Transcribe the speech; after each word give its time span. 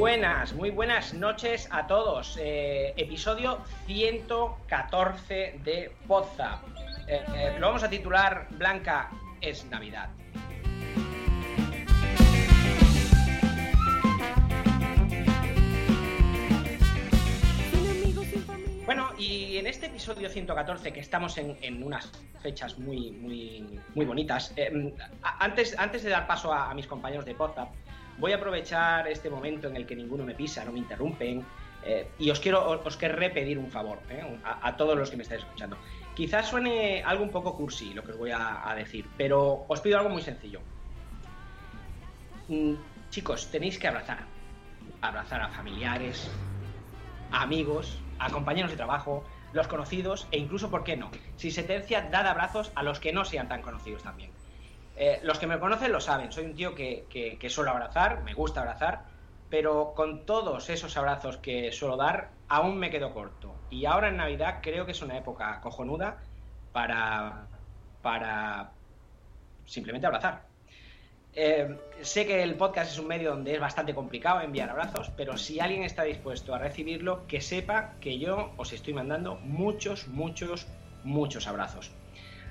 buenas, 0.00 0.54
muy 0.54 0.70
buenas 0.70 1.12
noches 1.12 1.68
a 1.70 1.86
todos. 1.86 2.38
Eh, 2.40 2.94
episodio 2.96 3.58
114 3.86 5.60
de 5.62 5.92
Podzap. 6.08 6.62
Eh, 7.06 7.22
eh, 7.36 7.56
lo 7.58 7.66
vamos 7.66 7.82
a 7.82 7.90
titular 7.90 8.46
Blanca 8.52 9.10
es 9.42 9.66
Navidad. 9.66 10.08
Bueno, 18.86 19.10
y 19.18 19.58
en 19.58 19.66
este 19.66 19.86
episodio 19.86 20.30
114, 20.30 20.94
que 20.94 21.00
estamos 21.00 21.36
en, 21.36 21.82
unas 21.82 22.10
fechas 22.42 22.78
muy, 22.78 23.10
muy, 23.10 23.78
muy 23.94 24.06
bonitas, 24.06 24.54
eh, 24.56 24.94
antes, 25.38 25.78
antes 25.78 26.02
de 26.02 26.08
dar 26.08 26.26
paso 26.26 26.54
a, 26.54 26.70
a 26.70 26.74
mis 26.74 26.86
compañeros 26.86 27.26
de 27.26 27.34
Podzap, 27.34 27.68
voy 28.20 28.32
a 28.32 28.36
aprovechar 28.36 29.08
este 29.08 29.30
momento 29.30 29.68
en 29.68 29.76
el 29.76 29.86
que 29.86 29.96
ninguno 29.96 30.24
me 30.24 30.34
pisa, 30.34 30.64
no 30.64 30.72
me 30.72 30.78
interrumpen, 30.78 31.44
eh, 31.82 32.10
y 32.18 32.30
os 32.30 32.38
quiero, 32.40 32.68
os, 32.68 32.86
os 32.86 32.96
pedir 32.96 33.58
un 33.58 33.70
favor 33.70 33.98
eh, 34.10 34.22
a, 34.44 34.76
todos 34.76 34.96
los 34.96 35.10
que 35.10 35.16
me 35.16 35.22
estáis 35.22 35.40
escuchando. 35.40 35.78
Quizás 36.14 36.48
suene 36.48 37.02
algo 37.02 37.24
un 37.24 37.30
poco 37.30 37.56
cursi 37.56 37.94
lo 37.94 38.04
que 38.04 38.12
os 38.12 38.18
voy 38.18 38.30
a, 38.32 38.74
decir, 38.76 39.06
pero 39.16 39.64
os 39.66 39.80
pido 39.80 39.98
algo 39.98 40.10
muy 40.10 40.22
sencillo. 40.22 40.60
Mm, 42.48 42.74
chicos, 43.08 43.50
tenéis 43.50 43.78
que 43.78 43.88
abrazar. 43.88 44.26
Abrazar 45.00 45.40
a 45.40 45.48
familiares, 45.48 46.30
a 47.32 47.42
amigos, 47.42 47.98
a 48.18 48.28
compañeros 48.28 48.70
de 48.70 48.76
trabajo, 48.76 49.24
los 49.54 49.66
conocidos 49.66 50.28
e 50.30 50.38
incluso, 50.38 50.70
¿por 50.70 50.84
qué 50.84 50.96
no? 50.96 51.10
Si 51.36 51.50
se 51.50 51.62
tercia, 51.62 52.02
dad 52.02 52.26
abrazos 52.26 52.70
a 52.74 52.82
los 52.82 53.00
que 53.00 53.12
no 53.12 53.24
sean 53.24 53.48
tan 53.48 53.62
conocidos 53.62 54.02
también. 54.02 54.30
Eh, 55.02 55.18
los 55.22 55.38
que 55.38 55.46
me 55.46 55.58
conocen 55.58 55.92
lo 55.92 56.00
saben, 56.02 56.30
soy 56.30 56.44
un 56.44 56.54
tío 56.54 56.74
que, 56.74 57.06
que, 57.08 57.48
suelo 57.48 57.70
abrazar, 57.70 58.22
me 58.22 58.34
gusta 58.34 58.60
abrazar, 58.60 59.06
pero 59.48 59.94
con 59.94 60.26
todos 60.26 60.68
esos 60.68 60.94
abrazos 60.98 61.38
que 61.38 61.72
suelo 61.72 61.96
dar, 61.96 62.32
aún 62.48 62.76
me 62.76 62.90
quedo 62.90 63.14
corto. 63.14 63.54
Y 63.70 63.86
ahora 63.86 64.08
en 64.08 64.18
Navidad 64.18 64.58
creo 64.60 64.84
que 64.84 64.92
es 64.92 65.00
una 65.00 65.16
época 65.16 65.58
cojonuda 65.62 66.18
para, 66.72 67.46
para 68.02 68.72
simplemente 69.64 70.06
abrazar. 70.06 70.42
Eh, 71.32 71.78
sé 72.02 72.26
que 72.26 72.42
el 72.42 72.56
podcast 72.56 72.92
es 72.92 72.98
un 72.98 73.06
medio 73.08 73.30
donde 73.30 73.54
es 73.54 73.60
bastante 73.60 73.94
complicado 73.94 74.42
enviar 74.42 74.68
abrazos, 74.68 75.10
pero 75.16 75.38
si 75.38 75.60
alguien 75.60 75.82
está 75.82 76.02
dispuesto 76.02 76.54
a 76.54 76.58
recibirlo, 76.58 77.26
que 77.26 77.40
sepa 77.40 77.94
que 78.02 78.18
yo 78.18 78.52
os 78.58 78.74
estoy 78.74 78.92
mandando 78.92 79.36
muchos, 79.36 80.08
muchos, 80.08 80.66
muchos 81.04 81.46
abrazos. 81.46 81.90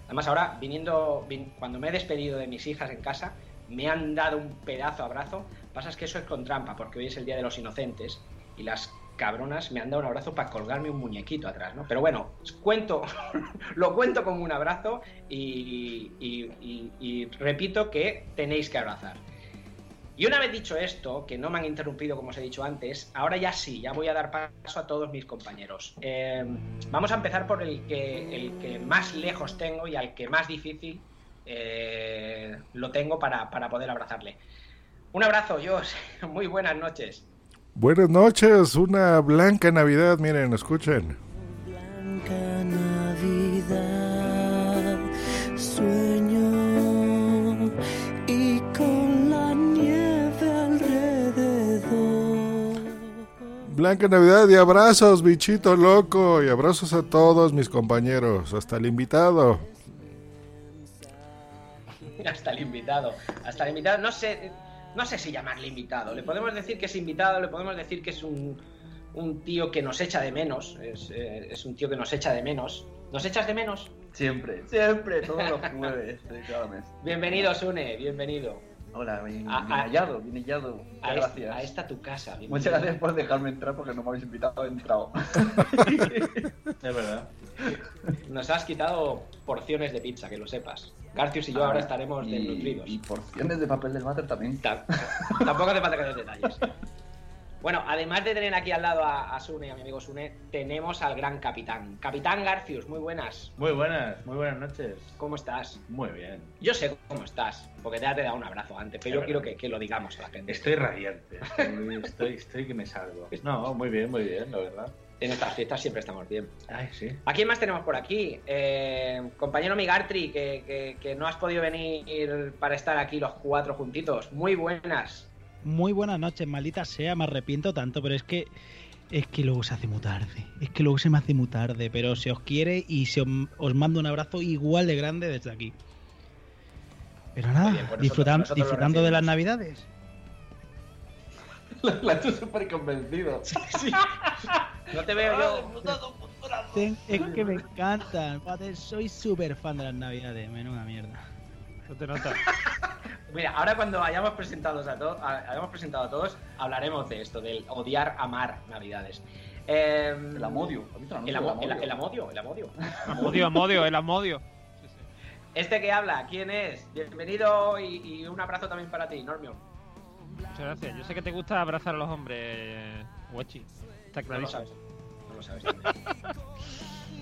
Además, 0.09 0.27
ahora, 0.27 0.57
viniendo, 0.59 1.27
vin- 1.29 1.53
cuando 1.55 1.77
me 1.79 1.89
he 1.89 1.91
despedido 1.91 2.39
de 2.39 2.47
mis 2.47 2.65
hijas 2.65 2.89
en 2.89 2.99
casa, 3.01 3.37
me 3.67 3.87
han 3.87 4.15
dado 4.15 4.37
un 4.39 4.59
pedazo 4.63 5.03
abrazo. 5.03 5.47
Pasa 5.71 5.89
es 5.89 5.97
que 5.97 6.05
eso 6.05 6.17
es 6.17 6.25
con 6.25 6.43
trampa, 6.43 6.75
porque 6.75 6.97
hoy 6.97 7.05
es 7.05 7.17
el 7.17 7.25
Día 7.25 7.35
de 7.35 7.43
los 7.43 7.59
Inocentes 7.59 8.25
y 8.55 8.63
las 8.63 8.91
cabronas 9.15 9.71
me 9.71 9.81
han 9.81 9.91
dado 9.91 10.01
un 10.01 10.07
abrazo 10.07 10.33
para 10.33 10.49
colgarme 10.49 10.89
un 10.89 10.97
muñequito 10.97 11.47
atrás, 11.47 11.75
¿no? 11.75 11.85
Pero 11.87 12.01
bueno, 12.01 12.31
cuento, 12.59 13.03
lo 13.75 13.93
cuento 13.93 14.23
como 14.23 14.43
un 14.43 14.51
abrazo 14.51 15.01
y 15.27 17.25
repito 17.37 17.91
que 17.91 18.31
tenéis 18.35 18.69
que 18.71 18.79
abrazar. 18.79 19.28
Y 20.19 20.25
una 20.25 20.37
vez 20.37 20.51
dicho 20.51 20.75
esto, 20.75 21.25
que 21.25 21.37
no 21.37 21.49
me 21.49 21.59
han 21.59 21.65
interrumpido 21.65 22.17
como 22.17 22.31
os 22.31 22.37
he 22.37 22.41
dicho 22.41 22.61
antes, 22.61 23.09
ahora 23.13 23.37
ya 23.37 23.53
sí, 23.53 23.79
ya 23.79 23.93
voy 23.93 24.09
a 24.09 24.13
dar 24.13 24.29
paso 24.31 24.81
a 24.81 24.85
todos 24.85 25.09
mis 25.09 25.23
compañeros. 25.23 25.95
Eh, 26.01 26.43
vamos 26.91 27.13
a 27.13 27.15
empezar 27.15 27.47
por 27.47 27.63
el 27.63 27.87
que, 27.87 28.35
el 28.35 28.57
que 28.57 28.79
más 28.79 29.15
lejos 29.15 29.57
tengo 29.57 29.87
y 29.87 29.95
al 29.95 30.13
que 30.15 30.27
más 30.27 30.49
difícil 30.49 30.99
eh, 31.45 32.53
lo 32.73 32.91
tengo 32.91 33.17
para, 33.17 33.49
para 33.49 33.69
poder 33.69 33.89
abrazarle. 33.89 34.35
Un 35.13 35.23
abrazo, 35.23 35.57
Jos. 35.65 35.95
Muy 36.27 36.47
buenas 36.47 36.75
noches. 36.75 37.25
Buenas 37.75 38.09
noches, 38.09 38.75
una 38.75 39.21
blanca 39.21 39.71
Navidad, 39.71 40.19
miren, 40.19 40.51
escuchen. 40.51 41.28
Blanca 53.79 54.09
Navidad 54.09 54.49
y 54.49 54.55
abrazos, 54.55 55.23
bichito 55.23 55.73
loco, 55.73 56.43
y 56.43 56.49
abrazos 56.49 56.91
a 56.91 57.01
todos 57.01 57.53
mis 57.53 57.69
compañeros, 57.69 58.53
hasta 58.53 58.75
el 58.75 58.85
invitado. 58.85 59.57
Hasta 62.25 62.51
el 62.51 62.59
invitado. 62.59 63.13
Hasta 63.45 63.63
el 63.63 63.69
invitado. 63.69 63.99
No 63.99 64.11
sé, 64.11 64.51
no 64.97 65.05
sé 65.05 65.17
si 65.17 65.31
llamarle 65.31 65.67
invitado. 65.67 66.13
Le 66.13 66.23
podemos 66.23 66.53
decir 66.53 66.77
que 66.77 66.87
es 66.87 66.95
invitado, 66.97 67.39
le 67.39 67.47
podemos 67.47 67.77
decir 67.77 68.01
que 68.01 68.09
es 68.09 68.21
un, 68.21 68.61
un 69.13 69.39
tío 69.45 69.71
que 69.71 69.81
nos 69.81 70.01
echa 70.01 70.19
de 70.19 70.33
menos. 70.33 70.77
Es, 70.83 71.09
eh, 71.11 71.47
es 71.49 71.63
un 71.63 71.73
tío 71.77 71.89
que 71.89 71.95
nos 71.95 72.11
echa 72.11 72.33
de 72.33 72.43
menos. 72.43 72.85
¿Nos 73.13 73.23
echas 73.23 73.47
de 73.47 73.53
menos? 73.53 73.89
Siempre, 74.11 74.63
siempre, 74.67 75.21
todos 75.21 75.49
los 75.49 75.61
jueves 75.77 76.21
de 76.27 76.41
cada 76.41 76.67
mes. 76.67 76.83
Bienvenido, 77.05 77.55
Sune, 77.55 77.95
bienvenido. 77.95 78.59
Hola, 78.93 79.21
bien, 79.21 79.47
A- 79.49 79.61
bien 79.65 79.79
hallado, 79.79 80.19
bien 80.19 80.35
hallado. 80.43 80.81
A, 81.01 81.13
gracias. 81.13 81.55
a 81.55 81.61
esta 81.61 81.87
tu 81.87 82.01
casa. 82.01 82.31
bienvenido. 82.31 82.57
Muchas 82.57 82.73
gracias 82.73 82.95
por 82.97 83.13
dejarme 83.13 83.49
entrar 83.49 83.75
porque 83.75 83.93
no 83.93 84.01
me 84.03 84.09
habéis 84.09 84.23
invitado, 84.23 84.63
he 84.65 84.67
entrado. 84.67 85.11
Es 86.81 86.95
verdad. 86.95 87.29
Nos 88.29 88.49
has 88.49 88.63
quitado 88.65 89.23
porciones 89.45 89.91
de 89.93 90.01
pizza, 90.01 90.29
que 90.29 90.37
lo 90.37 90.47
sepas. 90.47 90.93
Garcius 91.13 91.49
y 91.49 91.53
yo 91.53 91.63
ahora 91.65 91.79
estaremos 91.79 92.25
y, 92.27 92.31
desnutridos. 92.31 92.89
y 92.89 92.97
porciones 92.99 93.59
de 93.59 93.67
papel 93.67 93.93
del 93.93 94.03
váter 94.03 94.27
también. 94.27 94.59
Ta- 94.61 94.85
Tampoco 95.45 95.71
hace 95.71 95.81
falta 95.81 95.97
que 95.97 96.03
des 96.03 96.15
detalles. 96.15 96.59
Bueno, 97.61 97.83
además 97.85 98.23
de 98.23 98.33
tener 98.33 98.53
aquí 98.55 98.71
al 98.71 98.81
lado 98.81 99.03
a, 99.03 99.35
a 99.35 99.39
Sune, 99.41 99.69
a 99.69 99.75
mi 99.75 99.81
amigo 99.81 99.99
Sune, 99.99 100.31
tenemos 100.49 101.01
al 101.01 101.15
gran 101.15 101.39
capitán. 101.39 101.97
Capitán 101.99 102.43
Garcius, 102.45 102.87
muy 102.87 102.99
buenas. 102.99 103.51
Muy 103.57 103.73
buenas, 103.73 104.25
muy 104.25 104.37
buenas 104.37 104.57
noches. 104.59 104.95
¿Cómo 105.17 105.35
estás? 105.35 105.77
Muy 105.89 106.09
bien. 106.09 106.39
Yo 106.61 106.73
sé 106.73 106.95
cómo 107.09 107.25
estás, 107.25 107.69
porque 107.83 107.99
te 107.99 108.05
te 108.15 108.21
he 108.21 108.23
dado 108.23 108.37
un 108.37 108.45
abrazo 108.45 108.79
antes, 108.79 109.01
pero 109.03 109.19
yo 109.19 109.25
quiero 109.25 109.41
que, 109.41 109.55
que 109.57 109.67
lo 109.67 109.77
digamos 109.77 110.17
a 110.19 110.21
la 110.23 110.29
gente. 110.29 110.53
Estoy 110.53 110.75
radiante. 110.75 111.39
Estoy, 111.41 111.95
estoy, 112.03 112.33
estoy 112.35 112.65
que 112.65 112.73
me 112.73 112.85
salgo. 112.85 113.27
No, 113.43 113.73
muy 113.73 113.89
bien, 113.89 114.09
muy 114.09 114.23
bien, 114.23 114.49
la 114.51 114.57
verdad. 114.59 114.87
En 115.19 115.31
estas 115.31 115.53
fiestas 115.53 115.81
siempre 115.81 115.99
estamos 115.99 116.29
bien. 116.29 116.47
Ay, 116.69 116.87
sí. 116.93 117.09
¿A 117.25 117.33
quién 117.33 117.45
más 117.49 117.59
tenemos 117.59 117.81
por 117.83 117.97
aquí? 117.97 118.39
Eh, 118.45 119.21
compañero 119.35 119.75
Migartri, 119.75 120.31
que, 120.31 120.63
que- 120.65 120.97
que 121.01 121.13
no 121.15 121.27
has 121.27 121.35
podido 121.35 121.61
venir 121.61 122.53
para 122.57 122.75
estar 122.75 122.97
aquí 122.97 123.19
los 123.19 123.33
cuatro 123.33 123.73
juntitos. 123.73 124.31
Muy 124.31 124.55
buenas. 124.55 125.28
Muy 125.63 125.91
buenas 125.91 126.19
noches, 126.19 126.47
maldita 126.47 126.85
sea, 126.85 127.15
me 127.15 127.25
arrepiento 127.25 127.73
tanto, 127.73 128.01
pero 128.01 128.15
es 128.15 128.23
que 128.23 128.45
es 129.11 129.25
que 129.27 129.43
luego 129.43 129.63
se 129.63 129.73
hace 129.73 129.87
muy 129.87 129.99
tarde. 129.99 130.45
Es 130.61 130.69
que 130.69 130.83
luego 130.83 130.99
se 130.99 131.09
me 131.09 131.17
hace 131.17 131.33
muy 131.33 131.47
tarde, 131.47 131.89
pero 131.89 132.15
se 132.15 132.31
os 132.31 132.39
quiere 132.41 132.85
y 132.87 133.07
se 133.07 133.21
os, 133.21 133.27
os 133.57 133.73
mando 133.75 133.99
un 133.99 134.05
abrazo 134.05 134.41
igual 134.41 134.85
de 134.87 134.95
grande 134.95 135.27
desde 135.27 135.51
aquí. 135.51 135.73
Pero 137.33 137.47
nada, 137.51 137.63
Muy 137.63 137.71
bien, 137.73 137.83
nosotros- 137.85 138.01
disfrutan- 138.01 138.39
nosotros 138.39 138.49
lo 138.49 138.63
disfrutando 138.65 139.03
de 139.03 139.11
las 139.11 139.23
navidades. 139.23 139.85
La 142.03 142.13
he 142.13 142.17
hecho 142.17 142.31
súper 142.31 142.67
convencido. 142.67 143.41
No 144.93 145.03
te 145.05 145.13
veo 145.13 145.37
yo. 145.39 145.83
Ten- 146.73 146.97
Es 147.07 147.21
que 147.33 147.45
me 147.45 147.53
encantan, 147.55 148.41
padre, 148.41 148.75
soy 148.75 149.07
súper 149.09 149.55
fan 149.55 149.77
de 149.77 149.85
las 149.85 149.93
navidades, 149.93 150.49
menuda 150.49 150.83
mierda. 150.83 151.28
No 151.89 151.95
te 151.95 152.07
nota. 152.07 152.33
Mira, 153.33 153.51
ahora 153.51 153.75
cuando 153.75 154.01
hayamos 154.01 154.31
presentado 154.31 154.79
a 154.79 154.95
todos, 154.97 155.21
hayamos 155.21 155.69
presentado 155.69 156.05
a 156.05 156.09
todos, 156.09 156.37
hablaremos 156.57 157.07
de 157.09 157.21
esto, 157.21 157.41
del 157.41 157.65
odiar, 157.67 158.15
amar 158.17 158.59
Navidades. 158.69 159.21
Eh, 159.67 160.15
El 160.35 160.43
amodio. 160.43 160.85
¿Has 160.95 160.99
visto 160.99 161.17
el 161.17 161.29
El, 161.29 161.35
anuncio 161.35 161.51
amo- 161.53 161.61
del 161.61 161.71
el- 161.71 161.83
el 161.83 161.91
amodio, 161.91 162.31
el 162.31 162.37
amodio. 162.37 162.69
Amodio, 163.07 163.45
amodio, 163.47 163.85
el 163.85 163.95
amodio. 163.95 164.41
Este 165.55 165.81
que 165.81 165.91
habla, 165.91 166.25
¿quién 166.29 166.49
es? 166.51 166.87
Bienvenido 166.93 167.79
y, 167.79 167.97
y 168.21 168.27
un 168.27 168.39
abrazo 168.39 168.67
también 168.69 168.89
para 168.91 169.09
ti, 169.09 169.21
Normio. 169.23 169.55
Muchas 170.37 170.59
gracias. 170.59 170.95
Yo 170.97 171.03
sé 171.03 171.13
que 171.15 171.21
te 171.23 171.31
gusta 171.31 171.59
abrazar 171.59 171.95
a 171.95 171.97
los 171.97 172.07
hombres, 172.07 173.03
Guachi. 173.31 173.65
Está 174.05 174.21
No 174.21 174.27
lo 174.39 174.47
clarísimo. 174.47 174.51
sabes. 174.51 174.71
No 175.27 175.35
lo 175.35 175.41
sabes. 175.43 175.63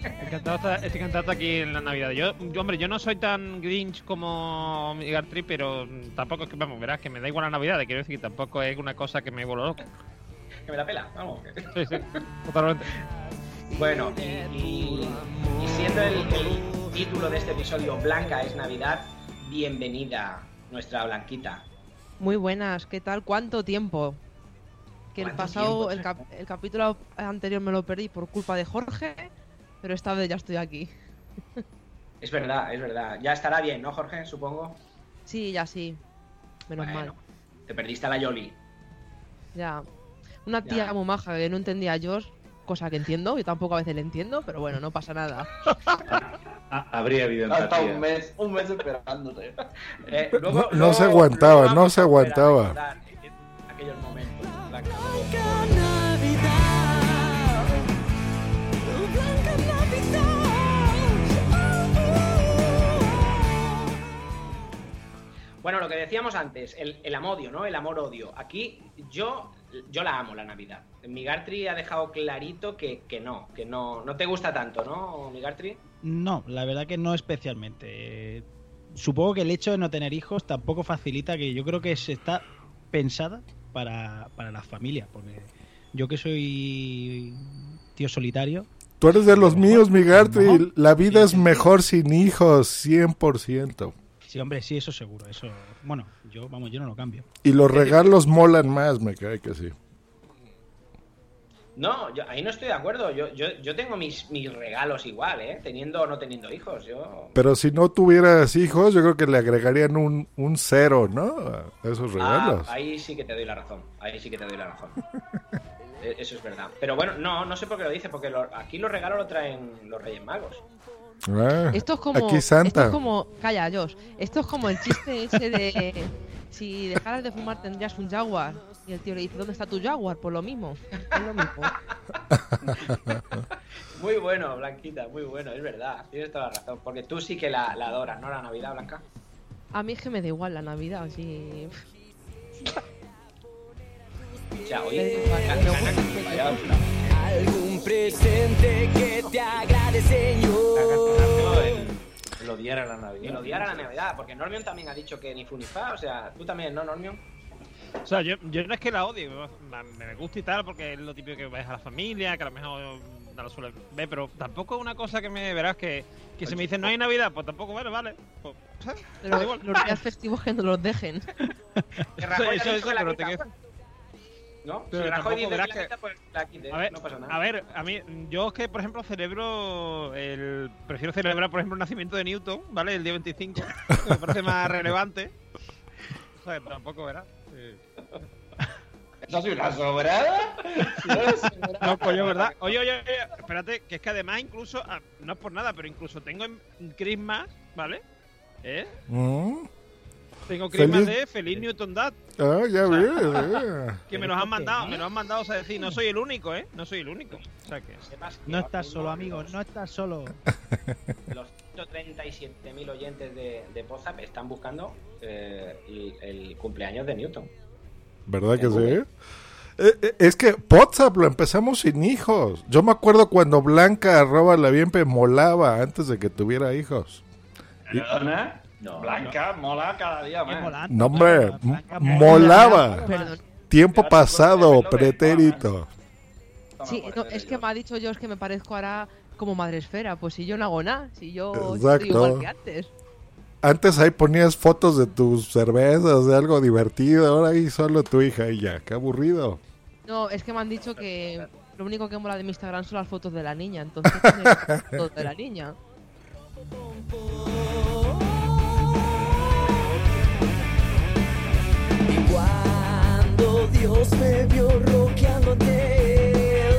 Encantado 0.03 0.57
de 0.57 0.73
estar- 0.75 0.85
estoy 0.85 0.99
encantado 1.01 1.23
de 1.23 1.31
estar 1.31 1.35
aquí 1.35 1.55
en 1.61 1.73
la 1.73 1.81
Navidad. 1.81 2.11
Yo, 2.11 2.33
yo, 2.51 2.61
hombre, 2.61 2.77
yo 2.77 2.87
no 2.87 2.99
soy 2.99 3.15
tan 3.15 3.61
Grinch 3.61 4.03
como 4.03 4.93
Migartri, 4.95 5.43
pero 5.43 5.87
tampoco 6.15 6.43
es 6.43 6.49
que, 6.49 6.55
vamos, 6.55 6.79
verás 6.79 6.99
que 6.99 7.09
me 7.09 7.19
da 7.19 7.27
igual 7.27 7.45
la 7.45 7.49
Navidad. 7.51 7.77
Quiero 7.85 7.99
decir 8.01 8.17
que 8.17 8.21
tampoco 8.21 8.61
es 8.61 8.77
una 8.77 8.93
cosa 8.95 9.21
que 9.21 9.31
me 9.31 9.45
vuelva 9.45 9.67
loco. 9.67 9.83
que 10.65 10.71
me 10.71 10.77
la 10.77 10.85
pela, 10.85 11.07
vamos. 11.15 11.41
Sí, 11.73 11.85
sí, 11.85 11.95
totalmente. 12.45 12.85
Bueno, 13.79 14.13
y, 14.17 14.57
y- 14.57 15.07
y 15.63 15.67
siendo 15.67 16.01
el, 16.01 16.13
el 16.33 16.91
título 16.93 17.29
de 17.29 17.37
este 17.37 17.51
episodio 17.51 17.97
Blanca 17.97 18.41
es 18.41 18.55
Navidad, 18.55 19.01
bienvenida 19.49 20.41
nuestra 20.71 21.05
Blanquita. 21.05 21.63
Muy 22.19 22.35
buenas, 22.35 22.85
¿qué 22.85 22.99
tal? 23.01 23.23
¿Cuánto 23.23 23.63
tiempo? 23.63 24.15
Que 25.13 25.21
el 25.21 25.27
¿Cuánto 25.29 25.43
pasado, 25.43 25.67
tiempo? 25.89 25.91
el, 25.91 26.01
cap- 26.01 26.31
el 26.31 26.45
capítulo 26.45 26.97
anterior 27.15 27.61
me 27.61 27.71
lo 27.71 27.83
perdí 27.83 28.07
por 28.09 28.27
culpa 28.27 28.55
de 28.55 28.65
Jorge, 28.65 29.15
pero 29.87 29.95
esta 29.95 30.13
vez 30.13 30.27
ya 30.27 30.35
estoy 30.35 30.57
aquí. 30.57 30.89
Es 32.19 32.29
verdad, 32.29 32.73
es 32.73 32.81
verdad. 32.81 33.19
Ya 33.21 33.31
estará 33.31 33.61
bien, 33.61 33.81
¿no, 33.81 33.93
Jorge? 33.93 34.25
Supongo. 34.25 34.75
Sí, 35.23 35.53
ya 35.53 35.65
sí. 35.65 35.95
Menos 36.67 36.87
Bueno, 36.87 36.99
mal. 36.99 37.13
Te 37.65 37.73
perdiste 37.73 38.05
a 38.05 38.09
la 38.09 38.17
Yoli. 38.17 38.51
Ya. 39.55 39.81
Una 40.45 40.61
tía 40.61 40.87
Ya. 40.87 40.93
muy 40.93 41.05
maja 41.05 41.37
que 41.37 41.49
no 41.49 41.55
entendía 41.55 41.93
a 41.93 41.99
Josh, 42.03 42.25
cosa 42.65 42.89
que 42.89 42.97
entiendo, 42.97 43.37
yo 43.37 43.45
tampoco 43.45 43.75
a 43.75 43.77
veces 43.77 43.95
le 43.95 44.01
entiendo, 44.01 44.41
pero 44.45 44.59
bueno, 44.59 44.81
no 44.81 44.91
pasa 44.91 45.13
nada. 45.13 45.47
Ah, 46.69 46.85
habría 46.91 47.23
habido 47.23 47.53
Hasta 47.53 47.79
un 47.79 47.97
mes, 48.01 48.33
un 48.35 48.51
mes 48.51 48.69
esperándote. 48.69 49.53
Eh, 50.07 50.29
No- 50.33 50.39
luego- 50.39 50.69
no 50.73 50.91
se 50.91 51.03
luego- 51.05 51.19
aguantaba, 51.19 51.61
luego 51.61 51.75
no 51.75 51.89
se 51.89 52.01
aguantaba. 52.01 52.73
Aquellos 53.69 53.95
momentos. 54.01 54.47
Bueno, 65.67 65.81
lo 65.81 65.89
que 65.89 65.97
decíamos 65.97 66.33
antes, 66.35 66.77
el, 66.79 66.95
el 67.03 67.13
amodio, 67.13 67.51
¿no? 67.51 67.65
El 67.65 67.75
amor-odio. 67.75 68.31
Aquí 68.37 68.79
yo, 69.11 69.51
yo 69.91 70.01
la 70.01 70.17
amo, 70.17 70.33
la 70.33 70.45
Navidad. 70.45 70.83
Migartri 71.05 71.67
ha 71.67 71.75
dejado 71.75 72.09
clarito 72.13 72.77
que, 72.77 73.01
que 73.05 73.19
no, 73.19 73.49
que 73.53 73.65
no, 73.65 74.05
no 74.05 74.15
te 74.15 74.25
gusta 74.25 74.53
tanto, 74.53 74.85
¿no, 74.85 75.29
Migartri? 75.29 75.75
No, 76.03 76.45
la 76.47 76.63
verdad 76.63 76.87
que 76.87 76.97
no 76.97 77.13
especialmente. 77.13 78.45
Supongo 78.93 79.33
que 79.33 79.41
el 79.41 79.51
hecho 79.51 79.71
de 79.71 79.77
no 79.77 79.89
tener 79.89 80.13
hijos 80.13 80.47
tampoco 80.47 80.83
facilita 80.83 81.37
que 81.37 81.53
yo 81.53 81.65
creo 81.65 81.81
que 81.81 81.97
se 81.97 82.13
está 82.13 82.43
pensada 82.89 83.41
para, 83.73 84.29
para 84.37 84.53
las 84.53 84.65
familias. 84.65 85.09
Porque 85.11 85.41
yo 85.91 86.07
que 86.07 86.15
soy 86.15 87.33
tío 87.95 88.07
solitario, 88.07 88.65
Tú 88.99 89.09
eres 89.09 89.25
de 89.25 89.35
los 89.35 89.57
míos, 89.57 89.91
Migartri. 89.91 90.45
No. 90.45 90.71
La 90.75 90.95
vida 90.95 91.23
es 91.23 91.31
Sí, 91.31 91.35
sí, 91.35 91.41
sí. 91.41 91.43
mejor 91.43 91.83
sin 91.83 92.13
hijos, 92.13 92.85
100%. 92.85 93.91
Sí, 94.27 94.39
hombre, 94.39 94.61
sí, 94.61 94.77
eso 94.77 94.91
seguro. 94.91 95.25
Eso, 95.27 95.47
bueno, 95.83 96.05
yo, 96.29 96.47
vamos, 96.49 96.71
yo 96.71 96.79
no 96.79 96.85
lo 96.85 96.95
cambio. 96.95 97.23
Y 97.43 97.53
los 97.53 97.71
regalos 97.71 98.27
molan 98.27 98.69
más, 98.69 98.99
me 98.99 99.15
cae 99.15 99.39
que 99.39 99.53
sí. 99.55 99.69
No, 101.75 102.11
yo, 102.15 102.23
ahí 102.27 102.41
no 102.41 102.49
estoy 102.49 102.69
de 102.69 102.73
acuerdo. 102.73 103.11
Yo, 103.11 103.31
yo, 103.35 103.45
yo 103.61 103.75
tengo 103.75 103.95
mis, 103.97 104.31
mis 104.31 104.51
regalos 104.51 105.05
igual, 105.05 105.41
¿eh? 105.41 105.59
Teniendo 105.61 106.01
o 106.01 106.07
no 106.07 106.17
teniendo 106.17 106.51
hijos. 106.51 106.83
Yo... 106.85 107.29
Pero 107.33 107.55
si 107.55 107.69
no 107.69 107.89
tuvieras 107.91 108.55
hijos, 108.55 108.95
yo 108.95 109.01
creo 109.01 109.15
que 109.15 109.27
le 109.27 109.37
agregarían 109.37 109.95
un, 109.95 110.27
un 110.37 110.57
cero, 110.57 111.07
¿no? 111.07 111.37
A 111.37 111.65
esos 111.87 112.09
Ah, 112.15 112.47
regalos. 112.47 112.69
ahí 112.69 112.97
sí 112.97 113.15
que 113.15 113.23
te 113.25 113.33
doy 113.33 113.45
la 113.45 113.53
razón. 113.53 113.83
Ahí 113.99 114.19
sí 114.19 114.27
que 114.31 114.39
te 114.39 114.45
doy 114.45 114.57
la 114.57 114.67
razón. 114.67 114.89
E- 116.03 116.15
Eso 116.19 116.35
es 116.35 116.43
verdad. 116.43 116.67
Pero 116.79 116.95
bueno, 116.95 117.13
no, 117.17 117.43
no 117.45 117.55
sé 117.55 117.65
por 117.65 117.77
qué 117.77 117.83
lo 117.83 117.89
dice, 117.89 118.07
porque 118.09 118.29
lo- 118.29 118.49
aquí 118.55 118.77
los 118.79 118.91
regalos 118.91 119.17
lo 119.17 119.25
traen 119.27 119.71
los 119.89 119.99
Reyes 120.01 120.23
Magos. 120.23 120.55
Ah, 121.29 121.71
Esto 121.73 121.93
es 121.93 121.99
como. 121.99 122.27
Aquí 122.27 122.37
Esto 122.37 122.61
es 122.61 122.89
como. 122.89 123.27
Calla, 123.41 123.69
Josh. 123.71 123.95
Esto 124.17 124.41
es 124.41 124.45
como 124.45 124.69
el 124.69 124.79
chiste 124.79 125.23
ese 125.23 125.49
de. 125.49 126.05
Si 126.49 126.87
dejaras 126.87 127.23
de 127.23 127.31
fumar 127.31 127.61
tendrías 127.61 127.97
un 127.99 128.09
jaguar. 128.09 128.53
Y 128.87 128.93
el 128.93 128.99
tío 129.01 129.15
le 129.15 129.21
dice, 129.21 129.37
¿dónde 129.37 129.51
está 129.51 129.65
tu 129.65 129.81
jaguar? 129.81 130.15
Pues 130.17 130.33
lo 130.33 130.41
mismo. 130.41 130.75
Es 130.91 131.21
lo 131.21 131.33
mismo. 131.33 131.61
Muy 134.01 134.17
bueno, 134.17 134.55
Blanquita, 134.57 135.07
muy 135.07 135.23
bueno, 135.23 135.51
es 135.51 135.61
verdad. 135.61 136.05
Tienes 136.11 136.31
toda 136.31 136.47
la 136.47 136.53
razón. 136.53 136.79
Porque 136.83 137.03
tú 137.03 137.19
sí 137.19 137.35
que 137.35 137.49
la, 137.49 137.75
la 137.75 137.87
adoras, 137.87 138.21
¿no? 138.21 138.29
La 138.29 138.43
Navidad, 138.43 138.73
Blanca. 138.73 139.01
A 139.73 139.83
mí 139.83 139.93
es 139.93 140.01
que 140.01 140.09
me 140.09 140.21
da 140.21 140.27
igual 140.27 140.53
la 140.53 140.61
Navidad, 140.61 141.03
así. 141.03 141.67
Oye, 144.85 145.23
Algún 147.25 147.83
presente 147.83 148.89
que 148.95 149.23
te 149.31 149.39
agrade, 149.39 150.01
Señor. 150.01 151.61
el- 151.63 151.87
El 152.41 152.49
odiar 152.49 152.79
a 152.79 152.85
la 152.85 152.95
el 152.95 153.01
Navidad. 153.01 153.39
odiar 153.39 153.61
a 153.61 153.67
la 153.67 153.83
Navidad. 153.83 154.13
Porque 154.15 154.35
Normion 154.35 154.63
también 154.63 154.87
ha 154.89 154.93
dicho 154.93 155.19
que 155.19 155.33
ni 155.35 155.45
fu 155.45 155.57
ni 155.57 155.63
fa. 155.65 155.93
O 155.93 155.97
sea, 155.97 156.31
tú 156.37 156.45
también, 156.45 156.73
¿no, 156.73 156.83
Normion? 156.83 157.17
O 158.01 158.05
sea, 158.05 158.21
yo, 158.21 158.35
yo 158.49 158.63
no 158.65 158.73
es 158.73 158.79
que 158.79 158.91
la 158.91 159.05
odie, 159.05 159.29
me, 159.29 159.83
me 160.05 160.15
gusta 160.15 160.39
y 160.39 160.43
tal, 160.43 160.63
porque 160.63 160.93
es 160.93 160.99
lo 160.99 161.13
típico 161.13 161.37
que 161.37 161.47
ves 161.47 161.65
a 161.67 161.73
la 161.73 161.79
familia, 161.79 162.35
que 162.37 162.43
a 162.43 162.47
lo 162.47 162.51
mejor 162.51 162.81
no 163.35 163.43
lo 163.43 163.49
suele 163.49 163.71
ver, 163.93 164.07
pero 164.09 164.29
tampoco 164.37 164.75
es 164.75 164.81
una 164.81 164.95
cosa 164.95 165.21
que 165.21 165.29
me 165.29 165.53
verás 165.53 165.75
que, 165.77 166.03
que 166.37 166.45
se 166.47 166.55
me 166.55 166.63
dice 166.63 166.77
no 166.77 166.87
hay 166.87 166.97
Navidad, 166.97 167.31
pues 167.33 167.45
tampoco, 167.45 167.73
vale, 167.73 167.89
vale. 167.89 168.15
Pues, 168.41 168.55
Pero 169.21 169.41
igual. 169.41 169.59
los 169.63 169.83
días 169.85 169.99
festivos 169.99 170.41
que 170.43 170.53
no 170.53 170.63
los 170.63 170.81
dejen. 170.81 171.21
Que 172.17 172.25
Rajoy 172.25 172.45
Eso, 172.47 172.53
dicho 172.55 172.69
eso, 172.77 172.87
que 172.87 172.93
la 172.95 173.01
pero 173.01 173.15
te 173.15 173.23
quita, 173.25 173.43
quedo- 173.43 173.53
¿no? 174.67 174.85
Pero 174.91 175.03
si 175.23 175.35
dice 175.35 175.49
que 175.49 175.57
la 175.57 175.65
que- 175.65 175.81
quita, 175.81 175.97
pues 175.97 176.17
la 176.33 176.45
quite. 176.45 176.71
A 176.71 176.77
ver, 176.77 176.91
no 176.91 177.01
pasa 177.01 177.17
nada. 177.17 177.33
a 177.33 177.39
ver, 177.39 177.63
a 177.73 177.83
mí, 177.83 178.01
yo 178.29 178.47
es 178.47 178.53
que, 178.53 178.67
por 178.69 178.81
ejemplo, 178.81 179.01
celebro 179.03 180.13
el. 180.13 180.69
Prefiero 180.87 181.13
celebrar, 181.13 181.49
por 181.49 181.59
ejemplo, 181.59 181.75
el 181.75 181.79
nacimiento 181.79 182.15
de 182.17 182.25
Newton, 182.25 182.61
¿vale? 182.71 182.95
El 182.95 183.03
día 183.03 183.13
25, 183.13 183.61
que 184.03 184.09
me 184.09 184.17
parece 184.17 184.41
más 184.43 184.69
relevante. 184.69 185.31
O 186.41 186.43
sea, 186.43 186.59
tampoco 186.59 187.05
verás. 187.05 187.25
Eh, 187.55 187.75
¿Eso 189.21 189.41
sido 189.41 189.55
una 189.55 189.71
sobrada? 189.71 190.55
No, 191.81 191.97
coño, 191.97 192.25
¿verdad? 192.27 192.53
Oye, 192.59 192.79
oye, 192.79 193.01
oye, 193.01 193.17
espérate, 193.37 193.81
que 193.81 193.95
es 193.95 194.01
que 194.01 194.09
además 194.09 194.39
incluso, 194.39 194.81
ah, 194.85 195.01
no 195.19 195.33
es 195.33 195.39
por 195.39 195.51
nada, 195.51 195.73
pero 195.73 195.87
incluso 195.87 196.21
tengo 196.21 196.45
en 196.45 196.59
Christmas, 196.95 197.47
¿vale? 197.75 198.01
¿Eh? 198.63 198.85
Mm. 199.07 199.65
Tengo 200.47 200.69
Christmas 200.69 201.01
Feliz- 201.03 201.19
de 201.19 201.27
Feliz 201.27 201.59
Newton 201.59 201.93
Dad, 201.93 202.13
Ah, 202.39 202.61
ya 202.69 202.87
ves. 202.87 203.93
que 204.09 204.17
me 204.17 204.27
los 204.27 204.41
han 204.41 204.47
mandado, 204.47 204.87
me 204.87 204.97
los 204.97 205.07
han 205.07 205.13
mandado, 205.13 205.41
o 205.41 205.45
sea, 205.45 205.55
decir, 205.55 205.79
no 205.81 205.91
soy 205.91 206.07
el 206.07 206.17
único, 206.17 206.53
¿eh? 206.55 206.67
No 206.73 206.85
soy 206.85 206.99
el 206.99 207.09
único. 207.09 207.37
O 207.37 207.67
sea 207.67 207.81
que... 207.81 207.95
No 208.45 208.59
estás 208.59 208.87
solo, 208.87 209.09
amigo, 209.09 209.43
no 209.43 209.59
estás 209.61 209.89
solo. 209.91 210.23
Los 211.33 211.47
137.000 211.75 212.89
oyentes 212.89 213.35
de, 213.35 213.63
de 213.73 213.83
Pozap 213.83 214.19
están 214.19 214.47
buscando 214.47 214.93
eh, 215.21 215.75
el, 215.87 216.13
el 216.21 216.57
cumpleaños 216.57 217.05
de 217.05 217.15
Newton. 217.15 217.45
¿Verdad 218.25 218.59
que 218.59 218.69
sí? 218.69 219.03
Eh, 219.79 219.93
eh, 220.01 220.15
Es 220.19 220.35
que 220.35 220.55
WhatsApp 220.71 221.15
lo 221.17 221.27
empezamos 221.27 221.81
sin 221.81 222.03
hijos. 222.03 222.63
Yo 222.69 222.81
me 222.83 222.91
acuerdo 222.91 223.29
cuando 223.29 223.61
Blanca 223.61 224.19
arroba 224.19 224.57
la 224.57 224.69
bien 224.71 224.91
molaba 225.05 225.81
antes 225.81 226.07
de 226.07 226.17
que 226.17 226.29
tuviera 226.29 226.73
hijos. 226.73 227.23
¿Perdona? 227.91 228.61
No, 228.79 228.99
Blanca 229.01 229.53
mola 229.53 229.95
cada 229.97 230.23
día 230.23 230.43
más. 230.43 230.89
No, 230.89 231.07
hombre, 231.07 231.37
Blanca, 231.47 231.57
m- 231.63 231.71
Blanca, 231.71 231.99
molaba. 231.99 233.05
Perdón. 233.05 233.39
Tiempo 233.69 234.07
pasado, 234.07 234.81
pretérito. 234.89 235.87
Sí, 236.85 237.03
no, 237.15 237.23
ser 237.23 237.33
es 237.33 237.43
yo. 237.43 237.49
que 237.49 237.57
me 237.57 237.67
ha 237.67 237.73
dicho 237.73 237.95
Josh 237.95 238.17
que 238.17 238.27
me 238.27 238.37
parezco 238.37 238.75
ahora 238.75 239.07
como 239.35 239.55
madre 239.55 239.77
esfera. 239.77 240.15
Pues 240.15 240.35
si 240.35 240.45
yo 240.45 240.57
no 240.57 240.65
hago 240.65 240.83
nada, 240.83 241.09
si 241.19 241.33
yo 241.33 241.75
estoy 241.75 242.09
igual 242.09 242.39
que 242.39 242.47
antes. 242.47 242.87
Antes 243.61 243.97
ahí 243.97 244.11
ponías 244.11 244.55
fotos 244.55 244.97
de 244.97 245.07
tus 245.07 245.51
cervezas, 245.51 246.25
de 246.27 246.35
algo 246.35 246.61
divertido. 246.61 247.25
Ahora 247.27 247.49
ahí 247.49 247.69
solo 247.71 248.03
tu 248.03 248.21
hija 248.21 248.49
y 248.49 248.61
ya. 248.61 248.79
Qué 248.81 248.93
aburrido. 248.93 249.59
No, 250.05 250.29
es 250.29 250.43
que 250.43 250.53
me 250.53 250.59
han 250.59 250.69
dicho 250.69 250.95
que 250.95 251.45
lo 251.77 251.83
único 251.85 252.07
que 252.07 252.17
mola 252.19 252.37
de 252.37 252.43
mi 252.43 252.49
Instagram 252.49 252.83
son 252.83 252.99
las 252.99 253.07
fotos 253.07 253.33
de 253.33 253.41
la 253.43 253.55
niña. 253.55 253.81
Entonces, 253.81 254.13
fotos 254.91 255.15
de 255.15 255.23
la 255.23 255.33
niña. 255.33 255.73
Cuando 263.37 263.67
Dios 263.67 264.11
me 264.19 264.45
vio 264.47 264.67
roqueándote, 264.69 266.59
el 266.69 266.73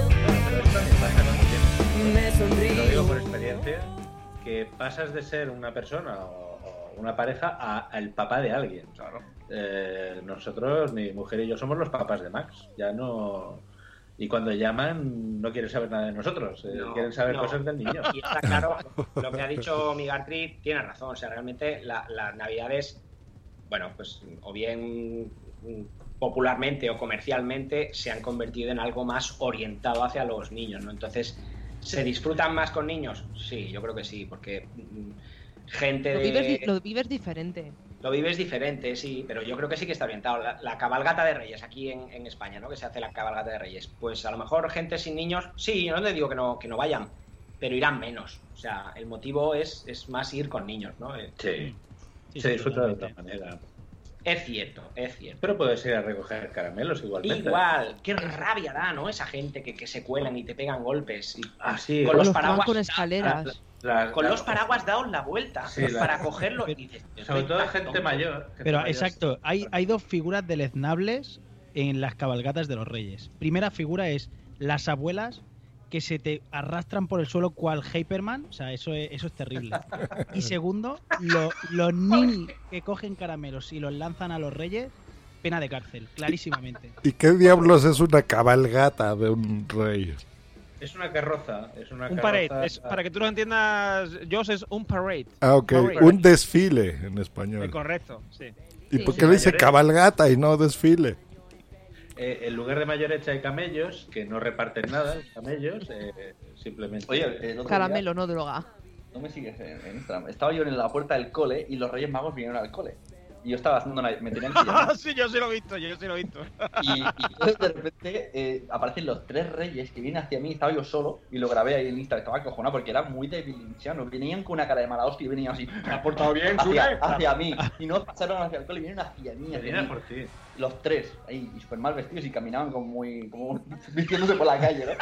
me 2.14 2.74
Lo 2.74 2.84
digo 2.86 3.06
por 3.06 3.16
experiencia, 3.18 3.80
que 4.44 4.68
pasas 4.76 5.12
de 5.14 5.22
ser 5.22 5.50
una 5.50 5.72
persona 5.72 6.16
o, 6.24 6.58
una 6.96 7.14
pareja 7.16 7.56
a- 7.60 7.88
al 7.90 8.10
papá 8.10 8.40
de 8.40 8.50
alguien. 8.52 8.86
Eh, 9.50 10.20
nosotros, 10.24 10.92
mi 10.92 11.12
mujer 11.12 11.40
y 11.40 11.46
yo 11.48 11.56
somos 11.56 11.78
los 11.78 11.88
papás 11.90 12.20
de 12.22 12.30
Max. 12.30 12.68
Ya 12.76 12.92
no. 12.92 13.60
Y 14.20 14.26
cuando 14.26 14.50
llaman, 14.52 15.40
no 15.40 15.52
quieren 15.52 15.70
saber 15.70 15.90
nada 15.90 16.06
de 16.06 16.12
nosotros. 16.12 16.64
eh, 16.64 16.74
No, 16.76 16.92
quieren 16.92 17.12
saber 17.12 17.36
no. 17.36 17.42
cosas 17.42 17.64
del 17.64 17.78
niño. 17.78 18.02
Y 18.12 18.18
está 18.18 18.40
claro, 18.40 18.76
lo 19.14 19.30
que 19.32 19.40
ha 19.40 19.46
dicho 19.46 19.94
Migartri 19.94 20.58
tiene 20.60 20.82
razón. 20.82 21.10
O 21.12 21.16
sea, 21.16 21.28
realmente 21.30 21.82
la- 21.84 22.04
las 22.08 22.34
navidades, 22.34 23.00
bueno, 23.70 23.90
pues 23.96 24.20
o 24.42 24.52
bien 24.52 25.30
popularmente 26.18 26.90
o 26.90 26.98
comercialmente 26.98 27.90
se 27.92 28.10
han 28.10 28.22
convertido 28.22 28.70
en 28.72 28.78
algo 28.80 29.04
más 29.04 29.36
orientado 29.40 30.02
hacia 30.04 30.24
los 30.24 30.52
niños, 30.52 30.82
¿no? 30.84 30.90
Entonces, 30.90 31.44
¿se 31.78 32.04
disfrutan 32.04 32.54
más 32.54 32.70
con 32.72 32.86
niños? 32.86 33.30
Sí, 33.34 33.70
yo 33.70 33.80
creo 33.82 33.94
que 33.94 34.04
sí, 34.04 34.26
porque 34.26 34.70
mm, 34.74 35.12
gente 35.66 36.14
Lo 36.14 36.18
de... 36.18 36.26
vives, 36.26 36.46
di- 36.46 36.60
lo 36.68 36.80
vives 36.82 37.08
diferente. 37.08 37.62
Lo 38.00 38.10
vives 38.12 38.36
diferente, 38.36 38.94
sí, 38.94 39.24
pero 39.26 39.42
yo 39.42 39.56
creo 39.56 39.68
que 39.68 39.76
sí 39.76 39.84
que 39.84 39.92
está 39.92 40.04
orientado. 40.04 40.38
La, 40.42 40.56
la 40.60 40.78
cabalgata 40.78 41.24
de 41.24 41.34
Reyes 41.34 41.62
aquí 41.64 41.90
en, 41.90 42.08
en 42.12 42.26
España, 42.26 42.60
¿no? 42.60 42.68
Que 42.68 42.76
se 42.76 42.86
hace 42.86 43.00
la 43.00 43.12
cabalgata 43.12 43.50
de 43.50 43.58
Reyes. 43.58 43.96
Pues 43.98 44.24
a 44.24 44.30
lo 44.30 44.38
mejor 44.38 44.70
gente 44.70 44.98
sin 44.98 45.16
niños, 45.16 45.50
sí, 45.56 45.84
yo 45.84 45.96
no 45.96 46.02
te 46.02 46.12
digo 46.12 46.28
que 46.28 46.36
no, 46.36 46.58
que 46.60 46.68
no 46.68 46.76
vayan, 46.76 47.12
pero 47.58 47.74
irán 47.74 47.98
menos. 47.98 48.46
O 48.52 48.56
sea, 48.56 48.92
el 48.94 49.06
motivo 49.08 49.52
es, 49.54 49.82
es 49.86 50.08
más 50.08 50.32
ir 50.32 50.48
con 50.48 50.64
niños, 50.66 50.94
¿no? 51.00 51.16
Eh, 51.16 51.34
Sí. 51.38 51.80
Sí, 52.28 52.42
Se 52.42 52.50
sí, 52.50 52.52
disfruta 52.52 52.86
de 52.86 52.92
otra 52.94 53.10
manera. 53.16 53.62
Es 54.32 54.44
cierto, 54.44 54.82
es 54.94 55.16
cierto. 55.16 55.38
Pero 55.40 55.56
puedes 55.56 55.84
ir 55.86 55.94
a 55.94 56.02
recoger 56.02 56.52
caramelos 56.52 57.02
igualmente. 57.02 57.48
Igual, 57.48 57.96
qué 58.02 58.14
rabia 58.14 58.72
da, 58.72 58.92
¿no? 58.92 59.08
Esa 59.08 59.26
gente 59.26 59.62
que, 59.62 59.74
que 59.74 59.86
se 59.86 60.02
cuelan 60.04 60.36
y 60.36 60.44
te 60.44 60.54
pegan 60.54 60.82
golpes. 60.82 61.38
Y, 61.38 61.42
Ah, 61.58 61.78
sí. 61.78 62.04
Con 62.04 62.16
los 62.16 62.28
paraguas. 62.30 62.66
con 62.66 62.76
escaleras. 62.76 63.62
La- 63.82 64.10
Con 64.10 64.24
la- 64.24 64.30
los 64.30 64.42
paraguas 64.42 64.84
daos 64.84 65.08
la 65.08 65.20
vuelta 65.22 65.68
Sí, 65.68 65.86
la- 65.86 66.00
para 66.00 66.18
cogerlo 66.18 66.68
y 66.68 66.74
dices, 66.74 67.04
Sobre 67.24 67.44
todo 67.44 67.58
"Estoy 67.60 67.68
gente 67.80 67.84
tonto". 67.86 68.02
mayor. 68.02 68.42
gente 68.48 68.64
Pero 68.64 68.78
mayor. 68.78 68.90
exacto, 68.90 69.38
hay, 69.42 69.66
hay 69.70 69.86
dos 69.86 70.02
figuras 70.02 70.44
deleznables 70.46 71.40
en 71.74 72.00
las 72.00 72.14
cabalgatas 72.16 72.66
de 72.66 72.74
los 72.76 72.88
reyes. 72.88 73.30
Primera 73.38 73.70
figura 73.70 74.08
es 74.08 74.30
las 74.58 74.88
abuelas 74.88 75.42
que 75.90 76.00
se 76.00 76.18
te 76.18 76.42
arrastran 76.50 77.06
por 77.08 77.20
el 77.20 77.26
suelo 77.26 77.50
cual 77.50 77.82
Hyperman, 77.82 78.46
o 78.50 78.52
sea, 78.52 78.72
eso 78.72 78.92
es, 78.92 79.08
eso 79.12 79.26
es 79.26 79.32
terrible. 79.32 79.76
Y 80.34 80.42
segundo, 80.42 81.00
lo- 81.20 81.50
los 81.70 81.94
ninis 81.94 82.50
que 82.70 82.82
cogen 82.82 83.14
caramelos 83.14 83.72
y 83.72 83.80
los 83.80 83.92
lanzan 83.92 84.30
a 84.30 84.38
los 84.38 84.52
reyes, 84.52 84.90
pena 85.42 85.60
de 85.60 85.68
cárcel, 85.68 86.08
clarísimamente. 86.14 86.90
¿Y 87.02 87.12
qué 87.12 87.32
diablos 87.32 87.84
es 87.84 88.00
una 88.00 88.22
cabalgata 88.22 89.14
de 89.16 89.30
un 89.30 89.66
rey? 89.68 90.14
Es 90.80 90.94
una 90.94 91.10
carroza. 91.10 91.72
Es 91.76 91.90
una 91.90 92.08
Un 92.08 92.16
carroza- 92.18 92.22
parade. 92.48 92.66
Es, 92.66 92.78
para 92.80 93.02
que 93.02 93.10
tú 93.10 93.18
lo 93.18 93.26
entiendas, 93.26 94.10
Joss, 94.30 94.48
es 94.50 94.64
un 94.68 94.84
parade. 94.84 95.26
Ah, 95.40 95.56
ok. 95.56 95.72
Parade. 95.72 95.98
Un 96.02 96.22
desfile 96.22 96.90
en 97.06 97.18
Eh, 97.18 97.22
español. 97.22 97.70
correcto, 97.70 98.20
sí. 98.30 98.44
¿Y 98.90 98.98
Sí, 98.98 99.04
por 99.04 99.14
sí. 99.14 99.20
qué 99.20 99.26
le 99.26 99.32
dice 99.32 99.46
Mayores. 99.48 99.60
cabalgata 99.60 100.30
y 100.30 100.36
no 100.36 100.56
desfile? 100.56 101.16
Eh, 102.18 102.48
en 102.48 102.56
lugar 102.56 102.80
de 102.80 102.84
mayorecha 102.84 103.30
hay 103.30 103.40
camellos, 103.40 104.08
que 104.10 104.24
no 104.24 104.40
reparten 104.40 104.90
nada, 104.90 105.14
los 105.14 105.24
camellos, 105.26 105.88
eh, 105.90 106.34
simplemente. 106.56 107.06
Oye, 107.08 107.24
el 107.52 107.60
otro 107.60 107.68
Caramelo, 107.68 108.12
no 108.12 108.26
droga. 108.26 108.66
no 109.14 109.20
me 109.20 109.30
sigues 109.30 109.58
en, 109.60 109.80
en 109.86 109.96
Instagram. 109.96 110.28
Estaba 110.28 110.52
yo 110.52 110.64
en 110.64 110.76
la 110.76 110.88
puerta 110.88 111.14
del 111.14 111.30
cole 111.30 111.64
y 111.68 111.76
los 111.76 111.90
Reyes 111.90 112.10
Magos 112.10 112.34
vinieron 112.34 112.56
al 112.56 112.72
cole. 112.72 112.96
Y 113.48 113.52
yo 113.52 113.56
estaba 113.56 113.78
haciendo 113.78 114.02
una. 114.02 114.10
Me 114.20 114.30
tenían 114.30 114.52
que 114.52 114.58
llamar. 114.58 114.88
Ah, 114.90 114.94
sí, 114.94 115.14
yo 115.14 115.26
sí 115.26 115.38
lo 115.38 115.50
he 115.50 115.54
visto, 115.54 115.78
yo 115.78 115.96
sí 115.96 116.06
lo 116.06 116.18
he 116.18 116.22
visto. 116.22 116.40
Y, 116.82 117.00
y 117.00 117.04
entonces 117.30 117.58
de 117.58 117.68
repente 117.68 118.30
eh, 118.34 118.66
aparecen 118.68 119.06
los 119.06 119.26
tres 119.26 119.50
reyes 119.50 119.90
que 119.90 120.02
vienen 120.02 120.22
hacia 120.22 120.38
mí, 120.38 120.52
estaba 120.52 120.70
yo 120.70 120.84
solo 120.84 121.20
y 121.30 121.38
lo 121.38 121.48
grabé 121.48 121.76
ahí 121.76 121.88
en 121.88 121.98
Instagram, 121.98 122.18
estaba 122.18 122.38
acojonado 122.38 122.72
porque 122.72 122.90
era 122.90 123.04
muy 123.04 123.26
debilinchiano, 123.26 124.04
venían 124.04 124.42
con 124.42 124.54
una 124.54 124.68
cara 124.68 124.82
de 124.82 124.86
mala 124.86 125.06
hostia 125.06 125.24
y 125.24 125.28
venían 125.28 125.54
así, 125.54 125.66
¿Te 125.66 125.90
has 125.90 126.02
portado 126.02 126.34
bien, 126.34 126.60
hacia, 126.60 126.98
hacia 127.00 127.34
mí, 127.36 127.54
y 127.78 127.86
no 127.86 128.04
pasaron 128.04 128.42
hacia 128.42 128.58
el 128.58 128.66
cole, 128.66 128.80
vinieron 128.80 129.06
hacia 129.06 129.32
mí, 129.32 129.54
hacia 129.54 129.80
mí. 129.80 129.88
por 129.88 130.02
ti. 130.02 130.26
los 130.58 130.82
tres, 130.82 131.16
ahí, 131.26 131.50
y 131.56 131.60
súper 131.60 131.78
mal 131.78 131.94
vestidos 131.94 132.26
y 132.26 132.30
caminaban 132.30 132.70
como 132.70 132.84
muy, 132.84 133.30
como 133.30 133.64
vistiéndose 133.94 134.34
por 134.34 134.46
la 134.46 134.60
calle, 134.60 134.84
¿no? 134.84 134.92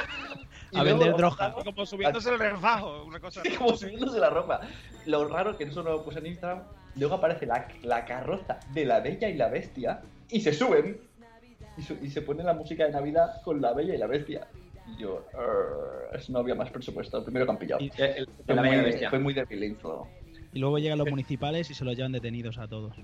Y 0.71 0.79
A 0.79 0.85
luego 0.85 0.99
vender 1.01 1.17
droga. 1.17 1.53
Como 1.65 1.85
subiéndose 1.85 2.31
el 2.31 2.39
refajo, 2.39 3.05
una 3.05 3.19
cosa. 3.21 3.41
Sí, 3.43 3.51
como 3.53 3.77
subiéndose 3.77 4.19
la 4.19 4.31
ropa. 4.31 4.61
Lo 5.07 5.27
raro 5.29 5.57
que 5.57 5.65
eso 5.65 5.83
no 5.83 5.91
lo 5.91 6.05
puse 6.05 6.19
en 6.19 6.27
Instagram, 6.27 6.65
luego 6.97 7.17
aparece 7.17 7.47
la, 7.47 7.69
la 7.83 8.05
carroza 8.05 8.59
de 8.73 8.85
la 8.85 9.01
Bella 9.01 9.29
y 9.29 9.35
la 9.37 9.49
Bestia 9.49 10.01
y 10.31 10.41
se 10.41 10.53
suben 10.53 10.99
y, 11.77 11.83
su- 11.83 11.97
y 12.03 12.11
se 12.11 12.23
pone 12.23 12.43
la 12.43 12.55
música 12.55 12.85
de 12.87 12.93
Navidad 12.93 13.41
con 13.43 13.61
la 13.61 13.73
Bella 13.73 13.95
y 13.95 13.99
la 13.99 14.07
Bestia. 14.07 14.47
Y 14.87 15.01
yo, 15.03 15.25
"Arr, 15.35 16.17
es 16.17 16.31
no 16.31 16.39
había 16.39 16.55
más 16.55 16.71
presupuesto, 16.71 17.23
primero 17.25 17.45
que 17.45 17.53
han 17.53 17.59
pillado. 17.59 17.83
Y- 17.83 17.91
Eh, 17.99 18.15
el- 18.19 18.29
la 18.47 18.63
Bella 18.63 18.75
y 18.75 18.77
la 18.77 18.83
muy, 18.83 18.91
Bestia. 18.91 19.11
fue 19.11 19.19
muy 19.19 19.35
debilinzo. 19.35 20.09
Y 20.53 20.59
luego 20.59 20.79
llegan 20.79 20.97
los 20.97 21.11
municipales 21.11 21.71
y 21.71 21.75
se 21.75 21.85
los 21.85 21.95
llevan 21.97 22.13
detenidos 22.13 22.57
a 22.57 22.67
todos. 22.67 22.95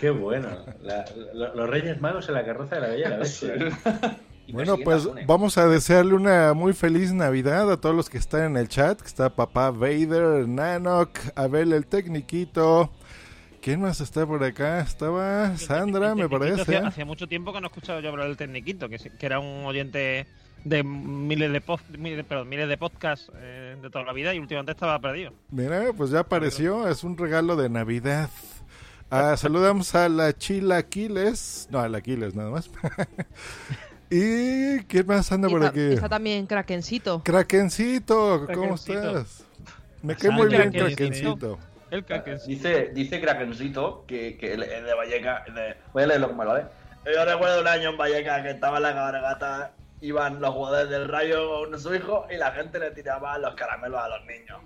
Qué 0.00 0.10
bueno. 0.10 0.48
La- 0.82 1.04
la- 1.32 1.54
los 1.54 1.70
Reyes 1.70 2.00
Magos 2.00 2.28
en 2.28 2.34
la 2.34 2.44
carroza 2.44 2.76
de 2.76 2.80
la 2.80 2.88
Bella 2.88 3.06
y 3.06 3.10
la 3.10 3.16
Bestia. 3.18 4.18
Y 4.48 4.52
Bueno, 4.52 4.76
pues 4.82 5.06
vamos 5.26 5.58
a 5.58 5.68
desearle 5.68 6.14
una 6.14 6.54
muy 6.54 6.72
feliz 6.72 7.12
Navidad 7.12 7.70
a 7.70 7.76
todos 7.78 7.94
los 7.94 8.08
que 8.08 8.16
están 8.18 8.44
en 8.44 8.56
el 8.56 8.66
chat. 8.68 8.98
que 9.00 9.06
Está 9.06 9.28
papá 9.28 9.70
Vader, 9.70 10.48
Nanok, 10.48 11.10
Abel 11.36 11.72
el 11.74 11.86
Tecniquito. 11.86 12.90
¿Quién 13.60 13.80
más 13.80 14.00
está 14.00 14.26
por 14.26 14.42
acá? 14.42 14.80
Estaba 14.80 15.56
Sandra, 15.56 16.14
me 16.14 16.28
parece. 16.28 16.62
Hacía, 16.62 16.86
hacía 16.86 17.04
mucho 17.04 17.26
tiempo 17.26 17.52
que 17.52 17.60
no 17.60 17.66
he 17.66 17.70
escuchado 17.70 18.00
yo 18.00 18.10
hablar 18.10 18.26
del 18.28 18.36
Tecniquito, 18.36 18.88
que, 18.88 18.98
era 19.20 19.40
un 19.40 19.64
oyente 19.64 20.26
de 20.64 20.82
miles 20.82 21.52
de, 21.52 21.62
miles, 21.98 22.24
perdón, 22.24 22.48
miles 22.48 22.68
de 22.68 22.76
podcasts 22.76 23.30
eh, 23.36 23.76
de 23.80 23.90
toda 23.90 24.04
la 24.04 24.12
vida 24.12 24.34
y 24.34 24.38
últimamente 24.38 24.72
estaba 24.72 24.98
perdido. 25.00 25.32
Mira, 25.50 25.92
pues 25.96 26.10
ya 26.10 26.20
apareció, 26.20 26.88
es 26.88 27.04
un 27.04 27.16
regalo 27.16 27.56
de 27.56 27.68
Navidad. 27.68 28.30
Ah, 29.10 29.38
saludamos 29.38 29.94
a 29.94 30.06
la 30.10 30.36
Chila 30.36 30.76
Aquiles. 30.76 31.66
No, 31.70 31.78
a 31.80 31.88
la 31.88 31.96
Aquiles 31.96 32.34
nada 32.34 32.50
más. 32.50 32.70
¿Y 34.10 34.80
quién 34.80 35.06
más 35.06 35.32
anda 35.32 35.48
Y 35.48 35.50
por 35.50 35.62
está, 35.62 35.70
aquí? 35.70 35.94
está 35.94 36.08
también 36.10 36.46
Krakencito. 36.46 37.22
Krakencito, 37.24 38.46
¿cómo 38.52 38.76
Krakencito. 38.76 39.18
estás? 39.18 39.44
Me 40.02 40.14
cae 40.14 40.30
muy 40.30 40.48
bien. 40.48 40.70
Krakencito. 40.70 41.58
El 41.90 42.04
que 42.04 42.36
Dice, 42.46 42.90
dice 42.94 43.20
Krakencito 43.20 44.04
que, 44.06 44.36
que 44.36 44.52
es 44.54 44.58
de 44.84 44.94
Valleca. 44.94 45.44
es 45.46 45.54
de- 45.54 45.76
Voy 45.92 46.02
a 46.02 46.06
leerlo 46.06 46.28
como 46.28 46.44
lo 46.44 46.50
¿vale? 46.50 46.66
Yo 47.14 47.24
recuerdo 47.24 47.60
un 47.60 47.68
año 47.68 47.90
en 47.90 47.96
Valleca 47.96 48.42
que 48.42 48.50
estaba 48.50 48.76
en 48.76 48.82
la 48.82 48.92
cabalgata, 48.94 49.72
iban 50.00 50.40
los 50.40 50.54
jugadores 50.54 50.90
del 50.90 51.08
Rayo 51.08 51.64
con 51.64 51.78
su 51.80 51.94
hijo 51.94 52.26
y 52.30 52.36
la 52.36 52.52
gente 52.52 52.78
le 52.78 52.90
tiraba 52.90 53.38
los 53.38 53.54
caramelos 53.54 54.00
a 54.00 54.08
los 54.08 54.26
niños. 54.26 54.60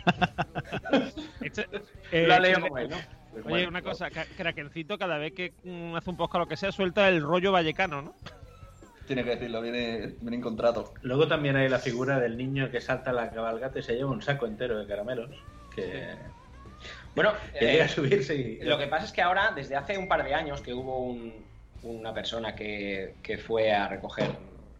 Este- 1.40 1.66
Lo 1.72 1.80
eh, 2.12 2.32
ha 2.32 2.40
leído 2.40 2.60
como 2.60 2.78
él, 2.78 2.90
¿no? 2.90 2.96
Pues 3.30 3.44
Oye, 3.44 3.52
bueno, 3.54 3.68
una 3.68 3.82
cosa, 3.82 4.08
Krakencito 4.10 4.98
cada 4.98 5.16
vez 5.18 5.32
que 5.32 5.52
mm, 5.62 5.94
hace 5.94 6.10
un 6.10 6.16
podcast 6.16 6.34
o 6.36 6.38
lo 6.40 6.48
que 6.48 6.56
sea, 6.56 6.72
suelta 6.72 7.08
el 7.08 7.22
rollo 7.22 7.52
vallecano, 7.52 8.02
¿no? 8.02 8.14
Tiene 9.06 9.24
que 9.24 9.30
decirlo, 9.30 9.60
viene, 9.60 10.14
viene 10.20 10.36
en 10.36 10.42
contrato. 10.42 10.94
Luego 11.02 11.26
también 11.28 11.56
hay 11.56 11.68
la 11.68 11.78
figura 11.78 12.18
del 12.18 12.36
niño 12.36 12.70
que 12.70 12.80
salta 12.80 13.10
a 13.10 13.12
la 13.12 13.30
cabalgata 13.30 13.78
y 13.78 13.82
se 13.82 13.94
lleva 13.94 14.10
un 14.10 14.22
saco 14.22 14.46
entero 14.46 14.78
de 14.78 14.86
caramelos. 14.86 15.30
Que, 15.74 16.14
Bueno, 17.14 17.32
eh, 17.54 17.86
subirse 17.88 18.34
y. 18.34 18.58
Lo 18.64 18.78
que 18.78 18.86
pasa 18.86 19.04
es 19.04 19.12
que 19.12 19.22
ahora, 19.22 19.52
desde 19.54 19.76
hace 19.76 19.98
un 19.98 20.08
par 20.08 20.24
de 20.24 20.34
años, 20.34 20.60
que 20.60 20.72
hubo 20.72 20.98
un- 20.98 21.34
una 21.82 22.12
persona 22.14 22.54
que, 22.54 23.14
que 23.22 23.38
fue 23.38 23.72
a 23.72 23.88
recoger 23.88 24.30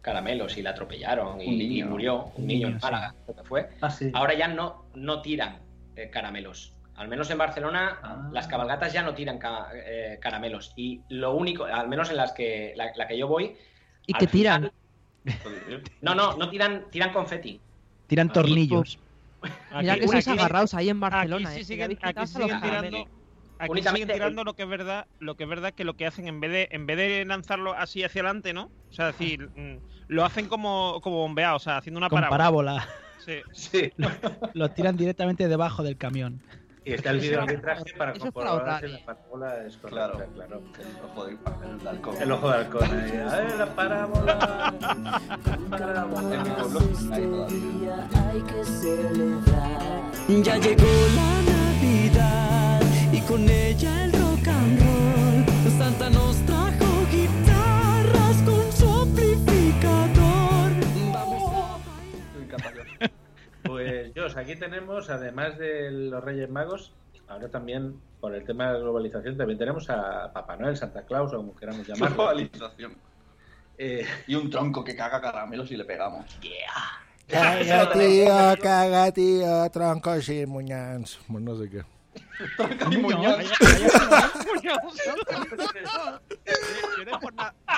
caramelos 0.01 0.57
y 0.57 0.61
la 0.61 0.71
atropellaron 0.71 1.41
y, 1.41 1.47
Un 1.47 1.57
niño, 1.57 1.85
y 1.85 1.89
murió, 1.89 2.31
un 2.35 2.47
niño 2.47 2.67
en 2.67 2.73
niño. 2.73 2.79
Málaga, 2.81 3.13
creo 3.25 3.35
que 3.37 3.43
fue. 3.43 3.69
Ah, 3.81 3.89
sí. 3.89 4.11
Ahora 4.13 4.33
ya 4.33 4.47
no, 4.47 4.85
no 4.95 5.21
tiran 5.21 5.59
eh, 5.95 6.09
caramelos. 6.09 6.73
Al 6.95 7.07
menos 7.07 7.29
en 7.31 7.37
Barcelona, 7.37 7.99
Ah. 8.01 8.29
las 8.31 8.47
cabalgatas 8.47 8.93
ya 8.93 9.01
no 9.03 9.13
tiran 9.13 9.37
ca- 9.37 9.69
eh, 9.73 10.17
caramelos. 10.21 10.71
Y 10.75 11.01
lo 11.09 11.33
único, 11.35 11.65
al 11.65 11.87
menos 11.87 12.09
en 12.09 12.17
las 12.17 12.31
que 12.31 12.73
la, 12.75 12.91
la 12.95 13.07
que 13.07 13.17
yo 13.17 13.27
voy. 13.27 13.55
¿Y 14.07 14.13
que 14.13 14.27
tiran? 14.27 14.71
final- 15.23 15.83
No, 16.01 16.15
no, 16.15 16.35
no 16.37 16.49
tiran, 16.49 16.85
tiran 16.89 17.11
confeti. 17.11 17.59
Tiran 18.07 18.29
Ah, 18.29 18.33
tornillos. 18.33 18.97
Mira 19.79 19.93
Aquí- 19.93 20.01
que 20.01 20.07
sois 20.07 20.27
agarrados 20.27 20.73
ahí 20.73 20.89
en 20.89 20.99
Barcelona. 20.99 21.49
Aquí 21.49 21.55
sí 21.57 21.61
eh, 21.61 21.65
siguen, 21.65 21.97
aquí 22.01 22.27
siguen 22.27 22.61
tirando. 22.61 23.07
Aquí 23.59 23.81
siguen 23.83 24.07
tirando 24.07 24.43
lo 24.43 24.55
que 24.55 24.63
es 24.63 24.69
verdad, 24.69 25.07
lo 25.19 25.35
que 25.35 25.43
es 25.43 25.49
verdad 25.49 25.73
que 25.73 25.83
lo 25.83 25.95
que 25.95 26.07
hacen 26.07 26.27
en 26.27 26.39
vez 26.39 26.51
de 26.51 26.67
en 26.71 26.85
vez 26.87 26.97
de 26.97 27.25
lanzarlo 27.25 27.73
así 27.73 28.03
hacia 28.03 28.21
adelante, 28.21 28.53
¿no? 28.53 28.71
O 28.89 28.93
sea, 28.93 29.07
decir, 29.07 29.49
mm, 29.55 29.77
lo 30.07 30.25
hacen 30.25 30.47
como 30.47 30.99
como 31.01 31.17
bombeado, 31.17 31.57
o 31.57 31.59
sea, 31.59 31.77
haciendo 31.77 31.97
una 31.99 32.09
Con 32.09 32.21
parábola. 32.21 32.75
parábola. 32.77 32.87
Sí. 33.19 33.33
Sí. 33.53 33.91
Los 34.55 34.73
tiran 34.73 34.97
directamente 34.97 35.47
debajo 35.47 35.83
del 35.83 35.95
camión. 35.97 36.41
Y 36.83 36.93
está 36.93 37.11
el 37.11 37.19
video 37.19 37.41
arbitraje 37.43 37.83
para 37.95 38.13
comprobar 38.13 38.81
si 38.81 38.87
la 38.87 39.05
parábola 39.05 39.65
es 39.67 39.77
Claro, 39.77 40.13
correcta, 40.13 40.33
claro. 40.33 40.61
El 40.79 41.01
ojo 41.03 41.25
del 41.27 41.79
el 41.79 41.87
halcón. 41.87 42.15
El 42.21 42.31
ojo 42.31 42.49
de 42.49 42.55
halcón 42.55 42.83
ahí. 42.83 43.11
¡Ay, 43.29 43.47
la 43.57 43.65
parábola! 43.67 44.73
En 46.31 46.43
mi 46.43 46.49
pueblo, 46.49 46.79
ahí 47.11 47.23
todavía. 47.23 48.09
hay 48.31 48.41
que 48.41 48.65
celebrar. 48.65 50.01
Ya 50.43 50.57
llegó 50.57 50.87
la 51.15 51.41
Navidad 51.51 52.81
y 53.11 53.21
con 53.21 53.47
ella 53.47 54.05
el 54.05 54.10
Pues, 64.33 64.45
aquí 64.45 64.55
tenemos, 64.57 65.09
además 65.09 65.57
de 65.57 65.91
los 65.91 66.23
Reyes 66.23 66.49
Magos, 66.49 66.93
ahora 67.27 67.49
también, 67.49 67.99
por 68.21 68.33
el 68.33 68.45
tema 68.45 68.67
de 68.67 68.73
la 68.75 68.79
globalización, 68.79 69.35
también 69.35 69.59
tenemos 69.59 69.89
a 69.89 70.31
Papá 70.31 70.55
Noel, 70.55 70.77
Santa 70.77 71.05
Claus, 71.05 71.33
o 71.33 71.37
como 71.37 71.53
queramos 71.53 71.85
llamarlo. 71.85 72.15
Globalización. 72.15 72.95
Eh, 73.77 74.05
Y 74.27 74.35
un 74.35 74.49
tronco 74.49 74.85
que 74.85 74.95
caga 74.95 75.19
caramelos 75.19 75.69
y 75.71 75.75
le 75.75 75.83
pegamos. 75.83 76.25
Caga, 77.27 77.91
tío, 77.91 78.55
caga, 78.61 79.11
tío, 79.11 79.69
tronco 79.69 80.21
sin 80.21 80.47
muñans. 80.47 81.19
Bueno, 81.27 81.53
no 81.53 81.61
sé 81.61 81.69
qué. 81.69 81.83
Y 82.89 82.97
muñoz. 82.97 83.51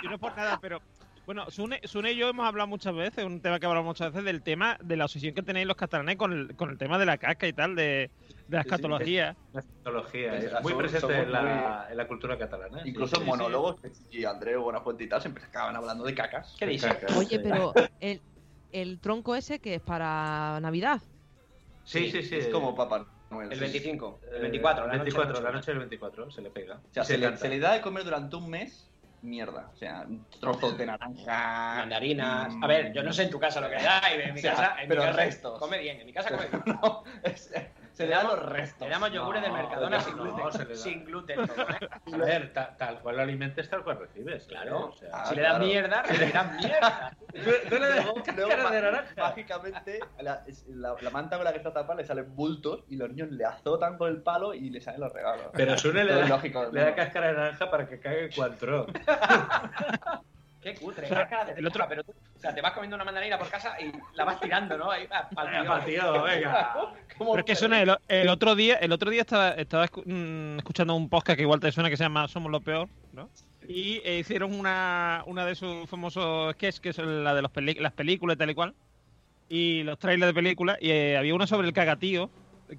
yo 0.03 0.09
no 0.09 0.19
por 0.19 0.35
nada, 0.35 0.59
pero 0.61 0.81
bueno, 1.25 1.49
Sune, 1.49 1.79
Sune 1.83 2.11
y 2.11 2.17
yo 2.17 2.29
hemos 2.29 2.45
hablado 2.45 2.67
muchas 2.67 2.93
veces, 2.93 3.23
un 3.23 3.41
tema 3.41 3.59
que 3.59 3.65
hablamos 3.65 3.85
muchas 3.87 4.11
veces 4.11 4.25
del 4.25 4.43
tema 4.43 4.77
de 4.81 4.97
la 4.97 5.05
obsesión 5.05 5.33
que 5.33 5.41
tenéis 5.41 5.65
los 5.67 5.77
catalanes 5.77 6.17
con 6.17 6.33
el, 6.33 6.55
con 6.55 6.69
el 6.69 6.77
tema 6.77 6.97
de 6.97 7.05
la 7.05 7.17
casca 7.17 7.47
y 7.47 7.53
tal, 7.53 7.75
de, 7.75 7.83
de 7.83 8.57
la 8.57 8.63
Sí, 8.63 8.69
sí, 8.69 8.75
escatología. 8.75 9.37
la 9.53 9.59
escatología 9.61 10.35
Es- 10.37 10.43
es 10.53 10.61
muy 10.61 10.73
presente 10.73 11.17
en 11.19 11.31
la, 11.31 11.41
muy- 11.41 11.91
en 11.91 11.97
la 11.97 12.07
cultura 12.07 12.37
catalana. 12.37 12.83
sí, 12.83 12.89
Incluso 12.89 13.15
sí, 13.17 13.23
monólogos, 13.23 13.77
y 14.11 14.25
Andreu 14.25 14.61
Buenafuente 14.63 15.05
y 15.05 15.07
tal, 15.09 15.21
siempre 15.21 15.43
acaban 15.45 15.75
hablando 15.75 16.03
de 16.03 16.13
cacas. 16.13 16.55
¿Qué 16.59 16.65
dices? 16.67 16.93
Caca, 16.95 17.17
Oye, 17.17 17.37
sí. 17.37 17.39
pero 17.41 17.73
el, 18.01 18.21
el 18.71 18.99
tronco 18.99 19.35
ese 19.35 19.59
que 19.59 19.75
es 19.75 19.81
para 19.81 20.59
Navidad. 20.61 21.01
Sí, 21.85 22.09
sí, 22.11 22.23
sí. 22.23 22.35
Es 22.35 22.47
como 22.47 22.75
Papá 22.75 23.05
Noel. 23.29 23.49
El 23.51 23.57
sí. 23.57 23.61
25, 23.63 24.19
Eh, 24.23 24.27
el 24.35 24.41
24, 24.43 24.87
la 24.87 24.93
24, 24.93 25.31
noche, 25.33 25.43
la 25.43 25.51
noche 25.51 25.71
del 25.71 25.79
24, 25.79 26.31
se 26.31 26.41
le 26.41 26.49
pega. 26.49 26.75
O 26.77 26.93
sea, 26.93 27.03
Y 27.03 27.05
se 27.05 27.13
se, 27.13 27.17
le, 27.17 27.25
canta. 27.25 27.39
se 27.39 27.49
le 27.49 27.59
da 27.59 27.73
de 27.73 27.81
comer 27.81 28.03
durante 28.03 28.35
un 28.35 28.49
mes 28.49 28.89
mierda. 29.23 29.69
O 29.73 29.75
sea, 29.77 30.05
trozos 30.39 30.77
de 30.77 30.85
naranja. 30.85 31.75
Mandarinas. 31.77 32.53
mm, 32.55 32.63
A 32.63 32.67
ver, 32.67 32.93
yo 32.93 33.03
no 33.03 33.11
sé 33.13 33.23
en 33.23 33.29
tu 33.29 33.39
casa 33.39 33.59
lo 33.61 33.69
que 33.69 33.75
le 33.77 33.83
da, 33.83 34.01
y 34.15 34.21
en 34.21 34.33
mi 34.33 34.39
O 34.39 34.41
sea, 34.41 34.51
casa, 34.51 34.75
en 34.81 34.89
pero 34.89 35.01
mi 35.01 35.07
casa 35.07 35.19
restos. 35.23 35.59
come 35.59 35.77
bien, 35.79 35.99
en 36.01 36.05
mi 36.05 36.13
casa 36.13 36.29
come 36.29 36.47
bien. 36.47 36.63
No, 36.81 37.03
es- 37.23 37.53
se 37.93 38.05
le 38.07 38.13
dan 38.15 38.27
los 38.27 38.39
restos. 38.49 38.87
Le 38.87 38.93
damos 38.93 39.11
yogures 39.11 39.41
del 39.41 39.51
No, 39.51 39.57
Mercadona 39.57 39.97
no, 39.97 40.03
sin 40.03 40.17
gluten. 40.17 40.51
se 40.51 40.65
le 40.65 40.69
da. 40.69 40.75
sin 40.75 41.05
gluten. 41.05 41.47
todo, 41.47 41.61
¿eh? 41.69 41.89
A 42.13 42.17
ver, 42.17 42.53
ta- 42.53 42.75
tal 42.77 42.99
cual 42.99 43.15
lo 43.17 43.21
alimentes, 43.21 43.69
tal 43.69 43.83
cual 43.83 43.99
recibes. 43.99 44.45
Claro. 44.47 44.79
¿eh? 44.79 44.83
O 44.83 44.91
sea, 44.93 45.09
Ah, 45.13 45.25
si 45.27 45.35
le 45.35 45.41
das 45.43 45.51
claro. 45.51 45.65
mierda, 45.65 46.01
recibirás 46.03 46.51
mierda. 46.53 47.17
tú 47.69 47.75
le 47.75 47.87
das 47.87 48.05
Luego, 48.05 48.13
cáscara 48.23 48.71
de 48.71 48.81
naranja. 48.81 49.13
mágicamente, 49.21 49.99
la, 50.19 50.43
la- 50.67 50.95
la 50.99 51.09
manta 51.11 51.35
con 51.37 51.45
la 51.45 51.51
que 51.51 51.57
está 51.59 51.71
tapada 51.71 51.95
le 52.01 52.05
salen 52.05 52.35
bultos 52.35 52.83
y 52.89 52.95
los 52.97 53.09
niños 53.09 53.29
le 53.31 53.45
azotan 53.45 53.97
con 53.97 54.09
el 54.09 54.21
palo 54.21 54.53
y 54.53 54.69
le 54.69 54.81
salen 54.81 55.01
los 55.01 55.13
regalos. 55.13 55.47
Pero 55.53 55.77
Sune 55.77 56.03
le 56.03 56.15
da, 56.15 56.25
lógico, 56.27 56.65
le 56.71 56.81
da 56.81 56.95
cáscara 56.95 57.27
de 57.27 57.33
naranja 57.33 57.69
para 57.69 57.87
que 57.87 57.99
cague 57.99 58.29
cuatro. 58.35 58.87
Qué 60.63 60.75
cutre, 60.75 61.07
cáscara 61.09 61.45
de 61.45 61.59
El 61.59 61.67
otro- 61.67 61.85
pero 61.89 62.03
tú, 62.03 62.11
o 62.11 62.39
sea, 62.39 62.53
te 62.55 62.61
vas 62.61 62.71
comiendo 62.71 62.95
una 62.95 63.03
mandarina 63.05 63.37
por 63.37 63.49
casa 63.49 63.75
y 63.81 63.91
la 64.15 64.23
vas 64.25 64.39
tirando, 64.39 64.77
¿no? 64.77 64.89
Ahí, 64.91 65.07
pa- 65.07 65.27
pa'l 65.29 65.47
Venga, 65.49 65.61
tío. 65.61 65.69
pa'l 65.71 65.85
tío, 65.85 66.23
venga. 66.23 66.73
¿Cómo 67.17 67.31
Pero 67.33 67.39
es 67.41 67.45
que 67.45 67.55
suena, 67.55 67.81
el, 67.81 67.95
el 68.07 68.29
otro 68.29 68.55
día, 68.55 68.75
el 68.77 68.91
otro 68.91 69.11
día 69.11 69.21
estaba, 69.21 69.49
estaba 69.51 69.85
mm, 70.05 70.57
escuchando 70.57 70.95
un 70.95 71.09
podcast 71.09 71.35
que 71.37 71.43
igual 71.43 71.59
te 71.59 71.71
suena 71.71 71.89
que 71.89 71.97
se 71.97 72.03
llama 72.03 72.27
Somos 72.27 72.51
lo 72.51 72.61
peor, 72.61 72.87
¿no? 73.11 73.29
Y 73.67 74.01
eh, 74.03 74.19
hicieron 74.19 74.53
una, 74.57 75.23
una 75.27 75.45
de 75.45 75.55
sus 75.55 75.89
famosos 75.89 76.53
sketches, 76.53 76.79
que 76.79 76.89
es 76.89 76.97
la 76.97 77.33
de 77.33 77.41
los 77.41 77.51
peli- 77.51 77.75
las 77.79 77.93
películas 77.93 78.35
y 78.35 78.37
tal 78.39 78.49
y 78.49 78.55
cual. 78.55 78.73
Y 79.49 79.83
los 79.83 79.99
trailers 79.99 80.29
de 80.29 80.33
películas. 80.33 80.77
Y 80.81 80.89
eh, 80.91 81.17
había 81.17 81.35
una 81.35 81.47
sobre 81.47 81.67
el 81.67 81.73
cagatío, 81.73 82.29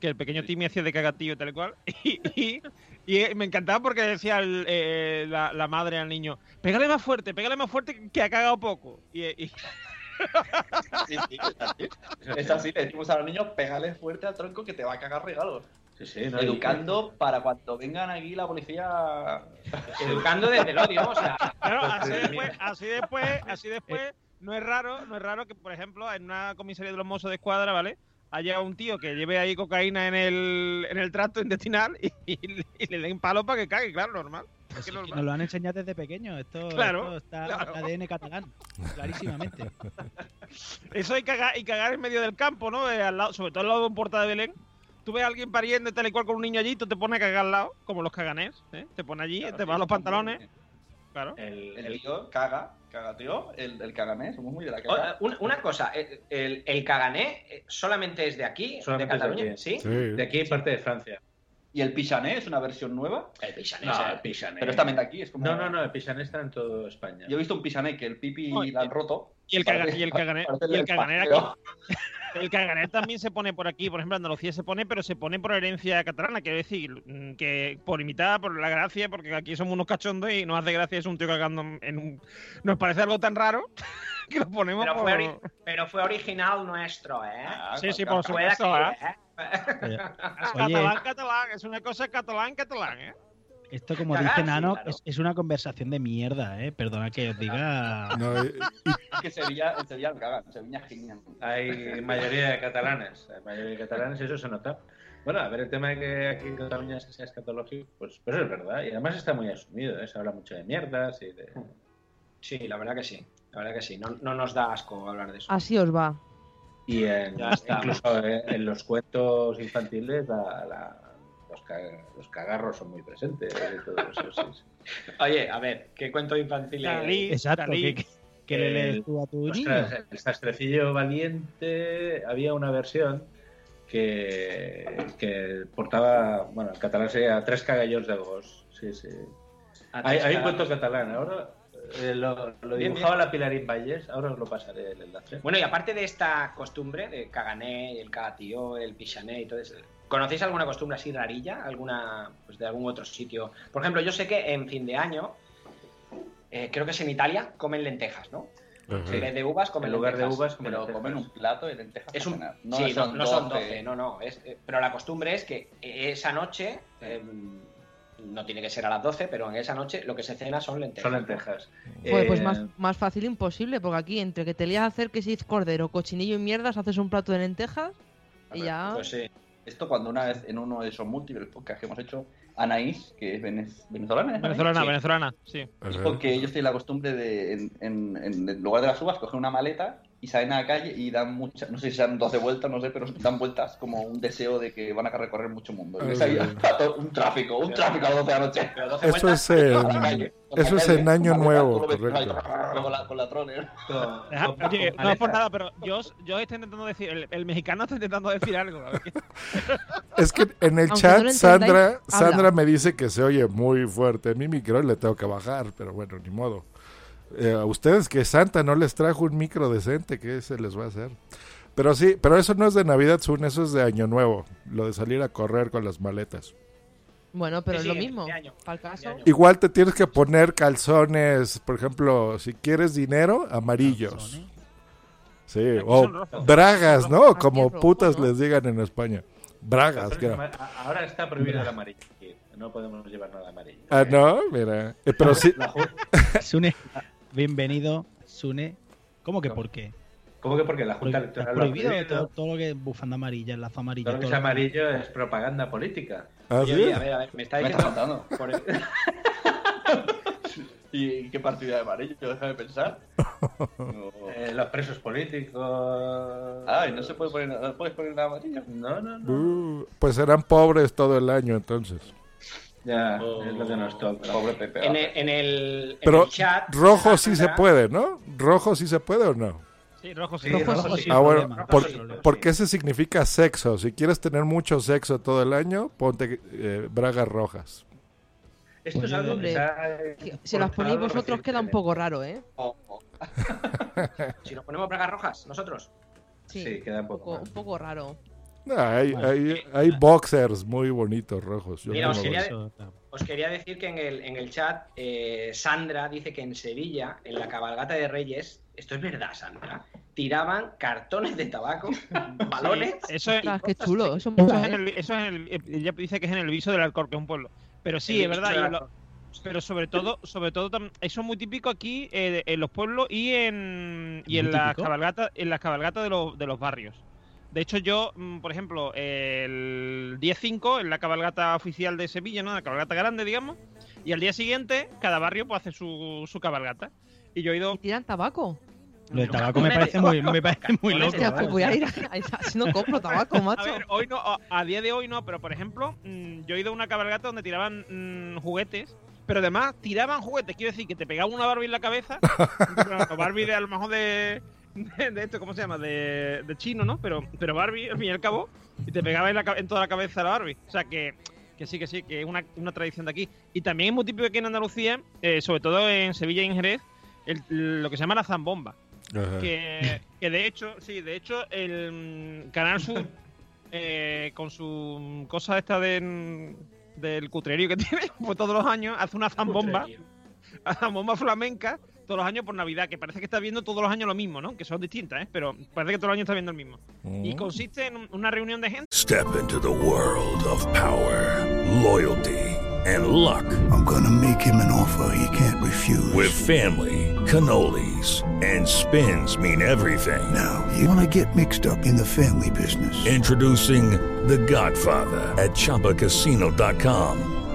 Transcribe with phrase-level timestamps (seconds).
[0.00, 1.74] que el pequeño Timmy hacía de cagatío y tal y cual.
[2.04, 2.62] Y, y-
[3.06, 7.02] y, eh, me encantaba porque decía el, eh, la, la madre al niño, pégale más
[7.02, 9.00] fuerte, pégale más fuerte que ha cagado poco.
[9.12, 9.50] Y, y-
[11.08, 11.88] Sí, sí, es así.
[12.36, 14.98] Es así, le decimos a los niños, pégale fuerte al tronco que te va a
[14.98, 15.64] cagar regalos.
[15.98, 19.42] Sí, sí, no, y- Educando para cuando vengan aquí la policía.
[20.00, 21.36] Educando desde el odio, o sea.
[21.60, 25.72] Claro, así después, así después, así después, no es raro, no es raro que, por
[25.72, 27.98] ejemplo, en una comisaría de los mozos de escuadra, ¿vale?
[28.34, 32.62] Haya un tío que lleve ahí cocaína en el, en el tracto intestinal y, y-
[32.80, 34.44] y le den palo para que cague, claro, normal.
[34.70, 35.16] Es que Pues normal.
[35.16, 36.36] nos lo han enseñado desde pequeño.
[36.36, 37.76] Esto, Claro, esto está claro.
[37.76, 38.44] ADN catalán,
[38.96, 39.70] clarísimamente.
[40.92, 42.90] Eso y cagar, y cagar en medio del campo, ¿no?
[42.90, 44.52] Eh, al lado, sobre todo al lado de un porta de Belén.
[45.04, 47.18] Tú ves a alguien pariendo tal y cual con un niño allí, tú te pones
[47.18, 48.86] a cagar al lado, como los caganés, ¿eh?
[48.96, 50.48] Te pones allí, Claro, te sí, vas los pantalones,
[51.14, 51.34] claro.
[51.38, 55.16] el- El el- tío caga, caga tío, el, el caganés, somos muy de la caga.
[55.20, 59.52] una, una cosa, el, el, el cagané eh, solamente es de aquí, Solamente de Cataluña,
[59.52, 59.56] aquí.
[59.56, 59.78] ¿sí?
[59.80, 59.88] Sí.
[59.88, 61.22] de aquí parte de Francia.
[61.74, 63.86] Y el pichané es una versión nueva, El pichané.
[63.86, 64.60] No, o sea, el pichané.
[64.60, 65.20] pero es también de aquí.
[65.22, 65.44] Es como...
[65.44, 67.26] No, no, no, el pichané está en toda España.
[67.28, 69.34] Yo he visto un pichané que el pipi la han roto.
[69.48, 71.30] Y el, caga- Parece- y el cagané, y el cagané aquí.
[72.34, 75.38] El caganet también se pone por aquí, por ejemplo, Andalucía se pone, pero se pone
[75.38, 76.90] por herencia catalana, quiero decir,
[77.38, 80.98] que por imitar, por la gracia, porque aquí somos unos cachondos y nos hace gracia
[80.98, 82.20] es un tío cagando en un...
[82.64, 83.70] Nos parece algo tan raro
[84.28, 85.02] que lo ponemos pero, por...
[85.04, 87.44] fue ori- pero fue original nuestro, ¿eh?
[87.46, 88.96] Ah, Sí, sí, por supuesto, ¿eh?
[89.38, 89.98] ¿Eh?
[90.42, 90.74] Es Oye.
[90.74, 93.14] catalán, catalán, es una cosa catalán, catalán, ¿eh?
[93.70, 94.90] Esto, como dice sí, Nano, claro.
[94.90, 96.70] es, es una conversación de mierda, ¿eh?
[96.70, 98.08] Perdona que os diga.
[98.18, 98.52] No, Es
[99.20, 101.20] que Sevilla, Sevilla no cagan, Sevilla genial.
[101.40, 104.78] Hay mayoría de catalanes, hay mayoría de catalanes y eso se nota.
[105.24, 108.36] Bueno, a ver, el tema de que aquí en Cataluña se sea escatológico, pues, pues
[108.36, 108.82] es verdad.
[108.82, 110.06] Y además está muy asumido, ¿eh?
[110.06, 111.50] se habla mucho de mierdas y de...
[112.40, 113.26] Sí, la verdad que sí.
[113.52, 113.96] La verdad que sí.
[113.96, 115.50] No, no nos da asco hablar de eso.
[115.50, 116.14] Así os va.
[116.86, 117.36] Y en-
[117.68, 121.00] incluso en, en los cuentos infantiles la- la-
[121.50, 121.78] los, ca-
[122.16, 124.30] los cagarros son muy presentes y todo eso.
[124.32, 124.42] sí,
[124.84, 125.12] sí.
[125.20, 126.82] Oye, a ver, ¿qué cuento infantil?
[126.82, 127.94] Dalí, Exacto, Dalí.
[127.94, 128.06] ¿qué,
[128.46, 129.52] qué le El- lees tú a tu niño?
[129.52, 133.24] Ostras, el sastrecillo valiente había una versión
[133.88, 138.66] que, que portaba, bueno, en catalán sería tres cagallons de gos.
[138.78, 139.08] Sí, sí.
[139.92, 141.50] Hay, hay un cuento catalán, ahora
[142.00, 145.38] eh, lo, lo Bien, dibujaba la Pilarín Valles, ahora os lo pasaré el enlace.
[145.42, 149.74] Bueno, y aparte de esta costumbre de cagané, el cagatío, el pichané y todo eso,
[150.08, 151.64] ¿conocéis alguna costumbre así rarilla?
[151.64, 153.52] ¿Alguna, pues de algún otro sitio?
[153.72, 155.32] Por ejemplo, yo sé que en fin de año,
[156.50, 158.46] eh, creo que es en Italia, comen lentejas, ¿no?
[158.86, 159.14] Ajá.
[159.14, 160.38] En vez de uvas, comen en lugar de lentejas.
[160.38, 161.02] uvas, como Pero lentejas.
[161.02, 162.14] comen un plato de lentejas.
[162.14, 162.38] Es un.
[162.64, 163.60] No sí, son no, no son 12.
[163.64, 164.20] 12, no, no.
[164.20, 167.22] es- eh, pero la costumbre es que esa noche, eh,
[168.24, 170.60] no tiene que ser a las 12, pero en esa noche lo que se cena
[170.60, 171.02] son lentejas.
[171.10, 171.68] Son lentejas.
[172.02, 175.10] Joder, pues Eh, más, más fácil imposible, porque aquí entre que te lías a hacer
[175.10, 177.92] que si es cordero, cochinillo y mierdas, haces un plato de lentejas
[178.52, 178.92] y ya...
[178.94, 179.30] Pues sí.
[179.66, 183.36] Esto cuando una vez en uno de esos múltiples podcasts que hemos hecho, Anaís, que
[183.36, 184.36] es venez- venezolana.
[184.38, 184.86] Venezolana, Sí.
[184.86, 185.66] venezolana, sí.
[185.80, 185.88] Ajá.
[185.90, 188.16] Dijo que ellos tienen la costumbre de, en, en-
[188.48, 191.34] en lugar de las uvas, coger una maleta y salen a la calle y dan
[191.34, 194.58] muchas, no sé si sean 12 vueltas, no sé, pero dan vueltas como un deseo
[194.58, 195.98] de que van a recorrer mucho mundo.
[196.02, 196.12] Y
[196.98, 198.70] un tráfico, un tráfico a las 12 de la noche.
[198.88, 202.38] 12 Eso vueltas, es en, la calle, eso es en Año Nuevo, correcto.
[202.82, 203.68] Con la, con la troller.
[203.86, 207.28] con- Deja- con- Oye, no es por nada, pero yo, yo estoy intentando decir, el,
[207.30, 208.82] el mexicano está intentando decir algo.
[210.16, 212.00] Es que en el Aunque chat no Sandra.
[212.08, 214.34] Sandra me dice que se oye muy fuerte.
[214.34, 216.64] Mi micro le tengo que bajar, pero bueno, ni modo.
[217.38, 220.84] Eh, a ustedes que Santa no les trajo un micro decente, ¿qué se les va
[220.84, 221.10] a hacer?
[221.74, 224.44] Pero sí, pero eso no es de Navidad, Sun, eso es de Año Nuevo.
[224.70, 226.54] Lo de salir a correr con las maletas.
[227.32, 228.26] Bueno, pero Sí, es lo mismo.
[228.32, 228.52] año.
[228.80, 229.10] Caso.
[229.24, 234.40] Igual te tienes que poner calzones, por ejemplo, si quieres dinero, amarillos.
[235.46, 236.08] Sí, o
[236.46, 237.36] bragas, ¿no?
[237.38, 239.22] Como es putas les digan en España.
[239.60, 241.98] Bragas, es a- Ahora está prohibido el amarillo.
[242.56, 243.80] No podemos llevar nada amarillo.
[243.90, 244.94] Ah, no, mira.
[245.04, 245.52] Eh, pero sí,
[246.40, 246.74] Sune,
[247.34, 248.76] bienvenido, Sune.
[249.22, 249.92] ¿Cómo que por qué?
[250.40, 252.16] ¿Cómo que porque la Junta Está Electoral lo ha prohibido prohibido?
[252.18, 254.04] todo, todo lo que es bufanda amarilla, lazo amarillo.
[254.04, 256.28] Todo lo que es lo amarillo es propaganda política.
[256.50, 256.72] ¿Ah, sí?
[256.72, 258.26] oye, a ver, a ver, me está diciendo.
[258.40, 258.82] el-
[260.92, 262.14] ¿Y qué partida de amarillo?
[262.20, 262.98] Déjame pensar.
[263.78, 264.12] No.
[264.36, 266.64] Eh, los presos políticos.
[266.66, 268.62] Ay, no se puede poner, no puedes poner nada amarillo.
[268.66, 269.32] No, no, no.
[269.32, 272.00] Uh, pues serán pobres todo el año entonces.
[272.84, 274.30] Ya, es lo que nos toca.
[274.32, 274.86] Pobre Pepe.
[274.86, 276.74] En el, en el, en Pero el chat.
[276.74, 278.20] rojo sí se puede, ¿no?
[278.36, 279.60] Rojo sí se puede o no.
[280.02, 280.48] Sí, rojo sí.
[280.48, 281.08] Sí, Rojo, rojo sí.
[281.10, 282.00] Ah, bueno, por- sí, sí.
[282.22, 283.78] porque ese significa sexo.
[283.78, 287.86] Si quieres tener mucho sexo todo el año, ponte eh, bragas rojas.
[288.84, 292.42] Esto es algo que hombre, Que Si las ponéis vosotros queda un poco raro, ¿eh?
[292.56, 292.98] Oh, oh.
[294.44, 295.90] Si nos ponemos bragas rojas, nosotros.
[296.46, 298.16] Sí, queda un poco un poco raro.
[298.64, 299.28] No, hay, Bueno.
[299.28, 301.82] hay, hay boxers muy bonitos rojos.
[301.84, 302.48] Yo Mira, os quería-.
[303.10, 307.38] Os decir que en el, en el chat, eh, Sandra dice que en Sevilla, en
[307.38, 311.90] la cabalgata de Reyes, esto es verdad, Sandra, tiraban cartones de tabaco,
[312.50, 312.96] balones.
[313.08, 314.14] Eso es, Ostras, qué chulo.
[314.14, 314.28] así.
[314.36, 314.74] Eso es en ¿eh?
[314.74, 317.14] el, eso es en el, ella dice que es en el viso del Alcor, que
[317.14, 317.50] es un pueblo.
[317.84, 318.70] Pero sí, El es verdad.
[318.70, 318.88] lo-
[319.42, 323.32] pero sobre todo, sobre todo, eso es muy típico aquí eh, en los pueblos y
[323.34, 326.94] en y en ¿Muy las cabalgatas, en las cabalgatas de los, de los barrios.
[327.54, 332.42] De hecho, yo, mm, por ejemplo, el día 5, en la cabalgata oficial de Sevilla,
[332.42, 332.52] ¿no?
[332.52, 333.56] La cabalgata grande, digamos,
[334.04, 336.90] y al día siguiente, cada barrio pues, hace su, su cabalgata.
[337.32, 337.74] Y yo he ido.
[337.74, 338.58] ¿Y tiran tabaco?
[339.12, 341.12] Lo del tabaco me parece muy, me parece muy loco.
[341.12, 342.42] Hostia, pues voy a ir a...
[342.42, 343.64] Si no compro tabaco, A macho.
[343.64, 346.60] ver, hoy no, a, a día de hoy no, pero por ejemplo, mm, yo he
[346.60, 350.96] ido a una cabalgata donde tiraban mm, juguetes, pero además tiraban juguetes, quiero decir que
[350.96, 352.18] te pegaban una Barbie en la cabeza,
[353.16, 354.42] Barbie de a lo mejor de,
[354.74, 355.78] de, de esto, ¿cómo se llama?
[355.78, 356.98] De, de chino, ¿no?
[356.98, 358.48] Pero, pero Barbie, al fin y al cabo,
[358.86, 360.56] y te pegaba en, la en toda la cabeza la Barbie.
[360.66, 361.14] O sea que,
[361.56, 363.28] que sí, que sí, que es una, una tradición de aquí.
[363.52, 366.54] Y también es muy típico aquí en Andalucía, eh, sobre todo en Sevilla y en
[366.54, 366.80] Jerez,
[367.26, 368.74] el- lo que se llama la zambomba
[369.40, 373.06] que, que de hecho, sí, de hecho, el mm, Canal Sur,
[373.70, 378.66] eh, con su mm, cosa esta de, mm, del cutrerío que tiene, pues todos los
[378.66, 379.86] años hace una zambomba,
[380.64, 383.90] una zambomba flamenca, todos los años por Navidad, que parece que está viendo todos los
[383.90, 384.56] años lo mismo, ¿no?
[384.56, 385.28] Que son distintas, ¿eh?
[385.32, 386.78] Pero parece que todos los años está viendo el mismo.
[387.22, 387.36] Y Mm.
[387.36, 388.86] consiste en un- una reunión de gente.
[388.92, 391.44] Step into the world of power,
[391.82, 392.38] loyalty,
[392.86, 393.44] and luck.
[393.72, 396.14] I'm gonna make him an offer he can't refuse.
[396.14, 400.20] With family, cannolis, and spins mean everything.
[400.32, 402.94] Now, you wanna get mixed up in the family business.
[403.06, 407.43] Introducing The Godfather at ChumbaCasino.com.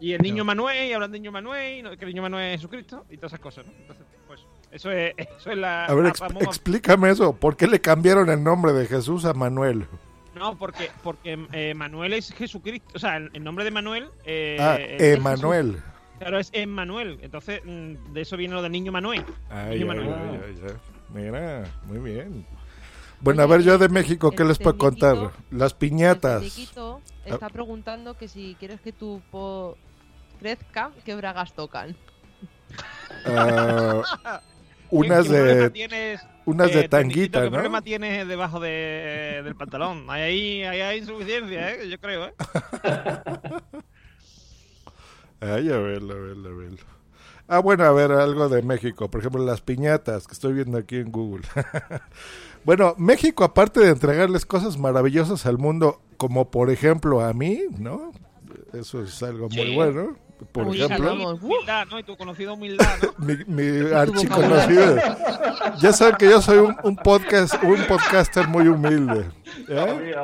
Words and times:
Y 0.00 0.12
el 0.12 0.22
niño 0.22 0.44
Manuel, 0.44 0.88
y 0.88 0.92
hablan 0.92 1.10
de 1.10 1.18
niño 1.18 1.32
Manuel, 1.32 1.96
que 1.98 2.04
el 2.04 2.10
niño 2.10 2.22
Manuel 2.22 2.46
es 2.54 2.60
Jesucristo, 2.60 3.04
y 3.10 3.16
todas 3.16 3.32
esas 3.32 3.40
cosas, 3.40 3.66
¿no? 3.66 3.72
Entonces, 3.72 4.06
pues, 4.26 4.40
eso 4.70 4.90
es, 4.92 5.12
eso 5.38 5.50
es 5.50 5.58
la... 5.58 5.86
A 5.86 5.94
ver, 5.94 6.04
la 6.04 6.10
ex- 6.10 6.20
famosa- 6.20 6.44
explícame 6.44 7.10
eso. 7.10 7.32
¿Por 7.34 7.56
qué 7.56 7.66
le 7.66 7.80
cambiaron 7.80 8.30
el 8.30 8.42
nombre 8.42 8.72
de 8.72 8.86
Jesús 8.86 9.24
a 9.24 9.34
Manuel? 9.34 9.86
No, 10.36 10.56
porque, 10.56 10.90
porque 11.02 11.36
eh, 11.52 11.74
Manuel 11.74 12.12
es 12.12 12.32
Jesucristo, 12.32 12.90
o 12.94 12.98
sea, 13.00 13.16
el, 13.16 13.30
el 13.32 13.42
nombre 13.42 13.64
de 13.64 13.70
Manuel... 13.72 14.08
Eh, 14.24 14.56
Ah, 14.60 14.76
Emanuel. 14.78 15.82
Claro, 16.20 16.38
es 16.38 16.50
Emmanuel, 16.52 17.18
entonces 17.22 17.60
mm, 17.64 18.12
de 18.12 18.20
eso 18.20 18.36
viene 18.36 18.54
lo 18.54 18.62
del 18.62 18.72
niño 18.72 18.90
Manuel. 18.92 19.24
Ay, 19.50 19.78
Niño 19.80 19.92
ay, 19.92 19.98
Manuel. 19.98 20.14
ay, 20.20 20.40
ay, 20.46 20.62
ay. 20.68 20.74
Mira, 21.14 21.64
muy 21.86 21.98
bien. 21.98 22.46
Bueno, 23.20 23.42
a 23.42 23.46
ver, 23.46 23.62
yo 23.62 23.78
de 23.78 23.88
México, 23.88 24.30
¿qué 24.30 24.44
les 24.44 24.58
puedo 24.58 24.78
contar? 24.78 25.32
Las 25.50 25.72
El 25.72 25.78
piñatas. 25.78 26.40
Federiquito 26.42 27.00
está 27.24 27.48
preguntando 27.48 28.16
que 28.16 28.28
si 28.28 28.56
quieres 28.60 28.80
que 28.80 28.92
tu 28.92 29.20
po- 29.30 29.76
crezca, 30.38 30.90
¿qué 31.04 31.14
bragas 31.14 31.52
tocan? 31.54 31.96
Ah, 33.24 34.02
unas 34.90 35.24
¿Qué- 35.28 35.30
qué 35.30 35.38
de 35.42 35.70
tienes, 35.70 36.20
unas 36.46 36.70
eh, 36.70 36.74
de 36.74 36.88
tanguita, 36.88 37.40
¿Qué 37.40 37.46
¿no? 37.46 37.52
problema 37.52 37.82
tienes 37.82 38.26
debajo 38.26 38.60
de, 38.60 39.42
del 39.44 39.54
pantalón? 39.54 40.06
Ahí 40.08 40.22
hay, 40.22 40.62
ahí 40.64 40.80
hay 40.80 40.98
insuficiencia, 40.98 41.72
¿eh? 41.74 41.88
Yo 41.88 41.98
creo, 41.98 42.26
¿eh? 42.26 42.34
Ay, 45.40 45.70
a 45.70 45.78
verlo, 45.78 46.14
a 46.14 46.18
verlo, 46.18 46.48
a 46.48 46.52
verlo. 46.54 46.78
Ah, 47.46 47.60
bueno, 47.60 47.84
a 47.84 47.92
ver, 47.92 48.10
algo 48.12 48.48
de 48.48 48.62
México. 48.62 49.10
Por 49.10 49.20
ejemplo, 49.20 49.44
las 49.44 49.60
piñatas 49.60 50.26
que 50.26 50.32
estoy 50.34 50.52
viendo 50.52 50.76
aquí 50.78 50.96
en 50.96 51.10
Google. 51.12 51.44
bueno, 52.64 52.94
México, 52.98 53.44
aparte 53.44 53.80
de 53.80 53.90
entregarles 53.90 54.44
cosas 54.44 54.76
maravillosas 54.78 55.46
al 55.46 55.58
mundo, 55.58 56.02
como 56.18 56.50
por 56.50 56.70
ejemplo 56.70 57.20
a 57.22 57.32
mí, 57.32 57.62
¿no? 57.78 58.12
Eso 58.72 59.02
es 59.02 59.22
algo 59.22 59.48
muy 59.48 59.74
bueno. 59.74 60.16
Por 60.52 60.68
Uy, 60.68 60.80
ejemplo, 60.80 61.12
humildad, 61.34 61.86
¿no? 61.90 61.98
Y 61.98 62.04
tu 62.04 62.16
conocido 62.16 62.54
humildad, 62.54 62.86
¿no? 63.02 63.26
mi, 63.26 63.36
mi 63.46 63.92
archiconocido. 63.92 64.96
Ya 65.80 65.92
saben 65.92 66.14
que 66.16 66.26
yo 66.30 66.40
soy 66.40 66.58
un, 66.58 66.76
un 66.84 66.94
podcast, 66.96 67.54
un 67.64 67.82
podcaster 67.88 68.46
muy 68.46 68.68
humilde. 68.68 69.28
¿eh? 69.68 70.14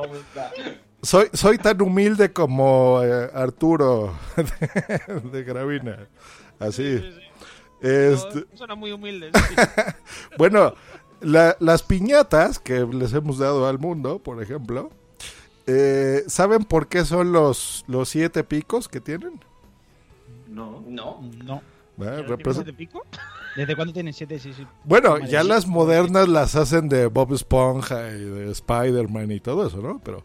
Soy, 1.03 1.27
soy 1.33 1.59
tan 1.59 1.83
humilde 1.83 2.33
como 2.33 3.01
eh, 3.03 3.29
Arturo 3.35 4.15
de, 4.37 5.31
de 5.31 5.43
Gravina. 5.43 6.09
Así. 6.61 7.03
Este, 7.83 8.45
Suena 8.55 8.77
muy 8.77 8.93
humilde. 8.93 9.33
bueno, 10.39 10.75
la- 11.21 11.57
las 11.59 11.83
piñatas 11.83 12.61
que 12.61 12.87
les 12.87 13.13
hemos 13.15 13.39
dado 13.39 13.67
al 13.67 13.81
mundo, 13.81 14.21
por 14.21 14.41
ejemplo, 14.41 14.91
eh, 15.67 16.25
¿saben 16.27 16.65
por 16.65 16.89
qué 16.89 17.05
son 17.05 17.33
los, 17.33 17.85
los 17.87 18.09
siete 18.09 18.45
picos 18.45 18.89
que 18.89 19.01
tienen? 19.01 19.41
No. 20.49 20.83
No. 20.87 21.21
No. 21.45 21.63
¿Tiene 21.97 22.27
represen- 22.27 22.55
siete 22.55 22.73
pico? 22.73 23.03
¿Desde 23.57 23.77
cuándo 23.77 23.93
tienen 23.93 24.13
siete? 24.13 24.39
Sí, 24.39 24.53
sí. 24.53 24.67
Bueno, 24.85 25.11
Madre 25.11 25.29
ya 25.29 25.45
las 25.45 25.67
modernas 25.67 26.29
las 26.29 26.57
hacen 26.57 26.89
de 26.89 27.07
Bob 27.07 27.33
Esponja 27.35 28.09
y 28.11 28.25
de 28.25 28.51
Spider-Man 28.51 29.31
y 29.31 29.41
todo 29.41 29.67
eso, 29.69 29.77
¿no? 29.79 30.01
Pero 30.05 30.25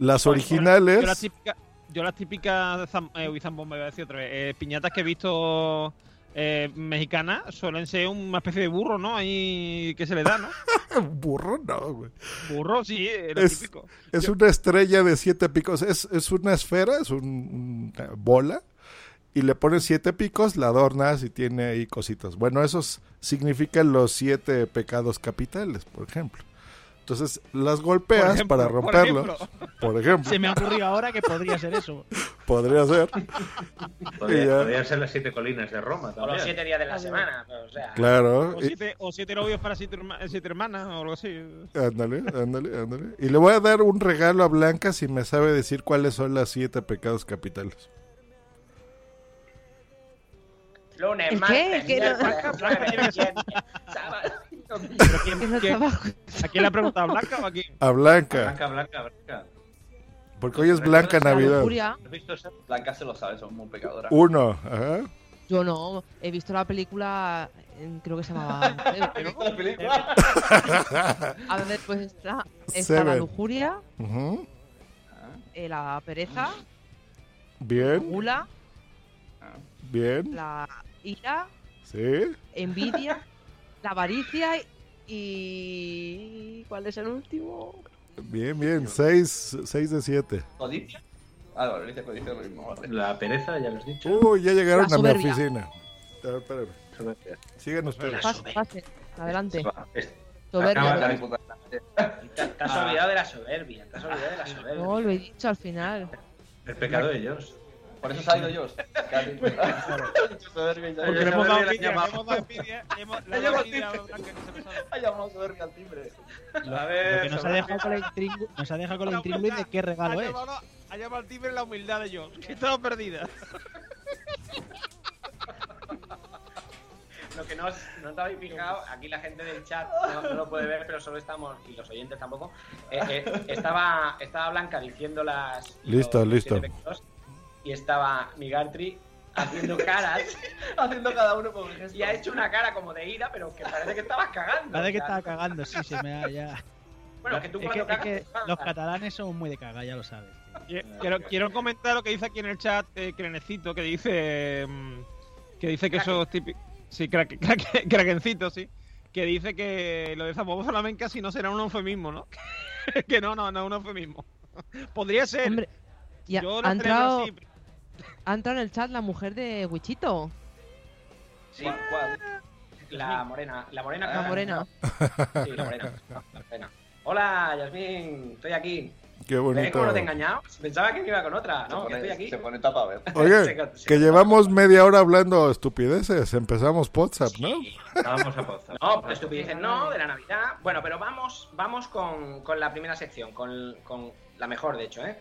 Yo 0.00 0.06
las 0.08 0.26
originales... 0.26 1.20
típicas, 1.20 1.56
yo 1.92 2.02
las 2.02 2.14
típicas 2.16 2.78
de 2.80 2.86
zam- 2.88 3.10
eh, 3.14 3.28
uy, 3.28 3.38
zambomba, 3.38 3.76
iba 3.76 3.84
a 3.86 3.90
decir 3.90 4.04
otra 4.04 4.18
vez, 4.18 4.28
eh, 4.32 4.54
piñatas 4.58 4.90
que 4.92 5.02
he 5.02 5.04
visto 5.04 5.94
eh, 6.34 6.70
mexicanas 6.74 7.54
suelen 7.54 7.86
ser 7.86 8.08
una 8.08 8.38
especie 8.38 8.62
de 8.62 8.68
burro, 8.68 8.98
¿no? 8.98 9.16
Ahí 9.16 9.94
que 9.96 10.06
se 10.06 10.14
le 10.14 10.22
da, 10.24 10.38
¿no? 10.38 10.48
Burro 11.12 11.58
no, 11.64 11.92
güey. 11.94 12.10
Burro, 12.50 12.84
sí, 12.84 13.06
eh, 13.08 13.32
lo 13.34 13.40
Es, 13.42 13.60
típico. 13.60 13.86
es 14.12 14.24
Yo- 14.26 14.32
una 14.32 14.48
estrella 14.48 15.02
de 15.02 15.16
siete 15.16 15.48
picos. 15.48 15.82
Es, 15.82 16.08
es 16.12 16.30
una 16.32 16.52
esfera, 16.52 16.98
es 17.00 17.10
un- 17.10 17.92
una 17.96 18.10
bola. 18.16 18.62
Y 19.36 19.42
le 19.42 19.56
pones 19.56 19.82
siete 19.84 20.12
picos, 20.12 20.56
la 20.56 20.68
adornas 20.68 21.24
y 21.24 21.30
tiene 21.30 21.64
ahí 21.64 21.86
cositas. 21.86 22.36
Bueno, 22.36 22.62
esos 22.62 23.00
significan 23.20 23.92
los 23.92 24.12
siete 24.12 24.66
pecados 24.68 25.18
capitales, 25.18 25.84
por 25.86 26.08
ejemplo. 26.08 26.44
Entonces 27.00 27.40
las 27.52 27.80
golpeas 27.80 28.34
ejemplo, 28.36 28.56
para 28.56 28.68
romperlos. 28.68 29.26
Por 29.80 30.00
ejemplo. 30.00 30.30
Se 30.30 30.38
me 30.38 30.48
ha 30.48 30.52
ocurrido 30.52 30.86
ahora 30.86 31.12
que 31.12 31.20
podría 31.20 31.58
ser 31.58 31.74
eso. 31.74 32.06
Podría 32.46 32.84
ser. 32.84 33.08
Podría- 34.18 34.42
Y 34.42 34.46
ya. 34.46 34.56
podrían 34.58 34.84
ser 34.84 34.98
las 34.98 35.10
siete 35.10 35.32
colinas 35.32 35.70
de 35.70 35.80
Roma 35.80 36.10
O 36.10 36.12
también. 36.12 36.34
los 36.34 36.42
siete 36.42 36.62
días 36.64 36.78
de 36.78 36.84
la 36.84 36.98
semana. 36.98 37.46
O 37.48 37.68
sea, 37.70 37.94
Claro. 37.94 38.56
O 38.56 38.60
y- 38.60 38.66
siete, 38.66 38.94
o 38.98 39.12
siete 39.12 39.34
novios 39.34 39.58
para 39.60 39.74
siete, 39.74 39.98
siete 40.28 40.48
hermanas 40.48 40.86
o 40.88 41.00
algo 41.00 41.12
así. 41.14 41.38
Ándale, 41.74 42.18
ándale, 42.34 42.78
ándale. 42.78 43.04
Y 43.18 43.30
le 43.30 43.38
voy 43.38 43.54
a 43.54 43.60
dar 43.60 43.80
un 43.80 43.98
regalo 43.98 44.44
a 44.44 44.48
Blanca 44.48 44.92
si 44.92 45.08
me 45.08 45.24
sabe 45.24 45.52
decir 45.52 45.82
cuáles 45.84 46.12
son 46.14 46.34
las 46.34 46.50
siete 46.50 46.82
pecados 46.82 47.24
capitales. 47.24 47.88
lunes, 50.98 51.26
¿El 51.32 51.34
qué? 51.34 51.40
martes, 51.40 51.84
¿Qué? 51.84 52.00
miércoles, 52.00 52.36
No. 52.44 52.52
jueves, 52.58 52.90
viernes, 52.90 53.14
sábado. 53.92 54.32
¿Pero 54.68 55.18
quién, 55.24 55.38
¿Qué 55.38 55.44
es 55.46 55.52
el 55.52 55.60
quién- 55.60 55.78
trabajo? 55.78 56.08
¿A 56.44 56.48
quién 56.48 56.62
le 56.62 56.68
ha 56.68 56.70
preguntado? 56.70 57.06
¿A 57.10 57.12
Blanca 57.12 57.38
o 57.42 57.46
a 57.46 57.50
quién? 57.50 57.64
A 57.80 57.90
Blanca. 57.90 58.42
Blanca, 58.42 58.66
Blanca, 58.68 59.02
Blanca. 59.02 59.46
Porque 60.44 60.60
hoy 60.60 60.68
es 60.68 60.80
Blanca 60.80 61.18
La 61.20 61.30
Navidad. 61.30 61.64
Blanca 62.66 62.92
se 62.92 63.06
lo 63.06 63.14
sabe, 63.14 63.38
son 63.38 63.54
muy 63.56 63.66
pecadoras. 63.68 64.12
Uno, 64.12 64.50
ajá. 64.50 65.00
Yo 65.48 65.64
no, 65.64 66.04
he 66.20 66.30
visto 66.30 66.52
la 66.52 66.66
película, 66.66 67.50
creo 68.02 68.18
que 68.18 68.24
se 68.24 68.34
llamaba. 68.34 68.68
Mujer, 68.74 69.02
¿Has 69.14 69.14
¿no? 69.14 69.24
visto 69.24 69.44
la 69.44 69.56
película? 69.56 70.14
A 71.48 71.64
ver, 71.64 71.80
pues 71.86 72.00
está, 72.00 72.44
está 72.74 73.04
la 73.04 73.16
lujuria, 73.16 73.78
eh, 75.54 75.66
la 75.66 76.02
pereza, 76.04 76.42
la 76.48 76.54
Bien, 77.60 78.00
gula, 78.00 78.46
bien. 79.90 80.28
la 80.34 80.68
ira, 81.02 81.46
Sí. 81.84 82.32
envidia, 82.52 83.24
la 83.82 83.90
avaricia 83.92 84.50
y. 85.06 86.64
¿Cuál 86.68 86.86
es 86.86 86.98
el 86.98 87.08
último? 87.08 87.82
Bien, 88.22 88.58
bien. 88.58 88.88
Seis, 88.88 89.56
seis 89.64 89.90
de 89.90 90.02
siete. 90.02 90.42
¿Codicia? 90.58 91.02
Ah, 91.56 91.66
no, 91.66 91.80
dice 91.84 92.02
codicia 92.02 92.32
es 92.32 92.38
lo 92.38 92.44
mismo. 92.44 92.74
La 92.88 93.18
pereza, 93.18 93.58
ya 93.58 93.70
lo 93.70 93.78
has 93.78 93.86
dicho. 93.86 94.08
Uy, 94.20 94.42
ya 94.42 94.52
llegaron 94.52 94.92
a 94.92 94.98
mi 94.98 95.08
oficina. 95.08 95.68
A 96.22 96.26
ver, 96.26 96.36
espérame. 96.36 96.68
Sigan 97.56 97.88
ustedes. 97.88 98.22
Pase, 98.22 98.52
pase, 98.52 98.84
adelante. 99.18 99.64
Soberbia. 100.50 101.18
Te, 102.34 102.64
has 102.64 102.76
olvidado 102.76 103.08
de 103.08 103.14
la 103.14 103.24
soberbia. 103.24 103.86
Te 103.90 103.96
has 103.96 104.04
olvidado 104.04 104.30
de 104.30 104.36
la 104.36 104.46
soberbia. 104.46 104.84
No, 104.84 105.00
lo 105.00 105.10
he 105.10 105.18
dicho 105.18 105.48
al 105.48 105.56
final. 105.56 106.08
El 106.66 106.76
pecado 106.76 107.08
de 107.08 107.20
Dios. 107.20 107.54
Por 108.04 108.12
eso 108.12 108.22
se 108.22 108.30
ha 108.32 108.36
ido 108.36 108.48
Dios. 108.48 108.74
Porque 108.74 109.16
le 111.24 111.30
hemos 111.30 111.46
dado 111.48 111.60
envidia, 111.62 111.90
le 111.90 111.96
hemos 111.96 112.26
dado 112.26 112.38
envidia, 112.38 112.84
le 112.96 113.02
hemos 113.02 113.24
le 113.26 113.36
hemos 113.38 113.42
dado 113.52 113.64
envidia 113.64 113.88
a 113.88 113.92
Blanca, 113.92 114.16
que 114.16 114.24
se 114.24 114.58
lo 114.58 114.62
sabe. 114.64 114.76
Ha 114.90 114.98
llamado 114.98 115.30
soberbia 115.30 115.64
al 115.64 115.70
timbre. 115.74 116.12
Lo, 116.52 116.60
lo 116.60 117.22
que 117.22 117.28
nos 117.30 117.44
ha 117.46 117.48
dejado 117.48 117.80
con 117.80 117.90
la 117.92 117.98
intrigu- 118.00 118.48
nos 118.58 118.70
ha 118.70 118.76
dejado 118.76 118.98
con 118.98 119.10
la 119.10 119.16
intriga 119.16 119.56
de 119.56 119.64
qué 119.64 119.80
regalo 119.82 120.20
es. 120.20 120.30
ha 120.90 120.96
llamado 120.98 121.16
al 121.16 121.26
timbre 121.26 121.52
la 121.52 121.62
humildad 121.62 122.00
de 122.00 122.08
Dios, 122.10 122.30
que 122.46 122.52
estaba 122.52 122.76
perdida. 122.78 123.26
Lo 127.38 127.44
que 127.46 127.56
no 127.56 127.66
os, 127.68 127.74
no 128.02 128.10
os 128.10 128.18
habéis 128.18 128.38
fijado, 128.38 128.82
aquí 128.88 129.08
la 129.08 129.18
gente 129.18 129.42
del 129.42 129.64
chat 129.64 129.88
no, 130.12 130.22
no 130.22 130.34
lo 130.34 130.48
puede 130.50 130.66
ver, 130.66 130.86
pero 130.86 131.00
solo 131.00 131.16
estamos, 131.16 131.56
y 131.68 131.72
los 131.74 131.88
oyentes 131.90 132.18
tampoco. 132.18 132.52
eh, 132.90 133.00
eh, 133.08 133.44
estaba, 133.48 134.16
estaba 134.20 134.50
Blanca 134.50 134.78
diciendo 134.78 135.24
las. 135.24 135.78
Listo, 135.84 136.18
los 136.18 136.28
listo. 136.28 136.60
Y 137.64 137.72
estaba 137.72 138.30
Migantri 138.36 138.98
haciendo 139.34 139.76
caras. 139.84 140.22
Haciendo 140.76 141.14
cada 141.14 141.38
uno 141.38 141.52
con 141.52 141.64
un 141.64 141.76
gesto. 141.76 141.96
Y 141.96 142.02
ha 142.02 142.12
hecho 142.12 142.32
una 142.32 142.50
cara 142.50 142.72
como 142.74 142.92
de 142.94 143.08
ira, 143.08 143.30
pero 143.32 143.54
que 143.54 143.64
parece 143.64 143.94
que 143.94 144.00
estabas 144.00 144.28
cagando. 144.28 144.72
Parece 144.72 144.92
que 144.92 144.98
estaba 144.98 145.22
cagando, 145.22 145.64
sí, 145.64 145.82
se 145.82 146.02
me 146.02 146.14
ha 146.14 146.28
ya. 146.28 146.64
Bueno, 147.22 147.40
que 147.40 147.48
tú 147.48 147.58
Es 147.58 147.70
que, 147.70 147.78
cuando 147.80 147.92
es 147.94 147.98
que 148.00 148.24
cagas. 148.32 148.48
los 148.48 148.58
catalanes 148.58 149.14
son 149.14 149.36
muy 149.36 149.48
de 149.50 149.56
cagar, 149.56 149.84
ya 149.84 149.96
lo 149.96 150.04
sabes. 150.04 150.30
Quiero, 151.00 151.20
quiero 151.22 151.50
comentar 151.52 151.94
lo 151.94 152.02
que 152.02 152.10
dice 152.10 152.26
aquí 152.26 152.38
en 152.38 152.46
el 152.46 152.58
chat 152.58 152.86
eh, 152.94 153.12
Crenecito, 153.16 153.74
que 153.74 153.82
dice 153.82 154.64
mm, 154.68 155.00
que 155.58 155.68
dice 155.68 155.90
que 155.90 155.96
eso 155.96 156.22
es 156.22 156.28
típico. 156.30 156.60
Sí, 156.90 157.08
crack, 157.08 157.32
crack- 157.40 157.88
Krakencito, 157.90 158.50
sí. 158.50 158.68
Que 159.12 159.24
dice 159.24 159.54
que 159.56 160.14
lo 160.16 160.26
de 160.26 160.34
Zambobo 160.34 160.62
Flamenca 160.64 161.08
si 161.08 161.20
no 161.20 161.32
será 161.32 161.50
un 161.50 161.58
eufemismo, 161.60 162.12
¿no? 162.12 162.28
que 163.08 163.20
no, 163.20 163.34
no, 163.34 163.50
no 163.50 163.60
es 163.60 163.66
un 163.66 163.72
eufemismo. 163.72 164.24
Podría 164.92 165.26
ser. 165.26 165.48
Hombre, 165.48 165.68
ya, 166.26 166.42
Yo 166.42 166.62
lo 166.62 166.70
entrado, 166.70 167.22
así. 167.22 167.34
Ha 168.24 168.34
entrado 168.34 168.58
en 168.58 168.64
el 168.64 168.70
chat 168.72 168.90
la 168.90 169.00
mujer 169.00 169.34
de 169.34 169.66
Wichito. 169.66 170.30
Sí, 171.52 171.64
¿Cuál? 171.64 171.78
cuál? 171.90 172.18
la 172.90 173.24
morena. 173.24 173.66
La 173.72 173.82
morena. 173.82 174.06
La 174.14 174.22
morena. 174.22 174.66
Sí, 175.44 175.50
la 175.52 175.64
morena. 175.64 175.92
La 176.10 176.22
morena. 176.44 176.70
Hola, 177.04 177.54
Yasmin, 177.58 178.32
estoy 178.36 178.52
aquí. 178.52 178.92
Qué 179.26 179.34
¿Ves 179.36 179.42
bonito. 179.42 179.72
cómo 179.72 179.86
no 179.86 179.92
te 179.92 179.98
he 179.98 180.02
engañado? 180.02 180.42
Pensaba 180.60 180.92
que 180.92 181.00
me 181.02 181.08
iba 181.08 181.22
con 181.22 181.34
otra, 181.34 181.66
¿no? 181.68 181.86
Que 181.86 181.94
pone, 181.94 181.96
estoy 181.96 182.10
aquí. 182.10 182.30
se 182.30 182.38
pone 182.38 182.58
tapa 182.58 182.82
a 182.82 182.86
ver. 182.86 183.00
Oye, 183.14 183.44
Se- 183.72 183.76
se- 183.78 183.86
que 183.86 183.98
llevamos 183.98 184.48
media 184.48 184.84
hora 184.84 184.98
hablando 185.00 185.50
estupideces. 185.50 186.34
Empezamos 186.34 186.90
WhatsApp, 186.94 187.32
¿no? 187.40 187.50
Vamos 188.04 188.36
a 188.36 188.46
pausar. 188.46 188.76
No, 188.80 189.00
pues 189.02 189.14
estupideces 189.14 189.56
no, 189.56 189.90
de 189.90 189.98
la 189.98 190.06
Navidad. 190.08 190.44
Bueno, 190.62 190.80
pero 190.82 190.98
vamos, 190.98 191.48
vamos 191.52 191.88
con, 191.88 192.40
con 192.42 192.58
la 192.60 192.72
primera 192.72 192.96
sección, 192.96 193.32
con, 193.32 193.76
con 193.84 194.12
la 194.38 194.46
mejor, 194.46 194.76
de 194.76 194.84
hecho, 194.84 195.04
¿eh? 195.06 195.18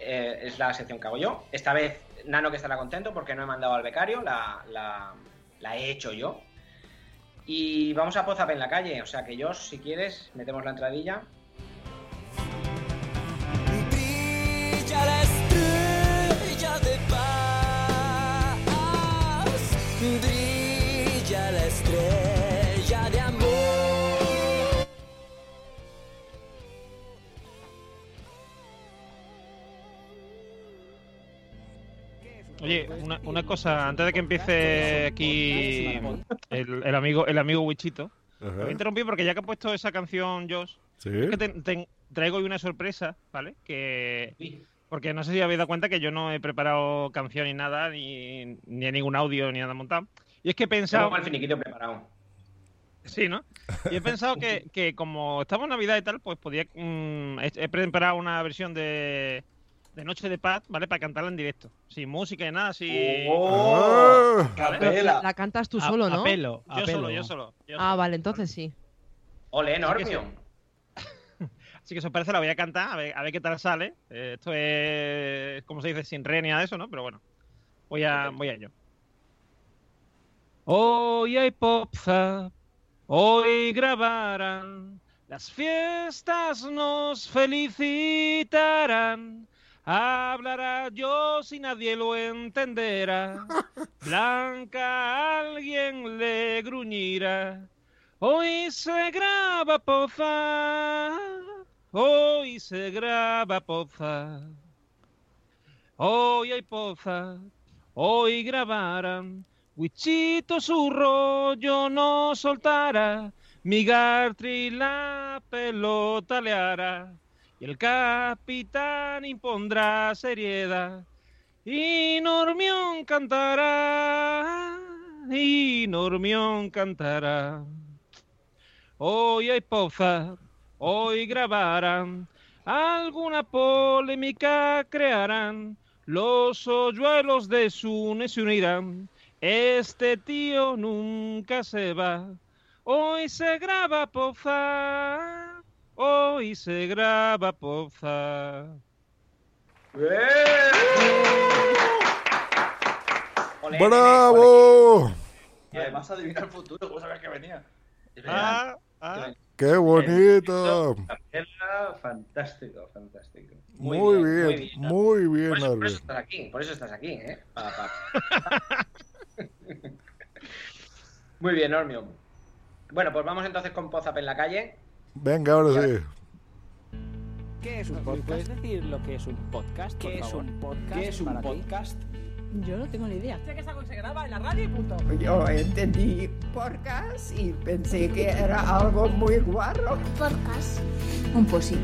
Eh, 0.00 0.40
Es 0.44 0.58
la 0.58 0.72
sección 0.74 0.98
que 1.00 1.06
hago 1.06 1.16
yo. 1.18 1.44
Esta 1.52 1.72
vez 1.72 1.98
Nano 2.28 2.50
que 2.50 2.56
estará 2.56 2.76
contento 2.76 3.14
porque 3.14 3.34
no 3.34 3.42
he 3.42 3.46
mandado 3.46 3.74
al 3.74 3.82
becario, 3.82 4.20
la, 4.22 4.62
la, 4.68 5.76
he 5.76 5.90
hecho 5.90 6.12
yo. 6.12 6.40
Y 7.46 7.94
vamos 7.94 8.16
a 8.16 8.26
Pozap 8.26 8.50
en 8.50 8.58
la 8.58 8.68
calle, 8.68 9.00
o 9.00 9.06
sea 9.06 9.24
que 9.24 9.36
yo, 9.36 9.54
si 9.54 9.78
quieres, 9.78 10.30
metemos 10.34 10.62
la 10.62 10.72
entradilla. 10.72 11.22
Oye, 32.68 32.86
una, 33.02 33.18
una 33.24 33.42
cosa, 33.44 33.88
antes 33.88 34.04
de 34.04 34.12
que 34.12 34.18
empiece 34.18 35.06
aquí 35.06 35.98
el, 36.50 36.82
el 36.84 36.94
amigo 36.94 37.26
el 37.26 37.38
amigo 37.38 37.62
Wichito, 37.62 38.10
Ajá. 38.40 38.50
me 38.50 38.56
voy 38.60 38.68
a 38.68 38.72
interrumpir 38.72 39.06
porque 39.06 39.24
ya 39.24 39.32
que 39.32 39.40
ha 39.40 39.42
puesto 39.42 39.72
esa 39.72 39.90
canción 39.90 40.48
Josh, 40.50 40.74
Sí. 40.98 41.08
es 41.14 41.30
que 41.30 41.36
te- 41.38 41.48
te- 41.62 41.88
traigo 42.12 42.36
hoy 42.36 42.44
una 42.44 42.58
sorpresa, 42.58 43.16
¿vale? 43.32 43.54
Que 43.64 44.34
porque 44.90 45.14
no 45.14 45.24
sé 45.24 45.32
si 45.32 45.40
habéis 45.40 45.56
dado 45.58 45.66
cuenta 45.68 45.88
que 45.88 45.98
yo 46.00 46.10
no 46.10 46.30
he 46.30 46.40
preparado 46.40 47.10
canción 47.10 47.46
ni 47.46 47.54
nada, 47.54 47.88
ni, 47.88 48.58
ni 48.66 48.92
ningún 48.92 49.16
audio, 49.16 49.50
ni 49.50 49.60
nada 49.60 49.72
montado. 49.74 50.06
Y 50.42 50.50
es 50.50 50.54
que 50.54 50.64
he 50.64 50.68
pensado... 50.68 51.04
Tengo 51.06 51.16
el 51.18 51.24
finiquito 51.24 51.58
preparado. 51.58 52.06
Sí, 53.04 53.28
¿no? 53.28 53.44
Y 53.90 53.96
he 53.96 54.00
pensado 54.02 54.36
que, 54.36 54.64
que 54.72 54.94
como 54.94 55.40
estamos 55.42 55.64
en 55.64 55.70
Navidad 55.70 55.96
y 55.98 56.02
tal, 56.02 56.20
pues 56.20 56.36
podía... 56.38 56.64
mm, 56.74 57.38
he, 57.40 57.52
he 57.56 57.68
preparado 57.68 58.16
una 58.16 58.42
versión 58.42 58.72
de, 58.74 59.44
de 59.98 60.04
Noche 60.04 60.28
de 60.28 60.38
Paz, 60.38 60.62
¿vale? 60.68 60.86
Para 60.86 61.00
cantarla 61.00 61.28
en 61.28 61.34
directo. 61.36 61.72
Sin 61.88 62.08
música 62.08 62.46
y 62.46 62.52
nada. 62.52 62.70
¡Oh! 62.70 64.48
Pero 64.56 64.92
la, 65.02 65.34
cantas 65.34 65.68
tú 65.68 65.78
A- 65.78 65.88
solo, 65.88 66.08
¿no? 66.08 66.20
apelo, 66.20 66.62
Yo 66.76 66.86
solo, 66.86 67.10
yo 67.10 67.24
solo. 67.24 67.52
yo 67.66 67.76
Ah, 67.80 67.96
vale, 67.96 68.14
entonces 68.14 68.48
sí. 68.48 68.72
Ole, 69.50 69.72
Así 69.72 69.80
Normio. 69.80 70.22
Así 71.82 71.96
que 71.96 72.00
si 72.00 72.06
os 72.06 72.12
parece 72.12 72.32
la 72.32 72.38
voy 72.38 72.46
a 72.48 72.54
cantar, 72.54 72.92
a 72.92 72.96
ver, 72.96 73.12
a 73.16 73.22
ver 73.22 73.32
qué 73.32 73.40
tal 73.40 73.58
sale. 73.58 73.96
Eh, 74.08 74.34
esto 74.38 74.52
es, 74.54 75.64
como 75.64 75.82
se 75.82 75.88
dice, 75.88 76.04
sin 76.04 76.22
re 76.22 76.42
ni 76.42 76.48
nada 76.50 76.60
de 76.60 76.66
eso, 76.66 76.78
¿no? 76.78 76.88
Pero 76.88 77.02
bueno, 77.02 77.20
voy 77.88 78.04
a, 78.04 78.30
voy 78.30 78.50
a 78.50 78.54
ello. 78.54 78.70
Hoy 80.64 81.36
hay 81.38 81.50
popza, 81.50 82.52
hoy 83.06 83.72
grabarán, 83.72 85.00
las 85.26 85.50
fiestas 85.50 86.62
nos 86.70 87.28
felicitarán. 87.28 89.48
Hablará 89.90 90.90
yo 90.90 91.42
si 91.42 91.58
nadie 91.58 91.96
lo 91.96 92.14
entenderá. 92.14 93.46
Blanca 94.04 95.38
alguien 95.40 96.18
le 96.18 96.60
gruñirá. 96.60 97.66
Hoy 98.18 98.70
se 98.70 99.10
graba 99.10 99.78
poza, 99.78 101.16
hoy 101.90 102.60
se 102.60 102.90
graba 102.90 103.60
poza. 103.60 104.42
Hoy 105.96 106.52
hay 106.52 106.60
poza, 106.60 107.38
hoy 107.94 108.42
grabarán. 108.42 109.42
Wichito 109.74 110.60
su 110.60 110.90
rollo 110.90 111.88
no 111.88 112.34
soltará. 112.34 113.32
Mi 113.62 113.86
Gartri 113.86 114.68
la 114.68 115.42
pelota 115.48 116.42
le 116.42 116.52
hará. 116.52 117.10
Y 117.60 117.64
el 117.64 117.76
capitán 117.76 119.24
impondrá 119.24 120.14
seriedad. 120.14 121.04
Y 121.64 122.20
Normión 122.22 123.04
cantará. 123.04 124.78
Y 125.30 125.86
Normión 125.88 126.70
cantará. 126.70 127.64
Hoy 129.00 129.48
hay 129.48 129.60
poza, 129.60 130.34
hoy 130.78 131.24
grabarán, 131.26 132.26
alguna 132.64 133.44
polémica 133.44 134.84
crearán, 134.90 135.76
los 136.04 136.66
hoyuelos 136.66 137.48
de 137.48 137.70
Sune 137.70 138.26
se 138.28 138.42
unirán, 138.42 139.08
este 139.40 140.16
tío 140.16 140.76
nunca 140.76 141.62
se 141.62 141.92
va, 141.92 142.28
hoy 142.82 143.28
se 143.28 143.56
graba 143.60 144.08
poza, 144.08 145.47
hoy 145.98 146.54
se 146.54 146.86
graba 146.86 147.52
poza. 147.52 148.66
¡Bravo! 153.78 155.12
Y 155.72 155.76
además 155.76 156.10
adivina 156.10 156.40
el 156.40 156.48
futuro, 156.48 156.88
¿cómo 156.88 157.00
sabes 157.00 157.20
que 157.20 157.28
venía? 157.28 157.64
Ah, 158.26 158.76
ah. 159.00 159.32
¡Qué 159.56 159.76
bonito! 159.76 160.96
Fantástico, 162.00 162.88
fantástico. 162.94 163.54
Muy 163.74 164.22
bien, 164.22 164.70
muy 164.76 165.26
bien, 165.26 165.50
Por 165.50 165.58
eso, 165.58 165.74
por 165.74 165.86
eso 165.86 165.96
estás 165.96 166.16
aquí, 166.16 166.48
por 166.50 166.62
eso 166.62 166.72
estás 166.72 166.92
aquí, 166.92 167.12
¿eh? 167.12 167.42
Pa, 167.54 167.72
pa. 167.76 167.90
Muy 171.40 171.54
bien, 171.54 171.70
Normio. 171.70 172.08
Bueno, 172.90 173.12
pues 173.12 173.24
vamos 173.24 173.46
entonces 173.46 173.70
con 173.70 173.90
Pozap 173.90 174.16
en 174.16 174.26
la 174.26 174.36
calle. 174.36 174.76
Venga, 175.22 175.54
ahora 175.54 175.82
sí. 175.82 175.94
¿Qué 177.62 177.80
es 177.80 177.90
un 177.90 177.96
podcast? 177.98 178.26
¿Puedes 178.26 178.48
decir 178.48 178.84
lo 178.84 179.02
que 179.02 179.16
es 179.16 179.26
un 179.26 179.36
podcast? 179.50 179.98
¿Qué 179.98 180.18
es 180.20 180.32
un 180.32 180.46
podcast 180.60 180.94
¿Qué 180.94 181.08
es 181.08 181.20
un 181.20 181.40
podcast? 181.40 182.00
Yo 182.66 182.78
no 182.78 182.88
tengo 182.88 183.08
ni 183.08 183.16
idea. 183.16 183.38
Sé 183.44 183.54
que 183.54 183.60
es 183.60 183.68
algo 183.68 183.80
que 183.80 183.88
se 183.88 183.96
graba 183.96 184.24
en 184.24 184.30
la 184.30 184.38
radio 184.38 184.64
y 184.64 184.68
punto. 184.68 184.96
Yo 185.18 185.46
entendí 185.48 186.30
podcast 186.54 187.36
y 187.38 187.52
pensé 187.52 188.08
que 188.10 188.28
era 188.28 188.78
algo 188.78 189.08
muy 189.08 189.38
guarro. 189.38 189.98
Podcast. 190.18 190.80
Un 191.34 191.44
posit. 191.46 191.78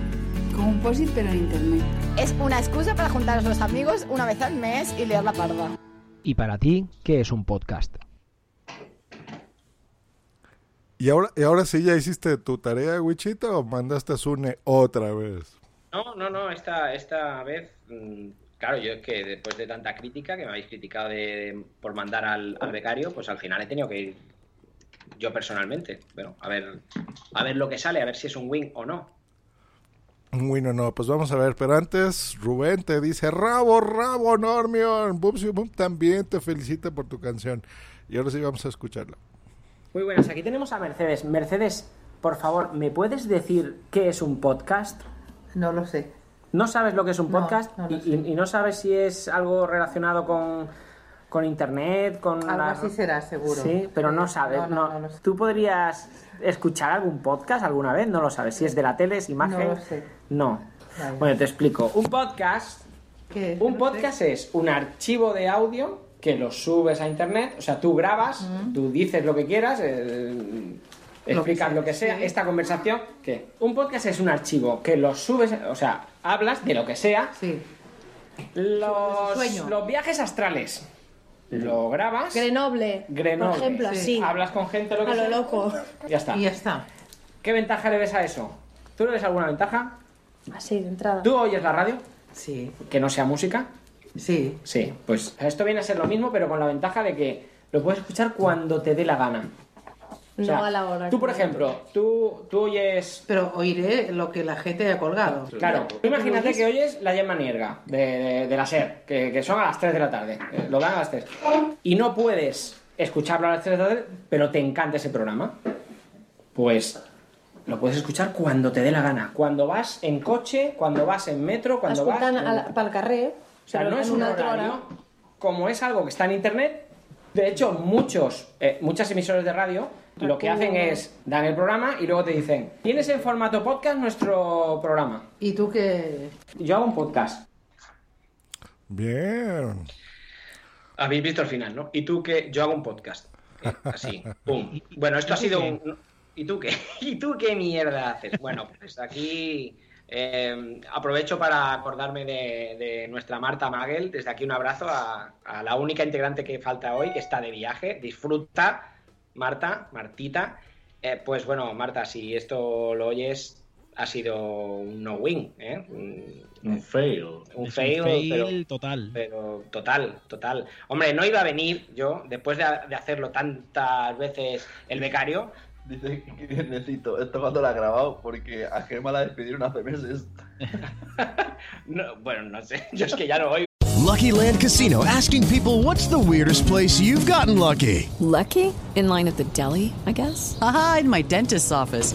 Como 0.54 0.70
un 0.70 0.80
posit 0.80 1.10
pero 1.14 1.28
en 1.28 1.38
internet. 1.38 1.82
Es 2.16 2.32
una 2.40 2.58
excusa 2.58 2.94
para 2.94 3.10
juntar 3.10 3.38
a 3.38 3.42
los 3.42 3.60
amigos 3.60 4.06
una 4.08 4.26
vez 4.26 4.40
al 4.40 4.54
mes 4.54 4.94
y 4.98 5.04
leer 5.04 5.24
la 5.24 5.32
parda. 5.32 5.76
¿Y 6.22 6.34
para 6.34 6.56
ti, 6.56 6.86
qué 7.02 7.20
es 7.20 7.32
un 7.32 7.44
podcast? 7.44 7.96
¿Y 10.98 11.10
ahora, 11.10 11.30
¿Y 11.36 11.42
ahora 11.42 11.64
sí 11.64 11.82
ya 11.82 11.96
hiciste 11.96 12.36
tu 12.38 12.58
tarea, 12.58 13.00
Wichito, 13.02 13.58
o 13.58 13.64
mandaste 13.64 14.12
a 14.12 14.16
Sune 14.16 14.58
otra 14.64 15.12
vez? 15.12 15.58
No, 15.92 16.14
no, 16.14 16.30
no, 16.30 16.50
esta, 16.50 16.94
esta 16.94 17.42
vez, 17.42 17.70
mm, 17.88 18.28
claro, 18.58 18.78
yo 18.78 18.92
es 18.94 19.02
que 19.02 19.24
después 19.24 19.56
de 19.56 19.66
tanta 19.66 19.94
crítica 19.94 20.36
que 20.36 20.44
me 20.44 20.50
habéis 20.50 20.66
criticado 20.66 21.08
de, 21.08 21.64
por 21.80 21.94
mandar 21.94 22.24
al, 22.24 22.56
al 22.60 22.72
becario, 22.72 23.12
pues 23.12 23.28
al 23.28 23.38
final 23.38 23.62
he 23.62 23.66
tenido 23.66 23.88
que 23.88 24.00
ir 24.00 24.16
yo 25.18 25.32
personalmente. 25.32 26.00
Bueno, 26.14 26.36
a 26.40 26.48
ver, 26.48 26.80
a 27.34 27.44
ver 27.44 27.56
lo 27.56 27.68
que 27.68 27.78
sale, 27.78 28.00
a 28.00 28.04
ver 28.04 28.16
si 28.16 28.26
es 28.26 28.36
un 28.36 28.48
win 28.48 28.70
o 28.74 28.84
no. 28.84 29.08
Bueno, 30.32 30.72
no, 30.72 30.92
pues 30.92 31.08
vamos 31.08 31.30
a 31.30 31.36
ver, 31.36 31.54
pero 31.54 31.76
antes 31.76 32.36
Rubén 32.40 32.82
te 32.82 33.00
dice, 33.00 33.30
rabo, 33.30 33.80
rabo, 33.80 34.36
Normion, 34.36 35.20
Bubsy 35.20 35.50
Boom 35.50 35.68
también 35.70 36.24
te 36.24 36.40
felicita 36.40 36.90
por 36.90 37.06
tu 37.06 37.20
canción. 37.20 37.62
Y 38.08 38.16
ahora 38.16 38.30
sí 38.30 38.40
vamos 38.40 38.64
a 38.64 38.68
escucharla. 38.68 39.16
Muy 39.94 40.02
buenas, 40.02 40.28
aquí 40.28 40.42
tenemos 40.42 40.72
a 40.72 40.78
Mercedes. 40.78 41.24
Mercedes, 41.24 41.88
por 42.20 42.36
favor, 42.36 42.72
¿me 42.72 42.90
puedes 42.90 43.28
decir 43.28 43.82
qué 43.90 44.08
es 44.08 44.22
un 44.22 44.40
podcast? 44.40 45.00
No 45.54 45.72
lo 45.72 45.86
sé. 45.86 46.12
¿No 46.52 46.66
sabes 46.66 46.94
lo 46.94 47.04
que 47.04 47.12
es 47.12 47.18
un 47.18 47.30
podcast? 47.30 47.76
no 47.78 47.88
y, 47.90 47.94
y- 48.04 48.32
y 48.32 48.34
no 48.34 48.46
sabes 48.46 48.76
si 48.78 48.92
es 48.92 49.28
algo 49.28 49.66
relacionado 49.66 50.24
con, 50.26 50.68
con 51.28 51.44
internet, 51.44 52.20
con... 52.20 52.42
Algo 52.48 52.56
la- 52.64 52.70
así 52.72 52.90
será, 52.90 53.20
seguro. 53.20 53.54
Sí, 53.62 53.88
pero 53.94 54.10
no 54.12 54.26
sabes. 54.28 54.60
No, 54.62 54.66
No, 54.68 54.88
no, 54.88 54.92
no 54.94 55.00
lo 55.00 55.08
sé. 55.10 55.18
¿Tú 55.22 55.36
podrías 55.36 56.08
escuchar 56.40 56.90
algún 56.92 57.18
podcast 57.20 57.64
alguna 57.64 57.92
vez? 57.92 58.08
No 58.08 58.20
lo 58.20 58.30
sabes. 58.30 58.54
Si 58.56 58.64
es 58.64 58.74
de 58.74 58.82
la 58.82 58.96
tele, 58.96 59.18
es 59.18 59.28
imagen. 59.30 59.68
No 59.68 59.74
lo 59.74 59.80
sé. 59.80 60.02
No. 60.30 60.60
Vale. 60.98 61.18
Bueno, 61.18 61.38
te 61.38 61.44
explico. 61.44 61.90
Un 61.94 62.04
podcast. 62.06 62.82
¿Qué? 63.28 63.56
Un 63.60 63.76
podcast 63.76 64.22
es 64.22 64.50
un 64.52 64.68
archivo 64.68 65.32
de 65.34 65.48
audio 65.48 65.98
que 66.24 66.36
lo 66.38 66.50
subes 66.50 67.02
a 67.02 67.06
internet. 67.06 67.54
O 67.58 67.60
sea, 67.60 67.78
tú 67.78 67.94
grabas, 67.94 68.48
tú 68.72 68.90
dices 68.90 69.22
lo 69.26 69.34
que 69.34 69.44
quieras, 69.44 69.78
eh, 69.82 70.32
explicas 71.26 71.68
sea, 71.68 71.74
lo 71.76 71.84
que 71.84 71.92
sea. 71.92 72.16
sí. 72.16 72.24
Esta 72.24 72.46
conversación, 72.46 73.02
¿qué? 73.22 73.48
Un 73.60 73.74
podcast 73.74 74.06
es 74.06 74.20
un 74.20 74.30
archivo 74.30 74.82
que 74.82 74.96
lo 74.96 75.14
subes, 75.14 75.52
o 75.68 75.74
sea, 75.74 76.06
hablas 76.22 76.64
de 76.64 76.72
lo 76.72 76.86
que 76.86 76.96
sea. 76.96 77.30
Sí. 77.38 77.60
Los, 78.54 79.68
los 79.68 79.86
viajes 79.86 80.18
astrales. 80.18 80.88
Lo 81.50 81.90
grabas. 81.90 82.34
Grenoble. 82.34 83.04
Grenoble. 83.08 83.52
Por 83.52 83.62
ejemplo, 83.62 83.88
sí. 83.92 84.22
Hablas 84.24 84.50
con 84.50 84.66
gente 84.70 84.96
lo 84.96 85.04
que 85.04 85.12
A 85.12 85.14
lo 85.14 85.20
sea. 85.20 85.28
loco. 85.28 85.72
Ya 86.08 86.16
está. 86.16 86.36
Y 86.38 86.44
ya 86.44 86.50
está. 86.52 86.86
¿Qué 87.42 87.52
ventaja 87.52 87.90
le 87.90 87.98
ves 87.98 88.14
a 88.14 88.24
eso? 88.24 88.50
¿Tú 88.96 89.04
le 89.04 89.10
ves 89.10 89.24
alguna 89.24 89.48
ventaja? 89.48 89.98
Así, 90.54 90.80
de 90.80 90.88
entrada. 90.88 91.22
¿Tú 91.22 91.36
oyes 91.36 91.62
la 91.62 91.72
radio? 91.72 91.96
Sí. 92.32 92.72
¿Que 92.88 92.98
no 92.98 93.10
sea 93.10 93.26
música? 93.26 93.66
Sí. 94.16 94.58
Sí, 94.62 94.92
pues 95.06 95.36
esto 95.40 95.64
viene 95.64 95.80
a 95.80 95.82
ser 95.82 95.98
lo 95.98 96.04
mismo, 96.06 96.30
pero 96.32 96.48
con 96.48 96.60
la 96.60 96.66
ventaja 96.66 97.02
de 97.02 97.16
que 97.16 97.46
lo 97.72 97.82
puedes 97.82 98.00
escuchar 98.00 98.34
cuando 98.34 98.80
te 98.82 98.94
dé 98.94 99.04
la 99.04 99.16
gana. 99.16 99.48
O 100.36 100.44
sea, 100.44 100.56
no 100.56 100.64
a 100.64 100.70
la 100.70 100.84
hora. 100.86 101.10
Tú, 101.10 101.20
por 101.20 101.30
ejemplo, 101.30 101.82
tú, 101.92 102.42
tú 102.50 102.62
oyes... 102.62 103.22
Pero 103.28 103.52
oiré 103.54 104.10
lo 104.10 104.32
que 104.32 104.42
la 104.42 104.56
gente 104.56 104.84
haya 104.84 104.98
colgado. 104.98 105.46
Claro, 105.58 105.86
tú 105.86 106.04
imagínate 106.08 106.52
que 106.52 106.64
oyes 106.64 106.98
la 107.02 107.12
Gemma 107.12 107.36
Nierga 107.36 107.78
de, 107.86 107.96
de, 107.98 108.46
de 108.48 108.56
la 108.56 108.66
SER, 108.66 109.02
que, 109.06 109.30
que 109.30 109.42
son 109.44 109.60
a 109.60 109.66
las 109.66 109.78
3 109.78 109.92
de 109.92 109.98
la 110.00 110.10
tarde, 110.10 110.38
eh, 110.52 110.66
lo 110.68 110.80
dan 110.80 110.94
a 110.94 110.98
las 110.98 111.10
3. 111.12 111.24
Y 111.84 111.94
no 111.94 112.14
puedes 112.16 112.80
escucharlo 112.98 113.46
a 113.46 113.50
las 113.54 113.62
3 113.62 113.78
de 113.78 113.82
la 113.84 113.88
tarde, 113.90 114.04
pero 114.28 114.50
te 114.50 114.58
encanta 114.58 114.96
ese 114.96 115.10
programa. 115.10 115.54
Pues 116.52 117.00
lo 117.66 117.78
puedes 117.80 117.96
escuchar 117.96 118.32
cuando 118.32 118.70
te 118.72 118.80
dé 118.80 118.90
la 118.90 119.02
gana. 119.02 119.30
Cuando 119.34 119.66
vas 119.66 119.98
en 120.02 120.20
coche, 120.20 120.74
cuando 120.76 121.06
vas 121.06 121.28
en 121.28 121.44
metro, 121.44 121.80
cuando 121.80 122.04
vas... 122.04 122.20
En- 122.22 122.38
a 122.38 122.52
la, 122.54 122.64
pel 122.74 122.90
carrer, 122.90 123.34
O 123.64 123.68
sea, 123.68 123.84
no 123.84 123.98
es 123.98 124.10
un 124.10 124.22
horario, 124.22 124.74
hora. 124.74 124.80
como 125.38 125.68
es 125.68 125.82
algo 125.82 126.02
que 126.02 126.10
está 126.10 126.24
en 126.26 126.32
internet. 126.32 126.88
De 127.32 127.48
hecho, 127.48 127.72
muchos, 127.72 128.54
eh, 128.60 128.78
muchas 128.80 129.10
emisoras 129.10 129.44
de 129.44 129.52
radio 129.52 129.88
lo 130.20 130.38
que 130.38 130.48
hacen 130.48 130.76
es 130.76 131.16
dan 131.24 131.44
el 131.44 131.54
programa 131.54 131.96
y 132.00 132.06
luego 132.06 132.22
te 132.24 132.30
dicen, 132.32 132.72
tienes 132.82 133.08
en 133.08 133.20
formato 133.20 133.64
podcast 133.64 133.98
nuestro 133.98 134.78
programa. 134.80 135.30
¿Y 135.40 135.52
tú 135.54 135.68
qué? 135.68 136.30
Yo 136.58 136.76
hago 136.76 136.84
un 136.84 136.94
podcast. 136.94 137.48
Bien. 138.88 139.84
Habéis 140.96 141.22
visto 141.22 141.42
el 141.42 141.48
final, 141.48 141.74
¿no? 141.74 141.90
Y 141.92 142.02
tú 142.02 142.22
que 142.22 142.48
yo 142.52 142.62
hago 142.62 142.74
un 142.74 142.82
podcast. 142.82 143.26
Eh, 143.62 143.72
Así, 143.84 144.22
pum. 144.44 144.78
Bueno, 144.96 145.18
esto 145.18 145.32
¿Y 145.32 145.34
ha 145.34 145.36
sido 145.36 145.60
qué? 145.60 145.80
un. 145.84 145.98
¿Y 146.36 146.44
tú 146.44 146.60
qué? 146.60 146.70
¿Y 147.00 147.16
tú 147.16 147.34
qué 147.36 147.56
mierda 147.56 148.10
haces? 148.10 148.38
Bueno, 148.38 148.68
pues 148.78 148.98
aquí 149.00 149.76
eh, 150.08 150.80
aprovecho 150.92 151.38
para 151.38 151.72
acordarme 151.72 152.24
de, 152.24 152.76
de 152.78 153.08
nuestra 153.08 153.38
Marta 153.38 153.70
Magel. 153.70 154.10
Desde 154.10 154.30
aquí 154.30 154.44
un 154.44 154.52
abrazo 154.52 154.86
a, 154.88 155.34
a 155.44 155.62
la 155.62 155.74
única 155.76 156.04
integrante 156.04 156.44
que 156.44 156.58
falta 156.58 156.94
hoy, 156.94 157.12
que 157.12 157.18
está 157.18 157.40
de 157.40 157.50
viaje. 157.50 157.98
Disfruta, 158.00 158.94
Marta, 159.34 159.88
Martita. 159.92 160.58
Eh, 161.02 161.20
pues 161.24 161.44
bueno, 161.44 161.72
Marta, 161.74 162.04
si 162.04 162.34
esto 162.34 162.94
lo 162.94 163.08
oyes, 163.08 163.62
ha 163.96 164.06
sido 164.06 164.36
un 164.78 165.02
no-win, 165.02 165.52
¿eh? 165.58 165.84
Un, 165.88 166.44
Un 166.64 166.80
fail. 166.80 167.24
un 167.54 167.66
Es 167.66 167.74
fail, 167.74 168.00
un 168.00 168.06
fail 168.06 168.30
pero, 168.30 168.66
total. 168.66 169.10
pero 169.12 169.64
total, 169.70 170.14
total. 170.28 170.66
Hombre, 170.88 171.12
no 171.12 171.24
iba 171.26 171.40
a 171.40 171.44
venir 171.44 171.86
yo, 171.94 172.22
después 172.26 172.56
de, 172.56 172.64
de 172.88 172.94
hacerlo 172.94 173.30
tantas 173.30 174.16
veces 174.16 174.66
el 174.88 174.98
becario. 175.00 175.52
Dice 175.86 176.24
que 176.24 176.46
necesito 176.70 177.20
esto 177.22 177.40
cuando 177.40 177.60
la 177.60 177.70
ha 177.70 177.72
grabado 177.72 178.20
porque 178.22 178.64
a 178.66 178.82
Gemma 178.82 179.12
la 179.12 179.26
despidieron 179.26 179.62
hace 179.62 179.82
meses. 179.82 180.26
No, 181.86 182.16
bueno, 182.22 182.42
no 182.42 182.62
sé, 182.62 182.86
yo 182.92 183.06
es 183.06 183.14
que 183.14 183.26
ya 183.26 183.38
no 183.38 183.50
oigo. 183.50 183.66
Lucky 184.04 184.32
Land 184.32 184.60
Casino 184.60 185.04
asking 185.04 185.46
people 185.48 185.82
what's 185.82 186.06
the 186.08 186.18
weirdest 186.18 186.66
place 186.66 187.00
you've 187.00 187.26
gotten 187.26 187.58
lucky? 187.58 188.08
Lucky? 188.20 188.72
In 188.94 189.08
line 189.08 189.28
at 189.28 189.36
the 189.36 189.44
deli, 189.54 189.92
I 190.06 190.12
guess? 190.12 190.58
Aha, 190.60 190.98
in 191.00 191.08
my 191.08 191.22
dentist's 191.22 191.72
office. 191.72 192.14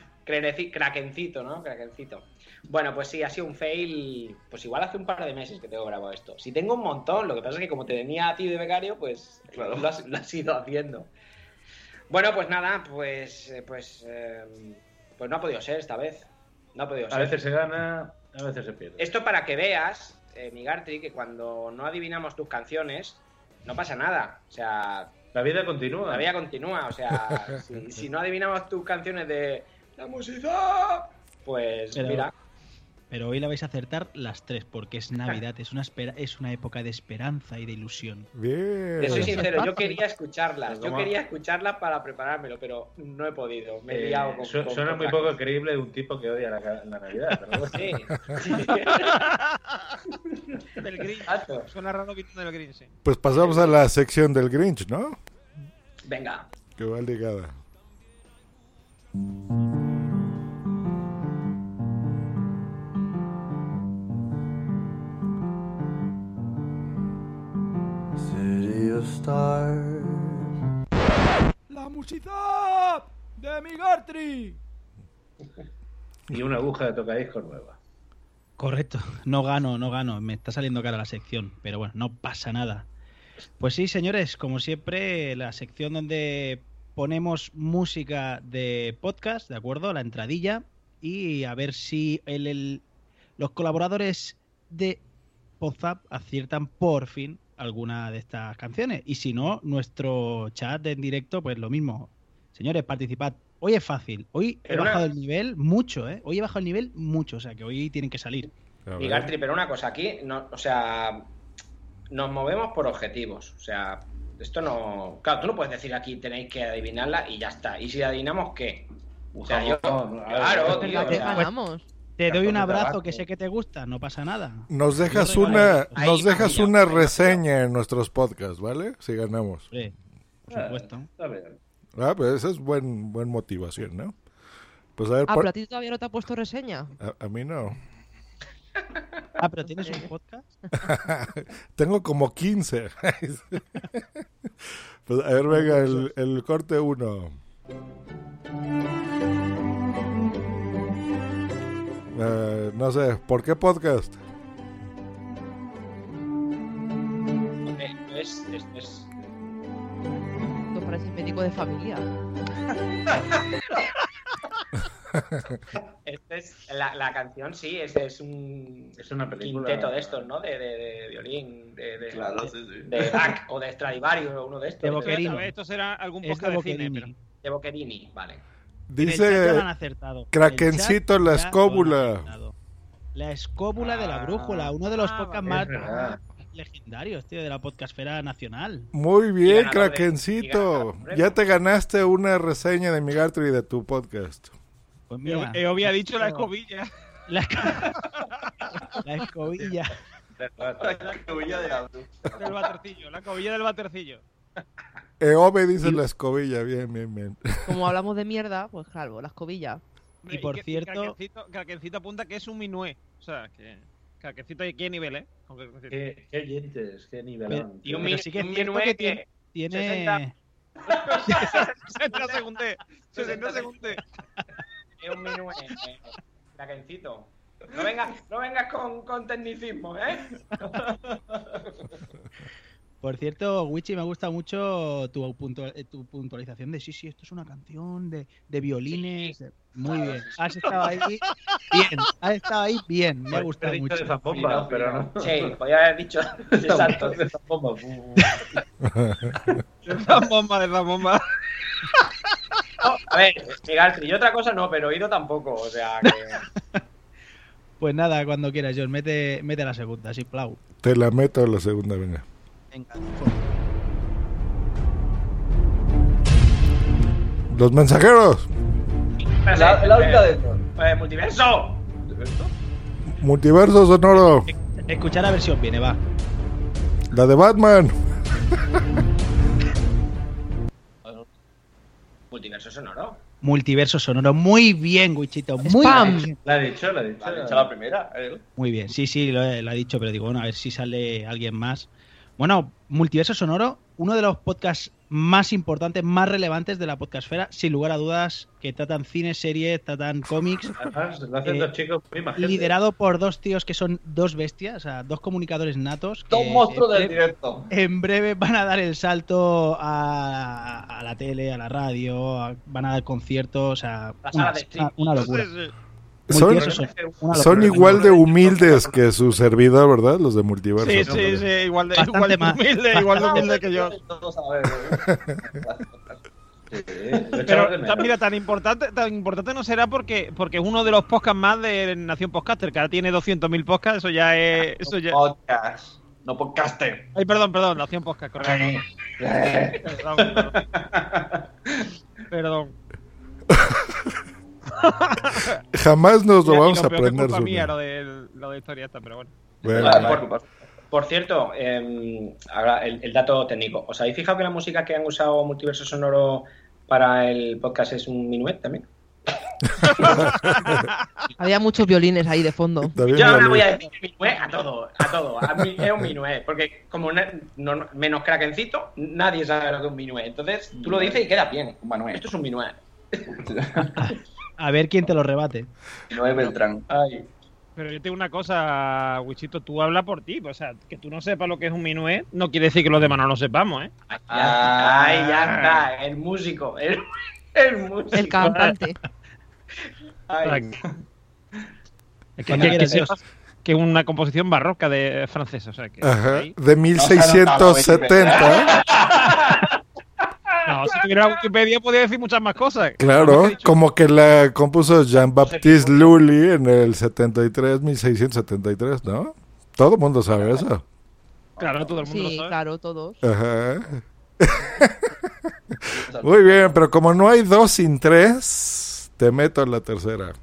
Krakencito, 0.25 1.43
¿no? 1.43 1.63
Krakencito. 1.63 2.23
Bueno, 2.63 2.93
pues 2.93 3.07
sí, 3.07 3.23
ha 3.23 3.29
sido 3.29 3.47
un 3.47 3.55
fail. 3.55 4.35
Pues 4.49 4.63
igual 4.65 4.83
hace 4.83 4.97
un 4.97 5.05
par 5.05 5.23
de 5.25 5.33
meses 5.33 5.59
que 5.59 5.67
tengo 5.67 5.85
grabado 5.85 6.11
esto. 6.11 6.37
Si 6.37 6.51
tengo 6.51 6.75
un 6.75 6.81
montón, 6.83 7.27
lo 7.27 7.35
que 7.35 7.41
pasa 7.41 7.55
es 7.55 7.59
que 7.61 7.67
como 7.69 7.85
te 7.85 7.93
tenía 7.95 8.29
a 8.29 8.35
ti 8.35 8.47
de 8.47 8.57
becario, 8.57 8.97
pues 8.97 9.41
Claro. 9.51 9.75
lo, 9.77 9.87
has, 9.87 10.05
lo 10.07 10.17
has 10.17 10.33
ido 10.33 10.55
haciendo. 10.55 11.07
Bueno, 12.09 12.33
pues 12.35 12.49
nada, 12.49 12.83
pues. 12.89 13.49
eh, 13.51 13.63
Pues, 13.63 14.05
eh, 14.07 14.43
pues 15.17 15.29
no 15.29 15.37
ha 15.37 15.41
podido 15.41 15.61
ser 15.61 15.79
esta 15.79 15.97
vez. 15.97 16.25
No 16.75 16.83
ha 16.83 16.89
podido 16.89 17.07
A 17.07 17.11
ser. 17.11 17.19
veces 17.21 17.43
se 17.43 17.49
gana, 17.49 18.13
a 18.39 18.43
veces 18.43 18.65
se 18.65 18.73
pierde. 18.73 18.95
Esto 19.01 19.23
para 19.23 19.43
que 19.45 19.55
veas, 19.55 20.19
eh, 20.35 20.51
Migartri, 20.53 21.01
que 21.01 21.11
cuando 21.11 21.71
no 21.71 21.85
adivinamos 21.85 22.35
tus 22.35 22.47
canciones, 22.47 23.17
no 23.65 23.75
pasa 23.75 23.95
nada. 23.95 24.39
O 24.47 24.51
sea. 24.51 25.09
La 25.33 25.41
vida 25.43 25.65
continúa. 25.65 26.11
La 26.11 26.17
vida 26.17 26.33
continúa. 26.33 26.87
O 26.87 26.91
sea, 26.91 27.59
si, 27.61 27.91
si 27.91 28.09
no 28.09 28.19
adivinamos 28.19 28.67
tus 28.69 28.83
canciones 28.85 29.27
de. 29.27 29.63
¡La 30.01 30.07
música! 30.07 31.09
Pues 31.45 31.91
Pero- 31.95 32.07
mira. 32.09 32.33
Pero 33.11 33.27
hoy 33.29 33.39
la 33.41 33.47
vais 33.47 33.61
a 33.61 33.67
acertar 33.67 34.07
las 34.15 34.45
tres, 34.47 34.63
porque 34.65 34.97
es 34.97 35.11
Navidad, 35.11 35.53
es 35.59 35.71
una, 35.73 35.81
espera, 35.81 36.13
es 36.17 36.39
una 36.39 36.51
época 36.53 36.81
de 36.81 36.89
esperanza 36.89 37.59
y 37.59 37.65
de 37.67 37.73
ilusión. 37.73 38.25
Bien. 38.33 38.99
Te 39.01 39.09
soy 39.09 39.21
sincero, 39.23 39.63
yo 39.65 39.75
quería 39.75 40.05
escucharlas. 40.07 40.79
Yo 40.79 40.85
¿Cómo? 40.85 40.97
quería 40.97 41.21
escucharlas 41.21 41.75
para 41.75 42.01
preparármelo, 42.01 42.57
pero 42.57 42.93
no 42.97 43.27
he 43.27 43.31
podido. 43.33 43.79
Me 43.83 43.93
he 43.95 44.03
Eh, 44.05 44.07
liado 44.07 44.37
con. 44.37 44.45
su- 44.45 44.63
con- 44.63 44.73
suena 44.73 44.91
con 44.91 44.99
muy 44.99 45.09
poco 45.09 45.35
creíble 45.37 45.73
de 45.73 45.77
un 45.77 45.91
tipo 45.91 46.19
que 46.19 46.31
odia 46.31 46.49
la, 46.49 46.83
Navidad. 46.85 47.41
Pero 47.47 47.59
bueno. 47.59 47.77
Sí. 47.77 47.91
Del 50.81 50.97
Grinch. 50.97 51.19
Exacto. 51.19 51.67
Suena 51.67 51.91
raro 51.91 52.15
del 52.15 52.51
Grinch, 52.51 52.73
sí. 52.73 52.85
Pues 53.03 53.17
pasamos 53.17 53.57
a 53.59 53.67
la 53.67 53.87
sección 53.89 54.33
del 54.33 54.49
Grinch, 54.49 54.87
¿no? 54.87 55.19
Venga. 56.05 56.47
Que 56.75 56.85
va 56.85 57.01
ligada. 57.01 57.53
City 59.11 59.19
of 68.91 69.05
stars. 69.05 70.05
¡La 71.67 71.89
música 71.89 73.03
de 73.35 73.61
Migartri! 73.61 74.55
Y 76.29 76.41
una 76.41 76.55
aguja 76.55 76.85
de 76.85 76.93
tocadiscos 76.93 77.43
nueva. 77.43 77.77
Correcto, 78.55 78.99
no 79.25 79.43
gano, 79.43 79.77
no 79.77 79.91
gano, 79.91 80.21
me 80.21 80.35
está 80.35 80.53
saliendo 80.53 80.81
cara 80.81 80.95
la 80.97 81.03
sección, 81.03 81.51
pero 81.61 81.79
bueno, 81.79 81.91
no 81.97 82.13
pasa 82.13 82.53
nada. 82.53 82.85
Pues 83.59 83.73
sí, 83.73 83.89
señores, 83.89 84.37
como 84.37 84.59
siempre, 84.59 85.35
la 85.35 85.51
sección 85.51 85.91
donde 85.91 86.61
ponemos 86.95 87.51
música 87.53 88.41
de 88.43 88.97
podcast, 88.99 89.49
¿de 89.49 89.55
acuerdo? 89.55 89.93
La 89.93 90.01
entradilla, 90.01 90.63
y 91.01 91.43
a 91.45 91.55
ver 91.55 91.73
si 91.73 92.21
el- 92.25 92.47
el- 92.47 92.81
los 93.37 93.51
colaboradores 93.51 94.37
de 94.69 94.99
Podzap 95.59 96.05
aciertan 96.09 96.67
por 96.67 97.07
fin 97.07 97.37
alguna 97.57 98.09
de 98.11 98.17
estas 98.17 98.57
canciones. 98.57 99.03
Y 99.05 99.15
si 99.15 99.33
no, 99.33 99.59
nuestro 99.63 100.49
chat 100.49 100.85
en 100.87 101.01
directo, 101.01 101.41
pues 101.41 101.57
lo 101.59 101.69
mismo. 101.69 102.09
Señores, 102.53 102.83
participad. 102.83 103.33
Hoy 103.59 103.75
es 103.75 103.83
fácil. 103.83 104.25
Hoy 104.31 104.59
he 104.63 104.69
Pero 104.69 104.81
una- 104.81 104.91
bajado 104.91 105.05
el 105.07 105.15
nivel 105.15 105.55
mucho, 105.55 106.09
¿eh? 106.09 106.21
Hoy 106.25 106.39
he 106.39 106.41
bajado 106.41 106.59
el 106.59 106.65
nivel 106.65 106.91
mucho, 106.95 107.37
o 107.37 107.39
sea 107.39 107.53
que 107.55 107.63
hoy 107.63 107.89
tienen 107.91 108.09
que 108.09 108.17
salir. 108.17 108.49
Migartri, 108.99 109.37
pero 109.37 109.53
una 109.53 109.67
cosa, 109.67 109.87
aquí, 109.87 110.15
no, 110.23 110.47
o 110.51 110.57
sea, 110.57 111.23
nos 112.09 112.31
movemos 112.31 112.71
por 112.73 112.87
objetivos. 112.87 113.53
O 113.53 113.59
sea, 113.59 113.99
esto 114.41 114.61
no. 114.61 115.19
Claro, 115.21 115.41
tú 115.41 115.47
no 115.47 115.55
puedes 115.55 115.71
decir 115.71 115.93
aquí 115.93 116.15
tenéis 116.17 116.51
que 116.51 116.63
adivinarla 116.63 117.29
y 117.29 117.37
ya 117.37 117.49
está. 117.49 117.79
¿Y 117.79 117.89
si 117.89 118.01
adivinamos 118.01 118.53
qué? 118.53 118.87
O 119.33 119.45
sea, 119.45 119.63
yo. 119.63 119.79
Claro, 119.79 120.79
tío. 120.79 121.05
Ganamos. 121.07 121.85
Te 122.17 122.29
doy 122.31 122.45
un 122.47 122.57
abrazo 122.57 123.01
que 123.01 123.11
sé 123.11 123.25
que 123.25 123.35
te 123.37 123.47
gusta, 123.47 123.85
no 123.87 123.99
pasa 123.99 124.23
nada. 124.23 124.53
Nos 124.69 124.97
dejas 124.97 125.35
una, 125.37 125.87
nos 126.05 126.23
dejas 126.23 126.57
una 126.59 126.85
reseña 126.85 127.63
en 127.63 127.73
nuestros 127.73 128.09
podcasts, 128.09 128.59
¿vale? 128.59 128.93
Si 128.99 129.15
ganamos. 129.15 129.67
Sí, 129.71 129.91
por 130.45 130.63
supuesto. 130.63 130.97
Está 131.11 131.27
bien. 131.27 131.43
Ah, 131.97 132.13
pues 132.15 132.33
esa 132.35 132.49
es 132.49 132.59
buen, 132.59 133.11
buen 133.11 133.27
motivación, 133.29 133.97
¿no? 133.97 134.13
Pues 134.95 135.09
a 135.09 135.13
ver, 135.15 135.25
Ah, 135.27 135.33
por- 135.33 135.43
pero 135.43 135.49
a 135.49 135.53
ti 135.53 135.65
todavía 135.65 135.89
no 135.89 135.97
te 135.97 136.05
ha 136.05 136.09
puesto 136.09 136.35
reseña. 136.35 136.85
a, 136.99 137.25
a 137.25 137.29
mí 137.29 137.43
no. 137.43 137.75
Ah, 139.35 139.49
pero 139.49 139.65
tienes 139.65 139.89
un 139.89 140.01
podcast. 140.07 140.45
Tengo 141.75 142.03
como 142.03 142.33
15. 142.33 142.89
pues 145.05 145.19
a 145.25 145.29
ver, 145.29 145.47
venga, 145.47 145.77
el, 145.79 146.13
el 146.15 146.43
corte 146.43 146.79
1. 146.79 147.31
Eh, 152.19 152.71
no 152.75 152.91
sé, 152.91 153.15
¿por 153.27 153.43
qué 153.43 153.55
podcast? 153.55 154.13
eh, 157.79 157.95
es, 158.15 158.43
es, 158.53 158.65
es- 158.75 159.07
Tú 160.73 160.81
pareces 160.85 161.11
médico 161.13 161.41
de 161.41 161.51
familia. 161.51 161.97
Esta 166.05 166.35
es 166.35 166.67
la, 166.73 166.95
la 166.95 167.13
canción, 167.13 167.53
sí, 167.53 167.79
es, 167.79 167.95
es 167.95 168.21
un 168.21 168.91
Es 168.97 169.11
una 169.11 169.29
película. 169.29 169.67
quinteto 169.67 169.91
de 169.91 169.99
estos, 169.99 170.25
¿no? 170.25 170.39
De, 170.41 170.57
de, 170.57 170.65
de 170.77 171.07
violín, 171.09 171.75
de, 171.75 171.97
de, 171.97 172.09
Claro, 172.09 172.43
de, 172.43 172.49
sí, 172.49 172.65
sí. 172.71 172.81
de 172.87 173.09
Bach 173.11 173.41
o 173.49 173.59
de 173.59 173.71
Stradivarius 173.71 174.33
o 174.33 174.47
uno 174.47 174.59
de 174.59 174.69
estos. 174.69 174.81
De 174.83 174.89
Boquerini. 174.89 175.37
Esto 175.43 175.63
será 175.65 175.95
algún 175.95 176.23
podcast 176.23 176.53
de 176.53 176.61
cine, 176.61 176.89
Boquerini. 176.89 176.99
pero... 177.01 177.13
De 177.43 177.49
Boquerini, 177.49 178.11
vale. 178.13 178.33
En 178.35 178.95
Dice. 178.95 179.61
Krakencito 180.29 181.13
chat 181.17 181.21
la 181.25 181.35
escóbula. 181.35 182.21
La 183.13 183.31
escóbula 183.31 183.97
de 183.97 184.07
la 184.07 184.19
brújula, 184.25 184.71
uno 184.71 184.89
de 184.89 184.97
los 184.97 185.11
Ah, 185.11 185.17
podcasts 185.17 185.47
más, 185.47 185.67
verdad. 185.67 186.19
legendarios, 186.53 187.25
tío, 187.25 187.41
de 187.43 187.49
la 187.49 187.59
podcastfera 187.59 188.21
nacional. 188.21 188.83
Muy 188.91 189.31
bien, 189.31 189.67
y 189.67 189.69
Krakencito. 189.69 190.95
Ya 191.17 191.33
te 191.33 191.45
ganaste 191.45 192.03
una 192.03 192.37
reseña 192.37 192.91
de 192.91 193.01
Migartri 193.01 193.51
de 193.51 193.63
tu 193.63 193.85
podcast. 193.85 194.49
Pues 195.11 195.23
Yo, 195.25 195.51
yo 195.53 195.69
había 195.71 195.91
dicho 195.91 196.17
la 196.17 196.29
escobilla. 196.29 196.89
La, 197.27 197.41
la 199.05 199.15
escobilla. 199.15 199.83
La 200.57 201.11
escobilla 201.11 201.59
de 201.59 201.67
la 201.67 201.87
Del 202.39 202.53
batercillo, 202.53 203.11
la 203.11 203.19
escobilla 203.19 203.51
del 203.51 203.61
batercillo. 203.61 204.21
Eove 205.19 205.67
dice 205.67 205.91
la 205.91 206.05
escobilla. 206.05 206.63
Bien, 206.63 206.91
bien, 206.93 207.13
bien. 207.13 207.37
Como 207.65 207.85
hablamos 207.87 208.15
de 208.15 208.23
mierda, 208.23 208.69
pues 208.69 208.87
claro, 208.87 209.21
la 209.21 209.27
escobilla. 209.27 209.81
Y 210.29 210.37
por 210.37 210.55
que- 210.55 210.63
cierto- 210.63 210.93
Craquencito, 210.93 211.45
Craquencito 211.51 211.97
apunta 211.97 212.25
que 212.25 212.37
es 212.37 212.47
un 212.47 212.57
minué. 212.57 212.95
O 213.19 213.21
sea, 213.21 213.49
que. 213.49 213.79
Craquencito, 214.19 214.63
¿y 214.63 214.73
qué 214.73 214.89
nivel, 214.89 215.17
eh? 215.17 215.27
Qué, 215.89 216.27
qué 216.31 216.37
oyentes, 216.39 217.07
qué 217.11 217.21
nivelón. 217.21 217.81
Y 217.83 217.95
un 217.95 218.17
sí 218.17 218.31
que 218.31 218.43
un 218.43 218.51
minué 218.51 218.83
que 218.83 218.95
que 218.95 219.27
tiene... 219.51 219.77
60. 219.77 220.17
tiene... 220.17 220.35
60 221.87 222.27
segundos. 222.27 222.63
60 223.11 223.51
segundos. 223.51 223.95
Es 225.01 225.09
un 225.09 225.23
minué. 225.23 225.53
Craquencito. 226.55 227.27
No 227.75 227.83
vengas, 227.83 228.23
no 228.29 228.39
vengas 228.39 228.71
con, 228.71 229.01
con 229.03 229.27
tecnicismo, 229.27 229.97
¿eh? 229.97 230.19
Por 232.99 233.17
cierto, 233.17 233.63
Wichi, 233.63 233.95
me 233.95 234.03
gusta 234.03 234.29
mucho 234.29 235.09
tu, 235.11 235.25
eh, 235.75 235.83
tu 235.85 236.05
puntualización 236.05 236.71
de 236.71 236.79
sí, 236.79 236.93
sí, 236.93 237.07
esto 237.07 237.23
es 237.23 237.31
una 237.31 237.43
canción 237.45 238.11
de, 238.11 238.27
de 238.47 238.61
violines. 238.61 239.43
Muy 239.73 240.01
bien. 240.01 240.23
Has 240.37 240.55
estado 240.55 240.83
ahí 240.83 240.99
bien. 241.07 241.19
Has 242.19 242.33
estado 242.35 242.61
ahí 242.61 242.77
bien. 242.87 243.23
Me 243.23 243.29
ha 243.29 243.41
Podría 243.41 243.43
gustado 243.43 243.73
mucho. 243.79 243.97
de 243.97 244.05
Zambomba, 244.05 244.69
pero 244.69 244.93
no. 244.93 245.11
Sí, 245.21 245.41
podía 245.57 245.77
haber 245.77 245.97
dicho. 245.97 246.19
Exacto. 246.51 247.09
De 247.09 247.27
Zambomba. 247.27 247.73
De 247.81 248.13
esa 249.93 250.19
bomba, 250.19 250.59
de 250.59 250.65
esa 250.67 250.81
bomba. 250.81 251.19
No, 252.83 252.95
a 253.07 253.17
ver, 253.17 253.33
Migaltri, 253.67 254.09
y 254.09 254.13
otra 254.13 254.31
cosa 254.33 254.53
no, 254.53 254.69
pero 254.69 254.87
oído 254.89 255.09
tampoco, 255.09 255.53
o 255.53 255.69
sea 255.69 255.99
que. 256.01 256.79
Pues 257.81 257.95
nada, 257.95 258.23
cuando 258.25 258.51
quieras, 258.51 258.75
John, 258.77 258.91
mete, 258.91 259.39
mete 259.41 259.65
la 259.65 259.73
segunda, 259.73 260.11
así, 260.11 260.23
plau. 260.23 260.55
Te 260.81 260.95
la 260.95 261.09
meto 261.09 261.43
a 261.43 261.47
la 261.47 261.59
segunda, 261.59 261.95
venga. 261.95 262.23
Venga. 262.71 262.93
Los 267.57 267.71
mensajeros. 267.71 268.47
La, 269.45 269.83
la 269.83 269.97
única 269.97 270.21
de. 270.21 270.31
Eh, 270.33 270.95
multiverso. 270.95 271.75
Multiverso 273.21 273.87
sonoro. 273.87 274.45
Escuchar 274.87 275.25
a 275.25 275.31
ver 275.31 275.41
si 275.41 275.49
os 275.49 275.59
viene, 275.59 275.79
va. 275.79 275.95
La 277.13 277.25
de 277.25 277.33
Batman. 277.33 277.89
Multiverso 282.31 282.71
sonoro. 282.71 283.17
Multiverso 283.41 283.99
sonoro. 283.99 284.33
Muy 284.33 284.71
bien, 284.73 285.17
Wichito. 285.17 285.57
Muy 285.57 285.85
Spam. 285.85 286.17
bien. 286.17 286.37
La 286.45 286.63
he 286.63 286.71
dicho, 286.71 286.91
la 286.93 287.01
he 287.01 287.09
dicho. 287.09 287.29
La 287.29 287.41
dicho 287.43 287.55
la 287.55 287.67
primera. 287.67 288.09
¿eh? 288.15 288.37
Muy 288.55 288.71
bien, 288.71 288.87
sí, 288.89 289.05
sí, 289.05 289.31
lo 289.31 289.43
he, 289.43 289.61
lo 289.61 289.71
he 289.71 289.75
dicho, 289.75 289.99
pero 289.99 290.11
digo, 290.11 290.25
bueno, 290.25 290.39
a 290.39 290.43
ver 290.43 290.53
si 290.53 290.71
sale 290.71 291.25
alguien 291.25 291.53
más. 291.55 291.89
Bueno, 292.37 292.71
Multiverso 292.87 293.33
Sonoro, 293.33 293.77
uno 293.97 294.15
de 294.15 294.21
los 294.21 294.37
podcasts 294.37 294.91
más 295.13 295.51
importantes, 295.51 296.03
más 296.05 296.29
relevantes 296.29 296.79
de 296.79 296.87
la 296.87 296.97
podcastfera, 296.97 297.49
sin 297.51 297.73
lugar 297.73 297.91
a 297.91 297.97
dudas, 297.97 298.47
que 298.61 298.71
tratan 298.71 299.03
cine, 299.03 299.33
series, 299.33 299.83
tratan 299.83 300.21
cómics, 300.21 300.71
Además, 300.79 301.19
lo 301.19 301.37
hacen 301.37 301.61
Eh, 301.61 301.71
chicos 301.73 302.01
liderado 302.37 302.93
por 302.93 303.19
dos 303.19 303.41
tíos 303.41 303.65
que 303.65 303.73
son 303.73 303.99
dos 304.05 304.35
bestias, 304.35 304.77
o 304.77 304.79
sea, 304.79 305.03
dos 305.03 305.19
comunicadores 305.19 305.75
natos. 305.75 306.25
Dos 306.29 306.45
monstruos 306.47 306.93
en 306.93 306.99
del 306.99 307.07
breve- 307.09 307.21
directo. 307.25 307.65
En 307.69 307.99
breve 307.99 308.35
van 308.35 308.55
a 308.55 308.63
dar 308.63 308.79
el 308.79 308.95
salto 308.95 309.75
a, 309.79 310.79
a 310.99 311.03
la 311.03 311.17
tele, 311.17 311.51
a 311.51 311.57
la 311.57 311.67
radio, 311.67 312.41
a- 312.41 312.55
van 312.67 312.85
a 312.85 312.91
dar 312.93 313.03
conciertos, 313.03 313.73
o 313.73 313.75
sea, 313.75 314.13
La 314.23 314.31
una, 314.33 314.43
sala 314.45 314.51
de 314.53 314.59
streaming. 314.61 314.89
una- 314.95 315.11
una 315.11 315.21
locura. 315.21 315.43
Son 316.31 317.63
igual 317.63 318.01
de 318.01 318.11
humildes 318.11 318.87
que 318.87 319.11
su 319.11 319.31
servidor, 319.31 319.89
¿verdad? 319.89 320.19
Los 320.19 320.35
de 320.35 320.43
multiverso. 320.43 320.89
Sí, 320.89 321.03
sí, 321.03 321.37
sí, 321.37 321.45
igual 321.65 321.89
de, 321.89 321.95
igual 322.01 322.29
de 322.29 322.37
más. 322.37 322.53
humilde, 322.53 322.93
igual 322.99 323.19
de 323.19 323.25
humilde 323.25 323.59
que 323.59 323.71
yo. 323.71 323.89
Mira, 328.01 328.17
tan 328.17 328.33
importante, 328.33 328.91
tan 328.93 329.13
importante 329.13 329.53
no 329.53 329.63
será 329.63 329.87
porque, 329.87 330.31
porque 330.35 330.57
es 330.57 330.63
uno 330.63 330.83
de 330.83 330.91
los 330.91 331.03
podcasts 331.03 331.37
más 331.37 331.61
de 331.61 331.95
Nación 331.97 332.31
Podcaster, 332.31 332.71
que 332.71 332.79
ahora 332.79 332.89
tiene 332.89 333.11
200.000 333.11 333.65
podcasts, 333.65 333.97
eso 333.97 334.09
ya 334.09 334.37
es... 334.37 334.77
Eso 334.79 334.97
ya... 334.97 335.11
Podcast. 335.11 336.01
No 336.23 336.37
podcaster. 336.37 337.09
Ay, 337.15 337.25
perdón, 337.25 337.51
perdón, 337.51 337.77
Nación 337.77 338.03
Podcast, 338.03 338.31
correcto. 338.31 338.79
Perdón, 339.19 340.15
perdón. 340.15 340.51
Perdón. 342.29 342.69
Jamás 345.73 346.25
nos 346.25 346.45
lo 346.45 346.51
Mira, 346.53 346.59
vamos 346.61 346.77
a 346.77 346.81
es 346.81 346.85
aprender. 346.93 347.41
mía 347.41 347.67
lo 347.67 347.77
de, 347.77 348.27
lo 348.35 348.51
de 348.51 348.57
historia 348.59 348.85
esta, 348.85 349.01
pero 349.01 349.15
bueno. 349.17 349.31
Bueno, 349.63 349.89
Ah, 349.93 350.07
por, 350.27 350.41
por 350.89 351.05
cierto, 351.05 351.51
eh, 351.55 352.35
ahora 352.51 352.85
el, 352.85 352.99
el 353.03 353.13
dato 353.13 353.45
técnico. 353.47 353.85
¿Os 353.87 353.99
habéis 354.01 354.15
fijado 354.15 354.37
que 354.37 354.43
la 354.43 354.49
música 354.49 354.83
que 354.85 354.95
han 354.95 355.05
usado 355.05 355.43
Multiverso 355.45 355.85
Sonoro 355.85 356.43
para 356.87 357.29
el 357.29 357.59
podcast 357.59 357.93
es 357.93 358.07
un 358.07 358.29
minuet 358.29 358.61
también? 358.61 358.85
Había 361.37 361.59
muchos 361.59 361.85
violines 361.85 362.25
ahí 362.27 362.41
de 362.41 362.51
fondo. 362.51 362.81
también 362.95 363.17
Yo 363.17 363.25
ahora 363.27 363.47
voy 363.47 363.61
a 363.61 363.77
decir 363.77 363.89
minuet 364.01 364.37
a 364.41 364.47
todo, 364.49 364.89
a 364.97 365.11
todo. 365.11 365.43
A 365.43 365.53
mí 365.55 365.75
es 365.77 365.91
un 365.91 366.01
minuet, 366.01 366.43
porque 366.45 366.85
como 366.89 367.11
no- 367.11 367.87
menos 367.93 368.23
craquencito, 368.23 368.91
nadie 368.95 369.45
sabe 369.45 369.71
lo 369.71 369.77
que 369.79 369.85
es 369.85 369.89
un 369.91 369.95
minuet. 369.95 370.25
Entonces 370.27 370.71
tú 370.83 370.89
lo 370.89 370.99
dices 370.99 371.23
y 371.23 371.27
queda 371.27 371.45
bien. 371.45 371.77
Manuel. 371.83 372.15
Esto 372.15 372.27
es 372.29 372.33
un 372.33 372.41
minuet. 372.41 372.73
A 374.61 374.71
ver 374.71 374.89
quién 374.89 375.05
te 375.05 375.13
lo 375.13 375.23
rebate. 375.23 375.65
No 376.15 376.25
es 376.27 376.35
Beltrán. 376.35 376.83
Ay. 376.87 377.25
Pero 377.75 377.89
yo 377.91 378.01
tengo 378.01 378.15
una 378.15 378.29
cosa, 378.29 379.21
Wichito, 379.23 379.61
tú 379.61 379.81
hablas 379.81 380.03
por 380.03 380.21
ti. 380.21 380.39
O 380.45 380.53
sea, 380.53 380.73
que 380.89 380.97
tú 380.97 381.09
no 381.09 381.21
sepas 381.21 381.47
lo 381.47 381.57
que 381.57 381.67
es 381.67 381.71
un 381.71 381.81
minuet 381.81 382.25
no 382.31 382.51
quiere 382.51 382.65
decir 382.67 382.83
que 382.83 382.89
los 382.89 383.01
demás 383.01 383.17
no 383.17 383.27
lo 383.27 383.35
sepamos, 383.35 383.85
¿eh? 383.85 383.91
Ay, 384.07 384.19
ya, 384.19 384.25
Ah. 384.27 385.03
ay, 385.05 385.17
ya 385.27 385.43
está, 385.55 386.05
el 386.05 386.17
músico, 386.17 386.77
el, 386.77 386.99
el 387.53 387.77
músico. 387.77 388.15
El 388.15 388.27
cantante. 388.27 388.93
Ay. 390.27 390.71
Es 392.37 392.45
que, 392.45 393.73
es 393.73 393.77
una 393.77 394.03
composición 394.03 394.49
barroca 394.49 394.89
de 394.89 395.27
francesa. 395.27 395.69
O 395.69 395.73
sea, 395.73 395.89
que 395.89 396.05
Ajá, 396.05 396.39
ahí- 396.39 396.53
de 396.57 396.75
1670. 396.75 398.39
No, 398.39 399.70
si 400.87 401.01
tuviera 401.01 401.27
Wikipedia 401.27 401.79
podía 401.79 402.01
decir 402.01 402.19
muchas 402.19 402.41
más 402.41 402.53
cosas. 402.53 402.93
Claro, 402.97 403.49
como 403.63 403.93
que 403.93 404.07
la 404.07 404.51
compuso 404.53 405.03
Jean-Baptiste 405.03 405.91
Lully 405.91 406.51
en 406.51 406.67
el 406.67 406.95
73, 406.95 407.81
1673, 407.81 409.03
¿no? 409.03 409.35
Todo 409.75 409.95
el 409.95 409.99
mundo 409.99 410.21
sabe 410.21 410.51
eso. 410.51 410.83
Claro, 411.57 411.85
todo 411.85 412.01
el 412.01 412.07
mundo 412.07 412.23
lo 412.23 412.29
sabe. 412.29 412.47
claro, 412.47 412.77
todos. 412.77 413.17
Ajá. 413.23 413.79
Muy 416.23 416.43
bien, 416.43 416.71
pero 416.73 416.89
como 416.89 417.13
no 417.13 417.29
hay 417.29 417.43
dos 417.43 417.71
sin 417.71 417.99
tres, 417.99 419.11
te 419.17 419.31
meto 419.31 419.61
en 419.61 419.71
la 419.71 419.81
tercera. 419.81 420.33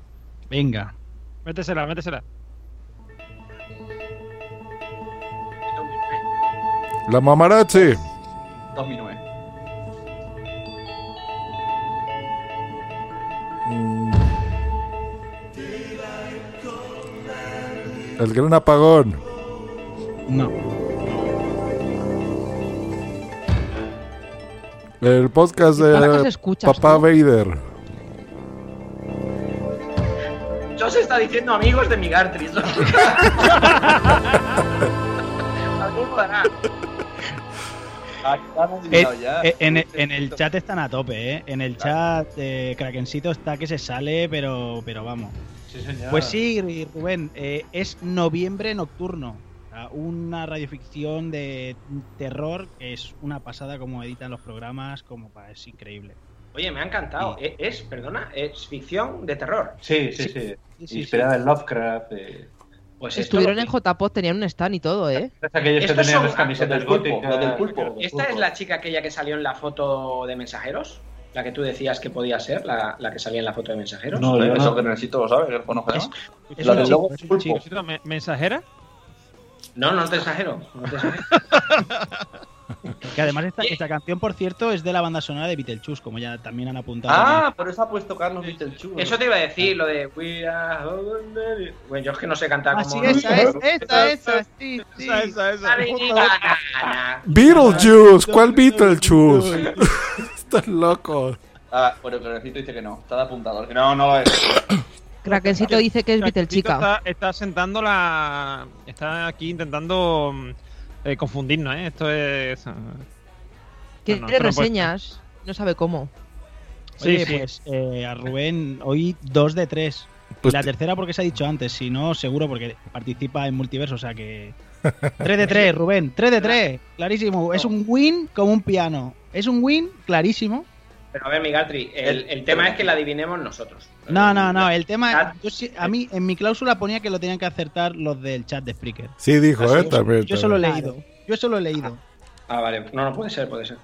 Venga. 0.49 0.95
Métesela, 1.45 1.86
métesela. 1.86 2.22
La 7.11 7.20
mamarachi. 7.20 7.95
2009. 8.76 9.18
El 18.19 18.33
gran 18.35 18.53
apagón. 18.53 19.14
No. 20.29 20.51
El 25.01 25.31
podcast 25.31 25.81
¿Para 25.81 26.07
qué 26.09 26.16
se 26.16 26.23
de 26.23 26.29
escuchas 26.29 26.77
Papá 26.77 26.97
tú? 26.97 27.03
Vader. 27.03 27.57
Yo 30.77 30.91
se 30.91 31.01
está 31.01 31.19
diciendo 31.19 31.55
amigos 31.55 31.89
de 31.89 31.97
Migartris. 31.97 32.51
Algún 35.81 36.09
Eh, 38.91 39.05
eh, 39.43 39.57
en, 39.61 39.77
en 39.93 40.11
el 40.11 40.31
chat 40.35 40.55
están 40.55 40.79
a 40.79 40.89
tope, 40.89 41.35
¿eh? 41.35 41.43
En 41.47 41.61
el 41.61 41.77
chat 41.77 42.27
eh, 42.37 42.75
Krakencito 42.77 43.31
está 43.31 43.57
que 43.57 43.66
se 43.66 43.79
sale, 43.79 44.29
pero, 44.29 44.83
pero 44.85 45.05
vamos. 45.05 45.35
Sí, 45.66 45.81
señor. 45.83 46.11
Pues 46.11 46.25
sí, 46.25 46.61
Rubén, 46.93 47.31
eh, 47.35 47.66
es 47.73 48.01
Noviembre 48.03 48.75
Nocturno. 48.75 49.43
Una 49.93 50.47
radioficción 50.47 51.31
de 51.31 51.77
terror 52.16 52.69
que 52.79 52.95
es 52.95 53.14
una 53.21 53.41
pasada 53.41 53.79
como 53.79 54.03
editan 54.03 54.31
los 54.31 54.41
programas, 54.41 55.03
como 55.03 55.31
pa- 55.31 55.51
es 55.51 55.66
increíble. 55.66 56.16
Oye, 56.55 56.73
me 56.73 56.81
ha 56.81 56.85
encantado. 56.85 57.37
Es, 57.39 57.83
perdona, 57.83 58.31
es 58.35 58.66
ficción 58.66 59.27
de 59.27 59.37
terror. 59.37 59.77
Sí, 59.81 60.11
sí, 60.12 60.29
sí. 60.29 60.55
Sí, 60.79 60.87
sí, 60.87 60.99
Inspirada 61.01 61.37
en 61.37 61.45
Lovecraft. 61.45 62.12
eh. 62.12 62.49
Pues 62.99 63.16
Estuvieron 63.16 63.59
en 63.59 63.66
JPod, 63.66 64.11
tenían 64.11 64.36
un 64.36 64.42
stand 64.44 64.74
y 64.74 64.80
todo, 64.80 65.09
¿eh? 65.11 65.30
Aquellos 65.53 65.84
que 65.84 65.90
Estos 65.92 65.96
tenían 65.99 66.14
son- 66.18 66.26
las 66.26 66.34
camisetas 66.34 66.82
Los 66.84 67.03
del 67.03 67.12
pulpo, 67.12 67.36
del 67.38 67.55
pulpo. 67.55 67.94
¿Esta 68.01 68.24
es 68.24 68.36
la 68.36 68.53
chica 68.53 68.74
aquella 68.76 69.01
que 69.03 69.11
salió 69.11 69.36
en 69.36 69.42
la 69.44 69.55
foto 69.55 70.26
de 70.26 70.34
mensajeros? 70.34 71.01
La 71.34 71.44
que 71.44 71.53
tú 71.53 71.62
decías 71.62 72.01
que 72.01 72.11
podía 72.11 72.40
ser, 72.40 72.64
la, 72.66 72.96
la 72.99 73.12
que 73.12 73.18
salía 73.20 73.38
en 73.38 73.44
la 73.44 73.53
foto 73.53 73.70
de 73.70 73.78
mensajeros. 73.78 74.20
No, 74.20 74.36
yo 74.44 74.53
Eso 74.55 74.70
no. 74.70 74.74
que 74.76 74.82
necesito 74.82 75.20
lo 75.20 75.28
sabe, 75.28 75.46
que 75.46 75.53
lo 75.53 75.64
conozco. 75.64 75.92
Es 76.57 76.66
La 76.66 76.74
del 76.74 76.88
logo 76.88 77.11
es 77.14 77.22
un 77.22 77.28
pulpo. 77.28 77.42
chico. 77.42 77.55
¿Necesito 77.57 77.82
me- 77.82 78.01
¿Mensajera? 78.05 78.62
No, 79.74 79.92
no 79.92 80.09
te 80.09 80.16
exagero. 80.16 80.61
No 80.74 80.82
te 80.88 80.96
exagero. 80.96 81.22
Que 83.14 83.23
además 83.23 83.45
esta, 83.47 83.62
esta 83.62 83.89
canción, 83.89 84.21
por 84.21 84.35
cierto, 84.35 84.71
es 84.73 84.83
de 84.83 84.93
la 84.93 85.01
banda 85.01 85.21
sonora 85.21 85.47
de 85.47 85.57
Beetlejuice, 85.57 86.03
como 86.03 86.19
ya 86.19 86.39
también 86.39 86.69
han 86.69 86.77
apuntado. 86.77 87.14
Ah, 87.16 87.55
por 87.57 87.69
eso 87.69 87.83
ha 87.83 87.89
puesto 87.89 88.16
Carlos 88.16 88.45
Vitelchu. 88.45 88.95
Eso 88.97 89.19
te 89.19 89.25
iba 89.25 89.37
a 89.37 89.39
decir, 89.39 89.77
lo 89.77 89.87
de 89.87 90.07
We 90.09 90.47
are 90.47 90.85
ordinary. 90.85 91.73
Bueno, 91.89 92.05
yo 92.05 92.12
es 92.12 92.19
que 92.19 92.27
no 92.27 92.37
sé 92.37 92.49
cantar 92.49 92.77
Ah, 92.79 92.83
como. 92.85 93.03
sí, 93.03 93.09
esa 93.11 93.37
es, 93.41 93.55
esa, 93.62 94.11
esa, 94.11 94.45
sí, 94.59 94.83
sí. 94.97 95.05
Esa, 95.05 95.53
esa, 95.53 95.53
esa. 95.53 97.23
Beetlejuice, 97.25 98.31
¿cuál 98.31 98.53
Beetlejuice? 98.53 99.75
Estás 100.37 100.66
loco. 100.66 101.37
Ah, 101.71 101.95
bueno, 102.03 102.19
Cronecito 102.21 102.59
dice 102.59 102.73
que 102.73 102.83
no, 102.83 103.01
está 103.01 103.16
de 103.16 103.23
apuntador. 103.23 103.69
Que 103.69 103.75
no, 103.75 103.95
no 103.95 104.07
lo 104.07 104.21
es. 104.21 104.31
Krakencito 105.23 105.77
dice 105.77 106.03
que 106.05 106.14
es 106.14 106.21
Beetlechica. 106.21 106.75
Está, 106.75 107.03
está 107.05 107.33
sentando 107.33 107.83
la. 107.83 108.66
Está 108.87 109.27
aquí 109.27 109.51
intentando 109.51 110.33
mm, 110.33 110.51
eh, 111.09 111.17
confundirnos, 111.17 111.75
¿eh? 111.75 111.87
Esto 111.89 112.11
es. 112.11 112.67
eh, 112.67 112.71
Quiere 114.05 114.21
no, 114.21 114.27
esto 114.29 114.43
no 114.43 114.51
puede- 114.51 114.61
reseñas, 114.69 115.21
no 115.47 115.55
sabe 115.55 115.75
cómo. 115.75 116.09
Oye, 117.01 117.21
Sí, 117.21 117.27
sí. 117.27 117.39
pues 117.39 117.63
eh, 117.67 118.07
a 118.07 118.15
Rubén 118.15 118.81
hoy 118.83 119.17
dos 119.23 119.55
de 119.55 119.67
tres. 119.67 120.07
Pues 120.43 120.53
la 120.53 120.61
te- 120.61 120.67
tercera 120.67 120.95
porque 120.95 121.13
se 121.13 121.23
ha 121.23 121.25
dicho 121.25 121.47
antes, 121.47 121.73
si 121.73 121.91
no, 121.91 122.15
seguro 122.15 122.49
porque 122.49 122.77
participa 122.93 123.47
en 123.49 123.55
multiverso, 123.55 123.95
o 123.95 123.99
sea 123.99 124.15
que... 124.15 124.53
3 125.19 125.39
de 125.39 125.47
3, 125.47 125.75
Rubén, 125.75 126.13
3 126.15 126.31
de 126.31 126.41
3, 126.41 126.81
clarísimo. 126.97 127.53
Es 127.55 127.65
un 127.65 127.85
win 127.87 128.29
como 128.35 128.53
un 128.53 128.63
piano. 128.63 129.15
Es 129.33 129.47
un 129.47 129.59
win 129.63 129.89
clarísimo. 130.07 130.65
Pero 131.19 131.27
a 131.27 131.31
ver, 131.31 131.43
Migaltri, 131.43 131.91
el, 131.97 132.27
el 132.29 132.45
tema 132.45 132.69
es 132.69 132.77
que 132.77 132.85
la 132.85 132.93
adivinemos 132.93 133.41
nosotros. 133.41 133.89
No, 134.09 134.33
no, 134.33 134.53
no, 134.53 134.71
el 134.71 134.87
tema... 134.87 135.35
Yo, 135.43 135.51
a 135.77 135.89
mí 135.89 136.09
en 136.12 136.25
mi 136.25 136.37
cláusula 136.37 136.79
ponía 136.79 137.01
que 137.01 137.11
lo 137.11 137.19
tenían 137.19 137.41
que 137.41 137.47
acertar 137.47 137.97
los 137.97 138.23
del 138.23 138.47
chat 138.47 138.62
de 138.62 138.73
Spreaker. 138.73 139.11
Sí, 139.16 139.41
dijo, 139.41 139.64
Ah, 139.64 139.81
¿eh? 139.81 139.85
También. 139.85 140.23
Yo 140.27 140.37
solo 140.37 140.55
he 140.55 140.61
leído. 140.61 140.97
Yo 141.27 141.37
solo 141.37 141.59
he 141.59 141.61
leído. 141.61 141.99
Ah, 142.47 142.61
vale. 142.61 142.85
No, 142.93 143.03
no 143.05 143.12
puede 143.14 143.31
ser, 143.31 143.49
puede 143.49 143.66
ser. 143.66 143.79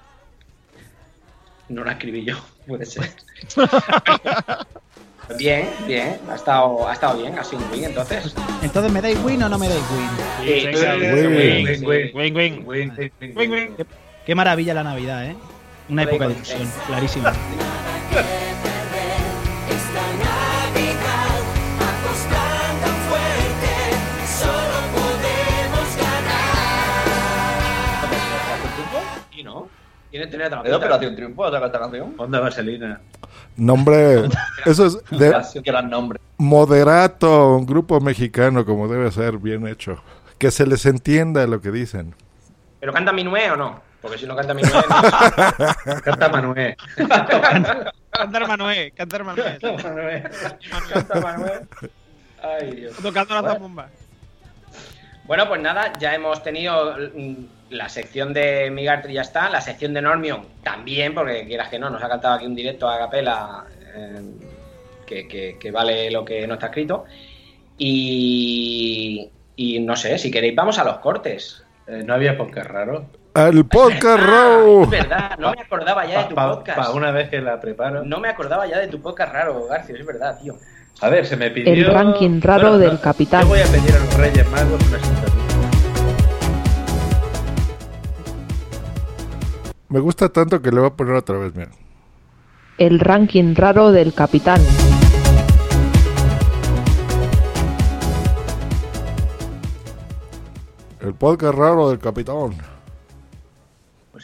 No 1.68 1.82
la 1.82 1.92
escribí 1.92 2.24
yo, 2.24 2.36
puede 2.68 2.86
ser. 2.86 3.10
bien, 5.38 5.68
bien. 5.88 6.20
Ha 6.30 6.36
estado, 6.36 6.86
ha 6.88 6.92
estado 6.92 7.18
bien, 7.20 7.36
ha 7.36 7.42
sido 7.42 7.64
un 7.64 7.72
win 7.72 7.84
entonces. 7.84 8.32
Entonces, 8.62 8.92
¿me 8.92 9.00
dais 9.02 9.18
win 9.24 9.42
o 9.42 9.48
no 9.48 9.58
me 9.58 9.68
dais 9.68 9.82
win? 9.90 10.08
Sí, 10.46 10.60
Sí, 10.60 10.76
sí, 10.76 10.86
Win, 11.26 11.78
sí. 11.80 11.84
Wing, 11.84 12.36
wing. 12.36 12.64
Wing, 12.64 13.50
wing. 13.50 13.74
Qué, 13.76 13.86
qué 14.24 14.34
maravilla 14.36 14.72
la 14.74 14.84
Navidad, 14.84 15.26
¿eh? 15.26 15.36
Una 15.88 16.02
época 16.04 16.28
de 16.28 16.34
ilusión, 16.34 16.70
clarísima. 16.86 17.28
Esta 17.30 17.36
Navidad, 20.24 21.40
apostando 21.76 22.86
fuerte, 23.08 23.72
solo 24.26 24.78
podemos 24.94 25.88
ganar. 25.98 27.08
Y 29.36 29.42
no. 29.42 29.68
Tiene 30.10 30.26
tener 30.28 30.46
otra 30.46 30.60
¿Es 30.62 30.70
de 30.70 30.74
Operación 30.74 31.16
Triunfo 31.16 31.50
saca 31.50 31.66
esta 31.66 31.78
canción? 31.78 32.14
Onda 32.16 32.40
Vaselina. 32.40 33.00
Nombre. 33.56 34.28
Eso 34.64 34.86
es 34.86 34.94
de 35.10 35.36
Qué 35.52 35.60
gran 35.60 35.90
nombre. 35.90 36.18
Moderato, 36.38 37.56
un 37.56 37.66
grupo 37.66 38.00
mexicano, 38.00 38.64
como 38.64 38.88
debe 38.88 39.10
ser, 39.12 39.36
bien 39.36 39.66
hecho. 39.66 40.02
Que 40.38 40.50
se 40.50 40.66
les 40.66 40.86
entienda 40.86 41.46
lo 41.46 41.60
que 41.60 41.70
dicen. 41.70 42.14
¿Pero 42.80 42.92
canta 42.92 43.12
Minué 43.12 43.50
o 43.50 43.56
no? 43.56 43.93
Porque 44.04 44.18
si 44.18 44.26
no 44.26 44.36
canta. 44.36 44.52
No... 44.52 44.60
Canta 46.04 46.28
Manuel. 46.28 46.76
Cantar 48.10 48.46
Manuel, 48.46 48.92
cantar 48.92 49.24
Manuel. 49.24 49.58
canta 50.92 51.20
Manuel. 51.22 51.60
Ay, 52.42 52.70
Dios. 52.72 52.96
Tocando 53.02 53.34
la 53.40 53.42
zambomba. 53.50 53.88
Bueno, 55.24 55.48
pues 55.48 55.62
nada, 55.62 55.94
ya 55.98 56.14
hemos 56.14 56.42
tenido 56.42 56.94
la 57.70 57.88
sección 57.88 58.34
de 58.34 58.70
Migartri 58.70 59.14
ya 59.14 59.22
está, 59.22 59.48
la 59.48 59.62
sección 59.62 59.94
de 59.94 60.02
Normion 60.02 60.48
también, 60.62 61.14
porque 61.14 61.46
quieras 61.46 61.70
que 61.70 61.78
no, 61.78 61.88
nos 61.88 62.02
ha 62.02 62.08
cantado 62.10 62.34
aquí 62.34 62.44
un 62.44 62.54
directo 62.54 62.86
a 62.86 62.98
capela 62.98 63.64
eh, 63.96 64.20
que, 65.06 65.26
que- 65.26 65.56
que 65.58 65.70
vale 65.70 66.10
lo 66.10 66.26
que 66.26 66.46
no 66.46 66.54
está 66.54 66.66
escrito. 66.66 67.06
Y, 67.78 69.30
y 69.56 69.80
no 69.80 69.96
sé, 69.96 70.18
si 70.18 70.30
queréis 70.30 70.54
vamos 70.54 70.78
a 70.78 70.84
los 70.84 70.98
cortes. 70.98 71.64
Eh, 71.86 72.02
no 72.04 72.12
había 72.12 72.36
podcast 72.36 72.68
raro. 72.70 73.06
¡Al 73.34 73.64
podcast 73.66 74.20
Ah, 74.22 74.26
Raw! 74.26 74.82
es 74.84 74.90
verdad, 74.90 75.38
no 75.38 75.50
me 75.52 75.60
acordaba 75.60 76.06
ya 76.06 76.22
de 76.22 76.28
tu 76.28 76.34
Para 76.36 76.52
podcast. 76.54 76.94
una 76.94 77.10
vez 77.10 77.28
que 77.30 77.40
la 77.40 77.60
preparo. 77.60 78.04
No 78.04 78.20
me 78.20 78.28
acordaba 78.28 78.64
ya 78.66 78.78
de 78.78 78.86
tu 78.86 79.00
podcast 79.00 79.32
raro, 79.32 79.66
García, 79.66 79.96
es 79.98 80.06
verdad, 80.06 80.38
tío. 80.40 80.54
A 81.00 81.08
ver, 81.08 81.26
se 81.26 81.36
me 81.36 81.50
pidió. 81.50 81.72
El 81.72 81.86
ranking 81.86 82.40
raro 82.40 82.68
Bueno, 82.70 82.78
del 82.78 82.92
no, 82.94 83.00
capitán. 83.00 83.42
Yo 83.42 83.48
voy 83.48 83.60
a 83.60 83.64
pedir 83.66 83.92
a 83.92 83.98
los 83.98 84.14
Reyes 84.16 84.48
Magos. 84.50 84.80
Me 89.88 90.00
gusta 90.00 90.28
tanto 90.28 90.62
que 90.62 90.70
le 90.70 90.78
voy 90.80 90.88
a 90.88 90.94
poner 90.94 91.14
otra 91.16 91.36
vez, 91.38 91.54
mira. 91.54 91.70
El 92.78 93.00
ranking 93.00 93.54
raro 93.56 93.90
del 93.92 94.14
capitán. 94.14 94.60
El 101.00 101.14
podcast 101.14 101.54
raro 101.54 101.90
del 101.90 101.98
capitán. 101.98 102.54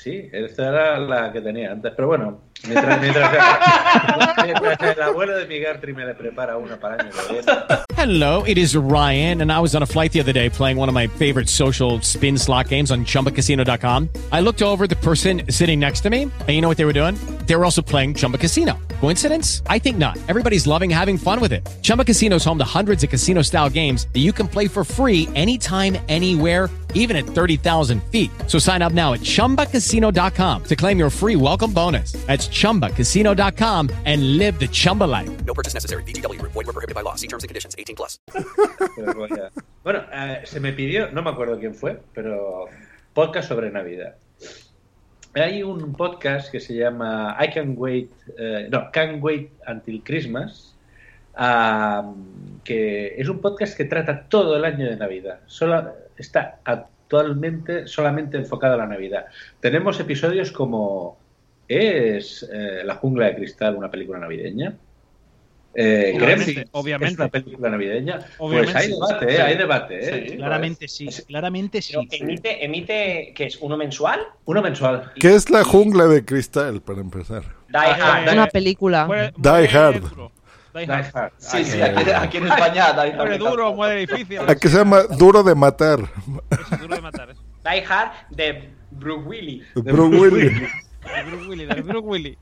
Sí, 0.01 0.31
esta 0.33 0.69
era 0.69 0.99
la 0.99 1.31
que 1.33 1.43
tenía 1.43 1.73
antes. 1.73 1.93
Pero 1.95 2.09
bueno, 2.09 2.50
mientras, 2.67 3.01
mientras, 3.01 3.33
mientras 4.45 4.97
el 4.97 5.03
abuelo 5.03 5.37
de 5.37 5.47
Migartri 5.47 5.93
me 5.93 6.05
le 6.05 6.15
prepara 6.15 6.57
una 6.57 6.79
para 6.79 6.97
el 6.97 7.09
año. 7.09 7.85
Hello, 7.97 8.43
it 8.45 8.57
is 8.57 8.75
Ryan, 8.75 9.43
and 9.43 9.53
I 9.53 9.61
was 9.61 9.75
on 9.75 9.83
a 9.83 9.87
flight 9.87 10.13
the 10.13 10.21
other 10.21 10.33
day 10.33 10.49
playing 10.49 10.79
one 10.79 10.89
of 10.89 10.95
my 10.95 11.07
favorite 11.07 11.49
social 11.49 12.01
spin 12.01 12.39
slot 12.39 12.69
games 12.69 12.91
on 12.91 13.05
chumbacasino.com. 13.05 14.09
I 14.33 14.41
looked 14.41 14.63
over 14.63 14.87
the 14.87 14.97
person 14.97 15.43
sitting 15.51 15.79
next 15.79 16.01
to 16.03 16.11
me, 16.11 16.23
and 16.23 16.49
you 16.49 16.63
know 16.63 16.69
what 16.69 16.79
they 16.79 16.87
were 16.87 16.95
doing? 16.95 17.17
They 17.47 17.57
were 17.57 17.65
also 17.65 17.83
playing 17.83 18.15
Chumba 18.15 18.39
Casino. 18.39 18.79
Coincidence? 19.01 19.63
I 19.67 19.79
think 19.79 19.99
not. 19.99 20.17
Everybody's 20.29 20.67
loving 20.67 20.89
having 20.89 21.19
fun 21.19 21.41
with 21.41 21.53
it. 21.53 21.69
Chumba 21.83 22.05
Casino 22.07 22.37
is 22.37 22.45
home 22.45 22.59
to 22.59 22.65
hundreds 22.65 23.05
of 23.05 23.11
casino 23.11 23.43
style 23.43 23.69
games 23.69 24.07
that 24.15 24.21
you 24.21 24.33
can 24.33 24.49
play 24.49 24.67
for 24.67 24.83
free 24.83 25.29
anytime, 25.35 25.99
anywhere 26.09 26.71
even 26.95 27.17
at 27.17 27.25
30,000 27.25 28.03
feet. 28.05 28.31
So 28.47 28.59
sign 28.59 28.83
up 28.83 28.93
now 28.93 29.13
at 29.13 29.21
ChumbaCasino.com 29.21 30.65
to 30.65 30.77
claim 30.77 30.99
your 30.99 31.11
free 31.11 31.37
welcome 31.37 31.73
bonus. 31.73 32.13
That's 32.27 32.49
ChumbaCasino.com 32.51 33.91
and 34.05 34.39
live 34.39 34.61
the 34.61 34.69
Chumba 34.69 35.05
life. 35.05 35.31
No 35.45 35.55
purchase 35.55 35.75
necessary. 35.75 36.05
VGW 36.05 36.39
Group. 36.39 36.53
Void 36.53 36.67
were 36.67 36.73
prohibited 36.73 36.95
by 36.95 37.03
law. 37.03 37.17
See 37.17 37.27
terms 37.27 37.43
and 37.43 37.49
conditions. 37.49 37.75
18 37.77 37.97
plus. 37.97 38.19
Bueno, 39.83 40.05
eh, 40.13 40.43
se 40.45 40.61
me 40.61 40.75
pidió, 40.75 41.11
no 41.11 41.23
me 41.23 41.31
acuerdo 41.31 41.59
quién 41.59 41.75
fue, 41.75 42.03
pero 42.13 42.67
podcast 43.15 43.49
sobre 43.49 43.71
Navidad. 43.71 44.17
Hay 45.35 45.63
un 45.63 45.95
podcast 45.95 46.51
que 46.51 46.61
se 46.61 46.75
llama 46.75 47.37
I 47.41 47.51
Can 47.51 47.75
Wait, 47.77 48.11
eh, 48.37 48.69
no, 48.71 48.91
Can't 48.93 49.23
Wait 49.23 49.53
Until 49.67 50.03
Christmas, 50.03 50.77
que 52.65 53.15
es 53.17 53.29
un 53.29 53.41
podcast 53.41 53.77
que 53.77 53.85
trata 53.85 54.25
todo 54.29 54.57
el 54.57 54.65
año 54.65 54.87
de 54.87 54.97
Navidad. 54.97 55.41
Solo, 55.47 55.95
está 56.17 56.59
actualmente 56.65 57.87
solamente 57.87 58.37
enfocado 58.37 58.75
a 58.75 58.79
la 58.79 58.87
Navidad. 58.87 59.27
Tenemos 59.61 59.99
episodios 60.01 60.53
como 60.53 61.20
¿Es 61.75 62.45
eh, 62.53 62.83
La 62.85 62.97
Jungla 62.97 63.27
de 63.27 63.37
Cristal 63.37 63.77
una 63.77 63.89
película 63.91 64.19
navideña? 64.19 64.75
Eh, 65.73 66.15
Obviamente, 66.17 66.45
Gremlins 66.53 66.69
obviamente. 66.73 67.13
¿Es 67.15 67.19
una 67.21 67.29
película 67.29 67.71
navideña? 67.71 68.19
Obviamente. 68.39 68.73
Pues 68.73 68.85
hay 68.85 68.89
debate, 68.91 69.27
¿eh? 69.27 69.37
Sí. 69.37 69.43
Hay 69.43 69.57
debate, 69.57 69.99
¿eh? 70.01 70.29
Sí, 70.31 70.37
Claramente 70.37 70.89
sí, 70.89 71.09
claramente 71.29 71.81
sí. 71.83 71.95
Emite, 72.11 72.65
emite, 72.65 73.33
¿qué 73.37 73.45
es? 73.47 73.57
¿Uno 73.61 73.77
mensual? 73.77 74.19
Uno 74.47 74.63
mensual. 74.63 75.13
¿Qué 75.21 75.33
es 75.33 75.49
la 75.49 75.63
jungla 75.63 76.07
de 76.07 76.25
cristal, 76.25 76.83
para 76.83 77.01
empezar? 77.01 77.43
Die 77.69 77.79
Hard. 77.79 78.33
Una 78.33 78.47
película. 78.49 79.07
Muere- 79.07 79.33
Die 79.37 79.49
muere 79.49 79.69
Hard. 79.69 80.01
duro. 80.01 80.33
Die 80.75 80.81
Die 80.87 80.93
Hard. 80.93 81.11
Hard. 81.15 81.33
Sí, 81.39 81.65
sí, 81.65 81.81
aquí, 81.81 82.11
aquí 82.11 82.37
en 82.39 82.47
España. 82.49 82.93
da- 82.93 83.13
Muere 83.15 83.39
duro, 83.39 83.73
muere 83.73 83.95
difícil. 84.07 84.41
Aquí 84.49 84.67
se 84.69 84.77
llama 84.79 85.03
Duro 85.05 85.45
de 85.45 85.55
Matar. 85.55 86.01
Eso, 86.51 86.77
duro 86.81 86.97
de 86.97 87.01
matar. 87.01 87.31
eso. 87.31 87.43
Die 87.63 87.85
Hard 87.89 88.11
de 88.31 88.71
Bruce 88.91 89.23
Willis. 89.25 89.65
Bruce 89.77 90.17
Willis. 90.19 90.53
De 91.03 91.23
Bruce 91.31 91.49
Willis, 91.49 91.69
Bruce 91.85 91.99
Willis. 92.07 92.39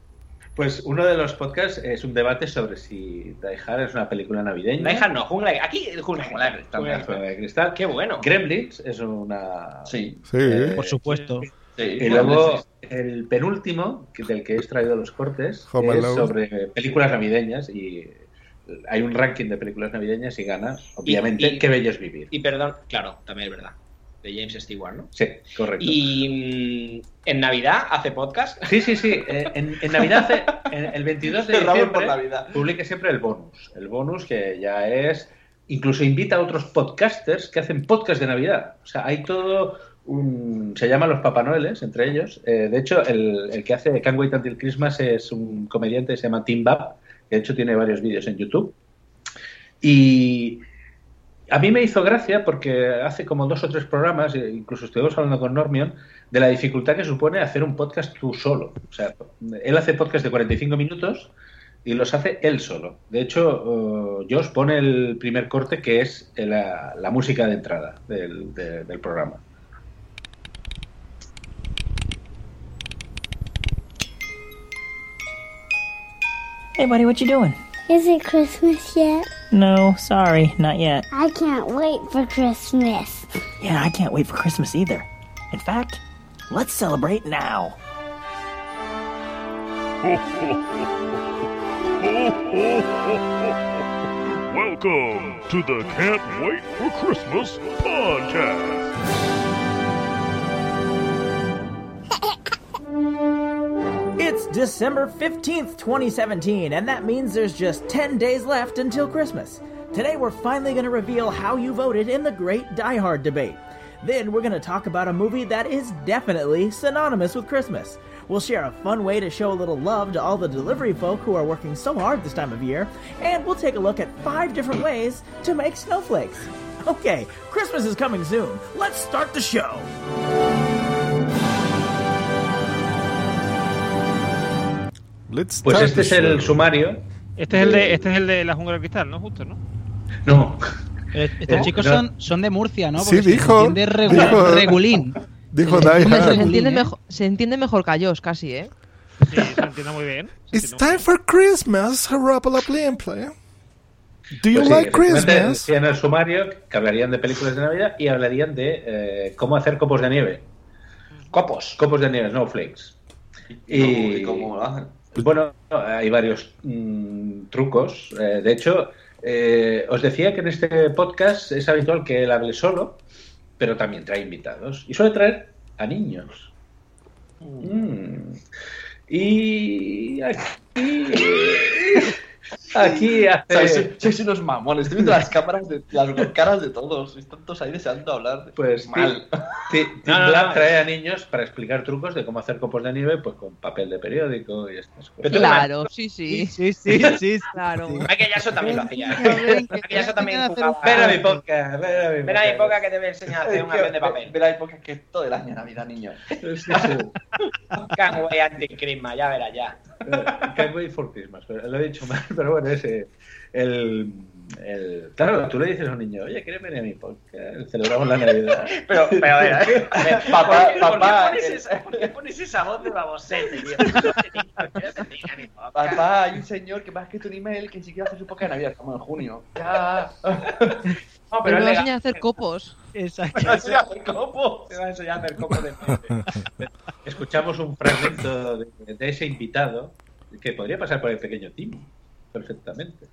Pues 0.54 0.80
uno 0.84 1.06
de 1.06 1.16
los 1.16 1.34
podcasts 1.34 1.78
es 1.84 2.02
un 2.02 2.14
debate 2.14 2.48
sobre 2.48 2.76
si 2.76 3.36
Die 3.40 3.58
Hard 3.64 3.82
es 3.82 3.94
una 3.94 4.08
película 4.08 4.42
navideña. 4.42 4.88
Die 4.90 4.98
Hard 4.98 5.12
no, 5.12 5.24
Jungla. 5.26 5.52
Aquí, 5.62 5.88
Jungla 6.00 6.24
de 6.50 6.56
Cristal. 6.56 6.80
Jungla 7.04 7.20
de 7.28 7.36
Cristal. 7.36 7.74
Qué 7.74 7.86
bueno. 7.86 8.20
Gremlins 8.22 8.80
es 8.80 8.98
una... 8.98 9.84
Sí. 9.84 10.18
Sí. 10.24 10.36
Eh, 10.40 10.72
Por 10.74 10.84
supuesto. 10.84 11.40
Sí, 11.76 11.82
Y 11.84 12.08
luego 12.08 12.64
el 12.82 13.28
penúltimo, 13.28 14.08
del 14.26 14.42
que 14.42 14.54
he 14.54 14.56
extraído 14.56 14.96
los 14.96 15.12
cortes, 15.12 15.64
Home 15.72 15.90
es 15.96 16.04
Alone. 16.04 16.16
sobre 16.16 16.48
películas 16.74 17.12
navideñas 17.12 17.68
y 17.68 18.10
hay 18.88 19.02
un 19.02 19.14
ranking 19.14 19.46
de 19.48 19.58
películas 19.58 19.92
navideñas 19.92 20.36
y 20.40 20.44
gana, 20.44 20.76
obviamente, 20.96 21.46
y- 21.46 21.58
Qué 21.60 21.68
bello 21.68 21.90
es 21.90 22.00
vivir. 22.00 22.26
Y 22.32 22.40
perdón, 22.40 22.74
claro, 22.88 23.18
también 23.24 23.52
es 23.52 23.56
verdad. 23.56 23.72
De 24.28 24.34
James 24.40 24.62
Stewart, 24.62 24.94
¿no? 24.96 25.08
Sí, 25.10 25.26
correcto. 25.56 25.84
Y 25.88 27.02
mm, 27.02 27.08
en 27.26 27.40
Navidad 27.40 27.82
hace 27.90 28.10
podcast. 28.12 28.62
Sí, 28.64 28.80
sí, 28.80 28.96
sí. 28.96 29.12
eh, 29.26 29.50
En, 29.54 29.74
en 29.80 29.92
Navidad, 29.92 30.24
hace- 30.30 30.44
en 30.76 30.84
el 30.94 31.04
22 31.04 31.46
de 31.46 31.52
diciembre, 31.60 31.86
por 31.86 32.06
Navidad. 32.06 32.48
publica 32.52 32.84
siempre 32.84 33.10
el 33.10 33.18
bonus. 33.18 33.72
El 33.76 33.88
bonus 33.88 34.24
que 34.24 34.58
ya 34.60 34.88
es... 34.88 35.28
Incluso 35.68 36.02
invita 36.04 36.36
a 36.36 36.40
otros 36.40 36.64
podcasters 36.64 37.48
que 37.48 37.60
hacen 37.60 37.84
podcast 37.84 38.20
de 38.20 38.26
Navidad. 38.26 38.76
O 38.82 38.86
sea, 38.86 39.04
hay 39.06 39.22
todo 39.22 39.78
un... 40.06 40.74
Se 40.76 40.88
llaman 40.88 41.10
los 41.10 41.20
Papá 41.20 41.42
Noeles, 41.42 41.82
entre 41.82 42.08
ellos. 42.10 42.40
Eh, 42.46 42.68
de 42.70 42.78
hecho, 42.78 43.04
el, 43.06 43.50
el 43.52 43.64
que 43.64 43.74
hace 43.74 44.00
Can't 44.00 44.18
Wait 44.18 44.32
Until 44.32 44.56
Christmas 44.56 44.98
es 45.00 45.30
un 45.32 45.66
comediante 45.66 46.12
que 46.14 46.16
se 46.16 46.22
llama 46.22 46.44
Tim 46.44 46.64
Bab, 46.64 46.94
que 47.28 47.36
de 47.36 47.40
hecho 47.42 47.54
tiene 47.54 47.74
varios 47.74 48.00
vídeos 48.00 48.26
en 48.26 48.36
YouTube. 48.38 48.72
Y 49.80 50.60
a 51.50 51.58
mí 51.58 51.70
me 51.70 51.82
hizo 51.82 52.02
gracia 52.02 52.44
porque 52.44 52.86
hace 53.02 53.24
como 53.24 53.46
dos 53.46 53.64
o 53.64 53.68
tres 53.68 53.84
programas, 53.84 54.34
e 54.34 54.50
incluso 54.50 54.84
estuvimos 54.86 55.16
hablando 55.16 55.40
con 55.40 55.54
Normion, 55.54 55.94
de 56.30 56.40
la 56.40 56.48
dificultad 56.48 56.96
que 56.96 57.04
supone 57.04 57.40
hacer 57.40 57.62
un 57.62 57.74
podcast 57.76 58.16
tú 58.18 58.34
solo. 58.34 58.72
O 58.88 58.92
sea, 58.92 59.14
él 59.62 59.76
hace 59.76 59.94
podcast 59.94 60.24
de 60.24 60.30
45 60.30 60.76
minutos 60.76 61.30
y 61.84 61.94
los 61.94 62.12
hace 62.12 62.38
él 62.42 62.60
solo. 62.60 62.96
De 63.10 63.20
hecho, 63.22 64.20
eh, 64.22 64.26
Josh 64.28 64.48
pone 64.52 64.78
el 64.78 65.16
primer 65.18 65.48
corte 65.48 65.80
que 65.80 66.00
es 66.00 66.30
la, 66.36 66.94
la 66.98 67.10
música 67.10 67.46
de 67.46 67.54
entrada 67.54 67.94
del, 68.08 68.52
de- 68.54 68.84
del 68.84 69.00
programa. 69.00 69.36
Hey, 76.74 76.86
buddy, 76.86 77.04
what 77.04 77.20
you 77.20 77.26
doing? 77.26 77.54
Is 77.90 78.06
it 78.06 78.22
Christmas 78.22 78.94
yet? 78.94 79.26
No, 79.50 79.94
sorry, 79.98 80.54
not 80.58 80.78
yet. 80.78 81.06
I 81.10 81.30
can't 81.30 81.68
wait 81.68 82.00
for 82.12 82.26
Christmas. 82.26 83.26
Yeah, 83.62 83.82
I 83.82 83.88
can't 83.88 84.12
wait 84.12 84.26
for 84.26 84.36
Christmas 84.36 84.74
either. 84.74 85.04
In 85.52 85.58
fact, 85.58 86.00
let's 86.50 86.74
celebrate 86.74 87.24
now. 87.24 87.74
Welcome 94.54 95.40
to 95.50 95.62
the 95.62 95.82
Can't 95.96 96.44
Wait 96.44 96.62
for 96.76 96.90
Christmas 97.04 97.58
podcast. 97.78 98.87
It's 104.30 104.46
December 104.48 105.06
15th, 105.06 105.78
2017, 105.78 106.74
and 106.74 106.86
that 106.86 107.02
means 107.02 107.32
there's 107.32 107.56
just 107.56 107.88
10 107.88 108.18
days 108.18 108.44
left 108.44 108.76
until 108.76 109.08
Christmas. 109.08 109.62
Today, 109.94 110.18
we're 110.18 110.30
finally 110.30 110.74
going 110.74 110.84
to 110.84 110.90
reveal 110.90 111.30
how 111.30 111.56
you 111.56 111.72
voted 111.72 112.10
in 112.10 112.22
the 112.22 112.30
Great 112.30 112.74
Die 112.74 112.96
Hard 112.98 113.22
debate. 113.22 113.56
Then, 114.02 114.30
we're 114.30 114.42
going 114.42 114.52
to 114.52 114.60
talk 114.60 114.86
about 114.86 115.08
a 115.08 115.14
movie 115.14 115.44
that 115.44 115.66
is 115.66 115.92
definitely 116.04 116.70
synonymous 116.70 117.34
with 117.34 117.48
Christmas. 117.48 117.96
We'll 118.28 118.38
share 118.38 118.64
a 118.64 118.70
fun 118.70 119.02
way 119.02 119.18
to 119.18 119.30
show 119.30 119.50
a 119.50 119.54
little 119.54 119.78
love 119.78 120.12
to 120.12 120.20
all 120.20 120.36
the 120.36 120.46
delivery 120.46 120.92
folk 120.92 121.20
who 121.20 121.34
are 121.34 121.42
working 121.42 121.74
so 121.74 121.98
hard 121.98 122.22
this 122.22 122.34
time 122.34 122.52
of 122.52 122.62
year, 122.62 122.86
and 123.22 123.46
we'll 123.46 123.54
take 123.54 123.76
a 123.76 123.80
look 123.80 123.98
at 123.98 124.14
five 124.18 124.52
different 124.52 124.82
ways 124.82 125.22
to 125.44 125.54
make 125.54 125.74
snowflakes. 125.74 126.46
Okay, 126.86 127.26
Christmas 127.50 127.86
is 127.86 127.94
coming 127.94 128.24
soon. 128.24 128.60
Let's 128.76 128.98
start 128.98 129.32
the 129.32 129.40
show. 129.40 129.80
Let's 135.30 135.60
Pues 135.62 135.80
este 135.82 136.00
es 136.02 136.12
el 136.12 136.40
sumario. 136.40 136.98
Este 137.36 137.58
es 137.60 137.62
el 137.66 137.72
de, 137.72 137.94
este 137.94 138.10
es 138.10 138.16
el 138.16 138.26
de 138.26 138.44
la 138.44 138.54
jungla 138.54 138.74
de 138.74 138.78
cristal, 138.80 139.10
¿no? 139.10 139.20
Justo, 139.20 139.44
¿no? 139.44 139.56
No. 140.26 140.58
Estos 141.14 141.58
No, 141.58 141.64
chicos 141.64 141.86
no. 141.86 141.92
son, 141.92 142.14
son 142.18 142.42
de 142.42 142.50
Murcia, 142.50 142.90
¿no? 142.90 142.98
Sí, 143.00 143.04
Porque 143.06 143.22
se 143.22 143.30
dijo, 143.30 143.66
entiende 143.66 143.86
regu- 143.92 144.10
dijo- 144.10 144.50
regulín. 144.54 145.14
Dijo 145.52 145.80
Se 145.80 145.88
entiende 146.02 146.22
Se 146.34 146.42
entiende, 146.42 146.70
¿eh? 146.70 146.72
mejor, 146.74 146.98
se 147.08 147.24
entiende 147.26 147.56
mejor 147.56 147.84
que 147.84 147.90
a 147.92 147.98
Josh, 147.98 148.20
casi, 148.20 148.52
¿eh? 148.54 148.70
Sí, 149.30 149.36
se 149.36 149.60
entiende 149.62 149.92
muy 149.92 150.04
bien. 150.04 150.30
It's 150.52 150.76
time 150.76 150.98
for 150.98 151.24
Christmas, 151.24 152.10
Harapala 152.10 152.60
Play 152.60 152.94
Play. 152.96 153.26
Do 154.42 154.50
you 154.50 154.56
Pues 154.58 154.66
sí, 154.68 154.74
like 154.74 154.88
efectivamente, 154.90 155.32
Christmas? 155.32 155.68
en 155.70 155.84
el 155.86 155.96
sumario 155.96 156.44
que 156.68 156.76
hablarían 156.76 157.10
de 157.10 157.18
películas 157.18 157.56
de 157.56 157.62
Navidad 157.62 157.94
y 157.98 158.08
hablarían 158.08 158.54
de 158.54 158.82
eh, 158.86 159.34
cómo 159.36 159.56
hacer 159.56 159.78
copos 159.78 160.02
de 160.02 160.10
nieve. 160.10 160.42
Copos. 161.30 161.74
Copos 161.78 162.00
de 162.00 162.10
nieve, 162.10 162.30
snowflakes. 162.30 162.94
¿Y 163.66 163.82
y 163.82 164.22
cómo 164.22 164.56
lo 164.56 164.62
hacen? 164.64 164.84
Bueno, 165.22 165.52
hay 165.70 166.10
varios 166.10 166.54
mm, 166.62 167.46
trucos. 167.50 168.14
Eh, 168.20 168.40
de 168.42 168.52
hecho, 168.52 168.90
eh, 169.22 169.86
os 169.88 170.02
decía 170.02 170.34
que 170.34 170.40
en 170.40 170.48
este 170.48 170.90
podcast 170.90 171.52
es 171.52 171.68
habitual 171.68 172.04
que 172.04 172.22
él 172.22 172.30
hable 172.30 172.52
solo, 172.52 172.98
pero 173.56 173.76
también 173.76 174.04
trae 174.04 174.20
invitados. 174.20 174.84
Y 174.88 174.94
suele 174.94 175.12
traer 175.12 175.48
a 175.76 175.86
niños. 175.86 176.52
Mm. 177.40 178.32
Y 179.08 180.20
aquí. 180.22 180.40
Aquí 182.74 183.26
hace. 183.26 183.68
Sois, 183.68 183.90
sois 183.98 184.20
unos 184.20 184.42
mamones. 184.42 184.86
Estoy 184.86 184.96
viendo 184.96 185.12
las 185.12 185.28
cámaras 185.28 185.68
de 185.68 185.82
las 185.92 186.08
caras 186.28 186.60
de 186.60 186.70
todos. 186.70 187.16
Están 187.16 187.44
todos 187.44 187.62
ahí 187.62 187.72
deseando 187.72 188.12
hablar. 188.12 188.52
Pues 188.54 188.88
mal. 188.88 189.26
Ti- 189.70 189.84
Tim 189.84 190.12
No, 190.12 190.18
no, 190.20 190.28
Black 190.28 190.46
no. 190.48 190.52
trae 190.54 190.78
a 190.78 190.84
niños 190.84 191.24
para 191.24 191.42
explicar 191.42 191.84
trucos 191.84 192.14
de 192.14 192.24
cómo 192.24 192.38
hacer 192.38 192.58
copos 192.58 192.82
de 192.82 192.92
nieve 192.92 193.18
pues 193.18 193.36
con 193.36 193.56
papel 193.56 193.90
de 193.90 193.98
periódico 193.98 194.70
y 194.70 194.78
estas 194.78 195.10
cosas. 195.10 195.32
Claro, 195.32 195.86
sí, 195.90 196.08
sí. 196.08 196.46
Sí, 196.46 196.72
sí, 196.72 197.02
sí. 197.18 197.38
Claro. 197.52 197.88
Jackson 198.08 198.54
también 198.54 198.76
lo 198.76 198.82
hacía. 198.82 199.16
Michael 199.18 199.68
Jackson 199.90 200.14
también 200.14 200.48
jugaba. 200.48 200.80
Ven 200.84 201.00
a 201.02 201.08
mi 201.08 201.18
podcast, 201.18 201.80
ven 201.80 202.06
a 202.06 202.10
mi 202.10 202.22
Ven 202.22 202.36
a 202.36 202.40
mi 202.42 202.52
podcast. 202.52 202.58
podcast 202.58 202.82
que 202.82 202.90
te 202.90 202.96
voy 202.98 203.06
a 203.06 203.08
enseñar 203.08 203.42
a 203.42 203.44
hacer 203.44 203.62
un 203.64 203.72
avión 203.72 203.92
de 203.92 204.00
papel. 204.00 204.30
Verá 204.30 204.50
época 204.50 204.78
que 204.80 204.92
es 204.92 205.10
todo 205.10 205.24
el 205.24 205.32
año 205.32 205.54
Navidad, 205.54 205.86
niño. 205.86 206.12
Sí, 206.28 206.56
sí. 206.56 206.72
Can't 207.96 208.30
wait 208.30 208.52
until 208.52 208.76
Christmas, 208.76 209.16
ya 209.16 209.28
verás 209.28 209.52
ya. 209.54 209.78
Can't 210.56 210.74
wait 210.74 210.92
for 210.92 211.12
Christmas, 211.12 211.44
pero 211.46 211.66
lo 211.68 211.78
he 211.78 211.84
dicho 211.84 212.06
mal, 212.06 212.22
pero 212.36 212.52
bueno, 212.52 212.68
ese. 212.70 213.08
El, 213.52 214.12
el, 214.62 215.10
claro, 215.14 215.48
tú 215.48 215.58
le 215.58 215.66
dices 215.72 215.88
a 215.88 215.92
un 215.92 215.98
niño, 215.98 216.24
oye, 216.24 216.42
¿quieres 216.42 216.60
venir 216.62 216.78
a 216.80 216.82
mi 216.82 216.94
podcast? 216.94 217.70
Celebramos 217.70 218.08
la 218.08 218.16
Navidad. 218.18 218.66
Pero, 218.88 219.08
pero 219.10 219.34
a 219.36 219.40
ver, 219.40 219.52
a 219.54 219.58
ver, 219.64 219.88
a 219.90 220.02
ver, 220.04 220.18
Papá, 220.30 220.48
¿por 220.48 220.72
qué- 220.74 220.80
por 220.80 220.90
qué 220.92 220.98
papá, 220.98 221.26
pones 221.28 221.50
esa- 221.50 221.82
¿Por 221.82 221.98
qué 221.98 222.08
pones 222.08 222.40
esa 222.40 222.62
voz 222.64 222.84
de 222.84 222.90
babosete, 222.90 223.56
tío? 223.62 223.76
Papá, 225.72 226.24
hay 226.24 226.36
un 226.38 226.42
señor 226.44 226.82
que 226.82 226.92
ha 226.96 227.02
escrito 227.02 227.28
un 227.28 227.34
email 227.34 227.70
que 227.70 227.82
si 227.82 227.92
quiere 227.92 228.06
hacer 228.06 228.18
su 228.18 228.26
podcast 228.26 228.50
de 228.52 228.56
Navidad, 228.56 228.74
como 228.76 228.92
en 228.94 228.98
junio. 228.98 229.42
Ya. 229.54 230.10
No, 231.30 231.38
Pero 231.44 231.56
me 231.56 231.60
es 231.60 231.64
va 231.64 231.68
a 231.68 231.72
enseñar 231.72 231.94
a 231.94 231.98
hacer 231.98 232.20
copos. 232.20 232.76
Exacto. 232.94 233.40
Te 233.40 233.46
va 233.46 233.52
a 233.52 233.56
enseñar 233.56 233.78
a 233.78 233.82
hacer 233.82 234.04
copos. 234.04 234.68
Te 234.68 234.76
va 234.76 234.84
a 234.84 234.88
enseñar 234.90 235.18
a 235.18 235.20
hacer 235.22 235.36
copos 235.36 235.62
de. 235.62 235.74
Escuchamos 237.04 237.58
un 237.58 237.76
fragmento 237.76 238.58
de, 238.58 238.94
de 238.94 239.08
ese 239.08 239.26
invitado 239.26 239.92
que 240.40 240.52
podría 240.52 240.78
pasar 240.78 241.00
por 241.00 241.10
el 241.10 241.18
pequeño 241.18 241.50
Tim 241.52 241.72
perfectamente. 242.32 243.06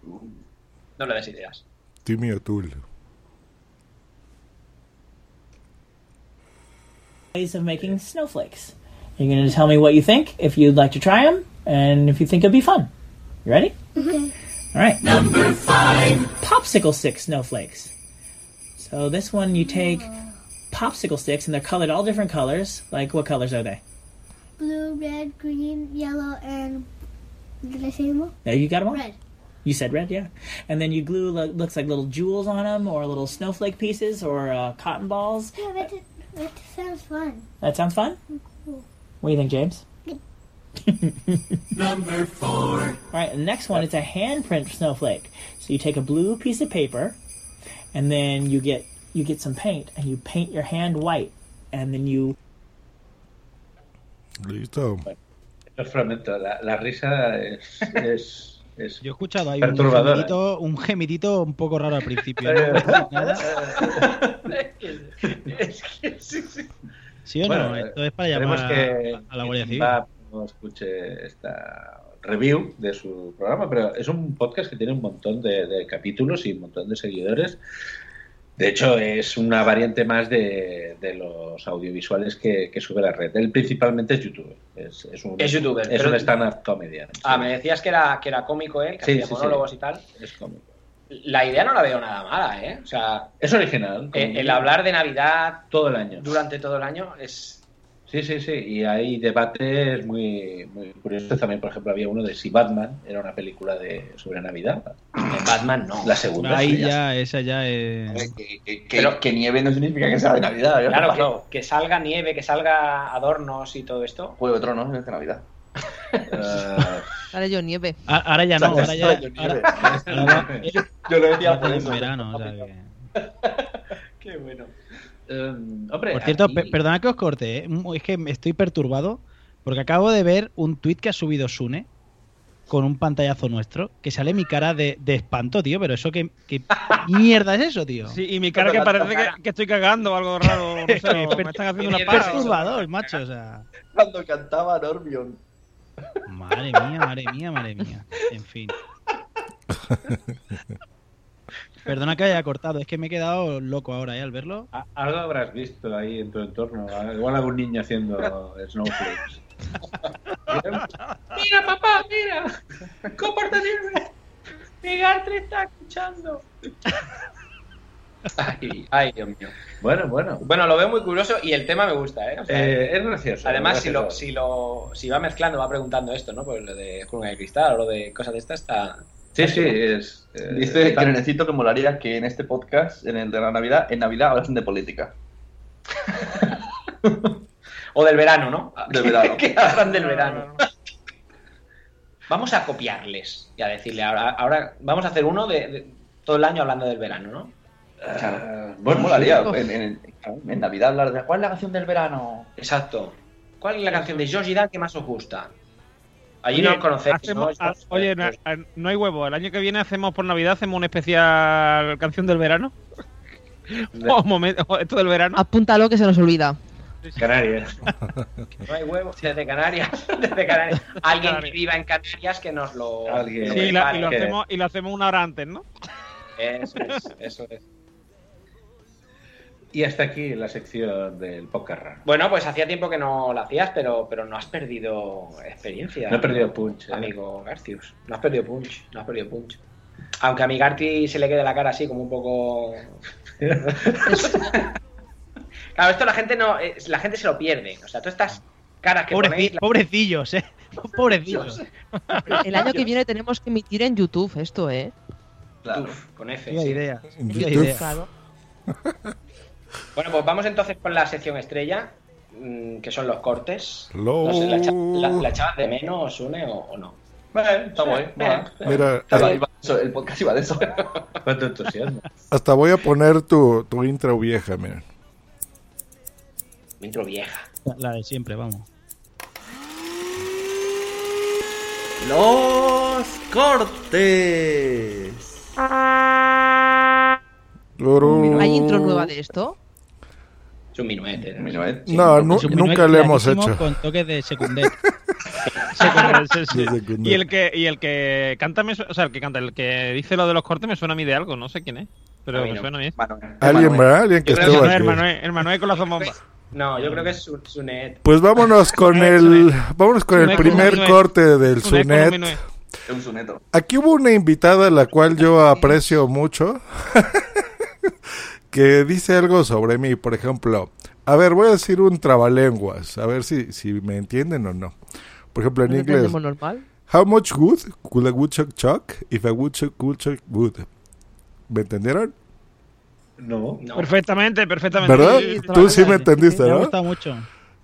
No 0.97 1.05
le 1.05 1.15
des 1.15 1.27
ideas. 1.27 1.65
Timmy 2.03 2.31
O'Toole. 2.31 2.75
ways 7.35 7.53
of 7.53 7.63
making 7.63 7.99
snowflakes. 7.99 8.73
You're 9.17 9.29
going 9.29 9.45
to 9.47 9.53
tell 9.53 9.67
me 9.67 9.77
what 9.77 9.93
you 9.93 10.01
think, 10.01 10.35
if 10.39 10.57
you'd 10.57 10.75
like 10.75 10.93
to 10.93 10.99
try 10.99 11.25
them, 11.25 11.45
and 11.65 12.09
if 12.09 12.21
you 12.21 12.27
think 12.27 12.43
it'd 12.43 12.51
be 12.51 12.61
fun. 12.61 12.89
You 13.45 13.51
ready? 13.51 13.73
Okay. 13.95 14.31
All 14.73 14.81
right. 14.81 15.01
Number 15.03 15.51
five. 15.53 16.17
Popsicle 16.41 16.93
stick 16.93 17.19
snowflakes. 17.19 17.91
So 18.89 19.09
this 19.09 19.33
one, 19.33 19.55
you 19.55 19.65
take 19.65 20.01
popsicle 20.71 21.17
sticks, 21.17 21.47
and 21.47 21.53
they're 21.53 21.61
colored 21.61 21.89
all 21.89 22.03
different 22.03 22.29
colors. 22.29 22.83
Like, 22.91 23.13
what 23.15 23.25
colors 23.25 23.51
are 23.51 23.63
they? 23.63 23.81
Blue, 24.59 24.93
red, 24.93 25.37
green, 25.39 25.89
yellow, 25.93 26.37
and 26.43 26.85
did 27.67 27.83
I 27.83 27.89
say 27.89 28.07
them 28.09 28.21
all? 28.21 28.33
Yeah, 28.45 28.53
you 28.53 28.67
got 28.69 28.79
them 28.79 28.89
all? 28.89 28.95
Red. 28.95 29.15
You 29.63 29.73
said 29.73 29.91
red, 29.91 30.11
yeah. 30.11 30.27
And 30.69 30.79
then 30.79 30.91
you 30.91 31.01
glue, 31.01 31.31
lo- 31.31 31.45
looks 31.47 31.75
like 31.75 31.87
little 31.87 32.05
jewels 32.05 32.45
on 32.45 32.63
them, 32.63 32.87
or 32.87 33.05
little 33.07 33.25
snowflake 33.25 33.79
pieces, 33.79 34.23
or 34.23 34.51
uh, 34.51 34.73
cotton 34.73 35.07
balls. 35.07 35.51
Yeah, 35.57 35.71
that, 35.73 35.91
that 36.35 36.51
sounds 36.75 37.01
fun. 37.01 37.41
That 37.61 37.75
sounds 37.75 37.95
fun? 37.95 38.17
Cool. 38.65 38.85
What 39.21 39.29
do 39.29 39.31
you 39.31 39.37
think, 39.37 39.49
James? 39.51 39.83
Number 41.75 42.25
four. 42.27 42.49
All 42.49 42.95
right, 43.11 43.31
the 43.31 43.37
next 43.37 43.67
one 43.67 43.83
is 43.83 43.93
a 43.95 44.01
handprint 44.01 44.69
snowflake. 44.69 45.31
So 45.59 45.73
you 45.73 45.79
take 45.79 45.97
a 45.97 46.01
blue 46.01 46.37
piece 46.37 46.61
of 46.61 46.69
paper, 46.69 47.15
and 47.95 48.11
then 48.11 48.49
you 48.51 48.59
get 48.61 48.85
you 49.13 49.23
get 49.23 49.41
some 49.41 49.55
paint, 49.55 49.89
and 49.97 50.05
you 50.05 50.17
paint 50.17 50.51
your 50.51 50.63
hand 50.63 50.97
white, 50.97 51.31
and 51.73 51.91
then 51.93 52.05
you 52.05 52.35
Listo. 54.47 54.99
El 55.77 55.85
fragmento, 55.87 56.37
la, 56.37 56.59
la 56.61 56.77
risa 56.77 57.37
es, 57.37 57.81
es, 57.95 58.61
es 58.77 59.01
Yo 59.01 59.09
he 59.09 59.13
escuchado 59.13 59.51
ahí 59.51 59.61
un 59.61 59.69
perturbadora. 59.69 60.11
gemidito, 60.15 60.59
un 60.59 60.77
gemidito 60.77 61.41
un 61.43 61.53
poco 61.53 61.79
raro 61.79 61.95
al 61.95 62.03
principio. 62.03 62.53
¿no? 62.53 62.59
Eh. 62.59 62.83
Nada. 63.11 63.37
Es 65.59 65.83
que 66.01 66.19
sí, 66.19 66.41
sí. 66.43 66.67
¿Sí 67.23 67.41
o 67.43 67.47
Bueno, 67.47 67.69
no? 67.69 67.75
Esto 67.75 68.03
es 68.03 68.11
para 68.11 68.29
llamar 68.29 68.67
que, 68.67 69.15
a, 69.15 69.33
a 69.33 69.37
la 69.37 69.43
Guardia 69.45 69.65
Civil. 69.65 69.81
va 69.81 70.07
no 70.31 70.45
escuche 70.45 71.25
esta 71.25 72.01
review 72.25 72.73
de 72.77 72.93
su 72.93 73.33
programa, 73.37 73.69
pero 73.69 73.95
es 73.95 74.07
un 74.07 74.35
podcast 74.35 74.69
que 74.69 74.75
tiene 74.75 74.93
un 74.93 75.01
montón 75.01 75.41
de, 75.41 75.65
de 75.67 75.85
capítulos 75.87 76.45
y 76.45 76.53
un 76.53 76.61
montón 76.61 76.89
de 76.89 76.95
seguidores. 76.95 77.57
De 78.57 78.69
hecho, 78.69 78.97
es 78.97 79.35
una 79.35 79.63
variante 79.63 80.05
más 80.05 80.29
de, 80.29 80.95
de 81.01 81.13
los 81.15 81.67
audiovisuales 81.67 82.37
que, 82.37 82.71
que 82.71 82.79
sube 82.79 83.01
la 83.01 83.11
red. 83.11 83.35
Él 83.35 83.51
principalmente 83.51 84.13
es 84.13 84.21
youtuber. 84.21 84.55
Es, 84.77 85.03
es 85.11 85.25
un, 85.25 85.35
Es 85.37 85.51
youtuber, 85.51 85.91
Es 85.91 86.05
un 86.05 86.15
stand-up 86.15 86.63
comedian. 86.63 87.09
Ah, 87.25 87.37
me 87.37 87.49
decías 87.49 87.81
que 87.81 87.89
era, 87.89 88.17
que 88.23 88.29
era 88.29 88.45
cómico 88.45 88.81
él, 88.81 88.97
que 88.97 89.03
Sí, 89.03 89.11
hacía 89.11 89.25
sí, 89.27 89.33
monólogos 89.33 89.73
y 89.73 89.77
tal. 89.77 89.99
Es 90.21 90.31
cómico. 90.33 90.63
La 91.09 91.45
idea 91.45 91.65
no 91.65 91.73
la 91.73 91.81
veo 91.81 91.99
nada 91.99 92.23
mala, 92.23 92.65
¿eh? 92.65 92.79
O 92.81 92.87
sea, 92.87 93.27
Es 93.39 93.53
original. 93.53 94.09
eh, 94.13 94.27
como- 94.27 94.39
el 94.39 94.49
hablar 94.49 94.83
de 94.85 94.91
Navidad 94.93 95.53
todo 95.69 95.89
el 95.89 95.97
año. 95.97 96.19
durante 96.23 96.57
todo 96.57 96.77
el 96.77 96.83
año 96.83 97.13
es... 97.19 97.61
Sí, 98.07 98.21
sí, 98.23 98.39
sí. 98.39 98.51
Y 98.53 98.83
hay 98.83 99.17
debates 99.17 100.05
muy, 100.05 100.69
muy 100.73 100.91
curiosos. 100.93 101.39
También, 101.39 101.59
por 101.59 101.71
ejemplo, 101.71 101.91
había 101.91 102.07
uno 102.07 102.21
de 102.23 102.35
si 102.35 102.49
Batman 102.49 103.01
era 103.07 103.19
una 103.19 103.33
película 103.33 103.75
de 103.77 104.13
sobre 104.15 104.41
Navidad. 104.41 104.83
Batman 105.13 105.87
no. 105.87 106.03
La 106.05 106.15
segunda. 106.15 106.55
Ahí 106.57 106.77
ya, 106.77 107.15
esa 107.15 107.41
ya 107.41 107.67
es. 107.67 108.31
Que, 108.33 108.61
que 109.19 109.33
nieve 109.33 109.61
no 109.63 109.71
significa 109.71 110.07
que 110.09 110.19
sea 110.19 110.33
de 110.33 110.41
Navidad. 110.41 110.85
Claro, 110.87 111.45
que, 111.49 111.57
que 111.59 111.63
salga 111.63 111.99
nieve, 111.99 112.35
que 112.35 112.43
salga 112.43 113.13
adornos 113.13 113.75
y 113.75 113.83
todo 113.83 114.03
esto. 114.03 114.35
Juego 114.37 114.55
de 114.55 114.61
Tronos 114.61 114.95
es 114.95 115.05
de 115.05 115.11
Navidad. 115.11 115.41
Dale 117.33 117.49
yo 117.49 117.61
nieve. 117.61 117.95
A- 118.07 118.17
Ahora 118.19 118.45
ya 118.45 118.59
no, 118.59 118.67
ahora 118.67 118.95
ya. 118.95 119.07
ahora- 119.07 119.19
nieve. 119.29 119.61
ahora- 119.65 120.61
Yo 121.09 121.19
lo 121.19 121.27
decía 121.27 121.49
ahora 121.49 121.61
por 121.61 121.73
eso. 121.73 121.89
verano, 121.89 122.35
o 122.35 122.37
sea 122.37 122.51
que- 122.53 122.85
Qué 124.19 124.37
bueno. 124.37 124.65
Um, 125.27 125.87
hombre, 125.91 126.13
Por 126.13 126.21
cierto, 126.23 126.43
aquí- 126.45 126.53
pe- 126.53 126.65
perdona 126.71 126.99
que 126.99 127.07
os 127.07 127.15
corte, 127.15 127.57
¿eh? 127.57 127.67
es 127.95 128.03
que 128.03 128.17
me 128.17 128.29
estoy 128.31 128.53
perturbado 128.53 129.21
porque 129.63 129.79
acabo 129.79 130.11
de 130.11 130.21
ver 130.23 130.51
un 130.55 130.77
tuit 130.77 130.99
que 130.99 131.09
ha 131.09 131.13
subido 131.13 131.47
Sune 131.47 131.87
con 132.67 132.83
un 132.83 132.97
pantallazo 132.99 133.49
nuestro 133.49 133.91
que 134.01 134.11
sale 134.11 134.33
mi 134.33 134.45
cara 134.45 134.73
de, 134.73 134.97
de 134.99 135.15
espanto, 135.15 135.61
tío. 135.63 135.79
Pero 135.79 135.93
eso 135.95 136.11
que, 136.11 136.29
que 136.47 136.61
mierda 137.07 137.55
es 137.55 137.61
eso, 137.61 137.85
tío. 137.85 138.07
Sí, 138.09 138.27
y 138.29 138.39
mi 138.39 138.51
cara 138.51 138.71
que 138.71 138.81
parece 138.81 139.15
que, 139.15 139.41
que 139.41 139.49
estoy 139.49 139.65
cagando 139.67 140.13
o 140.13 140.15
algo 140.15 140.37
raro. 140.39 140.75
No 140.85 140.87
sé, 140.87 141.25
o 141.25 141.35
me 141.37 141.43
están 141.43 141.67
haciendo 141.67 141.89
una 141.89 141.97
Es 141.97 142.05
paja. 142.05 142.31
perturbador, 142.31 142.87
macho. 142.87 143.17
O 143.17 143.25
sea, 143.25 143.63
Cuando 143.93 144.23
cantaba 144.25 144.79
Normion. 144.79 145.37
madre 146.29 146.65
mía, 146.71 146.99
madre 146.99 147.25
mía, 147.33 147.51
madre 147.51 147.75
mía. 147.75 148.05
En 148.31 148.43
fin. 148.43 148.67
Perdona 151.85 152.15
que 152.15 152.23
haya 152.23 152.41
cortado, 152.41 152.79
es 152.79 152.87
que 152.87 152.97
me 152.97 153.07
he 153.07 153.09
quedado 153.09 153.61
loco 153.61 153.93
ahora, 153.93 154.17
¿eh? 154.17 154.21
Al 154.21 154.31
verlo. 154.31 154.67
Algo 154.95 155.17
habrás 155.19 155.53
visto 155.53 155.95
ahí 155.95 156.19
en 156.19 156.31
tu 156.31 156.39
entorno. 156.39 156.87
Igual 157.13 157.35
algún 157.35 157.55
niño 157.57 157.81
haciendo 157.81 158.55
snowflakes. 158.67 159.41
Mira, 160.55 161.65
papá, 161.65 162.03
mira. 162.09 162.45
Compórtate. 163.17 163.67
Mi 164.83 164.97
Gartre 164.97 165.37
está 165.37 165.63
escuchando. 165.63 166.41
Ay, 168.37 168.87
ay, 168.89 169.11
Dios 169.11 169.27
mío. 169.27 169.49
Bueno, 169.81 170.07
bueno. 170.07 170.39
Bueno, 170.41 170.65
lo 170.67 170.77
veo 170.77 170.89
muy 170.89 171.01
curioso 171.03 171.35
y 171.43 171.53
el 171.53 171.65
tema 171.67 171.85
me 171.85 171.93
gusta, 171.93 172.33
¿eh? 172.33 172.39
O 172.39 172.45
sea, 172.45 172.67
Eh, 172.67 172.97
es 172.97 173.03
gracioso. 173.03 173.47
Además, 173.47 173.77
es 173.77 173.83
si 173.83 173.91
lo, 173.91 174.09
si 174.11 174.31
lo 174.31 174.89
si 174.93 175.09
va 175.09 175.19
mezclando, 175.19 175.59
va 175.59 175.69
preguntando 175.69 176.11
esto, 176.13 176.33
¿no? 176.33 176.43
Pues 176.43 176.63
lo 176.63 176.73
de 176.73 177.05
Jungla 177.05 177.29
de 177.29 177.37
Cristal 177.37 177.73
o 177.73 177.77
lo 177.77 177.85
de 177.85 178.11
cosas 178.13 178.33
de 178.33 178.39
estas 178.39 178.61
está... 178.61 178.97
Sí, 179.33 179.47
sí, 179.47 179.61
es. 179.63 180.24
Eh, 180.35 180.53
Dice 180.55 180.89
está- 180.89 181.01
que 181.01 181.07
necesito 181.07 181.45
que 181.45 181.51
molaría 181.51 181.97
que 181.99 182.17
en 182.17 182.25
este 182.25 182.43
podcast, 182.43 183.05
en 183.07 183.17
el 183.17 183.31
de 183.31 183.39
la 183.41 183.51
Navidad, 183.51 183.91
en 183.91 183.99
Navidad 183.99 184.31
hablasen 184.31 184.53
de 184.55 184.61
política. 184.61 185.13
O 187.97 188.03
del 188.03 188.17
verano, 188.17 188.49
¿no? 188.51 188.73
Del 188.89 189.03
verano. 189.03 189.37
que 189.37 189.55
hablan 189.57 189.91
del 189.93 190.05
verano. 190.05 190.53
Vamos 192.27 192.53
a 192.53 192.65
copiarles 192.65 193.53
y 193.55 193.61
a 193.61 193.67
decirle 193.67 194.03
ahora, 194.03 194.31
ahora 194.31 194.73
vamos 194.81 195.05
a 195.05 195.09
hacer 195.09 195.23
uno 195.23 195.47
de, 195.47 195.67
de 195.67 195.87
todo 196.25 196.35
el 196.35 196.43
año 196.43 196.63
hablando 196.63 196.85
del 196.85 196.97
verano, 196.97 197.31
¿no? 197.31 197.51
Claro. 198.19 198.75
Bueno, 198.79 198.99
molaría 199.01 199.39
en, 199.39 199.71
en- 199.71 199.99
en 200.49 200.59
Navidad 200.59 200.89
hablar 200.89 201.13
de 201.13 201.23
cuál 201.23 201.39
es 201.39 201.41
la 201.43 201.49
canción 201.49 201.71
del 201.71 201.85
verano. 201.85 202.45
Exacto. 202.57 203.13
¿Cuál 203.59 203.75
es 203.77 203.83
la 203.83 203.91
canción 203.91 204.17
de 204.17 204.27
George 204.27 204.53
Dan 204.53 204.69
que 204.69 204.79
más 204.79 204.93
os 204.95 205.05
gusta? 205.05 205.49
Allí 206.45 206.59
Oye, 206.59 206.69
no 206.69 206.75
os 206.75 206.77
conocéis, 206.79 207.15
hacemos- 207.15 207.59
¿no? 207.59 207.65
ah, 207.65 207.73
Oye, 207.89 208.15
na- 208.15 208.31
ah, 208.45 208.55
no 208.75 208.89
hay 208.89 208.95
huevo. 208.95 209.25
El 209.25 209.33
año 209.33 209.49
que 209.49 209.59
viene 209.59 209.79
hacemos 209.79 210.13
por 210.13 210.25
Navidad 210.25 210.53
hacemos 210.53 210.77
un 210.77 210.83
especial 210.83 211.97
canción 211.97 212.27
del 212.27 212.37
verano. 212.37 212.71
o 214.07 214.23
momento, 214.23 214.63
o 214.67 214.77
esto 214.77 214.95
del 214.95 215.07
verano. 215.07 215.35
Apúntalo 215.39 215.89
que 215.89 215.97
se 215.97 216.03
nos 216.05 216.17
olvida. 216.19 216.55
Canarias. 217.17 217.79
No 218.67 218.73
hay 218.75 218.83
huevos. 218.83 219.19
Desde 219.21 219.45
Canarias. 219.45 219.89
Desde 220.19 220.45
Canarias. 220.45 220.81
Alguien 221.01 221.37
que 221.39 221.49
viva 221.51 221.73
en 221.73 221.83
Canarias 221.83 222.39
que 222.39 222.51
nos 222.51 222.75
lo. 222.75 223.11
Alguien. 223.13 223.51
Sí, 223.51 223.59
y, 223.59 223.71
la- 223.71 223.95
y 223.95 223.99
lo 224.01 224.07
hacemos, 224.07 224.45
y 224.49 224.57
lo 224.57 224.65
hacemos 224.65 224.93
una 224.93 225.07
hora 225.07 225.23
antes, 225.23 225.47
¿no? 225.47 225.65
Eso 226.37 226.77
es, 226.77 227.09
eso 227.19 227.47
es. 227.49 227.63
Y 229.75 229.83
hasta 229.83 230.03
aquí 230.03 230.33
la 230.35 230.47
sección 230.47 231.19
del 231.19 231.49
podcast 231.49 231.81
raro. 231.83 232.01
Bueno, 232.05 232.29
pues 232.29 232.45
hacía 232.47 232.65
tiempo 232.65 232.89
que 232.89 232.97
no 232.97 233.33
lo 233.33 233.41
hacías, 233.41 233.71
pero, 233.75 234.07
pero 234.09 234.23
no 234.25 234.37
has 234.37 234.45
perdido 234.45 235.27
experiencia. 235.45 236.09
No 236.09 236.15
he 236.15 236.19
perdido 236.19 236.53
punch, 236.53 236.87
eh. 236.87 236.93
Amigo 236.93 237.43
Garcius. 237.43 237.93
No 238.07 238.15
has 238.15 238.21
perdido 238.21 238.45
punch. 238.45 238.85
No 238.93 239.01
has 239.01 239.05
perdido 239.05 239.29
punch. 239.29 239.59
Aunque 240.21 240.43
a 240.43 240.47
mi 240.47 240.57
Garti 240.57 241.09
se 241.09 241.19
le 241.19 241.27
quede 241.27 241.43
la 241.43 241.53
cara 241.53 241.71
así 241.71 241.89
como 241.89 242.03
un 242.03 242.09
poco. 242.09 242.73
claro, 245.75 245.91
esto 245.91 246.05
la 246.05 246.13
gente 246.13 246.37
no. 246.37 246.57
eh, 246.57 246.75
La 246.87 246.99
gente 246.99 247.17
se 247.17 247.27
lo 247.27 247.37
pierde. 247.37 247.77
O 247.83 247.87
sea, 247.89 247.99
todas 247.99 248.13
estas 248.13 248.41
caras 248.79 249.05
que 249.07 249.13
Pobreci- 249.15 249.29
ponéis. 249.29 249.53
la- 249.55 249.59
Pobrecillos, 249.59 250.33
eh. 250.35 250.45
Pobrecillos. 250.95 251.61
El 252.45 252.55
año 252.55 252.71
que 252.71 252.85
viene 252.85 253.03
tenemos 253.03 253.41
que 253.41 253.49
emitir 253.49 253.81
en 253.81 253.95
YouTube 253.97 254.31
esto, 254.37 254.69
¿eh? 254.69 254.93
Uf, 255.65 256.05
con 256.15 256.29
F. 256.29 256.49
Sí. 256.51 256.57
idea. 256.69 257.01
En 257.17 257.29
YouTube. 257.29 257.63
idea. 257.65 258.05
Bueno, 259.95 260.11
pues 260.11 260.25
vamos 260.25 260.45
entonces 260.45 260.77
con 260.81 260.93
la 260.93 261.05
sección 261.07 261.37
estrella, 261.37 261.91
mm, 262.39 262.77
que 262.79 262.91
son 262.91 263.07
los 263.07 263.17
cortes. 263.17 263.89
No 263.93 264.33
sé, 264.33 264.47
¿la, 264.47 264.57
la- 264.57 265.09
la 265.21 265.29
echabas 265.29 265.57
de 265.57 265.67
menos, 265.67 266.19
Une, 266.19 266.45
o, 266.45 266.53
o 266.55 266.77
no? 266.77 266.93
Bueno, 267.33 267.49
está. 267.49 267.83
Bien. 268.15 268.43
Mira, 268.65 269.03
hasta, 269.09 269.31
el 269.81 269.91
podcast 269.91 270.21
iba 270.21 270.33
de 270.33 270.39
eso. 270.41 270.57
Cuánto 271.23 271.45
entusiasmo. 271.47 271.99
hasta 272.29 272.53
voy 272.53 272.71
a 272.71 272.77
poner 272.77 273.21
tu, 273.23 273.65
tu 273.65 273.83
intro 273.83 274.17
vieja, 274.17 274.55
miren. 274.57 274.83
Intro 276.81 277.03
vieja. 277.03 277.41
La- 277.77 277.91
de 277.91 278.03
siempre, 278.03 278.35
vamos. 278.35 278.61
Los 282.07 283.05
cortes. 283.33 285.11
¿Hay 288.39 288.51
intro 288.55 288.79
nueva 288.79 289.05
de 289.05 289.19
esto? 289.19 289.57
Es 290.75 290.79
un 290.79 290.87
minuete. 290.87 291.33
¿no? 291.39 291.75
No, 291.87 292.21
nu- 292.21 292.35
Es 292.35 292.43
un 292.43 292.51
nunca 292.51 292.85
minuet 292.85 292.89
le 292.89 292.99
hemos 292.99 293.25
hecho. 293.25 293.57
Con 293.57 293.75
toques 293.75 294.05
de 294.05 294.21
secundet. 294.21 294.69
Secundet, 295.73 296.27
sí, 296.33 296.45
sí. 296.51 296.57
De 296.65 296.79
secundet. 296.81 297.07
Y 297.07 297.13
el 297.13 297.27
que 297.29 297.49
y 297.53 297.65
el 297.67 297.79
que 297.79 298.35
canta 298.37 298.61
me 298.61 298.73
o 298.73 298.93
sea, 298.93 299.05
el 299.05 299.11
que 299.13 299.21
canta, 299.21 299.39
el 299.39 299.53
que 299.53 299.93
dice 299.93 300.17
lo 300.17 300.27
de 300.27 300.33
los 300.33 300.43
cortes 300.43 300.67
me 300.67 300.75
suena 300.75 300.91
a 300.93 300.97
mí 300.97 301.05
de 301.05 301.15
algo, 301.15 301.37
no 301.37 301.47
sé 301.47 301.61
quién 301.61 301.77
es, 301.77 301.87
pero 302.25 302.43
me 302.43 302.53
no. 302.53 302.59
suena 302.59 302.77
a 302.77 302.81
mí. 302.81 302.89
Alguien, 303.39 303.77
¿verdad? 303.77 304.01
Alguien 304.01 304.23
que 304.23 304.33
estuvo 304.33 304.63
que 304.63 304.67
El 304.67 304.71
aquí. 304.73 304.83
Manuel, 304.83 305.19
el 305.23 305.31
Manuel 305.31 305.59
con 305.61 305.69
la 305.69 305.77
zambomba. 305.77 306.11
No, 306.51 306.77
yo 306.79 306.91
creo 306.91 307.05
que 307.05 307.11
es 307.11 307.23
su, 307.23 307.39
Sunet. 307.45 307.99
Pues 308.03 308.19
vámonos 308.19 308.71
con 308.73 308.97
el, 308.97 309.53
vámonos 309.77 310.03
con 310.03 310.29
el 310.29 310.35
primer 310.35 310.85
corte 310.87 311.37
del 311.37 311.61
Sunet. 311.61 312.13
Aquí 313.53 313.77
hubo 313.77 313.93
una 313.93 314.11
invitada 314.11 314.67
a 314.67 314.71
la 314.71 314.87
cual 314.87 315.15
yo 315.15 315.47
aprecio 315.47 316.09
mucho 316.09 316.59
que 318.55 318.85
dice 318.85 319.13
algo 319.17 319.43
sobre 319.43 319.77
mí, 319.77 319.97
por 319.97 320.13
ejemplo. 320.13 320.69
A 321.05 321.17
ver, 321.17 321.33
voy 321.33 321.49
a 321.49 321.51
decir 321.51 321.81
un 321.81 321.97
trabalenguas, 321.97 322.97
a 322.97 323.05
ver 323.05 323.25
si, 323.25 323.51
si 323.51 323.73
me 323.73 323.97
entienden 323.97 324.47
o 324.47 324.53
no. 324.53 324.73
Por 325.33 325.43
ejemplo, 325.43 325.65
en 325.65 325.71
¿No 325.71 325.77
inglés. 325.79 326.09
normal? 326.09 326.63
How 326.93 327.05
much 327.05 327.33
wood 327.33 327.59
could 327.81 328.07
a 328.07 328.11
woodchuck 328.13 328.53
chuck 328.53 328.93
if 329.09 329.25
a 329.25 329.33
woodchuck 329.33 329.75
could 329.75 329.97
chuck 329.97 330.19
wood? 330.29 330.53
¿Me 331.49 331.61
entendieron? 331.63 332.13
No. 333.17 333.59
No. 333.61 333.75
Perfectamente, 333.75 334.47
perfectamente. 334.47 334.95
¿Verdad? 334.95 335.19
Sí. 335.19 335.41
Tú 335.53 335.69
sí 335.69 335.83
me 335.83 335.95
entendiste, 335.95 336.43
Me 336.43 336.49
¿no? 336.49 336.59
gustado 336.59 336.83
mucho. 336.85 337.17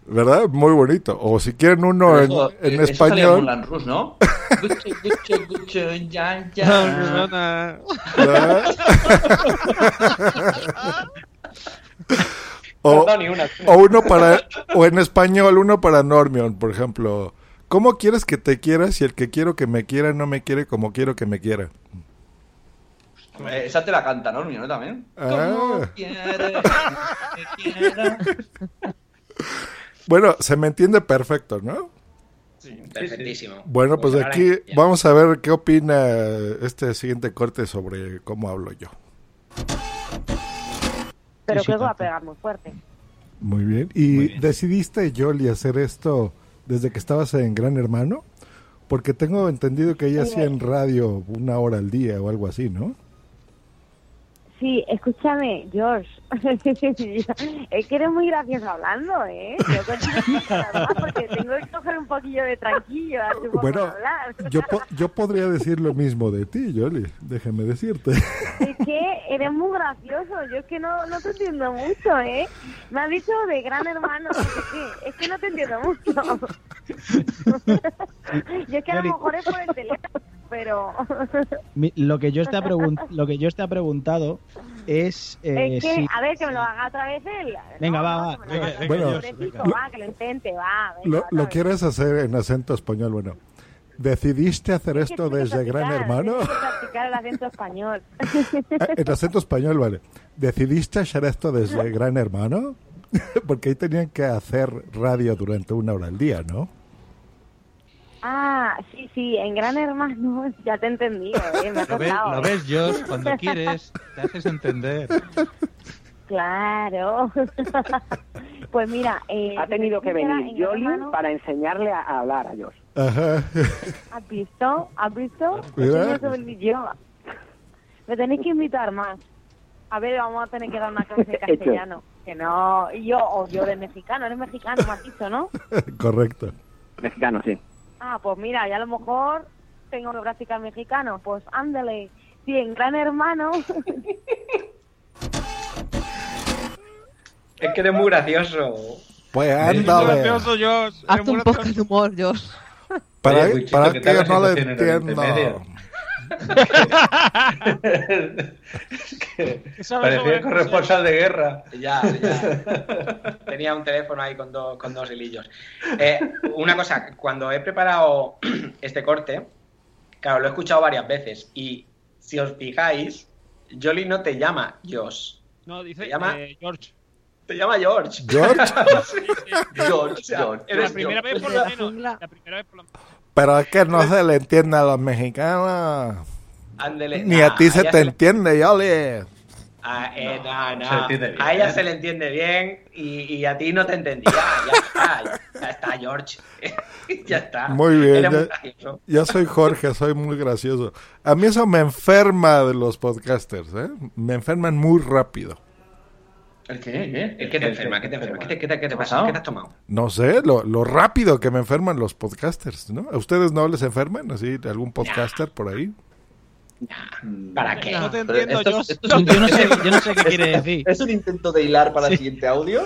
¿Verdad? 0.05 0.47
Muy 0.49 0.73
bonito. 0.73 1.17
O 1.21 1.39
si 1.39 1.53
quieren 1.53 1.85
uno 1.85 2.17
en, 2.19 2.25
Eso- 2.31 2.51
en 2.61 2.81
eso 2.81 2.93
salía 2.95 3.23
español. 3.25 3.43
Moulin 3.43 3.63
Rouge, 3.63 3.85
¿no? 3.85 4.17
Gucho, 4.61 4.89
gucho, 5.03 5.47
gucho, 5.47 5.93
ya, 6.09 6.49
ya. 6.53 6.69
¿verdad? 7.29 7.79
o, 12.81 13.05
No, 13.07 13.17
ni 13.17 13.29
una. 13.29 13.47
o 13.67 13.77
uno 13.77 14.01
para 14.03 14.41
o 14.75 14.85
en 14.85 14.99
español 14.99 15.57
uno 15.57 15.79
para 15.81 16.03
Normion, 16.03 16.55
por 16.57 16.71
ejemplo. 16.71 17.33
¿Cómo 17.67 17.97
quieres 17.97 18.25
que 18.25 18.37
te 18.37 18.59
quiera 18.59 18.91
si 18.91 19.03
el 19.05 19.13
que 19.13 19.29
quiero 19.29 19.55
que 19.55 19.67
me 19.67 19.85
quiera 19.85 20.11
no 20.13 20.27
me 20.27 20.43
quiere 20.43 20.65
como 20.65 20.91
quiero 20.91 21.15
que 21.15 21.25
me 21.25 21.39
quiera? 21.39 21.69
Eh, 23.47 23.63
Esa 23.65 23.85
te 23.85 23.91
la 23.91 24.03
canta, 24.03 24.31
¿no? 24.33 24.43
¿no? 24.43 24.67
También. 24.67 25.05
Ah. 25.15 25.87
Quiere 25.95 26.15
que 27.55 27.71
quiera. 27.71 28.17
Bueno, 30.11 30.35
se 30.41 30.57
me 30.57 30.67
entiende 30.67 30.99
perfecto, 30.99 31.61
¿no? 31.61 31.89
Perfectísimo. 32.93 33.63
Bueno, 33.65 33.97
pues 34.01 34.13
aquí 34.15 34.51
vamos 34.75 35.05
a 35.05 35.13
ver 35.13 35.39
qué 35.39 35.51
opina 35.51 36.05
este 36.61 36.93
siguiente 36.95 37.31
corte 37.31 37.65
sobre 37.65 38.19
cómo 38.19 38.49
hablo 38.49 38.73
yo. 38.73 38.89
Pero 41.45 41.61
sí, 41.61 41.67
que 41.71 41.77
va 41.77 41.91
a 41.91 41.95
pegar 41.95 42.21
muy 42.25 42.35
fuerte. 42.35 42.73
Muy 43.39 43.63
bien. 43.63 43.89
¿Y 43.93 44.37
decidiste, 44.39 45.13
Yoli, 45.13 45.47
hacer 45.47 45.77
esto 45.77 46.33
desde 46.65 46.91
que 46.91 46.99
estabas 46.99 47.33
en 47.33 47.55
Gran 47.55 47.77
Hermano? 47.77 48.25
Porque 48.89 49.13
tengo 49.13 49.47
entendido 49.47 49.95
que 49.95 50.07
ella 50.07 50.25
Sí. 50.25 50.33
hacía 50.33 50.43
en 50.43 50.59
radio 50.59 51.23
una 51.29 51.57
hora 51.57 51.77
al 51.77 51.89
día 51.89 52.21
o 52.21 52.27
algo 52.27 52.47
así, 52.47 52.69
¿no? 52.69 52.95
Sí, 54.61 54.85
escúchame, 54.87 55.67
George. 55.71 56.07
es 57.71 57.87
que 57.87 57.95
eres 57.95 58.11
muy 58.11 58.27
gracioso 58.27 58.69
hablando, 58.69 59.25
¿eh? 59.25 59.57
Yo 59.57 59.83
contigo 59.83 60.95
porque 60.99 61.27
tengo 61.27 61.55
que 61.57 61.67
coger 61.71 61.97
un 61.97 62.05
poquillo 62.05 62.43
de 62.43 62.57
tranquillo 62.57 63.21
Bueno, 63.53 63.85
hablar. 63.85 64.35
Yo, 64.51 64.61
po- 64.61 64.83
yo 64.91 65.09
podría 65.09 65.47
decir 65.47 65.79
lo 65.79 65.95
mismo 65.95 66.29
de 66.29 66.45
ti, 66.45 66.73
Yoli, 66.73 67.07
déjeme 67.21 67.63
decirte. 67.63 68.11
Es 68.59 68.77
que 68.85 68.99
eres 69.29 69.51
muy 69.51 69.71
gracioso. 69.73 70.35
Yo 70.51 70.57
es 70.57 70.65
que 70.65 70.79
no, 70.79 71.07
no 71.07 71.19
te 71.19 71.31
entiendo 71.31 71.71
mucho, 71.73 72.19
¿eh? 72.19 72.47
Me 72.91 73.01
has 73.01 73.09
dicho 73.09 73.31
de 73.47 73.63
gran 73.63 73.87
hermano, 73.87 74.29
qué. 74.71 75.09
Es 75.09 75.15
que 75.15 75.27
no 75.27 75.39
te 75.39 75.47
entiendo 75.47 75.79
mucho. 75.81 76.13
Yo 78.67 78.77
es 78.77 78.83
que 78.83 78.91
a 78.91 78.95
lo 78.95 79.03
mejor 79.03 79.35
es 79.35 79.45
por 79.45 79.59
el 79.59 79.67
teléfono, 79.75 80.21
pero... 80.51 80.93
Lo 81.95 82.19
que 82.19 82.31
yo 82.31 82.45
te 82.45 82.55
ha 82.57 82.61
pregun- 82.61 82.99
lo 83.09 83.25
que 83.25 83.39
yo 83.39 83.49
te 83.49 83.63
ha 83.63 83.67
preguntado 83.67 84.39
es 84.85 85.39
eh, 85.41 85.77
es 85.77 85.83
que, 85.83 85.95
si- 85.95 86.07
a 86.13 86.21
ver, 86.21 86.37
que 86.37 86.45
me 86.45 86.51
lo 86.53 86.59
haga 86.61 86.87
otra 86.89 87.07
vez 87.07 87.23
él. 87.25 87.55
Venga, 87.79 88.01
va, 88.01 88.17
va. 88.17 88.37
Venga, 88.45 88.65
venga, 88.67 88.87
Bueno, 88.87 89.05
pobrecito, 89.13 89.57
va, 89.63 89.89
que 89.91 89.97
lo 89.97 90.05
intente, 90.05 90.51
va. 90.53 90.95
venga, 91.03 91.25
¿Lo, 91.31 91.49
quieres 91.49 91.81
hacer 91.81 92.17
en 92.25 92.35
acento 92.35 92.73
español? 92.75 93.11
Bueno, 93.13 93.37
¿decidiste 93.97 94.73
hacer 94.73 94.97
esto 94.97 95.29
desde 95.29 95.63
Gran 95.63 95.91
Hermano? 95.91 96.37
practicar 96.39 97.07
el 97.07 97.13
acento 97.13 97.45
español. 97.47 98.01
Ah, 98.79 98.87
En 98.97 99.09
acento 99.11 99.37
español, 99.39 99.77
vale. 99.79 100.01
¿Decidiste 100.35 100.99
hacer 100.99 101.25
esto 101.25 101.51
desde 101.51 101.89
Gran 101.91 102.17
Hermano? 102.17 102.75
Porque 103.47 103.69
ahí 103.69 103.75
tenían 103.75 104.09
que 104.09 104.23
hacer 104.25 104.69
radio 104.93 105.35
durante 105.35 105.73
una 105.73 105.93
hora 105.93 106.07
al 106.07 106.17
día, 106.17 106.41
¿no? 106.43 106.67
Ah, 108.23 108.77
sí, 108.91 109.09
sí, 109.15 109.37
en 109.37 109.55
Gran 109.55 109.77
Hermano, 109.77 110.51
ya 110.65 110.77
te 110.77 110.85
he 110.85 110.89
entendido, 110.89 111.39
¿eh? 111.63 111.71
me 111.71 111.81
ha 111.81 111.85
Lo 111.85 111.97
ves, 111.97 112.11
costado. 112.13 112.35
lo 112.35 112.41
ves, 112.41 112.65
Josh, 112.69 113.05
cuando 113.07 113.31
quieres, 113.37 113.91
te 114.15 114.21
haces 114.21 114.45
entender. 114.45 115.07
Claro. 116.27 117.31
pues 118.71 118.89
mira, 118.89 119.21
eh, 119.27 119.55
Ha 119.57 119.67
tenido 119.67 119.99
que 120.01 120.13
venir 120.13 120.63
Hermano, 120.63 121.11
para 121.11 121.31
enseñarle 121.31 121.91
a, 121.91 122.01
hablar 122.19 122.47
a 122.47 122.51
Josh. 122.51 122.75
Ajá. 122.95 123.43
¿Has 124.11 124.27
visto? 124.29 124.89
¿Has 124.95 125.13
visto? 125.13 125.59
Es 125.59 125.71
que 125.73 125.81
Mira. 125.81 126.05
no 126.05 126.17
sé 126.19 126.29
venir 126.29 126.57
yo. 126.59 126.85
Me 128.07 128.15
tenéis 128.15 128.41
que 128.41 128.49
invitar 128.49 128.91
más. 128.91 129.19
A 129.89 129.99
ver, 129.99 130.17
vamos 130.19 130.43
a 130.43 130.47
tener 130.47 130.69
que 130.71 130.79
dar 130.79 130.91
una 130.91 131.03
clase 131.03 131.31
de 131.31 131.37
castellano. 131.39 132.01
Que 132.23 132.33
no, 132.35 132.89
yo, 132.93 133.17
o 133.19 133.47
yo 133.49 133.65
de 133.65 133.75
mexicano, 133.75 134.25
eres 134.25 134.37
mexicano, 134.37 134.81
me 134.85 134.93
has 134.93 135.03
dicho, 135.03 135.29
¿no? 135.29 135.49
Correcto. 135.99 136.51
Mexicano, 137.01 137.41
sí. 137.43 137.57
Ah, 138.03 138.17
pues 138.21 138.35
mira, 138.39 138.67
ya 138.67 138.77
a 138.77 138.79
lo 138.79 138.87
mejor 138.87 139.47
tengo 139.91 140.11
que 140.11 140.19
practicar 140.21 140.59
mexicano. 140.59 141.21
Pues 141.23 141.43
ándale. 141.51 142.09
Sí, 142.45 142.57
en 142.57 142.73
Gran 142.73 142.95
Hermano. 142.95 143.51
Es 147.59 147.73
que 147.75 147.81
eres 147.81 147.93
muy 147.93 148.05
gracioso. 148.07 148.73
Pues 149.31 149.49
Eres 149.51 149.65
muy 149.85 149.89
ándale. 149.91 150.13
gracioso, 150.21 150.49
Josh. 150.59 151.03
Hazte 151.07 151.29
un 151.31 151.41
poco 151.41 151.63
de 151.63 151.79
humor, 151.81 152.11
Josh. 152.17 152.47
Para, 153.21 153.41
Oye, 153.43 153.53
Wichito, 153.53 153.77
para 153.77 153.91
¿qué 153.93 154.01
que 154.01 154.13
la 154.13 154.23
no 154.23 154.39
lo 154.39 154.49
entiendo. 154.49 155.61
Parecía 160.01 160.41
corresponsal 160.41 161.03
de 161.03 161.11
guerra. 161.11 161.63
Ya, 161.77 162.01
ya. 162.03 163.37
Tenía 163.45 163.73
un 163.75 163.83
teléfono 163.83 164.21
ahí 164.21 164.35
con, 164.35 164.51
do- 164.51 164.77
con 164.77 164.93
dos 164.93 165.09
hilillos. 165.11 165.49
Eh, 165.99 166.19
una 166.55 166.75
cosa, 166.75 167.15
cuando 167.15 167.51
he 167.51 167.59
preparado 167.59 168.37
este 168.81 169.03
corte, 169.03 169.47
claro, 170.19 170.39
lo 170.39 170.45
he 170.47 170.49
escuchado 170.49 170.81
varias 170.81 171.07
veces 171.07 171.51
y 171.53 171.85
si 172.19 172.39
os 172.39 172.55
fijáis, 172.57 173.27
Jolly 173.81 174.05
no 174.05 174.21
te 174.21 174.37
llama 174.37 174.79
Josh, 174.89 175.35
No, 175.65 175.83
dice 175.83 176.03
¿Te 176.03 176.09
llama? 176.09 176.35
eh, 176.39 176.57
George. 176.59 176.93
te 177.45 177.55
llama 177.55 177.77
George. 177.79 178.23
¿George? 178.27 178.55
George, 179.75 180.23
George. 180.23 180.75
La 180.75 180.89
primera 180.89 181.21
vez 181.21 181.41
por 181.41 181.51
lo 181.53 181.65
menos. 181.65 181.93
La 181.93 182.27
primera 182.27 182.57
vez 182.57 182.65
por 182.65 182.77
lo 182.77 182.83
menos. 182.83 183.01
Pero 183.33 183.59
es 183.59 183.67
que 183.67 183.85
no 183.85 184.07
se 184.07 184.23
le 184.23 184.35
entiende 184.35 184.77
a 184.77 184.83
los 184.83 184.99
mexicanos. 184.99 186.17
Ándele. 186.77 187.23
Ni 187.23 187.41
a 187.41 187.49
Nah, 187.49 187.55
ti 187.55 187.69
se 187.69 187.83
te 187.83 188.03
le- 188.03 188.11
entiende, 188.11 188.59
Yoli. 188.59 189.25
Ah, 189.83 190.11
eh, 190.15 190.39
no, 190.43 190.77
le 190.79 191.01
entiende 191.01 191.29
bien. 191.31 191.41
A 191.41 191.53
ella 191.53 191.71
se 191.73 191.83
le 191.83 191.91
entiende 191.91 192.29
bien 192.29 192.79
y, 192.93 193.21
y 193.35 193.45
a 193.45 193.57
ti 193.57 193.73
no 193.73 193.83
te 193.85 193.95
entendía. 193.95 194.31
Ya 194.31 194.73
está, 194.77 195.39
ya 195.59 195.69
está, 195.69 195.91
George. 195.97 196.37
ya 197.25 197.37
está. 197.37 197.67
Muy 197.69 197.97
bien. 197.97 198.31
Ya, 198.31 198.47
ya 199.07 199.25
soy 199.25 199.45
Jorge, 199.45 199.93
soy 199.95 200.13
muy 200.13 200.37
gracioso. 200.37 200.93
A 201.23 201.33
mí 201.33 201.47
eso 201.47 201.65
me 201.65 201.79
enferma 201.79 202.59
de 202.63 202.73
los 202.75 202.97
podcasters, 202.99 203.73
¿eh? 203.73 203.89
Me 204.15 204.35
enferman 204.35 204.77
muy 204.77 205.01
rápido. 205.01 205.57
¿El 206.71 206.79
qué? 206.79 207.35
¿Qué? 207.37 207.49
¿Qué 207.49 207.59
te 207.59 207.67
enferma? 207.67 207.99
¿Qué 208.01 208.07
te 208.09 208.15
enferma? 208.15 208.39
¿Qué 208.39 208.47
te, 208.47 208.57
qué 208.59 208.67
te- 208.67 208.79
qué 208.79 208.87
te 208.87 208.87
¿Qué 208.89 208.93
ha 208.93 208.97
pasa? 208.97 209.25
¿Qué 209.25 209.31
te 209.31 209.37
has 209.39 209.43
tomado? 209.43 209.73
No 209.87 210.09
sé, 210.09 210.41
lo, 210.43 210.63
lo 210.63 210.83
rápido 210.83 211.39
que 211.39 211.51
me 211.51 211.59
enferman 211.59 211.99
los 211.99 212.13
podcasters, 212.13 212.89
¿no? 212.91 213.07
¿A 213.11 213.17
ustedes 213.17 213.51
no 213.51 213.67
les 213.67 213.81
enferman 213.81 214.31
así 214.31 214.57
algún 214.63 214.91
podcaster 214.93 215.49
por 215.51 215.67
ahí? 215.69 215.91
¿Para 217.53 217.79
qué? 217.79 217.91
No 217.91 218.09
te 218.09 218.19
entiendo, 218.19 218.57
esto 218.59 218.69
es- 218.69 218.75
Josh. 218.75 218.91
esto 218.91 219.07
es 219.07 219.13
un- 219.13 219.25
Yo 219.25 219.39
no 219.39 219.47
sé, 219.47 219.69
yo 219.83 219.91
no 219.91 219.99
sé 219.99 220.15
qué 220.15 220.23
quiere 220.35 220.47
decir. 220.57 220.83
¿Es 220.89 220.99
un 220.99 221.09
intento 221.09 221.51
de 221.51 221.63
hilar 221.63 221.93
para 221.93 222.07
el 222.07 222.17
siguiente 222.17 222.47
audio? 222.47 222.83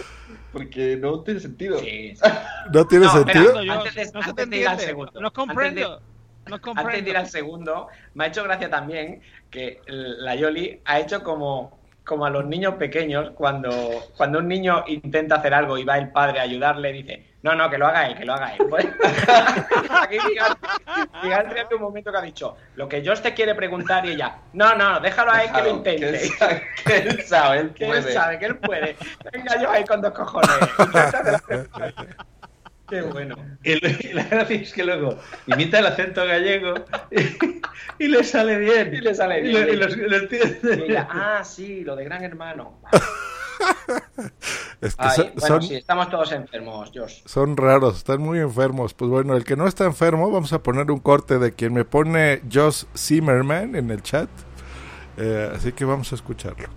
Porque 0.52 0.98
no 0.98 1.22
tiene 1.22 1.40
sentido. 1.40 1.80
¿No 2.74 2.88
tiene 2.88 3.06
No, 3.06 3.12
sentido? 3.14 3.60
espera, 3.60 3.74
antes 3.74 3.96
de, 3.96 4.12
No 4.14 4.20
antes 4.22 4.50
de 4.50 4.58
ir 4.58 4.68
al 4.68 4.80
segundo. 4.80 5.22
No 5.22 5.32
comprendo. 5.32 5.82
Antes 5.94 6.00
de, 6.06 6.50
No 6.50 6.56
antes 6.56 6.66
de 6.76 6.82
comprendo. 6.82 7.10
ir 7.10 7.18
al 7.18 7.28
segundo, 7.30 7.88
me 8.16 8.24
ha 8.24 8.28
hecho 8.28 8.44
gracia 8.44 8.70
también 8.70 9.22
que 9.50 9.80
la 9.88 10.36
Yoli 10.36 10.82
ha 10.86 11.00
hecho 11.00 11.24
como, 11.24 11.80
como 12.06 12.26
a 12.26 12.30
los 12.30 12.46
niños 12.46 12.76
pequeños, 12.76 13.32
cuando, 13.32 13.72
cuando 14.16 14.40
un 14.40 14.48
niño 14.48 14.84
intenta 14.88 15.36
hacer 15.36 15.54
algo 15.54 15.78
y 15.78 15.84
va 15.84 15.98
el 15.98 16.12
padre 16.12 16.40
a 16.40 16.44
ayudarle, 16.44 16.92
dice, 16.94 17.26
no, 17.42 17.56
no, 17.56 17.70
que 17.70 17.78
lo 17.78 17.88
haga 17.88 18.08
él, 18.08 18.16
que 18.16 18.26
lo 18.26 18.34
haga 18.34 18.54
él. 18.56 18.66
Pues, 18.70 18.86
aquí 20.02 20.18
Gigantri 21.22 21.60
hace 21.60 21.76
un 21.76 21.82
momento 21.82 22.12
que 22.12 22.18
ha 22.18 22.22
dicho, 22.22 22.56
lo 22.76 22.88
que 22.88 23.04
Josh 23.06 23.20
te 23.22 23.34
quiere 23.34 23.56
preguntar 23.56 24.06
y 24.06 24.12
ella, 24.12 24.38
no, 24.54 24.76
no, 24.76 25.00
déjalo 25.00 25.32
a 25.32 25.44
él 25.44 25.52
que 25.52 25.62
lo 25.62 25.78
Déjalo, 25.78 25.84
que 25.84 25.94
intente. 25.96 26.10
él 26.24 26.30
sabe- 26.38 26.64
que 26.86 26.96
él 26.98 27.24
sabe, 27.24 27.58
él 27.60 27.74
Que 27.74 27.90
él 27.90 28.04
sabe, 28.14 28.40
que 28.40 28.46
él 28.46 28.58
puede. 28.58 28.96
Venga 29.34 29.62
yo 29.62 29.70
ahí 29.72 29.84
con 29.86 30.02
dos 30.02 30.12
cojones. 30.14 30.50
Qué 32.88 33.02
bueno. 33.02 33.36
Y, 33.64 33.74
lo- 33.80 33.90
y 33.90 34.14
la 34.14 34.24
gracia 34.24 34.56
es 34.62 34.72
que 34.74 34.84
luego 34.84 35.18
imita 35.48 35.80
el 35.80 35.88
acento 35.88 36.26
gallego 36.26 36.76
y, 38.00 38.04
y 38.06 38.08
le 38.08 38.24
sale 38.24 38.58
bien. 38.60 38.94
Y 38.94 39.02
le 39.02 39.16
sale 39.16 39.40
Y 39.40 39.48
bien. 39.50 39.66
lo, 39.68 39.74
y 39.74 39.76
lo- 39.78 40.08
lo 40.08 40.18
entiende. 40.18 40.86
Y 40.88 40.92
ella, 40.92 41.08
ah, 41.10 41.44
sí, 41.44 41.84
lo 41.84 41.96
de 41.96 42.04
Gran 42.06 42.24
Hermano. 42.24 42.80
Es 44.82 44.96
que 44.98 45.04
Ay, 45.06 45.16
son, 45.16 45.26
bueno, 45.36 45.48
son- 45.48 45.64
sí, 45.64 45.76
estamos 45.76 46.10
todos 46.10 46.32
enfermos, 46.34 46.92
Josh. 46.94 47.22
son 47.26 47.56
raros, 47.56 47.98
están 47.98 48.22
muy 48.22 48.40
enfermos. 48.40 48.94
Pues 48.94 49.10
bueno, 49.10 49.36
el 49.36 49.46
que 49.46 49.56
no 49.56 49.66
está 49.66 49.86
enfermo, 49.86 50.30
vamos 50.30 50.52
a 50.54 50.62
poner 50.62 50.92
un 50.92 51.00
corte 51.00 51.40
de 51.40 51.54
quien 51.54 51.74
me 51.74 51.86
pone 51.86 52.42
Josh 52.52 52.84
Zimmerman 52.96 53.76
en 53.76 53.90
el 53.92 54.04
chat. 54.04 54.30
Eh, 55.18 55.52
así 55.56 55.72
que 55.72 55.86
vamos 55.86 56.12
a 56.12 56.16
escucharlo. 56.16 56.68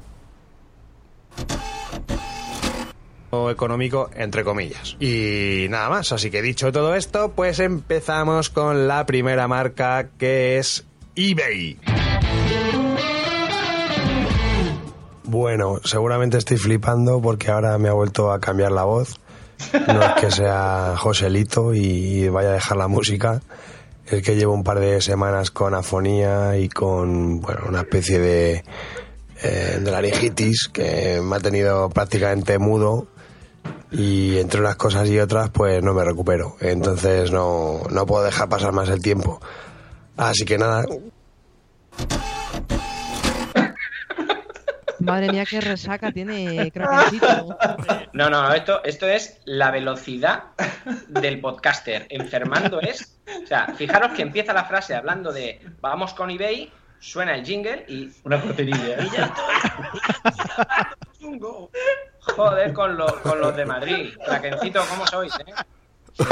Económico 3.50 4.10
entre 4.14 4.44
comillas. 4.44 4.96
Y 5.00 5.66
nada 5.68 5.90
más, 5.90 6.12
así 6.12 6.30
que 6.30 6.42
dicho 6.42 6.72
todo 6.72 6.94
esto, 6.94 7.32
pues 7.32 7.60
empezamos 7.60 8.50
con 8.50 8.88
la 8.88 9.06
primera 9.06 9.48
marca 9.48 10.08
que 10.18 10.58
es 10.58 10.84
eBay. 11.14 11.78
Bueno, 15.24 15.78
seguramente 15.84 16.38
estoy 16.38 16.56
flipando 16.56 17.20
porque 17.20 17.50
ahora 17.50 17.76
me 17.76 17.90
ha 17.90 17.92
vuelto 17.92 18.32
a 18.32 18.40
cambiar 18.40 18.72
la 18.72 18.84
voz. 18.84 19.20
No 19.86 20.02
es 20.02 20.12
que 20.20 20.30
sea 20.30 20.94
Joselito 20.96 21.74
y 21.74 22.28
vaya 22.28 22.50
a 22.50 22.52
dejar 22.52 22.78
la 22.78 22.88
música. 22.88 23.42
Es 24.06 24.22
que 24.22 24.36
llevo 24.36 24.54
un 24.54 24.64
par 24.64 24.80
de 24.80 25.02
semanas 25.02 25.50
con 25.50 25.74
afonía 25.74 26.56
y 26.56 26.70
con 26.70 27.40
bueno, 27.40 27.64
una 27.68 27.80
especie 27.80 28.18
de, 28.18 28.64
eh, 29.42 29.78
de 29.80 29.90
laringitis 29.90 30.68
que 30.72 31.20
me 31.22 31.36
ha 31.36 31.40
tenido 31.40 31.90
prácticamente 31.90 32.58
mudo 32.58 33.08
y 33.90 34.38
entre 34.38 34.60
unas 34.60 34.76
cosas 34.76 35.08
y 35.08 35.18
otras 35.18 35.50
pues 35.50 35.82
no 35.82 35.94
me 35.94 36.04
recupero. 36.04 36.56
Entonces 36.60 37.30
no, 37.30 37.82
no 37.90 38.06
puedo 38.06 38.24
dejar 38.24 38.48
pasar 38.48 38.72
más 38.72 38.88
el 38.88 39.02
tiempo. 39.02 39.40
Así 40.16 40.44
que 40.44 40.58
nada, 40.58 40.84
Madre 45.00 45.30
mía, 45.30 45.44
qué 45.46 45.60
resaca 45.60 46.10
tiene 46.12 46.70
Krakencito. 46.72 47.56
No, 48.12 48.28
no, 48.28 48.52
esto, 48.52 48.82
esto 48.84 49.06
es 49.06 49.40
la 49.44 49.70
velocidad 49.70 50.44
del 51.08 51.40
podcaster. 51.40 52.06
Enfermando 52.10 52.80
es. 52.80 53.20
O 53.42 53.46
sea, 53.46 53.68
fijaros 53.74 54.12
que 54.12 54.22
empieza 54.22 54.52
la 54.52 54.64
frase 54.64 54.94
hablando 54.94 55.32
de 55.32 55.60
vamos 55.80 56.14
con 56.14 56.30
eBay, 56.30 56.72
suena 56.98 57.34
el 57.34 57.44
jingle 57.44 57.84
y. 57.88 58.10
Una 58.24 58.40
cortinilla. 58.40 59.02
Y 59.02 59.10
ya 59.10 59.26
estoy. 59.26 59.54
Joder, 62.36 62.72
con, 62.72 62.96
los 62.96 63.12
con 63.14 63.40
los 63.40 63.56
de 63.56 63.64
Madrid. 63.66 64.10
Krakencito, 64.24 64.80
¿cómo 64.90 65.06
sois, 65.06 65.32
eh? 65.40 65.52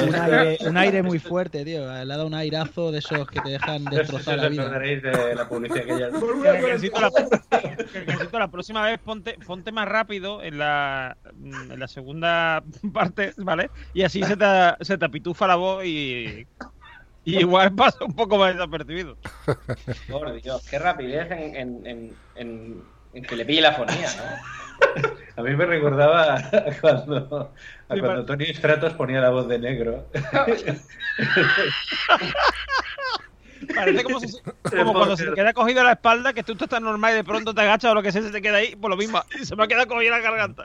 Un 0.03 0.14
aire, 0.16 0.59
un 0.66 0.76
aire 0.76 1.03
muy 1.03 1.20
fuerte, 1.20 1.64
tío. 1.64 1.80
Le 1.86 1.92
ha 2.01 2.05
dado 2.05 2.26
un 2.26 2.34
airazo 2.34 2.90
de 2.90 2.99
esos 2.99 3.28
que 3.28 3.40
te 3.40 3.51
dejan 3.51 3.84
destrozar 3.90 4.36
la 4.38 4.44
os 4.47 4.51
vida. 4.51 4.68
de 4.80 5.34
la 5.36 5.49
publicidad 5.49 5.84
que 5.84 5.99
ya... 6.01 6.09
Necesito 6.11 7.01
la, 7.01 7.11
necesito 8.07 8.38
la 8.40 8.49
próxima 8.49 8.84
vez 8.84 8.99
ponte, 8.99 9.38
ponte 9.47 9.70
más 9.70 9.86
rápido 9.88 10.42
en 10.42 10.59
la, 10.59 11.16
en 11.44 11.78
la 11.78 11.86
segunda 11.86 12.64
parte, 12.92 13.32
¿vale? 13.36 13.70
Y 13.94 14.03
así 14.03 14.24
se 14.24 14.36
te, 14.36 14.47
se 14.80 14.99
te 14.99 15.05
apitufa 15.05 15.47
la 15.47 15.55
voz 15.55 15.84
y, 15.84 16.47
y 17.24 17.38
igual 17.38 17.72
pasa 17.72 17.99
un 18.05 18.14
poco 18.16 18.38
más 18.38 18.55
desapercibido. 18.55 19.16
Por 20.11 20.40
Dios, 20.42 20.66
qué 20.68 20.80
rapidez 20.80 21.30
en, 21.30 21.55
en, 21.55 21.86
en, 21.86 22.16
en- 22.34 22.82
en 22.82 22.95
que 23.22 23.36
le 23.36 23.44
pille 23.44 23.60
la 23.60 23.72
fonía, 23.72 24.08
¿no? 24.16 24.56
A 25.36 25.42
mí 25.42 25.54
me 25.54 25.66
recordaba 25.66 26.36
a 26.36 26.80
cuando, 26.80 27.52
a 27.88 27.94
Sí, 27.94 28.00
cuando 28.00 28.24
Tony 28.24 28.46
Stratos 28.46 28.94
ponía 28.94 29.20
la 29.20 29.28
voz 29.28 29.46
de 29.48 29.58
negro. 29.58 30.06
Parece 33.74 34.04
como, 34.04 34.20
si, 34.20 34.28
como 34.76 34.92
cuando 34.94 35.16
se 35.16 35.26
te 35.26 35.34
queda 35.34 35.52
cogido 35.52 35.82
la 35.84 35.92
espalda, 35.92 36.32
que 36.32 36.42
tú 36.42 36.52
estás 36.58 36.80
normal 36.80 37.12
y 37.12 37.16
de 37.16 37.24
pronto 37.24 37.54
te 37.54 37.60
agachas 37.60 37.90
o 37.90 37.94
lo 37.94 38.02
que 38.02 38.12
sea, 38.12 38.22
se 38.22 38.30
te 38.30 38.40
queda 38.40 38.58
ahí, 38.58 38.76
por 38.76 38.90
lo 38.90 38.96
mismo. 38.96 39.22
Y 39.38 39.44
se 39.44 39.54
me 39.56 39.64
ha 39.64 39.66
quedado 39.66 39.88
cogida 39.88 40.12
la 40.12 40.20
garganta. 40.20 40.64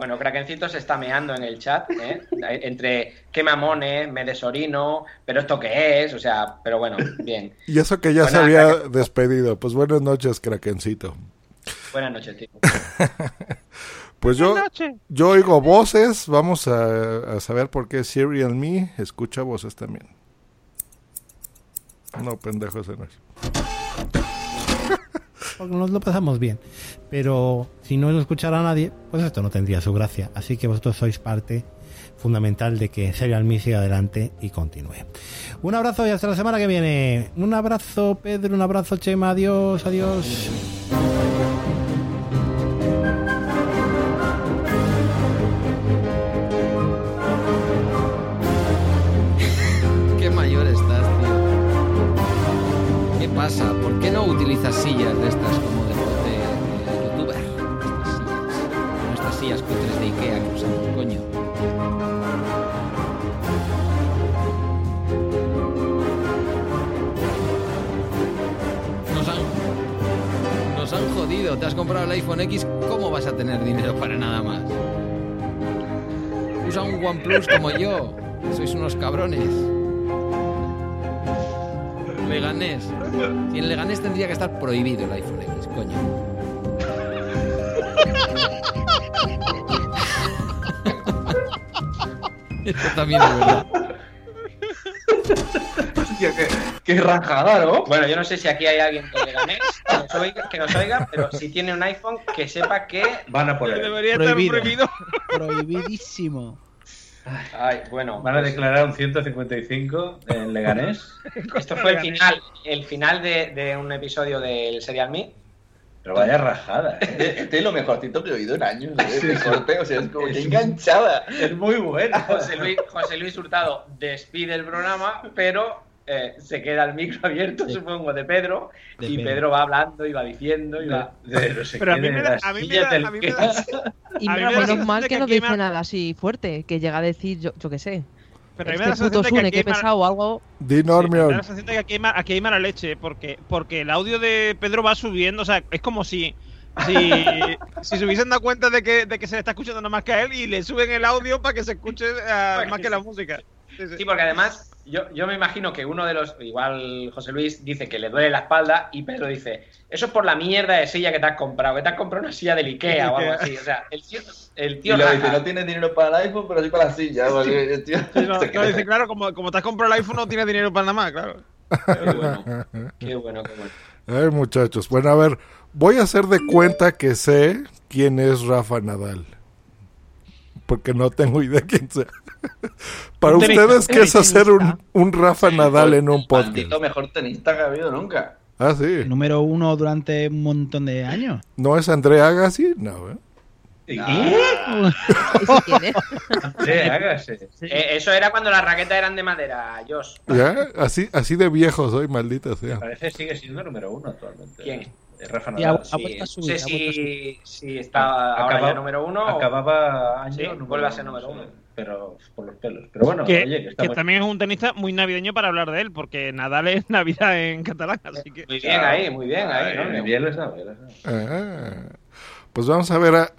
Bueno, 0.00 0.18
Krakencito 0.18 0.66
se 0.66 0.78
está 0.78 0.96
meando 0.96 1.34
en 1.34 1.42
el 1.44 1.58
chat, 1.58 1.90
¿eh? 1.90 2.22
Entre 2.62 3.26
qué 3.30 3.42
mamones, 3.42 4.10
me 4.10 4.24
desorino, 4.24 5.04
pero 5.26 5.40
esto 5.40 5.60
qué 5.60 6.04
es, 6.04 6.14
o 6.14 6.18
sea, 6.18 6.56
pero 6.64 6.78
bueno, 6.78 6.96
bien. 7.18 7.52
Y 7.66 7.78
eso 7.78 8.00
que 8.00 8.14
ya 8.14 8.26
se 8.26 8.38
había 8.38 8.66
Kraken. 8.66 8.92
despedido. 8.92 9.60
Pues 9.60 9.74
buenas 9.74 10.00
noches, 10.00 10.40
Krakencito. 10.40 11.14
Buenas 11.92 12.12
noches, 12.12 12.34
tío. 12.34 12.48
Pues 14.20 14.36
yo, 14.38 14.52
Buenas 14.52 14.64
noches. 14.70 14.94
yo 15.10 15.28
oigo 15.30 15.60
voces. 15.60 16.26
Vamos 16.28 16.66
a, 16.68 17.36
a 17.36 17.40
saber 17.40 17.68
por 17.70 17.86
qué 17.88 18.02
Siri 18.04 18.42
and 18.42 18.54
Me 18.54 18.92
escucha 18.98 19.42
voces 19.42 19.76
también. 19.76 20.08
No, 22.22 22.38
pendejo, 22.38 22.80
ese 22.80 22.96
no 22.96 23.04
es. 23.04 23.18
Porque 25.60 25.76
nos 25.76 25.90
lo 25.90 26.00
pasamos 26.00 26.38
bien. 26.38 26.58
Pero 27.10 27.66
si 27.82 27.98
no 27.98 28.10
lo 28.10 28.18
escuchara 28.18 28.62
nadie, 28.62 28.92
pues 29.10 29.22
esto 29.22 29.42
no 29.42 29.50
tendría 29.50 29.82
su 29.82 29.92
gracia. 29.92 30.30
Así 30.34 30.56
que 30.56 30.66
vosotros 30.66 30.96
sois 30.96 31.18
parte 31.18 31.64
fundamental 32.16 32.78
de 32.78 32.88
que 32.88 33.12
Serial 33.12 33.44
Me 33.44 33.60
siga 33.60 33.76
adelante 33.76 34.32
y 34.40 34.48
continúe. 34.48 35.04
Un 35.60 35.74
abrazo 35.74 36.06
y 36.06 36.10
hasta 36.10 36.28
la 36.28 36.36
semana 36.36 36.56
que 36.56 36.66
viene. 36.66 37.28
Un 37.36 37.52
abrazo, 37.52 38.18
Pedro. 38.22 38.54
Un 38.54 38.62
abrazo, 38.62 38.96
Chema. 38.96 39.28
Adiós, 39.28 39.84
adiós. 39.84 40.48
Utilizas 54.60 54.82
sillas 54.82 55.18
de 55.18 55.28
estas 55.28 55.58
como 55.58 55.84
de, 55.84 55.94
youtuber? 57.16 57.36
Estas 57.36 58.16
sillas. 58.16 59.14
Estas 59.14 59.34
sillas 59.36 59.62
cutres 59.62 60.00
de 60.00 60.06
Ikea 60.06 60.42
que 60.42 60.54
usamos, 60.54 60.86
coño. 60.94 61.20
Nos 69.14 69.28
han, 69.28 70.76
nos 70.76 70.92
han 70.92 71.14
jodido. 71.14 71.56
Te 71.56 71.66
has 71.66 71.74
comprado 71.74 72.04
el 72.04 72.10
iPhone 72.12 72.40
X, 72.42 72.66
¿cómo 72.88 73.10
vas 73.10 73.26
a 73.26 73.34
tener 73.34 73.64
dinero 73.64 73.94
para 73.94 74.16
nada 74.16 74.42
más? 74.42 74.60
Usa 76.68 76.82
un 76.82 77.04
OnePlus 77.04 77.48
como 77.48 77.70
yo. 77.70 78.12
Sois 78.54 78.74
unos 78.74 78.94
cabrones. 78.96 79.79
Leganés. 82.30 82.84
Si 83.52 83.58
en 83.58 83.68
Leganés 83.68 84.00
tendría 84.00 84.26
que 84.26 84.32
estar 84.32 84.58
prohibido 84.58 85.04
el 85.04 85.12
iPhone 85.12 85.42
X, 85.42 85.66
coño. 85.74 85.98
Esto 92.64 92.88
también 92.94 93.22
es 93.22 93.38
verdad. 93.38 93.66
Hostia, 95.96 96.36
qué, 96.36 96.48
qué 96.84 97.00
rajada, 97.00 97.64
¿no? 97.64 97.84
Bueno, 97.84 98.06
yo 98.06 98.16
no 98.16 98.24
sé 98.24 98.36
si 98.36 98.48
aquí 98.48 98.66
hay 98.66 98.78
alguien 98.78 99.10
que 99.10 99.24
le 99.24 99.32
gane, 99.32 99.58
que 99.86 99.96
nos 99.96 100.14
oiga, 100.14 100.48
que 100.48 100.58
nos 100.58 100.74
oiga, 100.74 101.08
pero 101.10 101.30
si 101.32 101.48
tiene 101.48 101.72
un 101.72 101.82
iPhone, 101.82 102.18
que 102.34 102.48
sepa 102.48 102.86
que... 102.86 103.02
Van 103.28 103.48
a 103.50 103.58
por 103.58 103.70
él. 103.70 103.80
Debería 103.80 104.16
Prohibido. 104.16 104.56
estar 104.56 104.60
prohibido. 104.60 104.90
Prohibidísimo. 105.28 106.58
Ay, 107.52 107.82
bueno. 107.90 108.20
Van 108.22 108.36
a 108.36 108.40
pues, 108.40 108.52
declarar 108.52 108.86
un 108.86 108.94
155 108.94 110.20
en 110.28 110.52
Leganés. 110.52 111.14
Esto 111.54 111.76
fue 111.76 111.92
el 111.92 112.00
final, 112.00 112.40
el 112.64 112.84
final 112.84 113.22
de, 113.22 113.52
de 113.54 113.76
un 113.76 113.92
episodio 113.92 114.40
del 114.40 114.80
Serial 114.82 115.10
Me. 115.10 115.32
Pero 116.02 116.14
vaya 116.14 116.38
rajada. 116.38 116.94
¿eh? 116.94 116.98
Este 117.02 117.40
este 117.42 117.58
es 117.58 117.64
lo 117.64 117.72
mejorcito 117.72 118.24
que 118.24 118.30
he 118.30 118.32
oído 118.34 118.54
en 118.54 118.62
años. 118.62 118.92
¿eh? 118.98 119.04
Este 119.06 119.34
corte, 119.38 119.78
o 119.78 119.84
sea, 119.84 120.00
es 120.00 120.08
como 120.08 120.26
que 120.26 120.40
enganchada. 120.40 121.24
Es 121.28 121.54
muy 121.54 121.76
bueno. 121.76 122.18
José 122.26 122.56
Luis, 122.56 122.78
José 122.88 123.18
Luis 123.18 123.36
Hurtado 123.36 123.86
despide 123.98 124.54
el 124.54 124.64
programa, 124.64 125.22
pero 125.34 125.82
eh, 126.06 126.34
se 126.38 126.62
queda 126.62 126.84
el 126.84 126.94
micro 126.94 127.20
abierto, 127.28 127.68
supongo, 127.68 128.14
de 128.14 128.24
Pedro, 128.24 128.70
De 128.98 129.08
y 129.08 129.18
Pedro. 129.18 129.30
Pedro 129.30 129.50
va 129.50 129.62
hablando 129.62 130.06
y 130.06 130.12
va 130.12 130.24
diciendo 130.24 130.82
y 130.82 130.88
va... 130.88 131.12
De 131.24 131.50
no 131.50 131.64
sé 131.66 131.78
Pero 131.78 131.92
a 131.92 131.96
mí 131.98 132.10
me 132.10 132.22
da- 132.22 132.38
Y 134.20 134.28
A 134.28 134.36
menos 134.36 134.86
mal 134.86 135.02
que 135.02 135.08
que 135.08 135.18
no 135.18 135.26
dice 135.26 135.56
nada 135.56 135.78
así 135.80 136.14
fuerte, 136.18 136.64
que 136.64 136.78
llega 136.80 136.98
a 136.98 137.02
decir, 137.02 137.40
yo, 137.40 137.52
yo 137.56 137.70
qué 137.70 137.78
sé. 137.78 138.04
Pero 138.56 138.70
a 138.70 138.72
mí 138.72 138.78
me 138.78 138.84
da 138.84 138.88
la 138.88 138.94
Este 138.94 139.04
puto 139.06 139.22
Sune, 139.24 139.40
aquí 139.40 139.50
que 139.52 139.58
hay 139.58 139.64
mala- 139.64 139.76
pesado 139.76 139.96
o 139.96 140.04
algo. 140.04 140.42
Di 140.58 140.76
Sí, 140.76 140.82
me 140.82 140.88
da 140.88 140.92
Normion. 141.00 141.28
la 141.30 141.34
sensación 141.42 141.66
de 141.66 141.72
que 141.72 141.78
aquí 141.78 141.92
hay, 141.94 141.98
ma- 141.98 142.12
aquí 142.14 142.32
hay 142.34 142.40
mala 142.40 142.58
leche, 142.58 142.96
porque, 142.96 143.38
porque 143.48 143.80
el 143.82 143.90
audio 143.90 144.18
de 144.18 144.56
Pedro 144.60 144.82
va 144.82 144.94
subiendo, 144.94 145.42
o 145.42 145.44
sea, 145.44 145.64
es 145.70 145.80
como 145.80 146.04
si 146.04 146.34
si, 146.86 146.92
si 147.82 147.98
se 147.98 148.04
hubiesen 148.04 148.28
dado 148.28 148.40
cuenta 148.42 148.70
de 148.70 148.82
que, 148.82 149.06
de 149.06 149.18
que 149.18 149.26
se 149.26 149.34
le 149.36 149.38
está 149.40 149.52
escuchando 149.52 149.80
nada 149.80 149.90
más 149.90 150.04
que 150.04 150.12
a 150.12 150.22
él 150.22 150.32
y 150.32 150.46
le 150.46 150.62
suben 150.62 150.90
el 150.90 151.04
audio 151.04 151.40
para 151.42 151.54
que 151.54 151.64
se 151.64 151.72
escuche 151.72 152.04
Para 152.26 152.66
más 152.68 152.80
que 152.80 152.90
la 152.90 152.98
música. 153.00 153.40
Sí, 153.88 154.04
porque 154.04 154.22
además 154.22 154.70
yo, 154.84 155.10
yo 155.12 155.26
me 155.26 155.34
imagino 155.34 155.72
que 155.72 155.84
uno 155.86 156.04
de 156.06 156.14
los, 156.14 156.34
igual 156.40 157.10
José 157.14 157.32
Luis 157.32 157.64
dice 157.64 157.88
que 157.88 157.98
le 157.98 158.10
duele 158.10 158.30
la 158.30 158.40
espalda 158.40 158.88
y 158.92 159.02
Pedro 159.02 159.26
dice, 159.26 159.68
eso 159.88 160.06
es 160.06 160.12
por 160.12 160.24
la 160.24 160.34
mierda 160.36 160.74
de 160.78 160.86
silla 160.86 161.12
que 161.12 161.20
te 161.20 161.26
has 161.26 161.36
comprado, 161.36 161.76
que 161.76 161.82
te 161.82 161.88
has 161.90 161.96
comprado 161.96 162.24
una 162.24 162.32
silla 162.32 162.54
del 162.54 162.66
Ikea 162.66 163.12
o 163.12 163.16
algo 163.16 163.32
así. 163.32 163.56
O 163.56 163.62
sea, 163.62 163.86
el 163.90 164.02
tío, 164.06 164.20
el 164.56 164.80
Y 164.80 164.80
tío 164.80 164.96
lo 164.96 165.10
dice, 165.10 165.30
no 165.30 165.42
tiene 165.42 165.64
dinero 165.64 165.94
para 165.94 166.20
el 166.22 166.28
iPhone, 166.28 166.46
pero 166.48 166.62
sí 166.62 166.70
para 166.70 166.84
la 166.86 166.92
silla. 166.94 167.28
porque, 167.28 167.78
tío, 167.78 167.98
Sí, 168.12 168.26
no, 168.26 168.38
se 168.38 168.50
no, 168.52 168.52
cree. 168.52 168.68
dice, 168.68 168.84
claro, 168.84 169.06
como, 169.06 169.32
como 169.34 169.50
te 169.50 169.58
has 169.58 169.64
comprado 169.64 169.92
el 169.92 170.00
iPhone 170.00 170.16
no 170.16 170.26
tienes 170.28 170.46
dinero 170.46 170.72
para 170.72 170.86
nada 170.86 170.92
más, 170.94 171.12
claro. 171.12 171.42
Qué 171.86 172.00
bueno, 172.12 172.44
qué 172.98 173.14
bueno, 173.14 173.42
qué 173.44 173.52
bueno. 173.54 173.74
Ay, 174.06 174.30
muchachos. 174.30 174.88
Bueno, 174.88 175.10
a 175.10 175.14
ver, 175.14 175.38
voy 175.72 175.98
a 175.98 176.02
hacer 176.02 176.26
de 176.26 176.40
cuenta 176.44 176.92
que 176.92 177.14
sé 177.14 177.62
quién 177.88 178.18
es 178.18 178.42
Rafa 178.42 178.80
Nadal. 178.80 179.24
Porque 180.66 180.94
no 180.94 181.10
tengo 181.10 181.42
idea 181.42 181.60
quién 181.62 181.90
sea. 181.90 182.06
Para 183.18 183.36
Un 183.36 183.42
ustedes, 183.42 183.86
¿qué 183.86 184.00
es 184.02 184.16
hacer 184.16 184.50
un, 184.50 184.78
un 184.92 185.12
Rafa 185.12 185.50
Nadal 185.50 185.94
en 185.94 186.08
un 186.08 186.26
podcast? 186.26 186.48
Maldito 186.52 186.80
mejor 186.80 187.12
tenista 187.12 187.54
que 187.56 187.62
ha 187.62 187.66
habido 187.66 187.90
nunca. 187.90 188.36
Ah, 188.58 188.74
sí. 188.76 189.04
Número 189.06 189.40
uno 189.40 189.74
durante 189.76 190.28
un 190.28 190.42
montón 190.42 190.86
de 190.86 191.04
años. 191.04 191.42
¿No 191.56 191.76
es 191.78 191.88
André 191.88 192.20
Agassi? 192.20 192.74
No, 192.76 193.10
¿eh? 193.10 193.16
Sí, 196.64 196.70
hágase. 196.72 197.48
Eh, 197.62 197.86
eso 197.96 198.12
era 198.12 198.30
cuando 198.30 198.50
las 198.50 198.64
raquetas 198.64 198.98
eran 198.98 199.16
de 199.16 199.22
madera, 199.22 199.82
Josh. 199.88 200.16
¿Ya? 200.28 200.68
Así, 200.76 201.08
así 201.12 201.36
de 201.36 201.48
viejo 201.48 201.90
soy, 201.90 202.06
maldita 202.08 202.54
sea. 202.56 202.78
Parece 202.78 203.06
que 203.06 203.16
sigue 203.16 203.36
siendo 203.36 203.62
número 203.62 203.90
uno 203.90 204.10
actualmente. 204.10 204.62
¿Quién? 204.62 204.80
Eh, 204.82 205.28
Rafa 205.28 205.50
Nadal. 205.50 205.80
a 205.82 205.84
subir, 205.84 206.18
No 206.20 206.26
sé 206.26 206.58
si- 206.58 207.40
si 207.42 207.78
está 207.78 208.34
ahora 208.34 208.60
ya 208.60 208.74
número 208.74 209.04
uno 209.04 209.24
o- 209.24 209.28
Acababa 209.28 210.22
año 210.24 210.34
Sí, 210.34 210.42
número 210.44 210.66
vuelve 210.66 210.86
a 210.86 210.92
ser 210.92 211.04
número 211.04 211.28
uno. 211.28 211.42
Pero 211.74 212.18
por 212.34 212.46
los 212.46 212.56
pelos. 212.56 212.88
Pero 212.92 213.04
bueno, 213.06 213.24
que, 213.24 213.44
oye, 213.44 213.58
que 213.58 213.62
que 213.64 213.68
está 213.70 213.84
muy- 213.84 213.94
también 213.94 214.22
es 214.22 214.28
un 214.28 214.38
tenista 214.38 214.72
muy 214.72 214.92
navideño 214.92 215.32
para 215.32 215.48
hablar 215.48 215.70
de 215.70 215.80
él, 215.80 215.92
porque 215.92 216.32
Nadal 216.32 216.68
es 216.68 216.90
Navidad 216.90 217.40
en 217.40 217.62
catalán, 217.62 218.00
así 218.04 218.30
que... 218.30 218.44
Muy 218.46 218.60
bien 218.60 218.80
ahí, 218.80 219.10
muy 219.10 219.26
bien 219.26 219.48
ahí, 219.48 219.76
¿no? 219.76 219.82
Ay, 219.82 220.00
bien 220.02 220.24
da. 220.36 220.54
Ah, 221.04 221.86
pues 222.52 222.66
vamos 222.66 222.90
a 222.90 222.98
ver 222.98 223.14
a, 223.14 223.32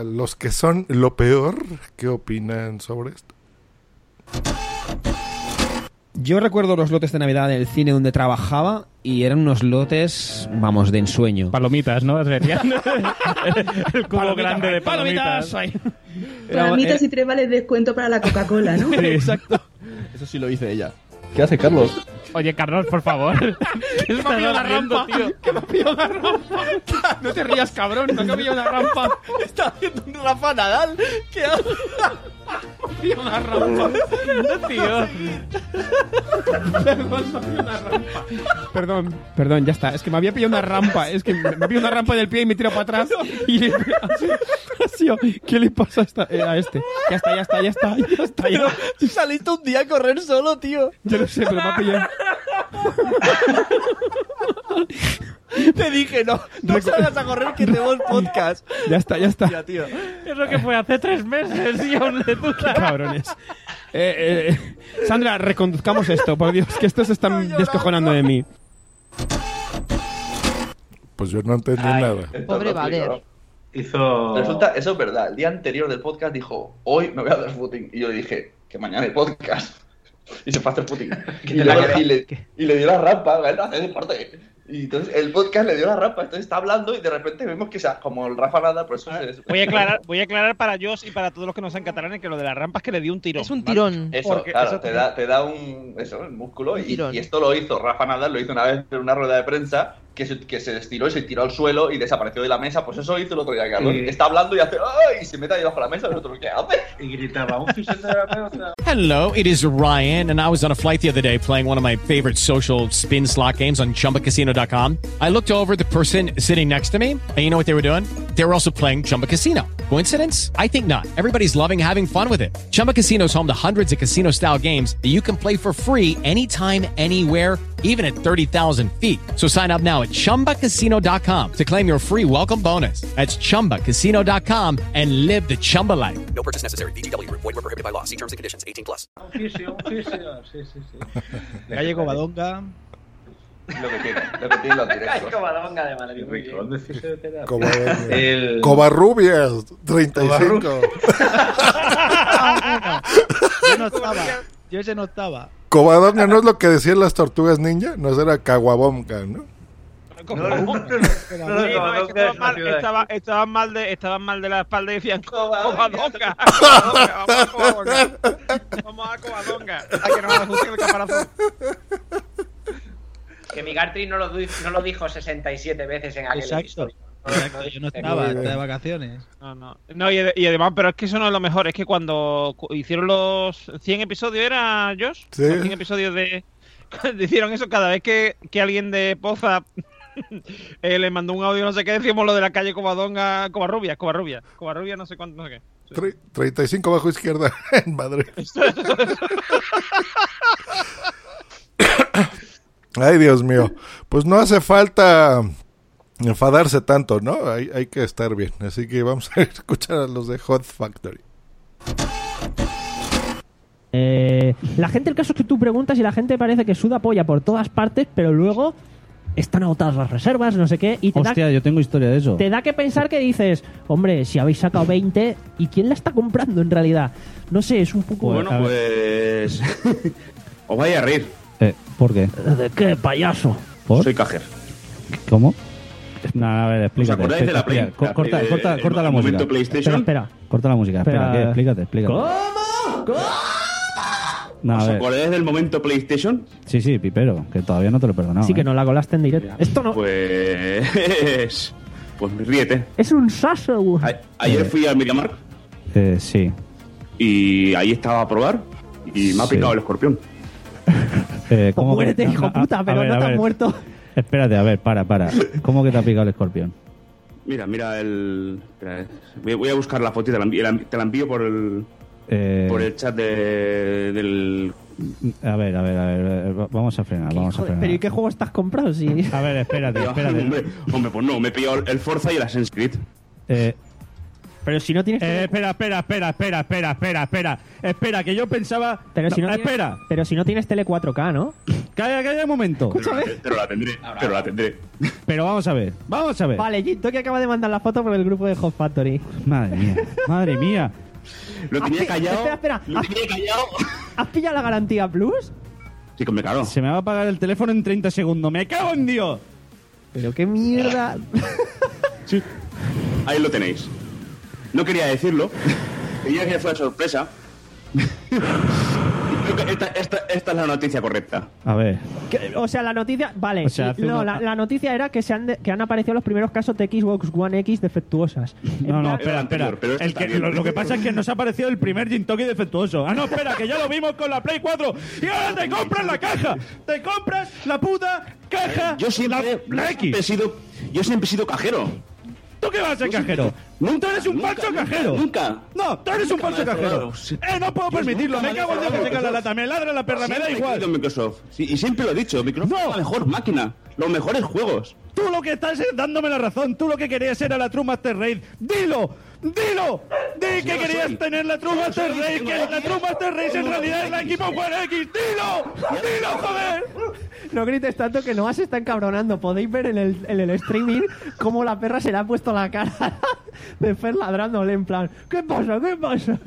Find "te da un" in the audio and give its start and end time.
95.14-95.96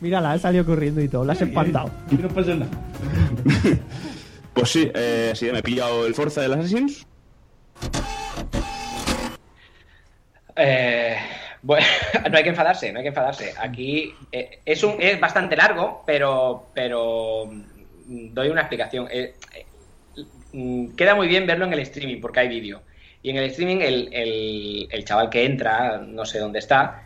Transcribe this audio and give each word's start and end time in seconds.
Mírala, 0.00 0.32
ha 0.32 0.38
salido 0.38 0.64
corriendo 0.64 1.00
y 1.02 1.08
todo. 1.08 1.24
La 1.24 1.34
has 1.34 1.42
espantado. 1.42 1.90
No 2.10 2.28
pasa 2.28 2.54
nada. 2.54 2.70
Pues 4.54 4.70
sí, 4.70 4.90
eh, 4.94 5.32
sí, 5.34 5.50
me 5.52 5.58
he 5.58 5.62
pillado 5.62 6.06
el 6.06 6.14
Forza 6.14 6.40
del 6.40 6.54
Assassin's. 6.54 7.06
Eh, 10.56 11.16
bueno, 11.66 11.86
no 12.30 12.36
hay 12.36 12.42
que 12.44 12.50
enfadarse, 12.50 12.92
no 12.92 12.98
hay 12.98 13.04
que 13.04 13.08
enfadarse. 13.08 13.54
Aquí 13.56 14.28
eh, 14.32 14.62
es, 14.64 14.82
un, 14.84 14.96
es 15.00 15.18
bastante 15.20 15.56
largo, 15.56 16.02
pero, 16.06 16.70
pero 16.74 17.46
mm, 17.46 18.32
doy 18.34 18.48
una 18.48 18.62
explicación. 18.62 19.08
Eh, 19.10 19.38
eh, 19.54 19.66
mm, 20.52 20.94
queda 20.96 21.14
muy 21.14 21.28
bien 21.28 21.46
verlo 21.46 21.64
en 21.66 21.72
el 21.72 21.80
streaming 21.80 22.20
porque 22.20 22.40
hay 22.40 22.48
vídeo. 22.48 22.84
Y 23.22 23.30
en 23.30 23.36
el 23.38 23.44
streaming 23.44 23.78
el, 23.80 24.08
el- 24.12 24.88
el 24.90 25.04
chaval 25.04 25.30
que 25.30 25.44
entra, 25.44 25.98
no 25.98 26.24
sé 26.24 26.38
dónde 26.38 26.58
está, 26.60 27.02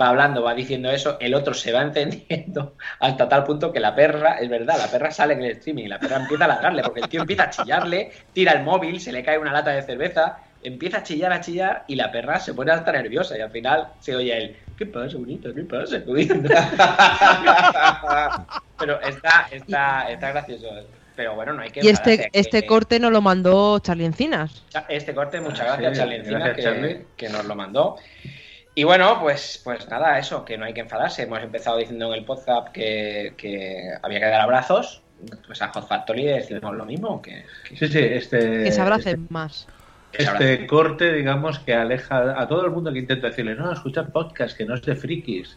va 0.00 0.08
hablando, 0.08 0.42
va 0.42 0.54
diciendo 0.54 0.90
eso, 0.90 1.18
el 1.20 1.34
otro 1.34 1.54
se 1.54 1.72
va 1.72 1.82
encendiendo 1.82 2.76
hasta 3.00 3.28
tal 3.28 3.44
punto 3.44 3.72
que 3.72 3.80
la 3.80 3.94
perra, 3.94 4.38
es 4.38 4.48
verdad, 4.48 4.78
la 4.78 4.90
perra 4.90 5.10
sale 5.10 5.34
en 5.34 5.42
el 5.42 5.52
streaming 5.52 5.84
y 5.84 5.88
la 5.88 6.00
perra 6.00 6.16
empieza 6.16 6.44
a 6.46 6.48
ladrarle 6.48 6.82
porque 6.84 7.00
el 7.00 7.08
tío 7.08 7.20
empieza 7.20 7.44
a 7.44 7.50
chillarle, 7.50 8.10
tira 8.32 8.52
el 8.52 8.62
móvil, 8.64 9.00
se 9.00 9.12
le 9.12 9.22
cae 9.22 9.38
una 9.38 9.52
lata 9.52 9.70
de 9.72 9.82
cerveza, 9.82 10.38
empieza 10.62 10.98
a 10.98 11.02
chillar, 11.02 11.32
a 11.32 11.40
chillar 11.40 11.84
y 11.88 11.96
la 11.96 12.10
perra 12.12 12.38
se 12.40 12.54
pone 12.54 12.72
hasta 12.72 12.92
nerviosa 12.92 13.36
y 13.36 13.40
al 13.40 13.50
final 13.50 13.88
se 14.00 14.14
oye 14.16 14.36
el 14.36 14.56
¿qué 14.76 14.86
pasa, 14.86 15.16
bonita? 15.16 15.48
¿qué 15.54 15.62
pasa? 15.62 16.02
Pero 18.78 19.00
está, 19.02 19.48
está, 19.50 20.10
está 20.10 20.30
gracioso. 20.30 20.66
Pero 21.14 21.34
bueno, 21.34 21.52
no 21.52 21.62
hay 21.62 21.70
que 21.70 21.80
Y 21.84 21.88
este, 21.88 22.30
este 22.32 22.62
que- 22.62 22.66
corte 22.66 22.98
nos 22.98 23.12
lo 23.12 23.20
mandó 23.20 23.78
Charlie 23.80 24.06
Encinas. 24.06 24.64
este 24.88 25.14
corte, 25.14 25.40
muchas 25.40 25.60
Ah, 25.68 25.76
gracias, 25.76 25.92
sí, 25.92 25.98
Charlie 25.98 26.16
Encina, 26.16 26.38
gracias, 26.38 26.56
que, 26.56 26.62
Charlie. 26.80 27.04
que 27.16 27.28
nos 27.28 27.44
lo 27.44 27.54
mandó. 27.54 27.96
Y 28.74 28.84
bueno, 28.84 29.18
pues, 29.20 29.60
pues 29.62 29.86
nada, 29.90 30.18
eso, 30.18 30.44
que 30.46 30.56
no 30.56 30.64
hay 30.64 30.72
que 30.72 30.80
enfadarse. 30.80 31.24
Hemos 31.24 31.42
empezado 31.42 31.76
diciendo 31.76 32.06
en 32.06 32.14
el 32.20 32.24
podcast 32.24 32.68
que, 32.72 33.34
que 33.36 33.90
había 34.02 34.20
que 34.20 34.26
dar 34.26 34.40
abrazos. 34.40 35.02
Pues 35.46 35.60
a 35.62 35.68
Hot 35.68 35.86
Factory 35.86 36.24
decimos 36.24 36.74
lo 36.74 36.84
mismo. 36.86 37.20
Que, 37.20 37.44
que- 37.68 37.76
Sí, 37.76 37.88
sí, 37.88 37.98
este. 38.00 38.64
Que 38.64 38.72
se 38.72 38.80
abrace 38.80 39.10
este- 39.10 39.22
más. 39.28 39.68
Este 40.12 40.66
corte, 40.66 41.12
digamos, 41.12 41.58
que 41.60 41.74
aleja 41.74 42.40
a 42.40 42.46
todo 42.48 42.64
el 42.64 42.70
mundo 42.70 42.92
que 42.92 42.98
intenta 42.98 43.28
decirle, 43.28 43.54
no, 43.54 43.72
escucha 43.72 44.06
podcast, 44.06 44.56
que 44.56 44.64
no 44.64 44.74
es 44.74 44.82
de 44.82 44.94
frikis. 44.96 45.56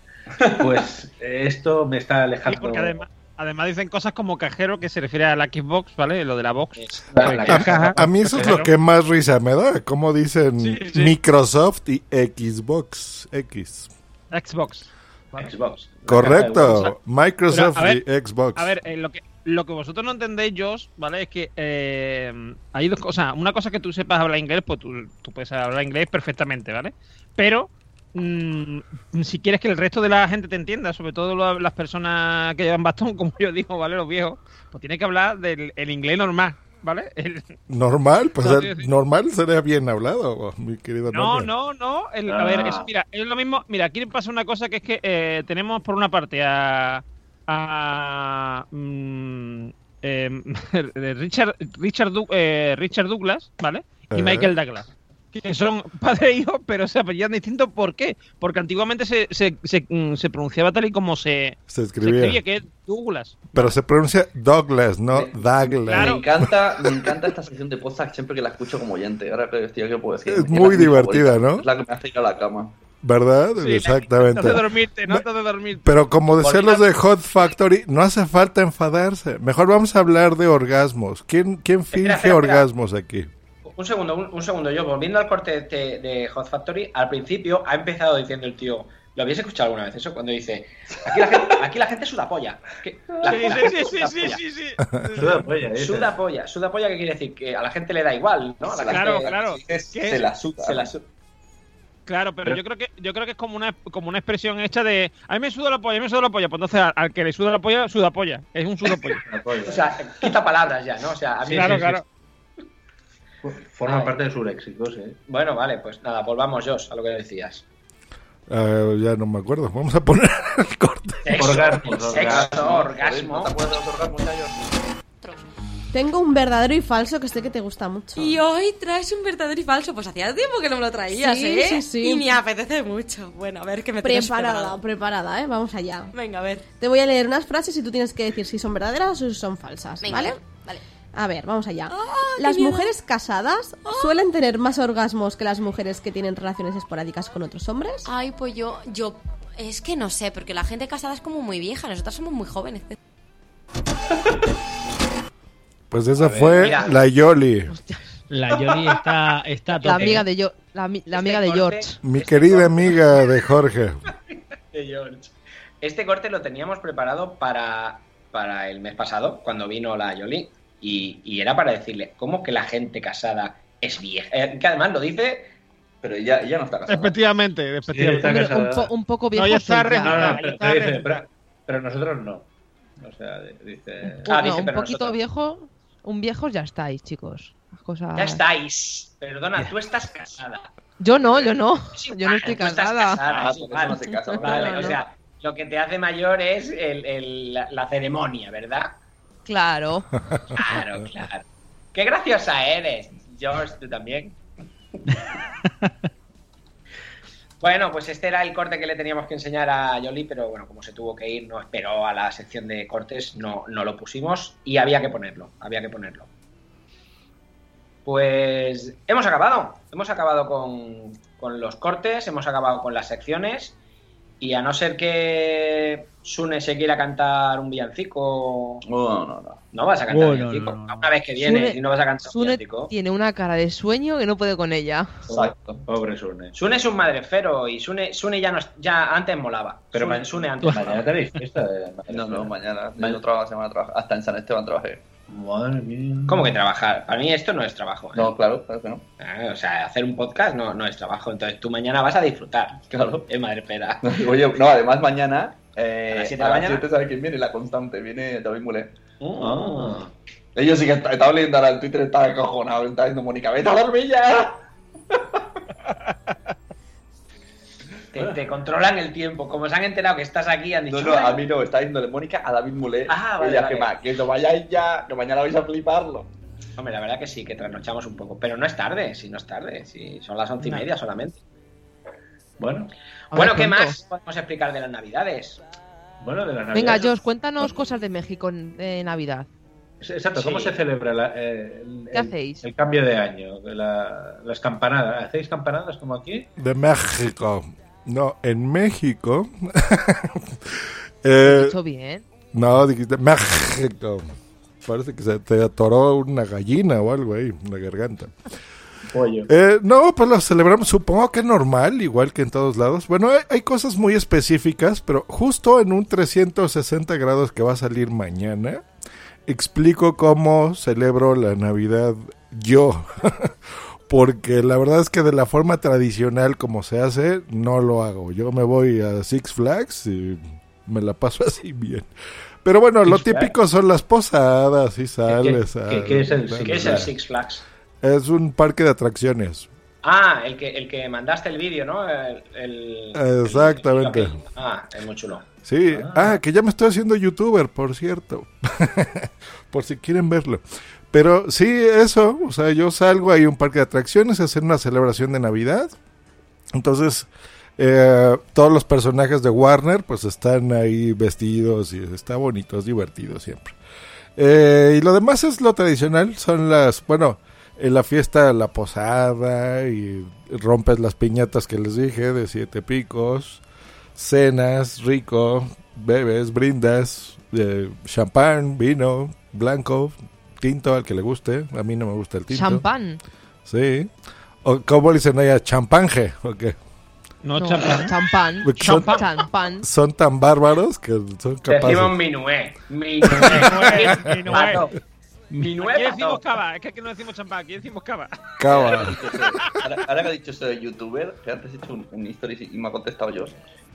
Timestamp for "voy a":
136.89-137.05, 328.63-329.23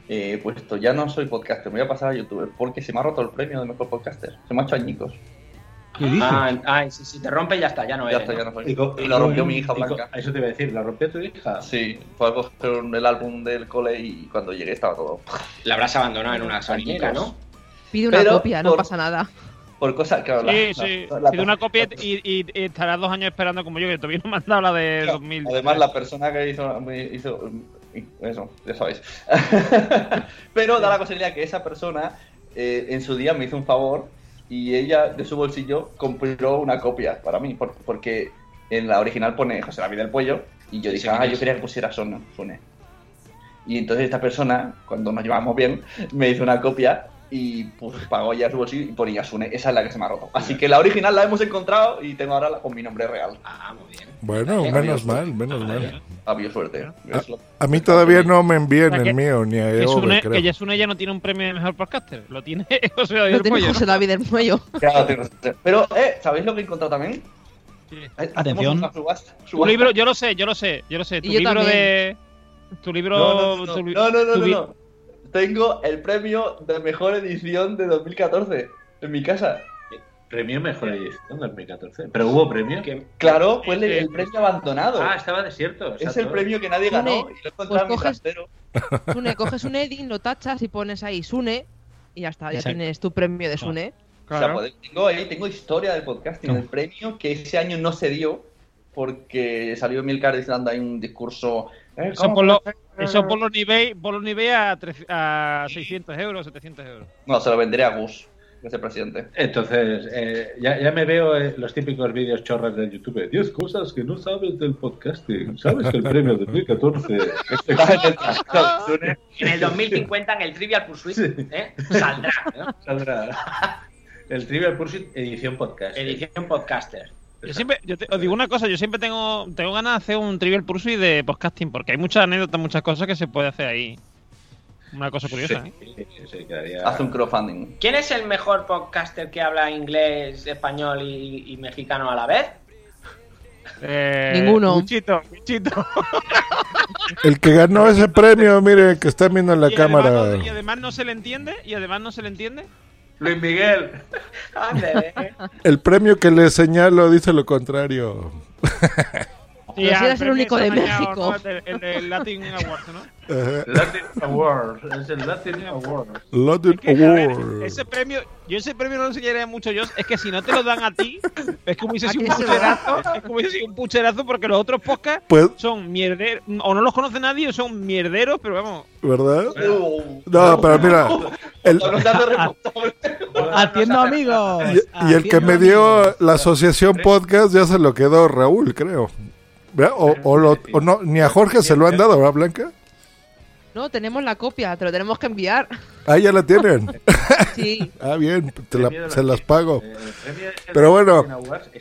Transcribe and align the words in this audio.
eh, 0.08 0.38
puesto, 0.42 0.76
ya 0.76 0.92
no 0.92 1.08
soy 1.08 1.26
podcaster, 1.26 1.72
me 1.72 1.80
voy 1.80 1.86
a 1.86 1.88
pasar 1.88 2.10
a 2.10 2.14
youtuber, 2.14 2.48
porque 2.56 2.80
se 2.82 2.92
me 2.92 3.00
ha 3.00 3.02
roto 3.02 3.20
el 3.22 3.30
premio 3.30 3.60
de 3.60 3.66
mejor 3.66 3.88
podcaster. 3.88 4.38
Se 4.46 4.54
me 4.54 4.62
ha 4.62 4.64
hecho 4.64 4.76
añicos. 4.76 5.12
Ah, 6.22 6.52
ay, 6.64 6.90
si, 6.90 7.04
si 7.04 7.20
te 7.20 7.30
rompe 7.30 7.58
ya 7.58 7.66
está, 7.66 7.86
ya 7.86 7.96
no 7.96 8.10
Ya 8.10 8.18
eres. 8.18 8.28
está, 8.28 8.38
ya 8.38 8.44
¿no? 8.44 8.52
soy. 8.52 8.70
Y 8.72 8.74
co- 8.74 8.96
Y 8.98 9.06
lo 9.06 9.18
rompió 9.18 9.44
mi 9.44 9.56
hija 9.58 9.72
blanca. 9.72 10.08
Eso 10.14 10.32
te 10.32 10.38
iba 10.38 10.46
a 10.46 10.50
decir, 10.50 10.72
¿lo 10.72 10.82
rompió 10.82 11.10
tu 11.10 11.18
hija? 11.18 11.60
Sí, 11.60 11.98
fue 12.16 12.28
a 12.28 12.34
coger 12.34 12.82
el 12.94 13.06
álbum 13.06 13.44
del 13.44 13.68
cole 13.68 13.98
y 13.98 14.26
cuando 14.28 14.52
llegué 14.52 14.72
estaba 14.72 14.94
todo. 14.94 15.20
La 15.64 15.74
habrás 15.74 15.96
abandonado 15.96 16.36
en 16.36 16.42
una 16.42 16.54
gasolinera, 16.54 17.12
¿no? 17.12 17.34
Pide 17.92 18.08
una 18.08 18.18
Pero 18.18 18.32
copia, 18.38 18.62
no 18.62 18.70
por- 18.70 18.78
pasa 18.78 18.96
nada. 18.96 19.28
Por 19.78 19.94
cosas 19.94 20.22
que 20.22 20.72
Sí, 20.74 20.80
sí. 20.80 21.08
Pide 21.30 21.42
una 21.42 21.56
copia 21.56 21.88
y, 21.98 22.16
y, 22.22 22.44
y 22.54 22.64
estarás 22.64 23.00
dos 23.00 23.10
años 23.10 23.30
esperando 23.30 23.64
como 23.64 23.78
yo, 23.78 23.88
que 23.88 23.96
todavía 23.96 24.20
no 24.22 24.30
me 24.30 24.36
han 24.36 24.44
dado 24.46 24.60
la 24.60 24.72
de 24.74 25.06
2000. 25.06 25.46
Además, 25.48 25.78
la 25.78 25.92
persona 25.92 26.30
que 26.32 26.50
hizo, 26.50 26.80
me 26.82 27.02
hizo 27.04 27.50
eso, 28.20 28.50
ya 28.66 28.74
sabéis. 28.74 29.00
Pero 30.52 30.80
da 30.80 30.90
la 30.90 30.98
casualidad 30.98 31.32
que 31.34 31.42
esa 31.42 31.64
persona 31.64 32.12
eh, 32.54 32.86
en 32.90 33.00
su 33.00 33.16
día 33.16 33.32
me 33.34 33.46
hizo 33.46 33.56
un 33.56 33.64
favor 33.64 34.10
y 34.50 34.74
ella 34.74 35.08
de 35.08 35.24
su 35.24 35.36
bolsillo 35.36 35.90
compró 35.96 36.60
una 36.60 36.78
copia 36.80 37.22
para 37.22 37.40
mí, 37.40 37.54
por- 37.54 37.74
porque 37.86 38.32
en 38.68 38.88
la 38.88 39.00
original 39.00 39.34
pone 39.36 39.62
José 39.62 39.80
David 39.80 39.98
del 39.98 40.10
Pollo 40.10 40.44
y 40.70 40.80
yo 40.82 40.92
dije, 40.92 41.08
ah, 41.08 41.18
¿quién 41.20 41.32
yo 41.32 41.38
quería 41.38 41.54
que 41.54 41.60
pusiera 41.62 41.92
Sone. 41.92 42.20
Y 43.66 43.78
entonces 43.78 44.04
esta 44.06 44.20
persona, 44.20 44.74
cuando 44.86 45.12
nos 45.12 45.22
llevamos 45.24 45.54
bien, 45.56 45.82
me 46.12 46.28
hizo 46.30 46.42
una 46.42 46.60
copia 46.60 47.06
y 47.32 47.64
pues 47.64 47.94
pagó 48.08 48.34
ya 48.34 48.50
su 48.50 48.56
bolsillo 48.56 48.82
y 48.90 48.92
ponía 48.92 49.22
Sune. 49.22 49.48
Esa 49.52 49.68
es 49.68 49.74
la 49.74 49.84
que 49.84 49.92
se 49.92 49.98
me 49.98 50.04
ha 50.04 50.08
roto. 50.08 50.30
Así 50.32 50.56
que 50.56 50.68
la 50.68 50.78
original 50.80 51.14
la 51.14 51.22
hemos 51.24 51.40
encontrado 51.40 52.02
y 52.02 52.14
tengo 52.14 52.34
ahora 52.34 52.50
la 52.50 52.58
con 52.58 52.74
mi 52.74 52.82
nombre 52.82 53.06
real. 53.06 53.38
Ah, 53.44 53.72
muy 53.78 53.88
bien. 53.96 54.08
Bueno, 54.22 54.64
Eh, 54.64 54.72
menos 54.72 55.04
mal, 55.06 55.32
menos 55.32 55.60
mal. 55.64 56.02
Había 56.26 56.50
suerte. 56.50 56.88
Es 57.08 57.28
lo- 57.28 57.38
A 57.58 57.66
mí 57.66 57.80
todavía 57.80 58.22
no 58.22 58.42
me 58.42 58.56
envían 58.56 58.88
O 58.88 58.90
sea, 58.90 58.98
el 58.98 59.04
que- 59.04 59.14
mío, 59.14 59.44
ni 59.44 59.58
a 59.58 59.70
Que 59.70 59.82
Eove, 59.82 59.86
Sune, 59.88 60.20
creo. 60.20 60.32
que 60.32 60.42
Yasune 60.42 60.76
ya 60.76 60.86
no 60.86 60.96
tiene 60.96 61.12
un 61.12 61.20
premio 61.20 61.46
de 61.46 61.52
mejor 61.54 61.74
podcaster. 61.74 62.24
Lo 62.28 62.42
tiene 62.42 62.66
José 62.96 63.14
David 63.14 63.30
Lo 63.32 63.38
del 63.38 63.42
tiene 63.42 63.62
José. 63.68 63.86
David 63.86 64.08
del 64.08 64.18
Muello. 64.30 64.60
Pero, 65.62 65.86
eh, 65.96 66.18
¿sabéis 66.22 66.44
lo 66.44 66.54
que 66.54 66.60
he 66.60 66.64
encontrado 66.64 66.90
también? 66.90 67.22
Hacemos 68.16 68.36
Atención. 68.36 68.78
una 68.78 68.92
subasta- 68.92 69.36
Tu 69.50 69.64
libro, 69.66 69.90
yo 69.90 70.04
lo 70.04 70.14
sé, 70.14 70.34
yo 70.36 70.46
lo 70.46 70.54
sé, 70.54 70.84
yo 70.88 70.98
lo 70.98 71.04
sé. 71.04 71.20
Tu 71.22 71.28
yo 71.28 71.38
libro 71.40 71.54
también. 71.54 71.76
de. 71.76 72.16
Tu 72.82 72.92
libro. 72.92 73.18
No, 73.18 73.34
no, 73.34 73.66
no, 73.66 73.74
tu 73.74 73.82
no, 73.82 74.10
no, 74.10 74.24
no, 74.24 74.32
tu 74.34 74.38
no, 74.38 74.44
vi- 74.44 74.50
no. 74.52 74.74
Tengo 75.32 75.82
el 75.82 76.00
premio 76.02 76.56
de 76.66 76.78
mejor 76.80 77.14
edición 77.14 77.76
de 77.76 77.86
2014 77.86 78.68
en 79.00 79.10
mi 79.10 79.22
casa. 79.22 79.60
Premio 80.28 80.60
Mejor 80.60 80.90
Edición 80.90 81.40
2014. 81.40 82.04
¿Pero 82.12 82.28
hubo 82.28 82.48
premio? 82.48 82.80
Claro, 83.18 83.62
fue 83.64 83.74
el, 83.74 83.82
el 83.82 84.08
premio 84.08 84.38
abandonado. 84.38 85.02
Ah, 85.02 85.16
estaba 85.16 85.42
desierto. 85.42 85.96
es 85.96 86.16
el 86.16 86.28
premio 86.28 86.60
que 86.60 86.68
nadie 86.68 86.88
ganó 86.88 87.22
Sune, 87.22 87.32
y 87.32 87.44
lo 87.44 87.50
pues 87.56 87.68
coges-. 87.68 88.22
Sune, 89.12 89.34
coges 89.34 89.64
un 89.64 89.74
Edin, 89.74 90.08
lo 90.08 90.20
tachas 90.20 90.62
y 90.62 90.68
pones 90.68 91.02
ahí 91.02 91.24
Sune 91.24 91.66
y 92.14 92.20
ya 92.22 92.28
está, 92.28 92.52
ya 92.52 92.58
Exacto. 92.58 92.78
tienes 92.78 93.00
tu 93.00 93.10
premio 93.10 93.48
de 93.50 93.58
Sune. 93.58 93.92
O 94.28 94.38
sea, 94.38 94.52
pues, 94.52 94.72
tengo 94.80 95.08
ahí, 95.08 95.24
tengo 95.24 95.48
historia 95.48 95.94
del 95.94 96.04
podcasting, 96.04 96.54
el 96.54 96.62
premio 96.64 97.18
que 97.18 97.32
ese 97.32 97.58
año 97.58 97.76
no 97.78 97.90
se 97.90 98.10
dio 98.10 98.44
porque 98.94 99.74
salió 99.76 100.04
Milcar 100.04 100.44
dando 100.46 100.70
ahí 100.70 100.78
un 100.78 101.00
discurso. 101.00 101.70
eh, 101.96 102.10
Eso 102.12 102.22
¿cómo 102.22 102.34
por, 102.36 102.44
lo? 102.44 102.62
Eso 103.00 103.26
por 103.26 103.38
los 103.38 103.50
niveles 103.50 103.94
por 104.00 104.14
los 104.14 104.22
niveles 104.22 104.54
a, 104.54 104.76
tres- 104.78 105.04
a 105.08 105.66
600 105.68 106.18
euros, 106.18 106.46
700 106.46 106.86
euros. 106.86 107.08
No, 107.26 107.40
se 107.40 107.50
lo 107.50 107.56
venderé 107.56 107.84
a 107.84 107.96
Gus, 107.96 108.28
que 108.60 108.68
es 108.68 108.74
el 108.74 108.80
presidente. 108.80 109.26
Entonces, 109.34 110.08
eh, 110.12 110.52
ya, 110.60 110.78
ya 110.80 110.92
me 110.92 111.04
veo 111.04 111.36
eh, 111.36 111.54
los 111.56 111.72
típicos 111.74 112.12
vídeos 112.12 112.44
chorras 112.44 112.76
del 112.76 112.90
YouTube. 112.90 113.28
10 113.30 113.50
cosas 113.52 113.92
que 113.92 114.04
no 114.04 114.16
sabes 114.18 114.58
del 114.58 114.74
podcasting. 114.74 115.56
¿Sabes 115.58 115.88
que 115.88 115.96
el 115.98 116.02
premio 116.02 116.36
de 116.36 116.44
2014 116.46 117.18
En 119.38 119.48
el 119.48 119.60
2050 119.60 120.34
en 120.34 120.42
el 120.42 120.52
Trivial 120.52 120.86
Pursuit 120.86 121.18
¿eh? 121.50 121.74
saldrá. 121.90 122.32
¿no? 122.56 122.74
saldrá 122.84 123.86
el 124.28 124.46
Trivial 124.46 124.76
Pursuit 124.76 125.08
edición 125.14 125.56
podcast? 125.56 125.96
Edición 125.98 126.46
podcaster. 126.46 127.10
Yo 127.42 127.54
siempre, 127.54 127.80
yo 127.84 127.96
te- 127.96 128.06
os 128.10 128.20
digo 128.20 128.32
una 128.34 128.48
cosa, 128.48 128.66
yo 128.68 128.76
siempre 128.76 128.98
tengo, 129.00 129.46
tengo 129.56 129.72
ganas 129.72 129.92
de 129.94 129.96
hacer 129.96 130.16
un 130.18 130.38
trivial 130.38 130.62
pursuit 130.64 130.98
de 130.98 131.24
podcasting, 131.24 131.70
porque 131.72 131.92
hay 131.92 131.98
muchas 131.98 132.24
anécdotas, 132.24 132.60
muchas 132.60 132.82
cosas 132.82 133.06
que 133.06 133.16
se 133.16 133.26
puede 133.28 133.48
hacer 133.48 133.66
ahí. 133.66 133.98
Una 134.92 135.10
cosa 135.10 135.28
curiosa, 135.28 135.62
¿eh? 135.66 135.72
Sí, 135.96 136.06
sí, 136.30 136.44
quedaría- 136.46 136.82
Haz 136.86 136.98
un 137.00 137.10
crowdfunding. 137.10 137.76
¿Quién 137.80 137.94
es 137.94 138.10
el 138.10 138.26
mejor 138.26 138.66
podcaster 138.66 139.30
que 139.30 139.40
habla 139.40 139.70
inglés, 139.70 140.46
español 140.46 141.00
y, 141.02 141.52
y 141.52 141.56
mexicano 141.56 142.10
a 142.10 142.14
la 142.16 142.26
vez? 142.26 142.46
Eh, 143.82 144.32
Ninguno. 144.34 144.76
Wichito, 144.78 145.22
Wichito. 145.30 145.86
El 147.24 147.38
que 147.40 147.54
ganó 147.54 147.88
ese 147.88 148.08
premio, 148.08 148.60
miren, 148.60 148.98
que 148.98 149.08
están 149.08 149.32
viendo 149.32 149.52
en 149.52 149.60
la 149.60 149.70
Y 149.70 149.74
además, 149.76 150.04
cámara. 150.04 150.36
no, 150.36 150.44
y 150.44 150.48
además 150.48 150.78
no 150.78 150.92
se 150.92 151.04
le 151.04 151.12
entiende, 151.12 151.54
y 151.64 151.74
además 151.74 152.00
no 152.00 152.12
se 152.12 152.22
le 152.22 152.28
entiende. 152.28 152.66
Luis 153.20 153.40
Miguel. 153.40 153.90
El 155.62 155.78
premio 155.78 156.18
que 156.18 156.30
le 156.30 156.50
señalo 156.50 157.10
dice 157.10 157.32
lo 157.32 157.46
contrario. 157.46 158.32
Pero 159.76 159.88
si 159.88 159.94
ah, 159.94 160.06
eres 160.08 160.20
el 160.20 160.30
único 160.30 160.56
de 160.56 160.70
México. 160.70 161.14
¿no? 161.16 161.34
El, 161.50 161.62
el- 161.66 161.84
el 161.84 162.10
Latin 162.10 162.42
Awards, 162.44 162.84
¿no? 162.92 163.00
Ajá. 163.30 163.64
Latin 163.66 164.00
Award. 164.22 164.78
Es 165.02 165.08
el 165.10 165.26
Latin 165.26 165.66
Award. 165.66 166.08
Latin 166.32 166.78
Que, 166.78 166.90
a 166.90 166.94
ver, 167.10 167.30
Award. 167.30 167.62
ese 167.62 167.84
premio, 167.84 168.20
yo 168.48 168.58
ese 168.58 168.74
premio 168.74 168.96
no 168.98 169.04
lo 169.04 169.08
enseñaría 169.10 169.46
mucho 169.46 169.70
yo, 169.70 169.82
es 169.96 170.06
que 170.06 170.18
si 170.18 170.30
no 170.32 170.42
te 170.42 170.50
lo 170.52 170.62
dan 170.64 170.82
a 170.82 170.90
ti, 170.92 171.20
es 171.64 171.76
como 171.76 171.92
hubiese 171.92 172.06
¿A 172.08 172.10
sido 172.10 172.24
un 172.24 172.36
pucherazo, 172.36 172.98
es 173.14 173.22
como 173.22 173.34
hubiese 173.34 173.50
sido 173.52 173.66
un 173.66 173.74
pucherazo 173.76 174.26
porque 174.26 174.48
los 174.48 174.58
otros 174.60 174.80
podcasts 174.80 175.24
Pues- 175.28 175.50
son 175.56 175.92
mierderos, 175.92 176.42
o 176.60 176.74
no 176.74 176.80
los 176.80 176.92
conoce 176.92 177.20
nadie, 177.20 177.48
o 177.48 177.52
son 177.52 177.86
mierderos, 177.86 178.40
pero 178.42 178.54
vamos. 178.56 178.84
¿Verdad? 179.02 179.44
No, 180.26 180.60
pero 180.60 180.78
mira, 180.80 181.08
el, 181.62 181.78
te 181.78 182.08
haces 182.08 182.26
responsable. 182.26 182.94
Haciendo 183.52 184.00
amigos. 184.00 184.64
y, 185.04 185.10
y 185.10 185.14
el 185.14 185.22
que 185.28 185.40
me 185.40 185.56
dio 185.56 186.16
la 186.18 186.32
asociación 186.34 186.96
podcast 186.96 187.54
ya 187.54 187.64
se 187.64 187.78
lo 187.78 187.94
quedó 187.94 188.26
Raúl, 188.28 188.74
creo. 188.74 189.10
¿Verdad? 189.72 189.94
O, 189.96 190.14
o 190.24 190.36
lo- 190.36 190.58
o 190.72 190.80
no, 190.80 191.00
ni 191.02 191.20
a 191.20 191.28
Jorge 191.28 191.62
se 191.62 191.76
lo 191.76 191.86
han 191.86 191.96
dado, 191.96 192.16
¿verdad, 192.18 192.32
Blanca? 192.32 192.72
No, 193.72 193.88
tenemos 193.88 194.24
la 194.24 194.34
copia, 194.34 194.76
te 194.76 194.84
lo 194.84 194.90
tenemos 194.90 195.16
que 195.18 195.26
enviar. 195.26 195.68
Ah, 196.06 196.18
ya 196.18 196.32
la 196.32 196.42
tienen. 196.44 197.00
Sí. 197.54 197.90
Ah, 198.00 198.16
bien, 198.16 198.52
te 198.68 198.78
la- 198.78 198.88
se 199.10 199.22
la- 199.22 199.32
las 199.32 199.40
pago. 199.42 199.80
eh, 199.84 199.94
Pero 200.72 200.90
bueno, 200.90 201.26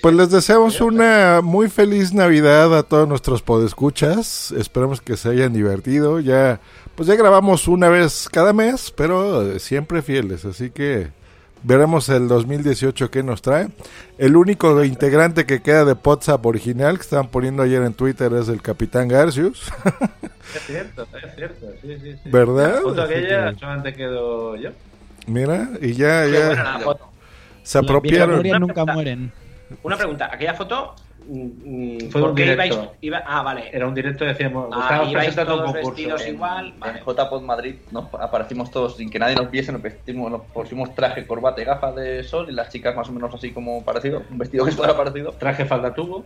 pues 0.01 0.15
les 0.15 0.29
deseamos 0.29 0.81
una 0.81 1.41
muy 1.41 1.69
feliz 1.69 2.13
Navidad 2.13 2.77
a 2.77 2.83
todos 2.83 3.07
nuestros 3.07 3.41
podescuchas. 3.41 4.51
Esperamos 4.51 5.01
que 5.01 5.15
se 5.17 5.29
hayan 5.29 5.53
divertido. 5.53 6.19
Ya, 6.19 6.59
pues 6.95 7.07
ya 7.07 7.15
grabamos 7.15 7.67
una 7.67 7.87
vez 7.89 8.27
cada 8.31 8.51
mes, 8.53 8.91
pero 8.95 9.41
eh, 9.53 9.59
siempre 9.59 10.01
fieles. 10.01 10.43
Así 10.45 10.69
que 10.69 11.09
veremos 11.63 12.09
el 12.09 12.27
2018 12.27 13.09
qué 13.11 13.23
nos 13.23 13.41
trae. 13.41 13.67
El 14.17 14.35
único 14.35 14.83
integrante 14.83 15.45
que 15.45 15.61
queda 15.61 15.85
de 15.85 15.93
WhatsApp 16.03 16.45
original 16.45 16.97
que 16.97 17.01
estaban 17.03 17.27
poniendo 17.27 17.63
ayer 17.63 17.81
en 17.83 17.93
Twitter 17.93 18.31
es 18.33 18.47
el 18.49 18.61
Capitán 18.61 19.07
Garcius. 19.07 19.71
Es 20.55 20.61
cierto, 20.65 21.07
es 21.23 21.35
cierto. 21.35 21.67
Sí, 21.81 21.97
sí, 22.01 22.13
sí. 22.23 22.29
¿Verdad? 22.31 22.77
Así 22.77 22.99
aquella 23.01 23.51
que- 23.53 23.59
solamente 23.59 23.93
quedo 23.93 24.55
yo. 24.55 24.69
Mira, 25.27 25.69
y 25.81 25.93
ya, 25.93 26.23
Qué 26.25 26.31
buena 26.47 26.63
la 26.63 26.79
ya 26.79 26.85
foto. 26.85 27.09
se 27.63 27.77
Las 27.77 27.83
apropiaron. 27.85 28.29
memorias 28.31 28.59
nunca 28.59 28.85
mueren. 28.85 29.31
Una 29.83 29.95
pregunta, 29.97 30.29
aquella 30.31 30.55
foto. 30.55 30.95
Mm, 31.29 32.09
Fue 32.09 32.21
¿Por 32.21 32.29
un 32.31 32.35
directo. 32.35 32.63
ibais? 32.75 32.89
iba- 33.01 33.23
ah, 33.25 33.41
vale. 33.43 33.69
Era 33.71 33.87
un 33.87 33.93
directo, 33.93 34.25
decíamos, 34.25 34.69
Ah, 34.73 35.07
presentando 35.11 35.53
un 35.55 35.59
todos 35.61 35.71
concurso. 35.73 35.95
vestidos 35.95 36.21
En- 36.27 36.35
igual. 36.35 36.67
En 36.73 36.79
Vale. 36.79 36.99
JPod 37.05 37.41
Madrid 37.43 37.75
nos 37.91 38.13
aparecimos 38.13 38.71
todos 38.71 38.97
sin 38.97 39.09
que 39.09 39.19
nadie 39.19 39.35
nos 39.35 39.49
viese, 39.51 39.71
nos 39.71 39.81
vestimos, 39.81 40.31
nos 40.31 40.41
pusimos 40.47 40.93
traje, 40.95 41.25
corbata 41.27 41.61
y 41.61 41.65
gafas 41.65 41.95
de 41.95 42.23
sol 42.23 42.47
y 42.49 42.53
las 42.53 42.69
chicas 42.69 42.95
más 42.95 43.07
o 43.09 43.13
menos 43.13 43.33
así 43.33 43.51
como 43.51 43.83
parecido, 43.83 44.23
un 44.29 44.37
vestido 44.37 44.65
que 44.65 44.71
fuera 44.71 44.95
parecido. 44.97 45.31
Traje 45.33 45.65
falda 45.65 45.93
tubo. 45.93 46.25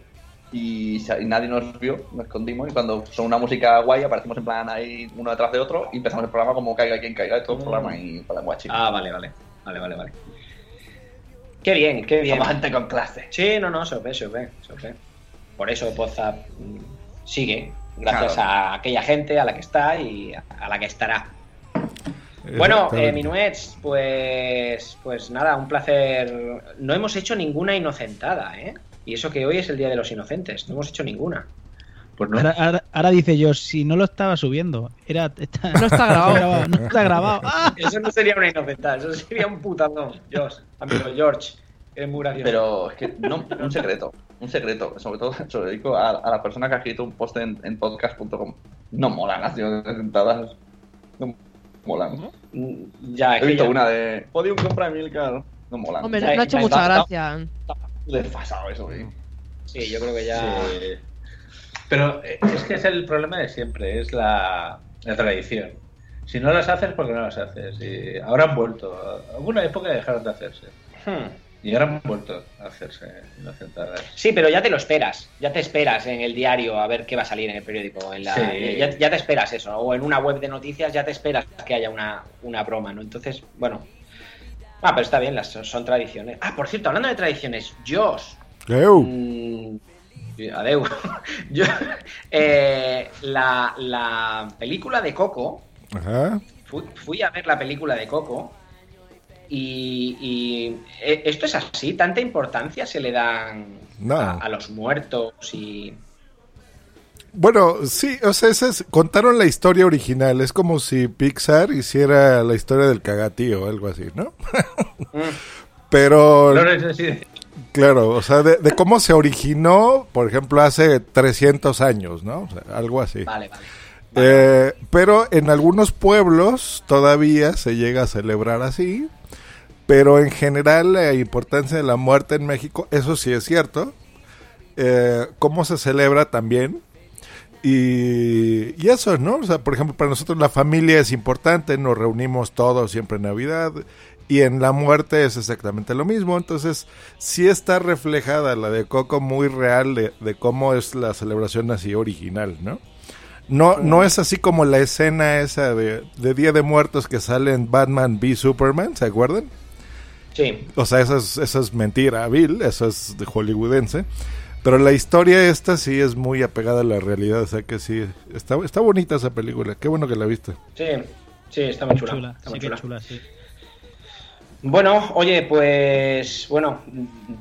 Y, 0.55 0.97
y 1.19 1.25
nadie 1.25 1.47
nos 1.47 1.79
vio, 1.79 1.97
nos 2.11 2.25
escondimos 2.25 2.69
y 2.69 2.73
cuando 2.73 3.03
son 3.07 3.25
una 3.25 3.39
música 3.39 3.79
guay 3.79 4.03
aparecimos 4.03 4.37
en 4.37 4.45
plan 4.45 4.69
ahí 4.69 5.07
uno 5.17 5.31
detrás 5.31 5.51
de 5.51 5.57
otro 5.59 5.87
y 5.91 5.97
empezamos 5.97 6.25
el 6.25 6.29
programa 6.29 6.53
como 6.53 6.75
caiga 6.75 6.99
quien 6.99 7.15
caiga, 7.15 7.43
todo 7.43 7.57
el 7.57 7.63
programa 7.63 7.97
y 7.97 8.19
para 8.21 8.41
guachi. 8.41 8.69
Ah, 8.71 8.91
vale, 8.91 9.11
vale. 9.11 9.31
Vale, 9.65 9.79
vale, 9.79 9.95
vale. 9.95 10.11
Qué 11.63 11.73
bien, 11.73 12.05
qué 12.05 12.21
bien. 12.21 12.35
Somos 12.37 12.47
gente 12.49 12.71
con 12.71 12.87
clase. 12.87 13.27
Sí, 13.29 13.57
no, 13.59 13.69
no, 13.69 13.85
se 13.85 13.95
os 13.95 14.03
ve, 14.03 14.13
se 14.13 14.25
os 14.25 14.31
ve, 14.31 14.49
se 14.65 14.73
os 14.73 14.81
ve. 14.81 14.93
Por 15.57 15.69
eso 15.69 15.89
WhatsApp 15.95 16.47
mm, 16.59 17.25
sigue, 17.25 17.71
gracias 17.97 18.33
Claro. 18.33 18.49
a 18.49 18.73
aquella 18.75 19.01
gente 19.01 19.39
a 19.39 19.45
la 19.45 19.53
que 19.53 19.61
está 19.61 19.95
y 19.99 20.33
a 20.33 20.67
la 20.69 20.79
que 20.79 20.85
estará. 20.85 21.27
Bueno, 22.57 22.89
eh, 22.93 23.11
Minuets, 23.13 23.77
pues, 23.81 24.97
pues 25.01 25.31
nada, 25.31 25.55
un 25.55 25.67
placer. 25.69 26.61
No 26.77 26.93
hemos 26.93 27.15
hecho 27.15 27.35
ninguna 27.35 27.75
inocentada, 27.75 28.59
¿eh? 28.59 28.73
Y 29.05 29.13
eso 29.13 29.29
que 29.29 29.45
hoy 29.45 29.57
es 29.57 29.69
el 29.69 29.77
Día 29.77 29.89
de 29.89 29.95
los 29.95 30.11
Inocentes, 30.11 30.67
no 30.67 30.73
hemos 30.75 30.89
hecho 30.89 31.03
ninguna. 31.03 31.45
Pues 32.17 32.29
no. 32.29 32.37
Ahora, 32.37 32.51
ahora- 32.57 32.83
ahora 32.91 33.09
dice 33.09 33.37
yo, 33.37 33.53
si 33.53 33.83
no 33.85 33.95
lo 33.95 34.03
estaba 34.03 34.37
subiendo, 34.37 34.91
era, 35.07 35.31
está- 35.37 35.71
No 35.79 35.85
está 35.87 36.05
grabado. 36.07 36.67
no 36.69 36.75
está 36.85 37.03
grabado. 37.03 37.41
¡Ah! 37.43 37.73
Eso 37.77 37.99
no 37.99 38.11
sería 38.11 38.35
una 38.37 38.49
inocentada, 38.49 38.97
eso 38.97 39.13
sería 39.13 39.47
un 39.47 39.59
putazón. 39.59 40.13
George, 40.31 40.57
amigo 40.79 41.05
George, 41.15 41.53
eres 41.95 42.09
muy 42.09 42.21
gracioso. 42.21 42.45
Pero 42.45 42.91
es 42.91 42.97
que 42.97 43.07
no, 43.19 43.45
un 43.59 43.71
secreto, 43.71 44.13
un 44.39 44.49
secreto, 44.49 44.99
sobre 44.99 45.17
todo 45.19 45.33
se 45.33 45.57
lo 45.57 45.65
dedico 45.65 45.95
a, 45.97 46.11
a 46.11 46.29
la 46.29 46.41
persona 46.43 46.67
que 46.69 46.75
ha 46.75 46.77
escrito 46.77 47.03
un 47.03 47.11
post 47.13 47.35
en, 47.37 47.59
en 47.63 47.77
podcast.com. 47.77 48.53
No 48.91 49.09
molan 49.09 49.41
las 49.41 49.55
sentadas. 49.55 50.51
No 51.19 51.33
molan. 51.85 52.29
Mm, 52.53 52.83
Ya, 53.15 53.37
es 53.37 53.43
He 53.43 53.47
visto 53.47 53.63
ya- 53.63 53.69
una 53.69 53.87
de. 53.87 54.27
Podium 54.31 54.55
compra 54.57 54.89
Milcar. 54.91 55.43
No 55.71 55.77
molan. 55.79 56.05
Hombre, 56.05 56.21
no 56.21 56.27
ha 56.27 56.43
hecho 56.43 56.57
mucha 56.59 56.75
está, 56.83 56.93
gracia. 56.93 57.47
Desfasado 58.05 58.69
eso, 58.69 58.91
¿eh? 58.91 59.07
Sí, 59.65 59.89
yo 59.91 59.99
creo 59.99 60.13
que 60.13 60.25
ya. 60.25 60.39
Sí. 60.39 60.99
Pero 61.89 62.23
eh, 62.23 62.39
es 62.53 62.63
que 62.63 62.75
es 62.75 62.85
el 62.85 63.05
problema 63.05 63.37
de 63.39 63.49
siempre, 63.49 63.99
es 63.99 64.13
la, 64.13 64.79
la 65.03 65.15
tradición. 65.15 65.71
Si 66.25 66.39
no 66.39 66.53
las 66.53 66.69
haces, 66.69 66.93
porque 66.93 67.13
no 67.13 67.21
las 67.21 67.37
haces. 67.37 67.79
Y 67.81 68.17
ahora 68.19 68.45
han 68.45 68.55
vuelto. 68.55 69.21
Alguna 69.33 69.63
época 69.63 69.89
dejaron 69.89 70.23
de 70.23 70.29
hacerse. 70.29 70.67
Hmm. 71.05 71.27
Y 71.61 71.73
ahora 71.73 71.85
han 71.85 72.01
vuelto 72.03 72.43
a 72.59 72.67
hacerse 72.67 73.05
inocentadas. 73.39 74.01
Sí, 74.15 74.31
pero 74.33 74.49
ya 74.49 74.61
te 74.61 74.69
lo 74.69 74.77
esperas. 74.77 75.29
Ya 75.39 75.51
te 75.53 75.59
esperas 75.59 76.07
en 76.07 76.21
el 76.21 76.33
diario 76.33 76.77
a 76.79 76.87
ver 76.87 77.05
qué 77.05 77.15
va 77.15 77.21
a 77.21 77.25
salir 77.25 77.49
en 77.49 77.57
el 77.57 77.63
periódico. 77.63 78.13
En 78.13 78.23
la, 78.25 78.35
Sí. 78.35 78.75
ya, 78.77 78.89
ya 78.97 79.09
te 79.09 79.15
esperas 79.15 79.53
eso. 79.53 79.77
O 79.77 79.93
en 79.93 80.01
una 80.01 80.19
web 80.19 80.39
de 80.39 80.47
noticias 80.47 80.91
ya 80.93 81.03
te 81.05 81.11
esperas 81.11 81.45
que 81.65 81.73
haya 81.73 81.89
una, 81.89 82.23
una 82.41 82.63
broma, 82.63 82.93
¿no? 82.93 83.01
Entonces, 83.01 83.43
bueno. 83.57 83.85
Ah, 84.81 84.91
pero 84.91 85.01
está 85.03 85.19
bien, 85.19 85.35
las, 85.35 85.47
son 85.51 85.85
tradiciones. 85.85 86.37
Ah, 86.41 86.53
por 86.55 86.67
cierto, 86.67 86.89
hablando 86.89 87.07
de 87.07 87.15
tradiciones, 87.15 87.73
Josh. 87.87 88.33
Eu. 88.67 89.79
Mm, 90.51 90.55
adeu. 90.55 90.83
Yo, 91.51 91.65
eh, 92.31 93.09
la, 93.21 93.73
la 93.77 94.47
película 94.59 95.01
de 95.01 95.13
Coco, 95.13 95.61
Ajá. 95.95 96.39
fui, 96.65 96.83
fui 96.95 97.21
a 97.21 97.29
ver 97.29 97.45
la 97.47 97.57
película 97.57 97.95
de 97.95 98.07
Coco 98.07 98.51
Y, 99.49 100.17
y, 100.19 100.77
eh, 101.01 101.21
esto 101.25 101.45
es 101.45 101.53
así, 101.55 101.93
tanta 101.93 102.21
importancia 102.21 102.85
se 102.85 102.99
le 102.99 103.11
dan 103.11 103.77
No. 103.99 104.15
a, 104.15 104.31
a 104.39 104.49
los 104.49 104.69
muertos 104.69 105.33
y... 105.53 105.93
Bueno, 107.35 107.85
sí, 107.85 108.19
o 108.23 108.31
sea, 108.33 108.49
es- 108.49 108.85
contaron 108.91 109.37
la 109.39 109.45
historia 109.45 109.85
original. 109.85 110.39
Es 110.41 110.53
como 110.53 110.79
si 110.79 111.07
Pixar 111.07 111.71
hiciera 111.71 112.43
la 112.43 112.53
historia 112.55 112.85
del 112.87 113.01
cagatío 113.01 113.63
o 113.63 113.69
algo 113.69 113.87
así, 113.87 114.05
¿no? 114.15 114.33
Pero... 115.89 116.53
No, 116.53 116.63
no 116.63 116.71
Claro, 117.73 118.09
o 118.09 118.21
sea, 118.21 118.43
de, 118.43 118.57
de 118.57 118.71
cómo 118.71 118.99
se 118.99 119.13
originó, 119.13 120.07
por 120.11 120.27
ejemplo, 120.27 120.61
hace 120.61 120.99
300 120.99 121.81
años, 121.81 122.23
¿no? 122.23 122.43
O 122.43 122.49
sea, 122.49 122.77
algo 122.77 123.01
así. 123.01 123.23
Vale, 123.23 123.49
vale. 123.49 123.63
Eh, 124.15 124.73
pero 124.89 125.27
en 125.31 125.49
algunos 125.49 125.91
pueblos 125.91 126.83
todavía 126.87 127.57
se 127.57 127.75
llega 127.75 128.03
a 128.03 128.07
celebrar 128.07 128.61
así. 128.61 129.09
Pero 129.85 130.19
en 130.19 130.31
general 130.31 130.93
la 130.93 131.13
importancia 131.13 131.75
de 131.75 131.83
la 131.83 131.97
muerte 131.97 132.35
en 132.35 132.45
México, 132.45 132.87
eso 132.91 133.15
sí 133.15 133.33
es 133.33 133.43
cierto. 133.43 133.93
Eh, 134.77 135.27
cómo 135.39 135.65
se 135.65 135.77
celebra 135.77 136.31
también. 136.31 136.81
Y, 137.63 138.81
y 138.81 138.89
eso, 138.89 139.17
¿no? 139.17 139.37
O 139.37 139.43
sea, 139.43 139.59
por 139.59 139.73
ejemplo, 139.73 139.95
para 139.95 140.09
nosotros 140.09 140.37
la 140.37 140.49
familia 140.49 140.99
es 140.99 141.11
importante, 141.11 141.77
nos 141.77 141.97
reunimos 141.97 142.51
todos 142.51 142.91
siempre 142.91 143.17
en 143.17 143.23
Navidad. 143.23 143.71
Y 144.27 144.41
en 144.41 144.61
la 144.61 144.71
muerte 144.71 145.25
es 145.25 145.37
exactamente 145.37 145.93
lo 145.93 146.05
mismo. 146.05 146.37
Entonces, 146.37 146.87
sí 147.17 147.47
está 147.47 147.79
reflejada 147.79 148.55
la 148.55 148.69
de 148.69 148.85
Coco 148.85 149.19
muy 149.19 149.47
real 149.47 149.95
de, 149.95 150.13
de 150.19 150.35
cómo 150.35 150.73
es 150.73 150.95
la 150.95 151.13
celebración 151.13 151.71
así 151.71 151.93
original, 151.93 152.57
¿no? 152.61 152.79
No, 153.49 153.77
no 153.77 154.03
es 154.03 154.19
así 154.19 154.37
como 154.37 154.63
la 154.63 154.79
escena 154.79 155.41
esa 155.41 155.75
de, 155.75 156.03
de 156.17 156.33
Día 156.33 156.53
de 156.53 156.61
Muertos 156.61 157.07
que 157.07 157.19
sale 157.19 157.53
en 157.53 157.69
Batman 157.69 158.17
v 158.21 158.35
Superman, 158.35 158.95
¿se 158.95 159.05
acuerdan? 159.05 159.49
Sí. 160.33 160.65
O 160.75 160.85
sea, 160.85 161.01
eso 161.01 161.17
es, 161.17 161.37
eso 161.37 161.59
es 161.59 161.73
mentira, 161.73 162.27
Bill, 162.29 162.61
eso 162.61 162.87
es 162.87 163.17
de 163.17 163.25
hollywoodense. 163.25 164.05
Pero 164.63 164.77
la 164.77 164.93
historia 164.93 165.49
esta 165.49 165.75
sí 165.75 165.99
es 165.99 166.15
muy 166.15 166.41
apegada 166.41 166.81
a 166.81 166.85
la 166.85 167.01
realidad, 167.01 167.41
o 167.41 167.47
sea 167.47 167.63
que 167.63 167.79
sí, 167.79 168.05
está, 168.33 168.57
está 168.63 168.79
bonita 168.79 169.15
esa 169.15 169.31
película, 169.31 169.75
qué 169.75 169.89
bueno 169.89 170.07
que 170.07 170.15
la 170.15 170.25
viste. 170.25 170.53
Sí, 170.73 170.85
sí, 171.49 171.61
está 171.63 171.85
muy 171.85 171.97
chula. 171.97 172.13
Chula, 172.13 172.35
está 172.37 172.49
muy 172.49 172.59
chula, 172.59 172.99
sí. 173.01 173.19
Bueno, 174.65 175.11
oye, 175.15 175.41
pues 175.41 176.47
bueno, 176.49 176.79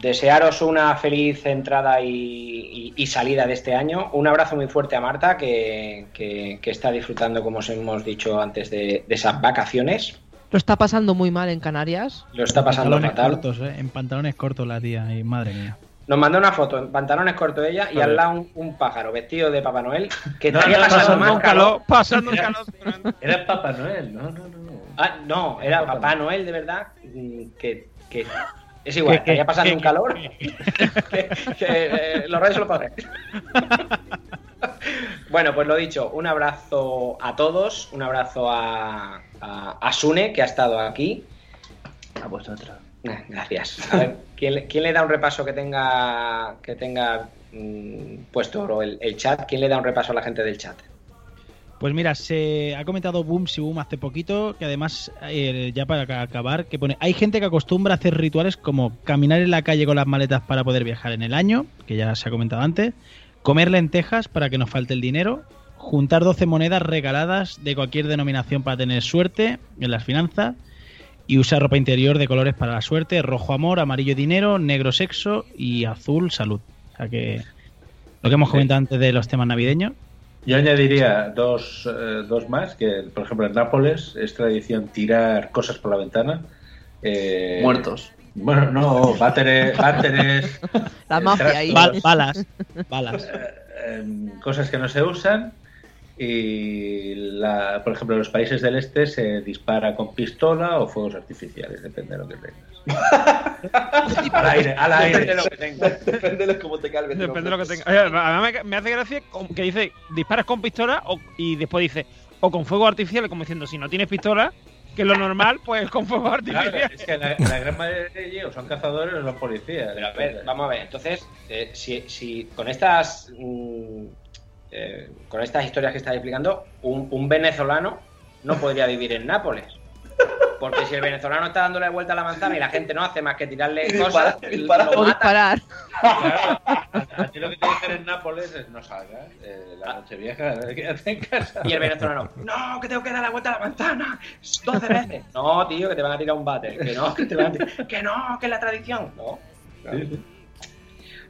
desearos 0.00 0.60
una 0.60 0.96
feliz 0.96 1.46
entrada 1.46 2.00
y, 2.00 2.08
y- 2.08 2.92
y 2.96 3.06
salida 3.06 3.46
de 3.46 3.52
este 3.52 3.74
año. 3.76 4.10
Un 4.12 4.26
abrazo 4.26 4.56
muy 4.56 4.66
fuerte 4.66 4.96
a 4.96 5.00
Marta, 5.00 5.36
que, 5.36 6.08
que- 6.12 6.58
que 6.60 6.70
está 6.72 6.90
disfrutando, 6.90 7.42
como 7.44 7.58
os 7.58 7.70
hemos 7.70 8.04
dicho 8.04 8.40
antes, 8.40 8.70
de, 8.70 9.04
de 9.06 9.14
esas 9.14 9.40
vacaciones. 9.40 10.18
Lo 10.50 10.58
está 10.58 10.74
pasando 10.74 11.14
muy 11.14 11.30
mal 11.30 11.48
en 11.48 11.60
Canarias. 11.60 12.26
Lo 12.32 12.42
está 12.42 12.64
pasando 12.64 12.90
pantalones 12.96 13.10
fatal. 13.16 13.30
cortos, 13.32 13.58
¿eh? 13.60 13.74
En 13.78 13.88
pantalones 13.88 14.34
cortos 14.34 14.66
la 14.66 14.80
tía, 14.80 15.06
y 15.16 15.22
madre 15.22 15.54
mía. 15.54 15.76
Nos 16.08 16.18
mandó 16.18 16.38
una 16.38 16.50
foto 16.50 16.76
en 16.76 16.90
pantalones 16.90 17.34
cortos 17.34 17.64
ella 17.64 17.88
y 17.94 18.00
al 18.00 18.16
lado 18.16 18.32
un, 18.32 18.50
un 18.56 18.76
pájaro 18.76 19.12
vestido 19.12 19.52
de 19.52 19.62
Papá 19.62 19.80
Noel 19.82 20.08
que 20.40 20.50
No, 20.50 20.58
estaría 20.58 20.78
no, 20.78 20.84
pasando 20.88 21.12
no, 21.14 21.16
más 21.20 21.34
no, 21.34 21.40
calor. 21.40 21.82
pasando 21.86 22.30
el 22.32 22.38
Era- 22.38 22.52
calor. 22.52 23.14
Era 23.20 23.46
Papá 23.46 23.72
Noel, 23.72 24.12
no, 24.12 24.22
no, 24.22 24.48
no. 24.48 24.72
Ah, 25.02 25.18
no, 25.26 25.60
era 25.60 25.84
Papá 25.84 26.14
Noel 26.14 26.46
de 26.46 26.52
verdad 26.52 26.88
mm, 27.02 27.50
que, 27.58 27.90
que 28.08 28.26
es 28.84 28.96
igual, 28.96 29.16
estaría 29.18 29.44
pasando 29.44 29.74
un 29.74 29.80
calor 29.80 30.14
que, 30.38 31.28
que, 31.58 31.66
eh, 31.68 32.24
los 32.28 32.40
reyes 32.40 32.54
se 32.54 32.60
lo 32.60 32.68
podrán. 32.68 32.92
Bueno, 35.28 35.54
pues 35.54 35.66
lo 35.66 35.76
dicho, 35.76 36.10
un 36.12 36.26
abrazo 36.26 37.16
a 37.20 37.34
todos, 37.34 37.92
un 37.92 38.02
abrazo 38.02 38.50
a, 38.50 39.22
a, 39.40 39.78
a 39.80 39.92
Sune, 39.92 40.32
que 40.32 40.42
ha 40.42 40.44
estado 40.44 40.78
aquí. 40.78 41.26
A 42.20 42.28
vosotros. 42.28 42.70
Ah, 43.08 43.24
Gracias. 43.28 43.92
A 43.92 43.98
ver, 43.98 44.16
¿quién, 44.36 44.54
le- 44.54 44.66
quién 44.66 44.84
le 44.84 44.92
da 44.92 45.02
un 45.02 45.08
repaso 45.08 45.44
que 45.44 45.52
tenga 45.52 46.58
que 46.62 46.76
tenga 46.76 47.30
mm, 47.50 48.24
puesto 48.30 48.82
el, 48.82 48.98
el 49.00 49.16
chat? 49.16 49.46
¿Quién 49.48 49.62
le 49.62 49.68
da 49.68 49.78
un 49.78 49.84
repaso 49.84 50.12
a 50.12 50.14
la 50.14 50.22
gente 50.22 50.44
del 50.44 50.58
chat? 50.58 50.80
Pues 51.82 51.94
mira, 51.94 52.14
se 52.14 52.76
ha 52.76 52.84
comentado 52.84 53.24
Boom 53.24 53.48
si 53.48 53.60
Boom 53.60 53.80
hace 53.80 53.98
poquito, 53.98 54.54
que 54.56 54.66
además, 54.66 55.10
eh, 55.22 55.72
ya 55.74 55.84
para 55.84 56.06
ca- 56.06 56.22
acabar, 56.22 56.68
que 56.68 56.78
pone, 56.78 56.96
hay 57.00 57.12
gente 57.12 57.40
que 57.40 57.46
acostumbra 57.46 57.94
a 57.94 57.96
hacer 57.96 58.16
rituales 58.16 58.56
como 58.56 58.96
caminar 59.02 59.40
en 59.40 59.50
la 59.50 59.62
calle 59.62 59.84
con 59.84 59.96
las 59.96 60.06
maletas 60.06 60.42
para 60.42 60.62
poder 60.62 60.84
viajar 60.84 61.10
en 61.10 61.22
el 61.22 61.34
año, 61.34 61.66
que 61.88 61.96
ya 61.96 62.14
se 62.14 62.28
ha 62.28 62.30
comentado 62.30 62.62
antes, 62.62 62.94
comer 63.42 63.68
lentejas 63.68 64.28
para 64.28 64.48
que 64.48 64.58
nos 64.58 64.70
falte 64.70 64.94
el 64.94 65.00
dinero, 65.00 65.42
juntar 65.74 66.22
12 66.22 66.46
monedas 66.46 66.82
regaladas 66.82 67.56
de 67.64 67.74
cualquier 67.74 68.06
denominación 68.06 68.62
para 68.62 68.76
tener 68.76 69.02
suerte 69.02 69.58
en 69.80 69.90
las 69.90 70.04
finanzas, 70.04 70.54
y 71.26 71.38
usar 71.38 71.62
ropa 71.62 71.76
interior 71.78 72.18
de 72.18 72.28
colores 72.28 72.54
para 72.54 72.74
la 72.74 72.80
suerte, 72.80 73.22
rojo 73.22 73.54
amor, 73.54 73.80
amarillo 73.80 74.14
dinero, 74.14 74.60
negro 74.60 74.92
sexo 74.92 75.46
y 75.52 75.84
azul 75.84 76.30
salud. 76.30 76.60
O 76.60 76.96
sea 76.96 77.08
que 77.08 77.42
lo 78.22 78.30
que 78.30 78.34
hemos 78.34 78.50
comentado 78.50 78.78
antes 78.78 79.00
de 79.00 79.12
los 79.12 79.26
temas 79.26 79.48
navideños. 79.48 79.94
Yo 80.44 80.56
añadiría 80.56 81.32
dos, 81.34 81.86
eh, 81.86 82.24
dos 82.26 82.48
más, 82.48 82.74
que 82.74 83.04
por 83.14 83.24
ejemplo 83.24 83.46
en 83.46 83.52
Nápoles 83.52 84.16
es 84.16 84.34
tradición 84.34 84.88
tirar 84.88 85.50
cosas 85.52 85.78
por 85.78 85.92
la 85.92 85.98
ventana. 85.98 86.46
eh, 87.00 87.60
Muertos. 87.62 88.10
Bueno, 88.34 88.70
no, 88.72 89.14
váteres, 89.14 89.76
váteres 89.78 90.60
La 91.08 91.18
eh, 91.18 91.20
mafia 91.20 91.36
trastos, 91.36 91.56
ahí. 91.60 91.72
Bal- 91.72 92.00
balas, 92.02 92.46
balas. 92.88 93.30
em, 93.86 94.40
cosas 94.40 94.70
que 94.70 94.78
no 94.78 94.88
se 94.88 95.02
usan. 95.02 95.52
Y, 96.24 97.14
la, 97.16 97.82
por 97.82 97.94
ejemplo, 97.94 98.14
en 98.14 98.20
los 98.20 98.28
países 98.28 98.62
del 98.62 98.76
este 98.76 99.06
se 99.06 99.40
dispara 99.40 99.96
con 99.96 100.14
pistola 100.14 100.78
o 100.78 100.86
fuegos 100.86 101.16
artificiales, 101.16 101.82
depende 101.82 102.16
de 102.16 102.18
lo 102.22 102.28
que 102.28 102.36
tengas. 102.36 103.72
al 104.32 104.46
aire, 104.50 104.74
al 104.74 104.92
aire. 104.92 105.18
Depende 105.18 105.34
de 105.34 105.36
lo 105.36 105.44
que 105.44 105.56
tengas. 105.56 106.06
Depende 106.06 106.46
de 106.46 106.58
cómo 106.60 106.78
te 106.78 106.92
calves. 106.92 107.18
Depende 107.18 107.50
de 107.50 107.56
lo 107.56 107.58
que 107.58 107.68
tenga. 107.68 107.84
Oye, 107.88 107.98
a 107.98 108.40
mí 108.40 108.58
me, 108.64 108.76
hace 108.76 108.90
gracia 108.92 109.22
que 109.56 109.62
dice 109.62 109.92
disparas 110.14 110.44
con 110.44 110.62
pistola 110.62 111.02
o- 111.06 111.18
y 111.36 111.56
después 111.56 111.82
dice 111.82 112.06
o 112.38 112.52
con 112.52 112.64
fuego 112.64 112.86
artificial, 112.86 113.28
como 113.28 113.42
diciendo 113.42 113.66
si 113.66 113.76
no 113.78 113.88
tienes 113.88 114.06
pistola, 114.06 114.52
que 114.94 115.02
es 115.02 115.08
lo 115.08 115.16
normal, 115.16 115.58
pues 115.64 115.90
con 115.90 116.06
fuego 116.06 116.24
Claro, 116.30 116.68
artificial. 116.68 116.90
es 116.94 117.04
que 117.04 117.18
la, 117.18 117.36
la 117.36 117.58
gran 117.58 117.76
mayoría 117.76 118.08
de 118.10 118.26
ellos 118.28 118.54
son 118.54 118.66
cazadores 118.68 119.14
o 119.14 119.22
son 119.22 119.34
policías. 119.40 119.90
Pero 119.94 120.06
a 120.06 120.12
ver, 120.12 120.42
vamos 120.44 120.66
a 120.66 120.68
ver, 120.68 120.82
entonces, 120.82 121.26
eh, 121.48 121.70
si, 121.74 122.08
si 122.08 122.44
con 122.54 122.68
estas 122.68 123.28
mm, 123.36 124.06
eh, 124.72 125.10
con 125.28 125.42
estas 125.42 125.64
historias 125.64 125.92
que 125.92 125.98
estás 125.98 126.14
explicando, 126.14 126.64
un, 126.82 127.06
un 127.10 127.28
venezolano 127.28 128.00
no 128.44 128.56
podría 128.56 128.86
vivir 128.86 129.12
en 129.12 129.26
Nápoles. 129.26 129.66
Porque 130.58 130.86
si 130.86 130.94
el 130.94 131.00
venezolano 131.00 131.46
está 131.48 131.62
dándole 131.62 131.88
vuelta 131.88 132.12
a 132.12 132.16
la 132.16 132.22
manzana 132.22 132.56
y 132.56 132.60
la 132.60 132.68
gente 132.68 132.94
no 132.94 133.02
hace 133.02 133.20
más 133.20 133.34
que 133.34 133.48
tirarle 133.48 133.84
Y 133.88 133.98
cosas, 133.98 134.40
disparar, 134.40 134.50
disparar. 134.50 134.86
lo 134.86 134.92
O 134.92 135.02
mata. 135.04 135.08
disparar. 135.08 135.58
Claro, 136.00 136.60
a, 136.64 137.22
a 137.22 137.30
ti 137.32 137.38
lo 137.40 137.50
que 137.50 137.56
te 137.56 137.66
dicen 137.68 137.90
en 137.90 138.04
Nápoles 138.04 138.54
es 138.54 138.68
no 138.68 138.80
salgas, 138.82 139.26
eh, 139.42 139.74
la 139.84 139.94
noche 139.94 140.14
vieja, 140.16 140.54
quédate 140.74 141.10
en 141.10 141.20
casa. 141.20 141.62
Y 141.64 141.72
el 141.72 141.80
venezolano, 141.80 142.30
no, 142.36 142.80
que 142.80 142.88
tengo 142.88 143.02
que 143.02 143.10
dar 143.10 143.22
la 143.22 143.30
vuelta 143.30 143.50
a 143.50 143.52
la 143.54 143.58
manzana 143.66 144.20
12 144.64 144.86
veces. 144.88 145.24
No, 145.34 145.66
tío, 145.66 145.88
que 145.88 145.96
te 145.96 146.02
van 146.02 146.12
a 146.12 146.18
tirar 146.18 146.36
un 146.36 146.44
bate. 146.44 146.76
Que 146.78 146.92
no, 146.92 147.12
que 147.12 147.26
te 147.26 147.34
van 147.34 147.46
a 147.46 147.52
tirar- 147.52 147.86
que 147.88 148.02
no, 148.02 148.38
que 148.38 148.46
es 148.46 148.50
la 148.50 148.60
tradición. 148.60 149.12
No. 149.16 149.38
Sí, 149.90 150.06
sí. 150.10 150.24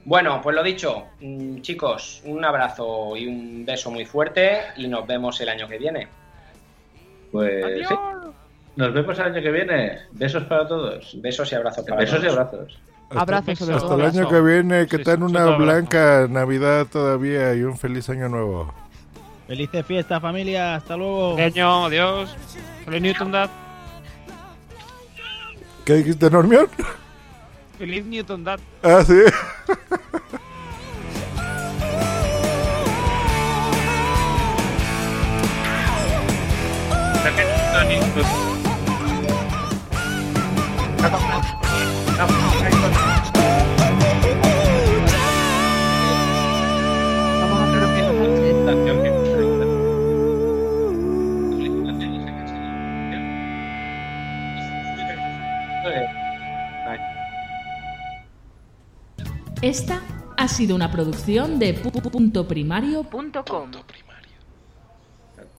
Bueno, 0.05 0.41
pues 0.43 0.57
lo 0.57 0.63
dicho, 0.63 1.05
mm, 1.21 1.61
chicos, 1.61 2.23
un 2.25 2.45
abrazo 2.45 3.17
y 3.17 3.27
un 3.27 3.65
beso 3.65 3.91
muy 3.91 4.05
fuerte 4.05 4.59
y 4.77 4.89
nos 4.89 5.07
vemos 5.07 5.41
el 5.41 5.49
año 5.49 5.69
que 5.69 5.79
viene. 5.79 6.09
Pues 7.31 7.89
sí. 7.89 7.95
Nos 8.77 8.93
vemos 8.93 9.19
el 9.19 9.25
año 9.27 9.43
que 9.43 9.51
viene. 9.51 9.99
Besos 10.13 10.45
para 10.45 10.67
todos. 10.67 11.17
Besos 11.21 11.53
y 11.53 11.55
abrazos 11.55 11.85
para 11.85 12.01
Besos 12.01 12.19
y 12.19 12.23
todos. 12.27 12.39
abrazos. 12.39 12.79
Abrazos 13.11 13.59
sobre 13.59 13.75
Hasta 13.77 13.89
todo. 13.89 14.01
el 14.01 14.07
año 14.07 14.29
que 14.29 14.41
viene, 14.41 14.87
que 14.87 14.97
Sí, 14.99 15.05
tengan 15.05 15.23
una 15.25 15.47
blanca 15.57 16.27
Navidad 16.29 16.87
todavía 16.91 17.55
y 17.55 17.63
un 17.63 17.77
feliz 17.79 18.09
año 18.09 18.29
nuevo. 18.29 18.73
Felices 19.47 19.85
fiestas, 19.87 20.21
familia. 20.21 20.77
Hasta 20.77 20.97
luego. 20.97 21.37
Pequeño, 21.37 21.87
adiós. 21.87 22.35
Feliz 22.87 23.03
Newton 23.03 23.33
Dad. 23.33 23.51
¿Qué 25.85 25.95
dijiste, 25.95 26.31
Normión? 26.31 26.67
Feliz 27.83 28.07
Newton 28.07 28.45
Dad. 28.45 28.61
Ah, 28.85 29.03
sí. 29.05 29.19
Vamos 37.75 38.52
Esta 59.63 60.03
ha 60.37 60.49
sido 60.49 60.75
una 60.75 60.91
producción 60.91 61.59
de 61.61 61.81
pu- 61.81 62.03